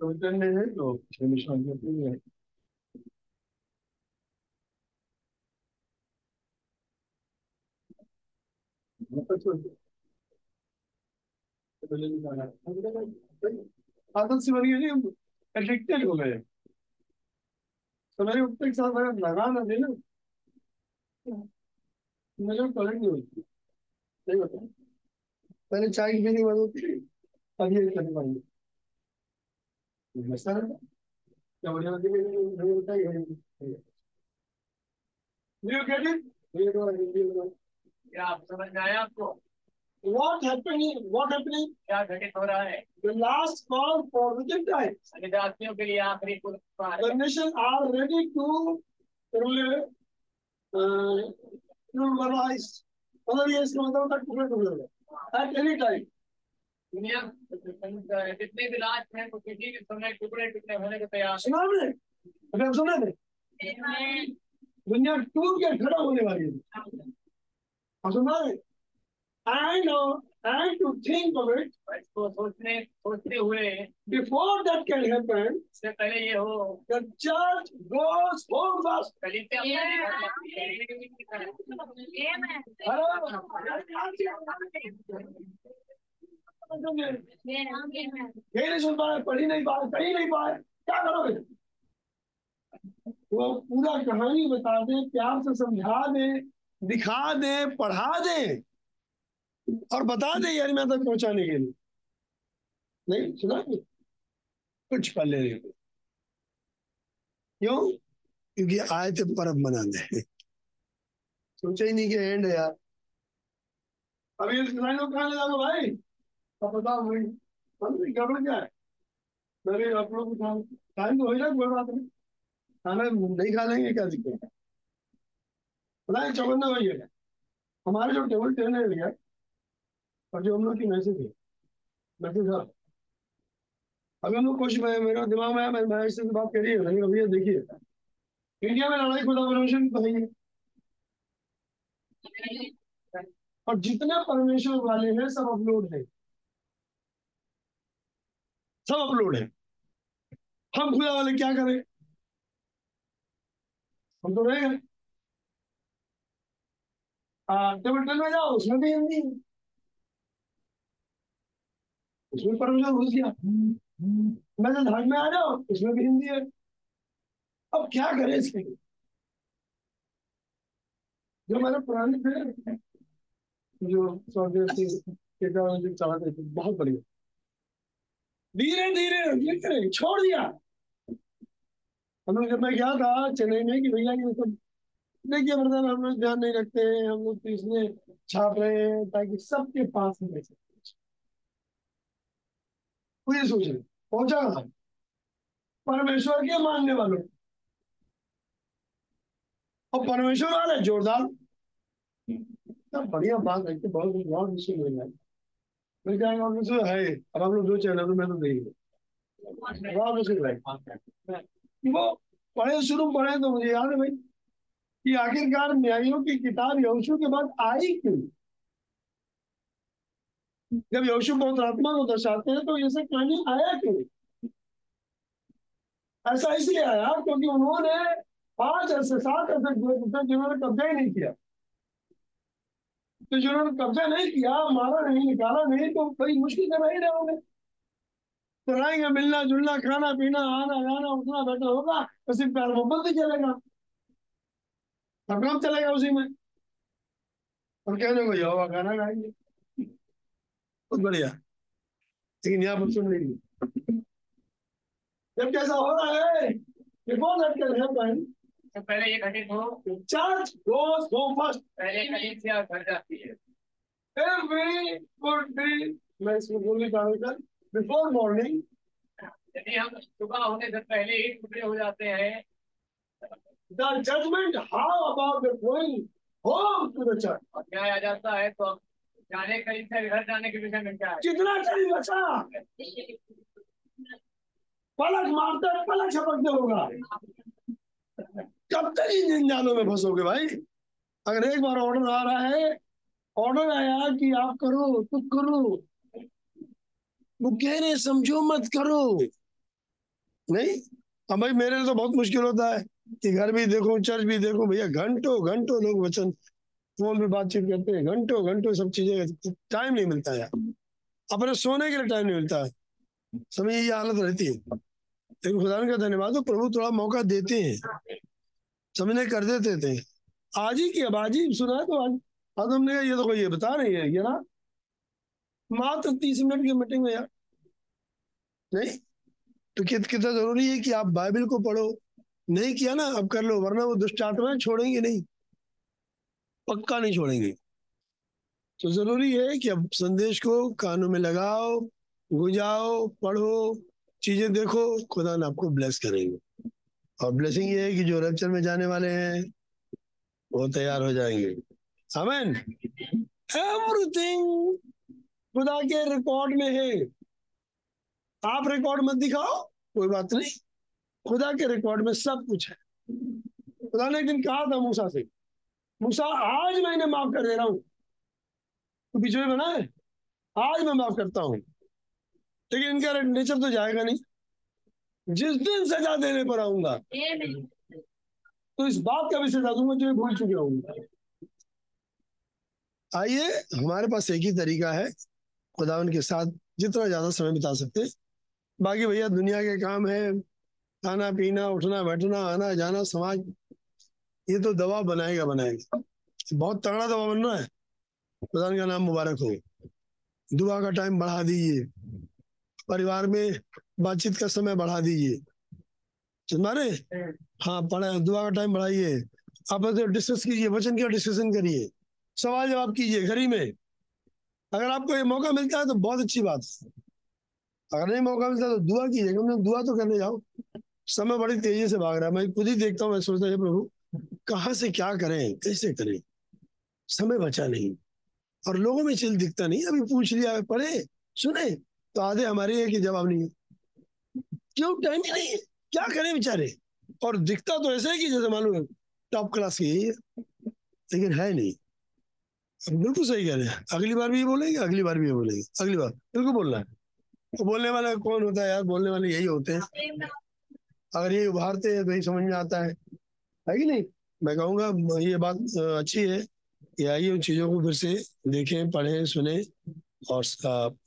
[0.00, 0.92] तो करने हैं तो
[1.22, 2.16] निशान हैं
[14.14, 15.12] आदत से बनी है।
[15.54, 16.38] एडिक्टेड हो गए
[18.18, 19.88] तो मेरे उठने के साथ अगर लगा ना दे ना
[22.38, 22.68] मुझे
[22.98, 23.40] नहीं होती
[24.06, 24.66] सही बता
[25.70, 26.92] पहले चाय की पीने वालों की
[27.60, 28.40] अब ये करने पाएँगे
[30.14, 30.36] ना?
[31.62, 32.98] क्या बढ़िया है मुझे लगता है
[35.62, 36.20] You get it?
[36.56, 39.26] ये तो हिंदी में क्या आप समझ आया आपको
[40.04, 41.00] What happening?
[41.14, 41.66] What happening?
[41.86, 45.10] क्या घटित हो रहा है The last call for Vijayantites.
[45.22, 48.46] विद्यार्थियों के लिए आखिरी पुरस्कार The nation are ready to
[50.72, 51.18] uh,
[51.94, 52.68] rulerize.
[53.28, 54.86] मतलब ये इसका मतलब होता है टुकड़े टुकड़े में
[56.94, 57.20] दुनिया
[58.32, 58.76] जितने भी
[59.16, 61.90] हैं किसी समय टुकड़े टुकड़े होने को तैयार सुना आपने
[62.72, 62.96] सुना
[64.88, 66.82] दुनिया टूट के खड़ा होने वाली है।
[68.04, 68.54] हम सुना है
[69.46, 75.90] and and to think of it इसको सोचने सोचते हुए before that can happen इससे
[75.90, 79.62] पहले ये हो the church goes home first कलिसिया
[88.56, 90.52] ये नहीं सुन पाए पढ़ नहीं पाए कहीं नहीं पाए,
[90.86, 91.34] क्या करोगे?
[93.32, 96.26] वो पूरा कहानी बता दे, प्यार से समझा दे,
[96.82, 98.69] दिखा दे, पढ़ा दे।
[99.92, 101.72] और बता दे यार मैं तक पहुँचाने के लिए।
[103.08, 103.62] नहीं, सुना
[104.90, 105.58] कुछ नहीं
[107.60, 107.92] क्यों?
[108.56, 110.20] क्योंकि आए थे परब मनाने।
[111.60, 112.72] सोचा ही नहीं कि एंड है यार।
[114.54, 115.90] इस लाइन को कहा ले जाओ भाई?
[116.62, 117.24] अब बताओ भाई।
[117.80, 118.68] हम गड़बड़ क्या है?
[119.66, 120.36] मेरे आप लोग
[120.96, 122.06] टाइम तो हो ना कोई बात नहीं
[122.86, 123.04] खाना
[123.42, 124.48] नहीं खा लेंगे क्या दिक्कत है?
[126.08, 127.08] पता चौबंदा वही है।
[127.88, 129.10] हमारे जो टेबल टेन है
[130.34, 131.32] और जो हम लोग की मैसेज है
[132.22, 132.60] मैसेज था
[134.24, 137.04] अभी हम लोग कुछ मैं मेरा दिमाग में मैं मैं इससे बात करी है, लेकिन
[137.04, 137.76] अभी देखिए।
[138.68, 140.28] इंडिया में लड़ाई खुदा परमेश्वर की है।
[143.68, 146.02] और जितने परमेश्वर वाले हैं, सब अपलोड है।
[148.88, 149.42] सब अपलोड है।
[150.72, 151.82] हम खुदा वाले क्या करें?
[154.24, 154.76] हम तो रहेंगे
[157.82, 159.49] टेबल टेन में जाओ, उसमें भी हिंदी। है।
[162.32, 163.32] उसमें परमेश्वर घुस गया।
[164.62, 166.40] मैं तो धर्म में आ जाओ उसमें भी हिंदी है।
[167.72, 168.62] अब क्या करें इसके
[171.48, 172.74] जो मेरे पुराने थे,
[173.80, 177.00] जो स्वदेशी के चलाते थे, बहुत बढ़िया।
[178.54, 180.40] धीरे धीरे करे छोड़ दिया।
[182.26, 184.56] हम लोग जब मैं गया था, चेन्नई में कि भैया ये सब,
[185.24, 187.94] देखिए ब्रदर हम लोग ध्यान नहीं रखते हैं हम लोग तो इसमें
[188.28, 190.40] छाप रहे हैं ताकि सबके पास में
[193.32, 194.62] रह सके वो ये सोच रहे पहुँचा कहाँ?
[195.86, 197.18] परमेश्वर के मानने वालों
[199.92, 201.22] और परमेश्वर वाले जोरदार।
[202.96, 205.12] बढ़िया बात है कि बहुत बहुत विषय मिल रहा है
[206.06, 208.72] मैं क्या विषय है। अब आप लोग जो चैनल में तो देखिए
[209.94, 210.60] बहुत विषय है
[211.92, 212.20] वो
[212.56, 217.26] पढ़े, शुरू पढ़े तो मुझे याद है भाई, कि आखिरकार न्यायों की किताब यहोशू के
[217.26, 218.16] बाद आई क्यों?
[220.72, 224.04] जब यशु बहुत आत्मा को दर्शाते हैं तो ये सब कहानी आया क्यों
[226.34, 228.20] ऐसा इसलिए आया क्योंकि उन्होंने
[228.58, 229.74] पाँच ऐसे, सात ऐसे
[230.26, 231.30] जिन्होंने कब्जा ही नहीं किया।
[233.30, 237.18] तो जिन्होंने कब्जा नहीं किया, मारा नहीं, निकाला नहीं तो बड़ी मुश्किल से रह रहे
[237.18, 237.36] होंगे।
[238.66, 243.06] तो रहेंगे, मिलना, जुलना, खाना, पीना, आना, जाना, उठना, बैठना, होगा तो सिर्फ़ प्यार, मोहब्बत
[243.06, 243.52] ही चलेगा।
[245.28, 246.26] सब काम चलेगा उसी में।
[247.86, 249.39] और कहने को यहोवा गाना गाएँगे
[250.90, 251.26] बहुत बढ़िया।
[252.42, 254.00] लेकिन यहाँ पर सुन लीजिए
[255.36, 256.48] जब कैसा हो रहा है?
[257.08, 258.24] ये कौन हटकर है बहन
[258.74, 263.34] तो पहले ये घटित हो चर्च गोes home first पहले कलिसिया घर जाती है?
[264.16, 267.38] Every good day मैं इसमें बोलने का कर
[267.72, 268.60] before morning
[269.56, 272.44] यदि हम सुबह होने से पहले ही टुकड़े हो जाते हैं
[273.70, 275.48] the judgment how about the
[276.44, 277.42] home to the church?
[277.54, 278.78] और न्याय आ जाता है तो हम
[279.32, 281.54] जाने के घर जाने के विषय में क्या कितना
[281.90, 282.20] बचा
[284.98, 286.84] पलक मारते पलक झपकते होगा।
[288.72, 290.46] कब तक इन जंजालों में फंसोगे भाई?
[291.26, 292.76] अगर एक बार ऑर्डर आ रहा है
[293.36, 295.60] ऑर्डर आया कि आप करो तो करो।
[297.40, 299.00] वो कह रहे समझो मत करो।
[300.48, 300.76] नहीं?
[301.28, 302.82] अब भाई मेरे लिए तो बहुत मुश्किल होता है
[303.14, 306.32] कि घर भी देखो चर्च भी देखो। भैया, घंटों घंटों लोग वचन
[306.98, 310.48] फ़ोन पे बातचीत करते हैं, घंटों घंटों सब चीज़ें टाइम नहीं मिलता है
[311.32, 312.70] अपने सोने के लिए टाइम नहीं मिलता। है
[313.50, 314.52] समय ये हालत रहती है।
[315.44, 318.00] लेकिन खुदा का धन्यवाद हो प्रभु थोड़ा मौका देते हैं।
[318.98, 320.02] समझने कर देते थे।
[320.58, 322.20] आज ही की, अब आज ही सुना तो आज।
[322.58, 324.42] आज हमने कहा, ये तो कोई ये बता नहीं है, ये ना।
[325.72, 327.28] मात्र तीस मिनट की मीटिंग में यार।
[328.74, 328.98] नहीं
[329.76, 332.00] तो कित कितना ज़रूरी है कि आप बाइबल को पढ़ो।
[332.50, 335.22] नहीं किया ना, अब कर लो, वरना वो दुष्ट आत्माएँ छोड़ेंगे नहीं।
[336.68, 337.52] पक्का नहीं छोड़ेंगे।
[338.82, 341.80] तो ज़रूरी है कि अब संदेश को कानों में लगाओ
[342.32, 343.82] गुजाओ पढ़ो,
[344.22, 346.68] चीज़ें देखो, खुदा ने आपको ब्लेस करेंगे।
[347.24, 349.52] और ब्लेसिंग ये है कि जो रैप्चर में जाने वाले हैं,
[350.52, 351.56] वो तैयार हो जाएँगे।
[352.16, 352.56] आमेन
[353.56, 354.76] एवरीथिंग
[355.54, 357.02] खुदा के रिकॉर्ड में है।
[358.44, 359.62] आप रिकॉर्ड मत दिखाओ,
[359.94, 360.50] कोई बात नहीं।
[361.28, 362.76] खुदा के रिकॉर्ड में सब कुछ है।
[363.90, 365.39] खुदा ने एक दिन कहा था मूसा से
[366.00, 367.78] मूसा, आज मैं इन्हें माफ़ कर दे रहा हूँ।
[369.14, 369.82] तो बीच में बना है?
[370.56, 371.56] आज मैं माफ़ करता हूँ।
[372.70, 374.18] लेकिन इनका नेचर तो जाएगा नहीं।
[375.26, 376.96] जिस दिन सजा देने पर आऊँगा
[378.78, 381.04] तो इस बात का भी सजा दूँगा जो मैं भूल चुके होंगे
[383.10, 385.10] आइए, हमारे पास एक ही तरीका है।
[385.78, 386.46] खुदा उनके साथ
[386.80, 388.04] जितना ज़्यादा समय बिता सकते।
[388.78, 390.32] बाकी भैया, दुनिया के काम है।
[391.02, 393.38] खाना, पीना, उठना, बैठना, आना, जाना, समाज
[394.50, 396.02] ये तो दवा बनाएगा बनाएगा।
[396.54, 397.66] बहुत तगड़ा दवा बन रहा है।
[398.42, 399.54] खुदा का नाम मुबारक हो।
[400.48, 401.84] दुआ का टाइम बढ़ा दीजिए।
[402.88, 403.60] परिवार में
[404.00, 405.40] बातचीत का समय बढ़ा दीजिए।
[406.48, 406.90] मारे?
[407.62, 409.22] हाँ पढ़ा, दुआ का टाइम बढ़ाइए।
[409.72, 411.88] आप डिस्कस कीजिए, वचन का डिस्कशन करिए।
[412.36, 413.72] सवाल जवाब कीजिए घर ही में।
[414.72, 416.88] अगर आपको ये मौका मिलता है तो बहुत अच्छी बात है।
[417.90, 420.40] अगर नहीं मौका मिलता तो दुआ कीजिए। कम से दुआ तो करने जाओ।
[421.06, 423.56] समय बड़ी तेज़ी से भाग रहा है। मैं खुद ही देखता हूँ, मैं सोचता है
[423.56, 423.88] प्रभु
[424.50, 425.54] कहाँ से क्या करें?
[425.54, 426.20] कैसे करें?
[427.08, 427.96] समय बचा नहीं।
[428.68, 431.06] और लोगों में चिल दिखता नहीं। अभी पूछ लिया, पढ़े,
[431.36, 431.70] सुने
[432.14, 433.48] तो आधे हमारे है कि जवाब नहीं है।
[434.76, 435.02] क्यों?
[435.02, 435.56] टाइम ही नहीं है।
[435.92, 436.76] क्या करें बेचारे?
[437.24, 438.84] और दिखता तो ऐसा है कि जैसे मालूम है
[439.32, 440.12] टॉप क्लास की है।
[441.12, 441.72] लेकिन है नहीं।
[443.02, 445.62] बिल्कुल सही कह रहे हैं। अगली बार भी ये बोलेंगे, अगली बार भी ये बोलेंगे।
[445.80, 446.84] अगली बार बिल्कुल बोलना है।
[447.58, 448.82] तो बोलने वाला कौन होता है यार?
[448.82, 449.80] बोलने वाले यही होते हैं।
[451.16, 452.94] अगर ये उभारते हैं तो ही समझ में आता है।
[453.68, 454.04] है कि नहीं?
[454.40, 456.40] मैं कहूँगा ये बात अच्छी है
[456.96, 458.14] कि आइए उन चीज़ों को फिर से
[458.48, 459.62] देखें, पढ़ें, सुने
[460.30, 460.40] और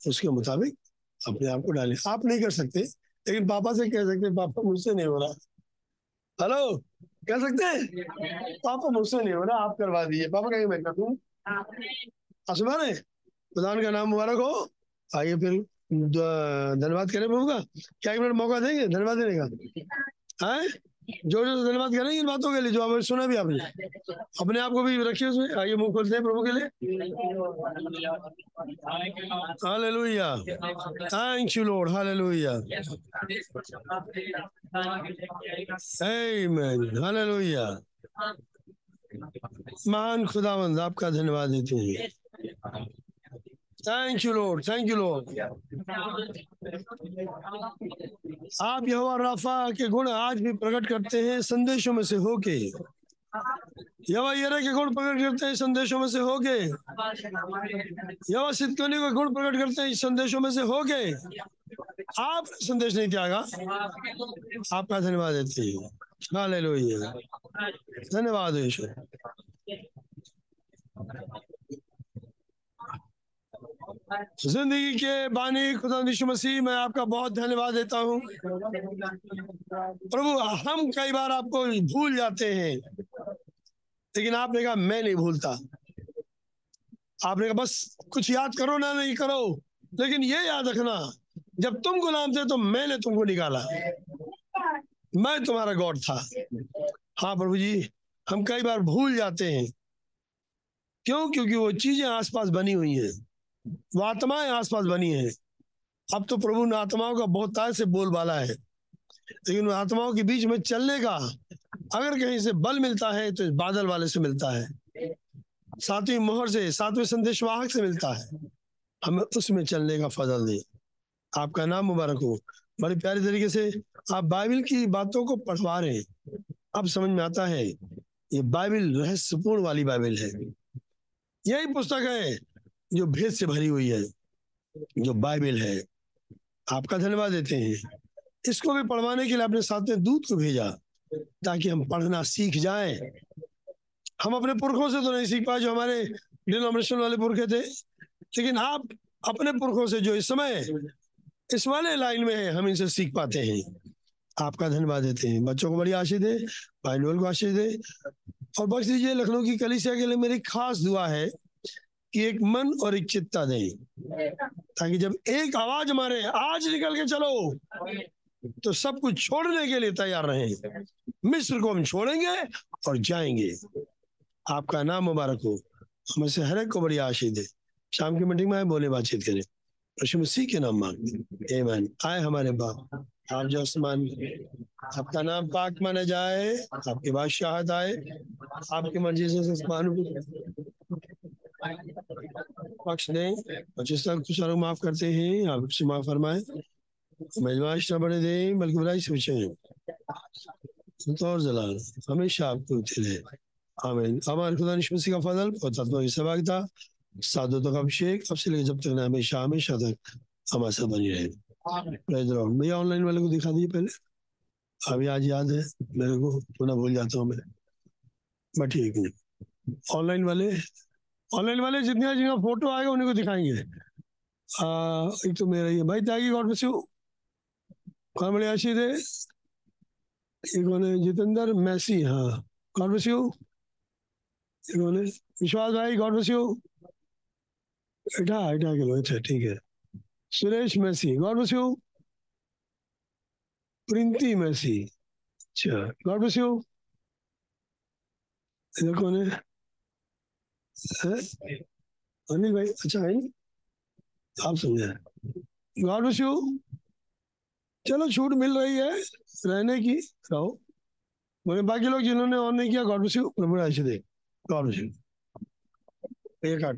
[0.08, 0.76] उसके मुताबिक
[1.20, 2.80] अपने आप को डालें। आप नहीं कर सकते,
[3.26, 5.34] लेकिन पापा से कह सकते पापा मुझसे नहीं हो रहा।
[6.38, 6.76] हेलो,
[7.28, 8.04] कह सकते हैं?
[8.58, 11.16] पापा मुझसे नहीं हो रहा, आप करवा दीजिए। पापा कहेंगे, मैं कर दूँ।
[12.50, 14.68] आसमान है खुदा का नाम मुबारक हो।
[15.10, 15.60] आइए फिर
[15.92, 17.58] धन्यवाद करें प्रभु का।
[18.02, 18.86] क्या एक मिनट मौका देंगे?
[18.88, 20.68] धन्यवाद देने का। है
[21.26, 23.58] जो जो धन्यवाद करेंगे इन बातों के लिए जो आपने सुना भी आपने।
[24.40, 26.64] अपने आप को भी रखिए उसमें, आइए मुँह खोलते हैं प्रभु के लिए।
[29.66, 30.36] Hallelujah.
[31.06, 32.52] Thank you Lord hallelujah
[36.04, 37.78] आमीन हालेलुया
[39.88, 42.08] महान खुदावंद, आपका धन्यवाद देते हैं।
[43.88, 45.40] Thank you Lord thank you Lord
[48.62, 52.68] आप यहोवा राफा के गुण आज भी प्रकट करते हैं, संदेशों में से होके।
[54.10, 56.64] यवा यरे के गुण प्रकट करते हैं, संदेशों में से होके।
[58.34, 61.12] यवा सिद्धकनी के गुण प्रकट करते हैं, संदेशों में से होके।
[62.22, 63.38] आप संदेश नहीं त्यागा।
[64.72, 65.98] आपका धन्यवाद देते हैं।
[66.36, 67.14] हालेलुया।
[68.14, 68.94] धन्यवाद ईश्वर
[74.46, 78.20] ज़िंदगी के बानी खुदा मसीह, मैं आपका बहुत धन्यवाद देता हूँ।
[79.72, 80.30] प्रभु,
[80.60, 82.76] हम कई बार आपको भूल जाते हैं,
[84.14, 85.50] लेकिन आपने कहा, मैं नहीं भूलता।
[87.26, 89.60] आपने कहा, बस कुछ याद करो ना, नहीं करो।
[90.00, 91.12] लेकिन ये याद रखना,
[91.60, 93.60] जब तुम गुलाम थे तो मैंने तुमको निकाला।
[95.12, 96.14] मैं तुम्हारा गॉड था।
[97.18, 97.88] हाँ प्रभु जी,
[98.26, 99.66] हम कई बार भूल जाते हैं।
[101.06, 101.30] क्यों?
[101.30, 103.10] क्योंकि वो चीज़ें आसपास बनी हुई हैं।
[103.66, 105.30] वो आत्माएँ आसपास बनी है।
[106.14, 108.54] अब तो प्रभु ने आत्माओं का बहुत तार से बोलबाला है।
[109.48, 111.16] लेकिन आत्माओं के बीच में चलने का
[111.94, 114.68] अगर कहीं से बल मिलता है तो बादल वाले से मिलता है।
[115.78, 118.28] सातवीं मोहर से, सातवें संदेशवाहक से मिलता है।
[119.04, 120.60] हमें उसमें चलने का फजल दे।
[121.38, 122.40] आपका नाम मुबारक हो।
[122.80, 123.82] बड़े प्यारे तरीके से
[124.14, 126.04] आप बाइबल की बातों को पढ़वा रहे हैं।
[126.74, 127.66] अब समझ में आता है,
[128.32, 130.30] ये बाइबल रहस्यपूर्ण वाली बाइबल है।
[131.46, 132.53] यही पुस्तक है
[132.94, 134.02] जो भेद से भरी हुई है,
[134.98, 135.82] जो बाइबल है,
[136.72, 138.00] आपका धन्यवाद देते हैं।
[138.48, 140.70] इसको भी पढ़वाने के लिए अपने साथ में दूध को भेजा,
[141.14, 142.98] ताकि हम पढ़ना सीख जाएँ।
[144.22, 146.04] हम अपने पुरखों से तो नहीं सीख पाए जो हमारे
[146.48, 147.60] डिनोमिनेशन वाले पुरखे थे,
[148.38, 148.88] लेकिन आप
[149.28, 150.66] अपने पुरखों से जो इस समय,
[151.54, 153.62] इस वाले लाइन में है, हम इनसे सीख पाते हैं।
[154.42, 156.38] आपका धन्यवाद देते हैं। बच्चों को बड़ी आशीष दे,
[156.84, 157.78] भाई नोल को आशीष दे।
[158.60, 161.30] और बख्श दीजिए लखनऊ की कलिसिया के लिए मेरी खास दुआ है
[162.16, 163.70] एक मन और एक चित्ता दें
[164.78, 167.54] ताकि जब एक आवाज़ मारे, आज निकल के चलो
[168.64, 170.54] तो सब कुछ छोड़ने के लिए तैयार रहे।
[171.24, 172.36] मिस्र को हम छोड़ेंगे
[172.88, 173.54] और जाएँगे।
[174.50, 175.60] आपका नाम मुबारक हो।
[176.10, 177.44] हमें से हर एक को बड़ी आशीष दे।
[177.92, 182.20] शाम की मीटिंग में आए, बोले बातचीत करें। यीशु मसीह के नाम मांगते आमीन आए
[182.20, 184.06] हमारे बाप। आप जो आसमान
[184.98, 187.92] आपका नाम पाक माना जाए, आपकी बादशाहत आए,
[188.72, 189.88] आपकी मर्ज़ी से आसमान
[191.66, 196.40] पक्ष जिस तरह कुछ लोग माफ़ करते हैं। आप उससे माफ़ फरमाए।
[197.42, 199.54] मेजबाश न बढ़े दें बल्कि बुराई से बचें।
[201.14, 201.78] तो और जलाल
[202.10, 203.18] हमेशा आपको रहे।
[203.86, 206.66] आमीन। हमारे खुदा निश्मसी का फजल और तत्व की सहभागिता
[207.20, 209.96] साधु तक अभिषेक अब से लेकर जब तक ना हमेशा हमेशा तक
[210.54, 211.26] हमारे साथ बनी रहे.
[212.58, 213.88] भैया ऑनलाइन वाले को दिखा दिए पहले।
[214.92, 215.64] अभी आज याद है
[215.96, 217.38] मेरे को पुनः भूल जाता हूँ मैं।
[218.58, 219.06] मैं ठीक हूँ।
[219.94, 220.52] ऑनलाइन वाले
[221.30, 223.50] ऑनलाइन वाले जितने जिनका फ़ोटो आएगा, उन्हीं को दिखाएँगे।
[225.28, 226.72] एक तो मेरा है भाई त्यागी गॉड ब्लेस यू
[228.18, 228.88] कौन बड़े आशीष है?
[230.44, 232.44] एक कौन है, जितेंद्र मैसी हाँ।
[232.74, 233.30] गॉड ब्लेस यू
[234.64, 235.04] कौन है,
[235.42, 236.42] विश्वास भाई गॉड ब्लेस यू
[238.20, 239.56] इठा इठा के लो अच्छा ठीक है।
[240.32, 241.74] Suresh Massey God bless you
[243.88, 244.76] Printi Massey
[245.40, 246.46] अच्छा गॉड ब्लेस यू
[248.72, 249.40] इधर कौन है?
[252.28, 253.14] अनिल भाई अच्छा है
[254.36, 254.86] आप समझे
[255.76, 256.58] गॉड विश यू
[257.86, 258.90] चलो, छूट मिल रही है
[259.46, 259.94] रहने की।
[260.32, 260.46] रहो।
[261.46, 263.96] बोले बाकी लोग जिन्होंने ऑन नहीं किया गॉड विश यू प्रभु राशि दे।
[264.50, 264.86] गॉड विश यू
[266.46, 266.74] एक हाथ